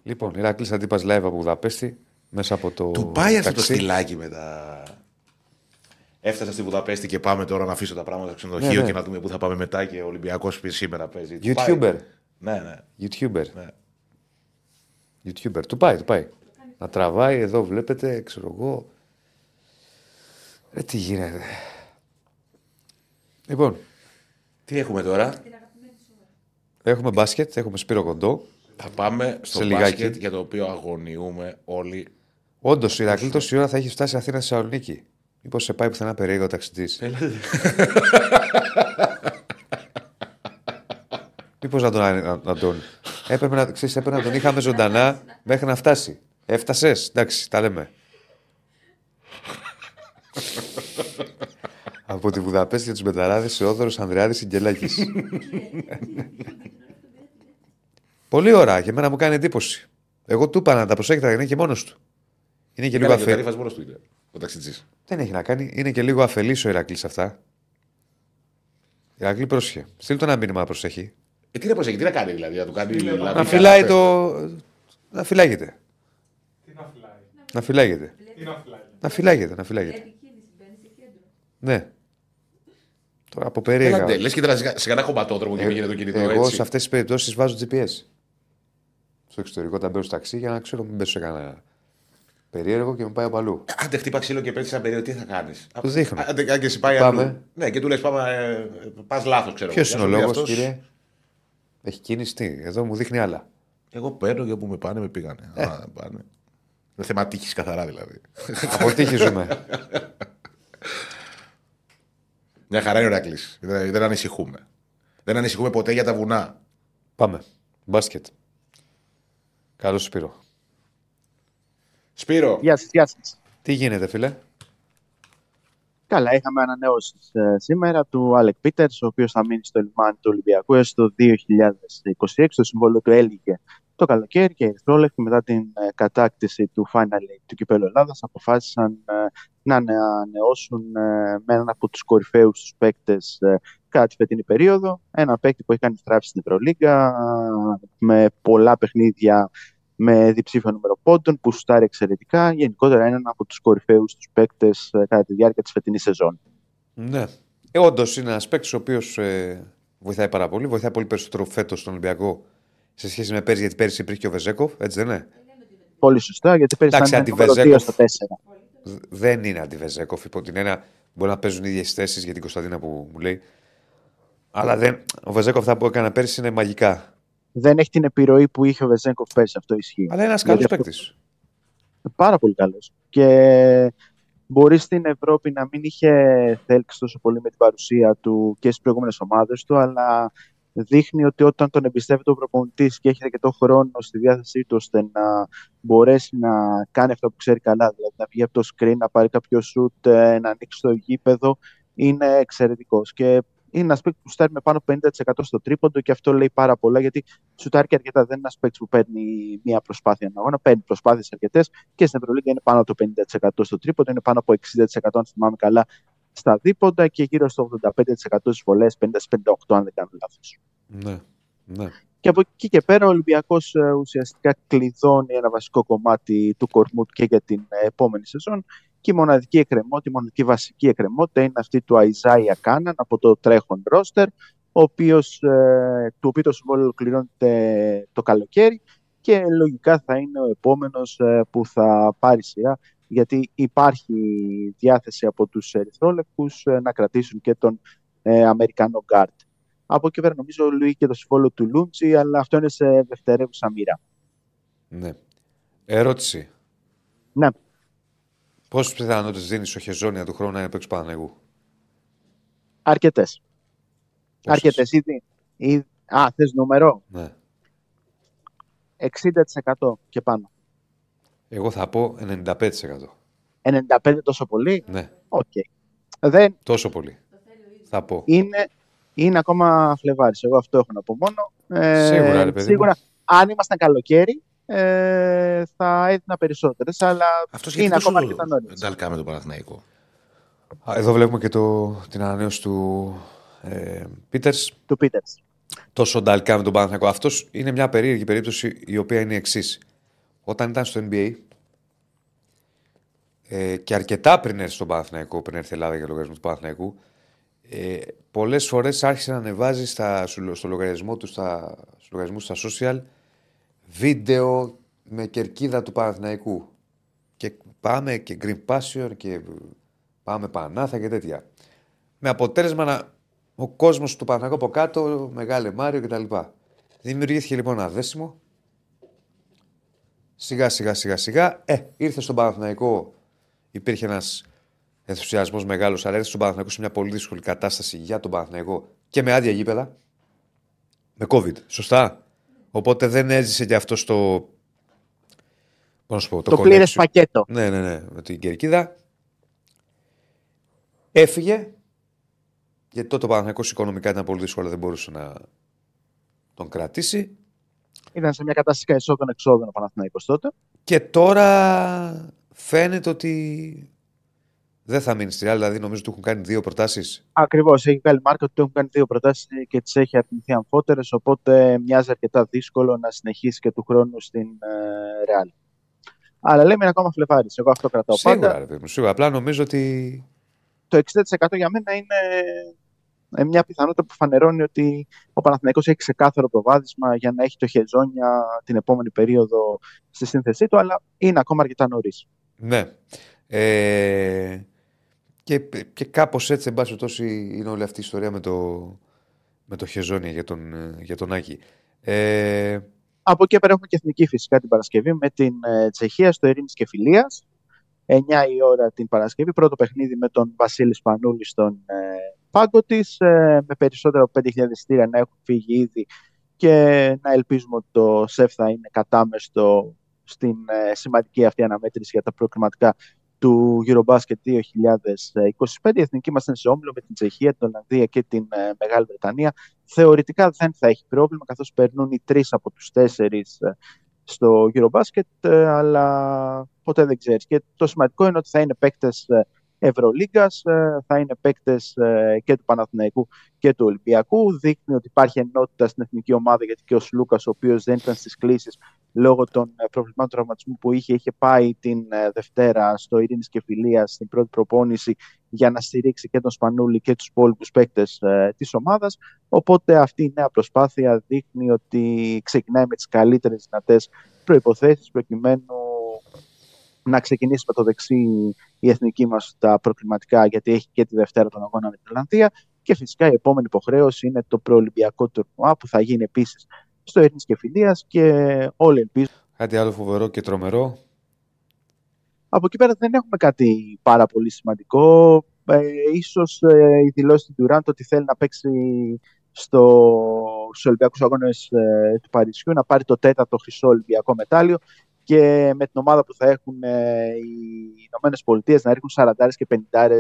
[0.04, 1.98] Λοιπόν, Ηρακλής αντίπας live από Βουδαπέστη
[2.30, 2.92] μέσα από το.
[2.92, 3.74] Του πάει αυτό το ταξί.
[3.74, 4.84] στυλάκι μετά.
[6.22, 8.86] Έφτασα στη Βουδαπέστη και πάμε τώρα να αφήσω τα πράγματα στο ξενοδοχείο Ναι, ναι.
[8.86, 11.40] και να δούμε πού θα πάμε μετά και ο Ολυμπιακός σήμερα παίζει.
[11.40, 11.66] Του πάει.
[11.70, 11.96] YouTuber.
[12.40, 12.76] Ναι, ναι.
[13.08, 13.46] YouTuber.
[13.56, 13.68] Ναι.
[15.26, 15.66] YouTuber.
[15.68, 16.28] Του πάει, του πάει.
[16.78, 18.86] Να τραβάει εδώ, βλέπετε, ξέρω εγώ.
[20.74, 21.40] Ε, τι γίνεται.
[23.48, 23.76] Λοιπόν,
[24.66, 25.34] Τι έχουμε τώρα;
[26.84, 28.46] έχουμε μπάσκετ, έχουμε Σπύρο Κοντό.
[28.76, 29.84] Θα πάμε στο Σε λιγάκι.
[29.84, 32.08] μπάσκετ για το οποίο αγωνιούμε όλοι.
[32.60, 35.04] Όντως, η Ηρακλή τόση ώρα θα έχει φτάσει Αθήνα Θεσσαλονίκη.
[35.42, 36.90] Μήπως σε πάει πουθενά περίεργο ταξιτή.
[41.64, 42.02] Μήπως να τον.
[42.02, 42.82] Να, να τον...
[43.28, 46.20] Έπρεπε να, ξέρεις, έπρεπε να τον είχαμε ζωντανά μέχρι να φτάσει.
[46.46, 47.90] Έφτασες, εντάξει, τα λέμε.
[52.14, 55.06] Από τη Βουδαπέστη για τους Μπεταράδε, Θεόδωρος Ανδρεάδης Σιγκελάκης.
[58.28, 59.90] Πολύ ωραία, και εμένα μου κάνει εντύπωση.
[60.26, 62.00] Εγώ του είπα να τα προσέχετε, να είναι και μόνος του.
[62.74, 63.36] Είναι και λίγο Καλά, και ο αφελή.
[63.36, 64.00] Καρύφας μόνος του είναι.
[64.32, 64.88] Ο ταξιτζής.
[65.06, 65.72] Δεν έχει να κάνει.
[65.74, 67.40] Είναι και λίγο αφελής ο Ηρακλής αυτά.
[69.18, 69.86] Ηρακλή, πρόσεχε.
[69.98, 71.14] Στείλ το ένα μήνυμα να προσέχει.
[71.52, 72.96] Ε, τι να προσέχει, τι να κάνει δηλαδή, να του κάνει.
[72.96, 74.30] δηλαδή, Να φυλάει το.
[75.12, 75.78] Να φυλάγεται.
[76.66, 77.12] Τι να φυλάει;
[77.54, 78.14] Να φυλάγεται.
[78.36, 79.98] Τι να φυλάει; Να φυλάγεται, να φυλάγεται.
[79.98, 81.22] Επικίνηση μπαίνεις σε κέντρο.
[81.60, 81.92] Ναι.
[83.36, 84.18] Τώρα από περίεργα.
[84.20, 86.56] Λες και τώρα σε- σε κανένα κομματόδρομο και πήγαινε το κινητό Ε, Εγώ έτσι.
[86.56, 87.88] σε αυτές τις περιπτώσεις βάζω GPS.
[89.28, 91.64] Στο εξωτερικό τα μπαίνω στο ταξί για να ξέρω μην πέσω σε κανένα
[92.50, 93.66] περίεργο και με πάει από αλλού.
[93.78, 96.24] Άντε χτύπα ξύλο και πέτυχε ένα περίοδο, τι θα κάνεις; Του δείχνω.
[96.28, 97.22] Άντε αν και σε πάει Πάμε.
[97.22, 97.38] αλλού.
[97.54, 98.70] Ναι, και του λες πάμε.
[99.08, 99.72] Πας λάθος, ξέρω.
[99.74, 100.06] Ποιος εγώ.
[100.06, 100.88] είναι ο Για να σου λόγος, πει αυτός, κύριε;
[101.84, 102.46] Έχει κίνηση, τι.
[102.64, 103.48] Εδώ μου δείχνει άλλα.
[103.92, 105.52] Εγώ παίρνω και όπου με πάνε, με πήγανε.
[105.56, 105.64] Ε.
[105.64, 106.26] Α, πάνε.
[106.96, 108.22] Είναι θέμα τύχης καθαρά δηλαδή.
[108.80, 109.48] Από τύχη ζούμε.
[112.74, 113.58] Μια χαρά είναι ο Ηρακλής.
[113.62, 114.68] Δεν, δεν ανησυχούμε.
[115.24, 116.62] Δεν ανησυχούμε ποτέ για τα βουνά.
[117.16, 117.42] Πάμε.
[117.86, 118.26] Μπάσκετ.
[119.76, 120.44] Καλώς Σπύρο.
[122.14, 123.40] Σπύρο, Γεια σας, γεια σας.
[123.62, 124.36] Τι γίνεται, φίλε;
[126.08, 130.74] Καλά, είχαμε ανανεώσεις σήμερα του Άλεκ Πίτερς, ο οποίος θα μείνει στο λιμάνι του Ολυμπιακού
[130.74, 132.46] έως το 2026.
[132.56, 133.60] Το συμβόλαιο του έλυγε
[134.02, 138.20] το καλοκαίρι και οι Ερυθρόλευκοι μετά την ε, κατάκτηση του Final Eight του Κυπέλλου Ελλάδας
[138.22, 139.14] αποφάσισαν ε,
[139.64, 141.02] να ανανεώσουν ε,
[141.46, 143.60] με έναν από τους κορυφαίους τους παίκτες ε,
[143.90, 145.02] κατά τη φετινή περίοδο.
[145.12, 149.50] Ένα παίκτη που έχει κάνει στράψη στην Ευρωλίγκα ε, με πολλά παιχνίδια
[149.96, 152.54] με διψήφιο νούμερο πόντων που σουτάρει εξαιρετικά.
[152.54, 156.40] Γενικότερα είναι ένα από τους κορυφαίους τους παίκτες ε, κατά τη διάρκεια της φετινής σεζόν.
[156.94, 157.26] Ναι.
[157.72, 159.64] Ε, Όντως είναι ένας παίκτης ο οποίος ε,
[160.00, 160.68] βοηθάει πάρα πολύ.
[160.68, 162.46] Βοηθάει πολύ περισσότερο φέτος στον Ολυμπιακό
[162.94, 165.28] σε σχέση με πέρυσι, γιατί πέρυσι υπήρχε και ο Βεζέκοφ, έτσι δεν είναι;
[166.00, 167.98] Πολύ σωστά, γιατί πέρυσι Εντάξει, ήταν νούμερο αντιβεζέκοφ.
[168.00, 168.40] 2 στα 4.
[168.84, 170.24] Δ- Δεν είναι αντιβεζέκοφ.
[170.26, 173.42] Υπό την ένα μπορεί να παίζουν ίδιες θέσεις για την Κωνσταντίνα που μου λέει.
[174.52, 177.14] Αλλά δεν, ο Βεζέκοφ αυτά που έκανε πέρυσι είναι μαγικά.
[177.52, 180.08] Δεν έχει την επιρροή που είχε ο Βεζέγκοφ πέρσι, αυτό ισχύει.
[180.12, 181.16] Αλλά είναι ένας Γιατί καλό αυτό- παίκτης.
[182.16, 182.92] Πάρα πολύ καλός.
[183.10, 183.94] Και
[184.48, 186.12] μπορεί στην Ευρώπη να μην είχε
[186.66, 190.32] θέλξει τόσο πολύ με την παρουσία του και στις προηγούμενες ομάδες του, αλλά
[190.74, 195.02] δείχνει ότι όταν τον εμπιστεύεται ο προπονητής και έχει αρκετό χρόνο στη διάθεσή του ώστε
[195.02, 195.48] να
[195.82, 196.50] μπορέσει να
[196.92, 200.06] κάνει αυτό που ξέρει καλά, δηλαδή να βγει από το screen, να πάρει κάποιο σουτ,
[200.06, 201.58] ε, να ανοίξει το γήπεδο,
[201.94, 203.14] είναι εξαιρετικός.
[203.14, 203.42] Και
[203.72, 206.78] είναι ένας παίκτης που στάρει με πάνω από 50% στο τρίποντο και αυτό λέει πάρα
[206.78, 207.24] πολλά γιατί
[207.56, 208.20] σουτάρει και αρκετά.
[208.20, 212.20] Δεν είναι ένας παίκτης που παίρνει μία προσπάθεια ένα αγώνα, παίρνει προσπάθειες αρκετές και στην
[212.22, 213.06] Ευρωλίγκα είναι πάνω από το
[213.44, 215.86] 50% στο τρίποντο, είναι πάνω από 60% αν θυμάμαι καλά
[216.32, 219.10] στα δίποντα και γύρω στο 85% στις βολές, 50-58
[219.68, 220.60] αν δεν κάνω λάθος.
[220.88, 221.20] Ναι.
[221.66, 221.90] ναι.
[222.20, 227.14] Και από εκεί και πέρα ο Ολυμπιακός ουσιαστικά κλειδώνει ένα βασικό κομμάτι του κορμού του
[227.14, 228.66] και για την ε, επόμενη σεζόν.
[229.02, 233.36] Και η μοναδική εκκρεμότητα, η μοναδική βασική εκκρεμότητα είναι αυτή του Αϊζάια Κάναν από το
[233.36, 234.28] τρέχον ρόστερ,
[234.72, 238.82] ο οποίος, ε, του οποίου το συμβόλαιο ολοκληρώνεται το καλοκαίρι
[239.22, 242.80] και λογικά θα είναι ο επόμενος ε, που θα πάρει σειρά
[243.12, 244.14] γιατί υπάρχει
[244.78, 247.80] διάθεση από τους ερυθρόλευκους ε, να κρατήσουν και τον
[248.22, 249.40] ε, Αμερικανό γκαρντ.
[249.86, 253.72] Από εκεί πέρα νομίζω λήγει και το συμβόλαιο του Λούντζη, αλλά αυτό είναι σε δευτερεύουσα
[253.72, 254.00] μοίρα.
[254.88, 255.14] ναι.
[255.86, 256.50] Ερώτηση.
[257.34, 257.48] Ναι.
[258.70, 261.38] Πόσες πιθανότητες δίνεις ο Χεζόνια του χρόνου να είναι παίκτης Παναγού.
[262.82, 263.42] Αρκετές.
[264.42, 264.92] Πόσες; Αρκετές.
[264.92, 265.24] Ήδη,
[265.58, 267.34] ήδη, α, θες νούμερο; Ναι.
[268.98, 270.52] 60% και πάνω.
[271.54, 272.72] Εγώ θα πω 95%.
[273.62, 275.10] 95 τόσο πολύ; Ναι.
[275.30, 275.46] Οκ.
[276.20, 277.18] Δεν Τόσο πολύ.
[277.84, 278.22] Θα πω.
[278.26, 278.68] είναι,
[279.14, 280.44] είναι ακόμα Φλεβάρης.
[280.44, 281.52] Εγώ αυτό έχω να πω μόνο.
[281.86, 282.72] Ε, Σίγουρα, ρε παιδί μου.
[282.72, 282.96] Σίγουρα,
[283.26, 288.80] αν ήμασταν καλοκαίρι, ε, θα έδινα περισσότερες, αλλά Αυτό είναι γιατί ακόμα τόσο αρκετά νωρίς.
[288.80, 289.84] νταλκά με τον Παναθηναϊκό;
[290.84, 293.16] Α, Εδώ βλέπουμε και το, την ανανέωση του
[293.62, 294.72] ε, Πίτερς.
[294.86, 295.22] Του Πίτερ.
[295.94, 297.08] Τόσο νταλκά με τον Παναθηναϊκό.
[297.08, 299.80] Αυτός είναι μια περίεργη περίπτωση η οποία είναι η εξής.
[300.44, 301.34] Όταν ήταν στο NBA
[303.48, 306.96] ε, και αρκετά πριν έρθει στον Παναθηναϊκό, πριν έρθει η Ελλάδα για λογαριασμό του Παναθηναϊκού,
[307.70, 307.98] ε,
[308.32, 313.02] πολλές φορές άρχισε να ανεβάζει στα, στο στο λογαριασμό του στα, στους λογαριασμούς στα social
[313.88, 316.70] βίντεο με κερκίδα του Παναθηναϊκού.
[317.38, 319.42] Και πάμε και Green Passion και
[320.24, 321.46] πάμε Πανάθα και τέτοια.
[322.20, 323.12] Με αποτέλεσμα να,
[323.56, 326.36] ο κόσμος του Παναθηναϊκού από κάτω, μεγάλε Μάριο κτλ.
[327.02, 328.41] Δημιουργήθηκε λοιπόν ένα δέσιμο.
[330.44, 331.62] Σιγά σιγά σιγά σιγά.
[331.66, 333.14] Ε, ήρθε στον Παναθηναϊκό.
[333.72, 334.44] Υπήρχε ένας
[335.06, 339.22] ενθουσιασμός μεγάλος, αλλά ήρθε στον Παναθηναϊκό σε μια πολύ δύσκολη κατάσταση για τον Παναθηναϊκό και
[339.24, 339.98] με άδεια γήπεδα.
[341.14, 341.54] Με COVID.
[341.68, 342.26] Σωστά.
[342.72, 344.48] Οπότε δεν έζησε και αυτό στο.
[346.08, 346.94] Πώς να σου πω, Το πλήρε connection.
[346.96, 347.46] πακέτο.
[347.48, 348.04] Ναι, ναι, ναι.
[348.12, 348.96] Με την κερκίδα.
[351.12, 351.74] Έφυγε.
[352.92, 355.34] Γιατί τότε ο Παναθηναϊκός οικονομικά ήταν πολύ δύσκολο, δεν μπορούσε να
[356.54, 357.36] τον κρατήσει.
[358.14, 360.52] Ήταν σε μια κατάσταση εσόδων-εξόδων ο Παναθηναϊκός τότε.
[360.84, 363.90] Και τώρα φαίνεται ότι
[364.84, 365.54] δεν θα μείνει στη Real.
[365.54, 367.28] Δηλαδή, νομίζω ότι του έχουν κάνει δύο προτάσεις.
[367.34, 367.86] Ακριβώς.
[367.86, 371.12] Έχει βγάλει μάρκα ότι του έχουν κάνει δύο προτάσεις και τις έχει αρνηθεί αμφότερες.
[371.12, 374.76] Οπότε μοιάζει αρκετά δύσκολο να συνεχίσει και του χρόνου στην ε,
[375.28, 375.52] Real.
[376.40, 377.58] Αλλά λέμε είναι ακόμα Φλεβάρης.
[377.58, 378.60] Εγώ αυτό κρατάω Σίγουρα, πάντα.
[378.60, 378.88] ρε παιδί μου.
[378.88, 379.12] Σίγουρα.
[379.12, 380.26] Απλά νομίζω ότι.
[380.88, 381.02] Το 60%
[381.52, 382.76] για μένα είναι ε,
[383.46, 388.44] μια πιθανότητα που φανερώνει ότι ο Παναθηναϊκός έχει ξεκάθαρο προβάδισμα για να έχει το χεζόνια
[388.64, 389.80] την επόμενη περίοδο
[390.10, 392.28] στη σύνθεσή του, αλλά είναι ακόμα αρκετά νωρίς.
[392.56, 392.92] Ναι.
[393.48, 394.62] Ε,
[395.44, 395.60] και,
[395.94, 398.52] και κάπως έτσι, εν πάση περιπτώσει, είναι όλη αυτή η ιστορία με το,
[399.66, 401.60] με το Χεζόνια για τον, ε, για τον Άκη.
[402.02, 402.80] Ε,
[403.24, 406.74] Από εκεί πέρα έχουμε και εθνική φυσικά την Παρασκευή με την ε, Τσεχία στο Ειρήνης
[406.74, 407.44] και Φιλίας.
[408.06, 408.16] 9
[408.56, 409.54] η ώρα την Παρασκευή.
[409.54, 411.80] Πρώτο παιχνίδι με τον Βασίλη Σπανούλη στον
[412.52, 413.00] ε, πάγκο τη.
[413.66, 416.08] με περισσότερα από 5.000 εισιτήρια να έχουν φύγει ήδη
[416.56, 416.74] και
[417.22, 422.34] να ελπίζουμε ότι το ΣΕΦ θα είναι κατάμεστο στην ε, σημαντική αυτή αναμέτρηση για τα
[422.34, 422.96] προκριματικά
[423.42, 424.36] του Eurobasket
[425.82, 425.96] 2025.
[425.96, 429.06] Η εθνική μας είναι σε όμιλο με την Τσεχία, την Ολλανδία και την ε, Μεγάλη
[429.06, 429.54] Βρετανία.
[429.84, 433.78] Θεωρητικά δεν θα έχει πρόβλημα καθώς περνούν οι τρεις από τους τέσσερις ε,
[434.24, 437.46] στο Eurobasket, ε, αλλά ποτέ δεν ξέρεις.
[437.46, 439.48] Και το σημαντικό είναι ότι θα είναι παίκτες ε,
[439.84, 443.28] Ευρωλίγκας, ε, θα είναι παίκτες ε, και του Παναθηναϊκού
[443.58, 444.60] και του Ολυμπιακού.
[444.60, 448.16] Δείχνει ότι υπάρχει ενότητα στην εθνική ομάδα γιατί και ο Σλούκας, ο οποίος δεν ήταν
[448.16, 448.78] στις κλήσεις
[449.12, 453.62] λόγω των ε, προβλημάτων τραυματισμού που είχε, είχε πάει την ε, Δευτέρα στο Ειρήνης και
[453.66, 455.16] Φιλίας στην πρώτη προπόνηση
[455.50, 459.18] για να στηρίξει και τον Σπανούλη και τους υπόλοιπους παίκτες ε, της ομάδας.
[459.50, 464.10] Οπότε αυτή η νέα προσπάθεια δείχνει ότι ξεκινάει με τις καλύτερες δυνατές
[464.44, 465.66] προϋποθέσεις προκειμένου
[467.04, 471.50] να ξεκινήσει με το δεξί η εθνική μας τα προκληματικά γιατί έχει και τη Δευτέρα
[471.50, 472.52] τον αγώνα με την Ολλανδία
[472.82, 476.68] και φυσικά η επόμενη υποχρέωση είναι το προολυμπιακό τουρνουά που θα γίνει επίσης
[477.04, 478.34] στο Ειρήνης και Φιλίας και
[478.76, 480.98] όλοι ελπίζουν Κάτι άλλο φοβερό και τρομερό.
[482.50, 485.36] Από εκεί πέρα δεν έχουμε κάτι πάρα πολύ σημαντικό.
[485.66, 485.80] Ε,
[486.14, 488.70] ίσως ε, η δηλώση του Ντουράντ ότι θέλει να παίξει
[489.52, 490.04] στο,
[490.72, 494.78] στους Ολυμπιακούς Αγώνες ε, του Παρισιού, να πάρει το τέταρτο χρυσό Ολυμπιακό μετάλλιο
[495.32, 499.68] και με την ομάδα που θα έχουν ε, οι Ηνωμένες Πολιτείες να ρίχνουν 40 και
[499.92, 500.20] 50 ε,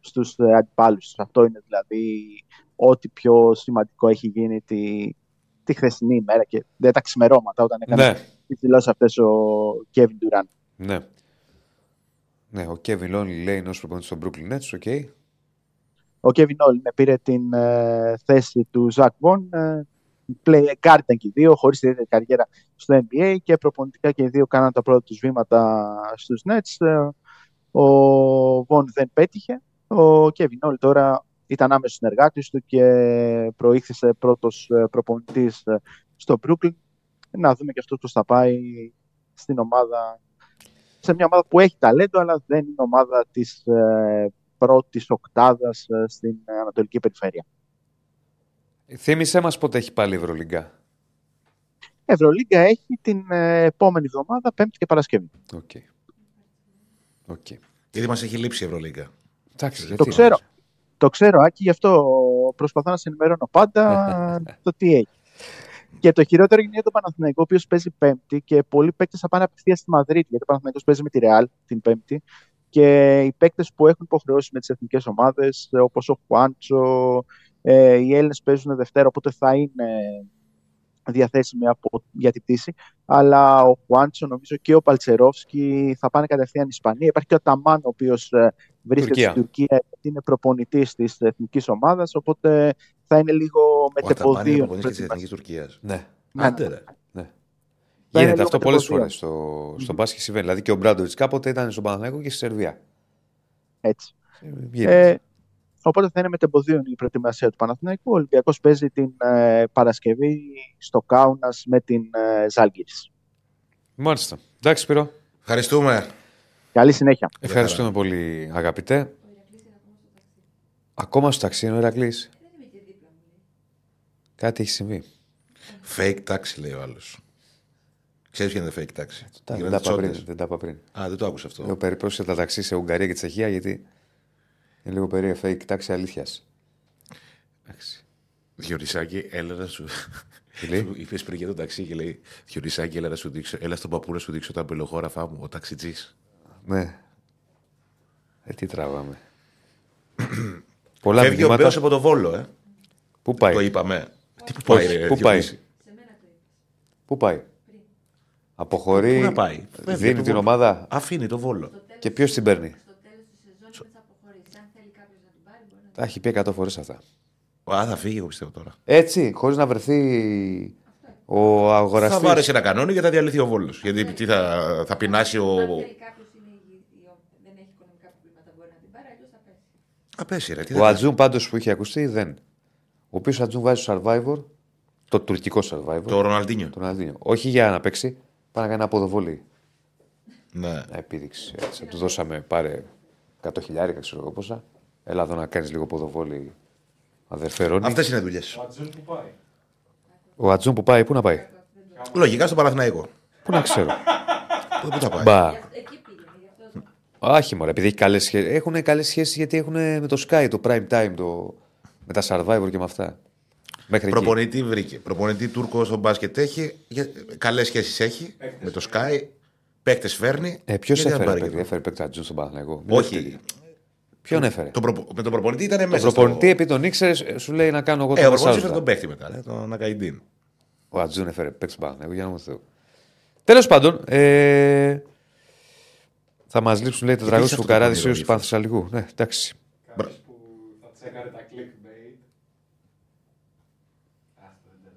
[0.00, 1.18] στους ε, αντιπάλους τους.
[1.18, 2.24] Αυτό είναι δηλαδή
[2.76, 5.10] ό,τι πιο σημαντικό έχει γίνει τη,
[5.64, 8.18] τη χθεσινή ημέρα και δεν τα ξημερώματα όταν έκανε Ναι.
[8.46, 9.28] τις δηλώσεις αυτές ο
[9.94, 10.48] Kevin Durant.
[10.76, 10.98] Ναι.
[12.50, 15.10] Ναι, ο Kevin Ollie λέει ως προπονητής στο Brooklyn Nets, OK.
[16.20, 19.42] Ο Kevin Ollie πήρε την ε, θέση του Jacque Vaughn.
[19.50, 19.93] Ε, point
[20.80, 24.46] guard ήταν και οι δύο, χωρίς ιδιαίτερη καριέρα στο NBA και προπονητικά και οι δύο
[24.46, 26.86] κάναν τα πρώτα τους βήματα στους Nets.
[26.86, 27.08] Ε,
[27.78, 29.62] ο Vaughn δεν πέτυχε.
[29.86, 32.82] Ο Kevin Olin τώρα ήταν άμεσος συνεργάτης του και
[33.56, 35.80] προήχθησε πρώτος ε, προπονητής ε,
[36.16, 36.74] στο Brooklyn.
[37.30, 38.60] Να δούμε και αυτό πώς θα πάει
[39.34, 40.20] στην ομάδα
[41.04, 46.04] σε μια ομάδα που έχει ταλέντο, αλλά δεν είναι ομάδα της ε, πρώτης οκτάδας ε,
[46.08, 47.44] στην Ανατολική Περιφέρεια.
[48.98, 50.72] Θύμησέ μας πότε έχει πάλι η Ευρωλίγκα.
[52.04, 55.30] Ευρωλίγκα έχει την ε, επόμενη εβδομάδα, Πέμπτη και Παρασκευή.
[55.54, 55.70] OK.
[57.26, 57.46] OK.
[57.90, 59.10] Γιατί μας έχει λείψει η Ευρωλίγκα.
[59.52, 59.96] Εντάξει, γιατί.
[59.96, 60.38] Το ξέρω.
[60.96, 62.04] Το ξέρω, Άκη, γι' αυτό
[62.56, 65.08] προσπαθώ να σε ενημερώνω πάντα το τι έχει.
[65.98, 69.28] Και το χειρότερο είναι για τον Παναθηναϊκό, ο οποίος παίζει Πέμπτη και πολλοί παίκτες θα
[69.28, 72.22] πάνε απευθείας στη Μαδρίτη, γιατί ο Παναθηναϊκός παίζει με τη Ρεάλ την Πέμπτη.
[72.68, 77.24] Και οι παίκτες που έχουν υποχρεώσει με τις εθνικές ομάδες, όπως ο Χουάντσο,
[77.66, 79.84] ε, οι Έλληνες παίζουν Δευτέρα, οπότε θα είναι
[81.10, 82.74] διαθέσιμοι από, για την πτήση.
[83.04, 87.06] Αλλά ο Χουάντσο, νομίζω και ο Παλτσερόφσκι θα πάνε κατευθείαν Ισπανία.
[87.06, 88.32] Υπάρχει και ο Ταμάν, ο οποίος
[88.82, 89.30] βρίσκεται Τουρκία.
[89.30, 92.14] στην Τουρκία, γιατί είναι προπονητής της εθνικής ομάδας.
[92.14, 92.74] Οπότε
[93.06, 94.58] θα είναι λίγο Ο Αταμάν είναι μετεποδίων.
[94.58, 95.78] προπονητής της Εθνικής Τουρκίας.
[95.82, 96.06] Ναι.
[96.34, 96.82] Άντε ρε.
[98.16, 99.10] Θα είναι Γίνεται λίγο αυτό πολλές μετεποδίων.
[99.10, 100.44] φορές στο, στο μπάσκετ συμβαίνει.
[100.44, 102.80] Δηλαδή και ο Μπράντοβιτς κάποτε ήταν στον Παναθηναϊκό και στη Σερβία.
[103.80, 104.14] Έτσι.
[104.72, 105.08] Γίνεται.
[105.08, 105.18] Ε,
[105.88, 108.10] οπότε θα είναι μετεμποδίων η προετοιμασία του Παναθηναϊκού.
[108.10, 110.40] Ο Ολυμπιακός παίζει την ε, Παρασκευή
[110.78, 113.10] στο Κάουνας με την ε, Ζάλγκιρις.
[113.94, 114.38] Μάλιστα.
[114.58, 115.12] Εντάξει, Σπύρο.
[115.40, 116.06] Ευχαριστούμε.
[116.72, 117.28] Καλή συνέχεια.
[117.40, 119.12] Ευχαριστούμε πολύ, αγαπητέ.
[120.94, 122.28] Ακόμα στο ταξί είναι ο Ηρακλής.
[124.34, 125.04] Κάτι έχει συμβεί.
[125.96, 127.18] Fake taxi λέει ο άλλος.
[128.30, 130.10] Ξέρεις ποιο είναι το fake taxi; Τα- Γίνονται Δεν τα είπα πριν.
[130.10, 130.22] τσόντες.
[130.24, 130.76] Δεν τα είπα πριν.
[130.98, 131.62] Α, δεν το άκουσα αυτό.
[131.62, 133.86] Έχω περιπτώσει τα ταξί σε Ουγγαρία και Τσεχία γιατί
[134.84, 136.46] είναι λίγο περίεργα fake τάξη αλήθειας.
[138.56, 139.84] Διορισάκη, έλα να σου.
[140.60, 143.76] Τι λέει; Είπες πριν για το ταξί και λέει Διορισάκη, έλα, να σου δείξω, έλα
[143.76, 146.16] στον παππού να σου δείξω τα αμπελοχώραφά μου, ο ταξιτζής.
[146.66, 146.98] Ναι.
[148.44, 149.18] Ε, τι τραβάμε.
[151.02, 151.62] Πολλά Φεύγει ο μηνύματα.
[151.62, 152.46] Μπέος από το βόλο, ε.
[153.22, 154.06] Πού πάει; Το είπαμε.
[154.44, 155.58] Τι που πάει, Όχι, ρε, πού πάει; Διονύση;
[157.06, 157.42] Πού πάει;
[158.54, 159.16] Αποχωρεί.
[159.16, 161.70] Πού να πάει; Φεύγει Δίνει από την το- ομάδα; Αφήνει το βόλο.
[161.98, 164.58] Και ποιος την παίρνει; Στο τέλο τη σεζόν είπε θα αποχωρήσει.
[164.58, 166.98] Αν θέλει κάποιο να την πάρει, μπορεί να την Τα έχει πει 100 φορές αυτά.
[167.74, 168.74] Α, θα φύγει, εγώ πιστεύω τώρα.
[168.84, 170.74] Έτσι, χωρίς να βρεθεί
[171.24, 172.24] ο Θα αγοραστή.
[172.24, 173.80] βάρεσει ένα κανόνι και θα διαλυθεί ο βόλος.
[173.82, 175.50] Γιατί τι θα, θα πεινάσει ο.
[175.50, 176.26] Αν θέλει κάποιος
[177.42, 179.58] δεν έχει οικονομικά προβλήματα, μπορεί να την πάρει, αλλιώς θα πέσει.
[180.16, 180.64] Απέσει, ρε.
[180.64, 182.28] Τι Ο θα Ατζούν πάντως που είχε ακουστεί δεν.
[183.10, 184.44] Ο οποίος Ατζούν βάζει στο survivor,
[185.10, 186.02] το τουρκικό survivor.
[186.06, 186.70] Το Ροναλντίνιο.
[186.70, 187.14] Το Ροναλντίνιο.
[187.18, 188.10] Όχι για να παίξει,
[188.52, 189.42] πάει να κάνει ένα ποδοβόλι.
[190.52, 190.68] Ναι.
[190.72, 191.54] Να επίδειξη.
[191.58, 191.86] Έτσι.
[191.86, 192.84] Του δώσαμε πάρε
[193.42, 194.64] 100 χιλιάρικα, ξέρω εγώ πόσα.
[195.04, 196.52] Έλα εδώ να κάνεις λίγο ποδοβόλι.
[197.28, 197.86] Αδερφέ Ρόνι.
[197.86, 198.56] Αυτές είναι δουλειές.
[198.56, 199.32] Ο Ατζούν που πάει.
[200.36, 201.46] Ο Ατζούν που πάει, πού να πάει;
[202.14, 203.08] Λογικά στον Παναθηναϊκό.
[203.44, 203.86] Πού να ξέρω.
[204.82, 205.46] Πού πού θα πάει; Μπα.
[205.48, 206.82] Εκεί πήγαινε, γι' αυτό.
[207.18, 208.50] Όχι, μωρέ, επειδή έχει καλές σχέσεις.
[208.52, 211.54] Έχουν καλές σχέσεις γιατί έχουν με το Sky, το Prime Time, το...
[212.06, 213.18] με τα Survivor και με αυτά.
[213.86, 214.16] Μέχρι εκεί.
[214.16, 214.98] Προπονητή βρήκε.
[214.98, 216.74] Προπονητή Τούρκος στο μπάσκετ έχει.
[217.38, 219.20] Καλές σχέσεις έχει με το Sky.
[219.82, 220.60] Παίκτες φέρνει.
[220.64, 223.38] Ε, Ποιος γιατί να έφερε πάρει παίκτη, και έφερε παίκτη Ατζούν στον Παναθηναϊκό; τον- Όχι.
[224.28, 226.12] Ποιον έφερε; Το προπο- με τον προπονητή ήταν Το μέσα.
[226.12, 228.76] προπονητή, επειδή τον ήξερε, σου λέει να κάνω εγώ Ε, το ο προπονητής έφερε μασάζ.
[228.76, 229.36] τον παίκτη μετά.
[229.36, 230.22] ε, Τον Ακαϊντίν.
[230.88, 232.62] Ο Ατζούν έφερε παίκτη στον Παναθηναϊκό, για να μου θεού.
[233.44, 234.98] Τέλος πάντων, ε,
[236.46, 238.88] θα μας λείψουν λέει τι τετραγωνίε είσαι του αυτό το Καράδης πονηρό του Πανθεσσαλικού.
[238.90, 239.54] Ναι, εντάξει.
[239.86, 240.34] Κάποιος που
[240.82, 242.16] θα τσέκαρε τα clickbait.
[244.36, 244.96] Άστο, δεν τέλο.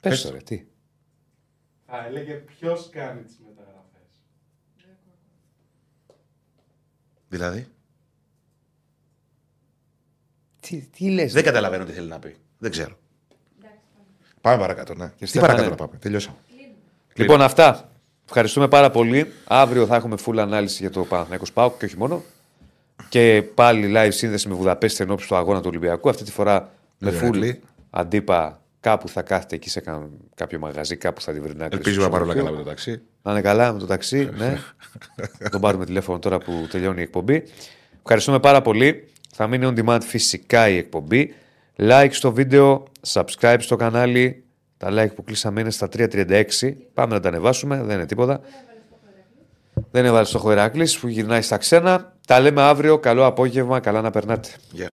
[0.00, 0.22] Πε Πες.
[0.22, 0.64] τώρα, τι.
[1.86, 3.38] Θα έλεγε ποιος κάνει τις
[7.32, 7.66] Δηλαδή.
[10.60, 11.32] Τι, τι λες.
[11.32, 12.36] Δεν καταλαβαίνω τι θέλει να πει.
[12.58, 12.98] Δεν ξέρω.
[14.40, 15.08] Πάμε παρακάτω, ναι.
[15.18, 15.52] Τι Στέφανε.
[15.52, 15.98] παρακάτω να πάμε.
[15.98, 16.36] Τελειώσαμε.
[17.14, 17.90] Λοιπόν, αυτά.
[18.24, 19.32] Ευχαριστούμε πάρα πολύ.
[19.44, 22.22] Αύριο θα έχουμε full ανάλυση για το Παναθηναϊκός ΠΑΟΚ και όχι μόνο.
[23.08, 26.08] Και πάλι live σύνδεση με Βουδαπέστη ενώπιση του αγώνα του Ολυμπιακού.
[26.08, 27.60] Αυτή τη φορά με Με full Ηρακλή.
[27.90, 28.61] αντίπα.
[28.82, 32.10] Κάπου θα κάθεται εκεί σε κα- κάποιο μαγαζί, κάπου θα τη βρει να Ελπίζουμε να
[32.10, 33.00] πάρει όλα καλά με το ταξί.
[33.22, 34.58] Να είναι καλά με το ταξί, ναι.
[35.50, 37.42] Τον πάρουμε τηλέφωνο τώρα που τελειώνει η εκπομπή.
[38.02, 39.08] Ευχαριστούμε πάρα πολύ.
[39.34, 41.34] Θα μείνει on demand φυσικά η εκπομπή.
[41.76, 44.44] Like στο βίντεο, subscribe στο κανάλι.
[44.76, 46.44] Τα like που κλείσαμε είναι στα 3.36.
[46.94, 48.40] Πάμε να τα ανεβάσουμε, δεν είναι τίποτα.
[49.90, 52.16] Δεν έβαλες στο Χοεράκλης που γυρνάει στα ξένα.
[52.26, 52.98] Τα λέμε αύριο.
[52.98, 53.80] Καλό απόγευμα.
[53.80, 54.48] Καλά να περνάτε.
[54.70, 54.86] Γεια.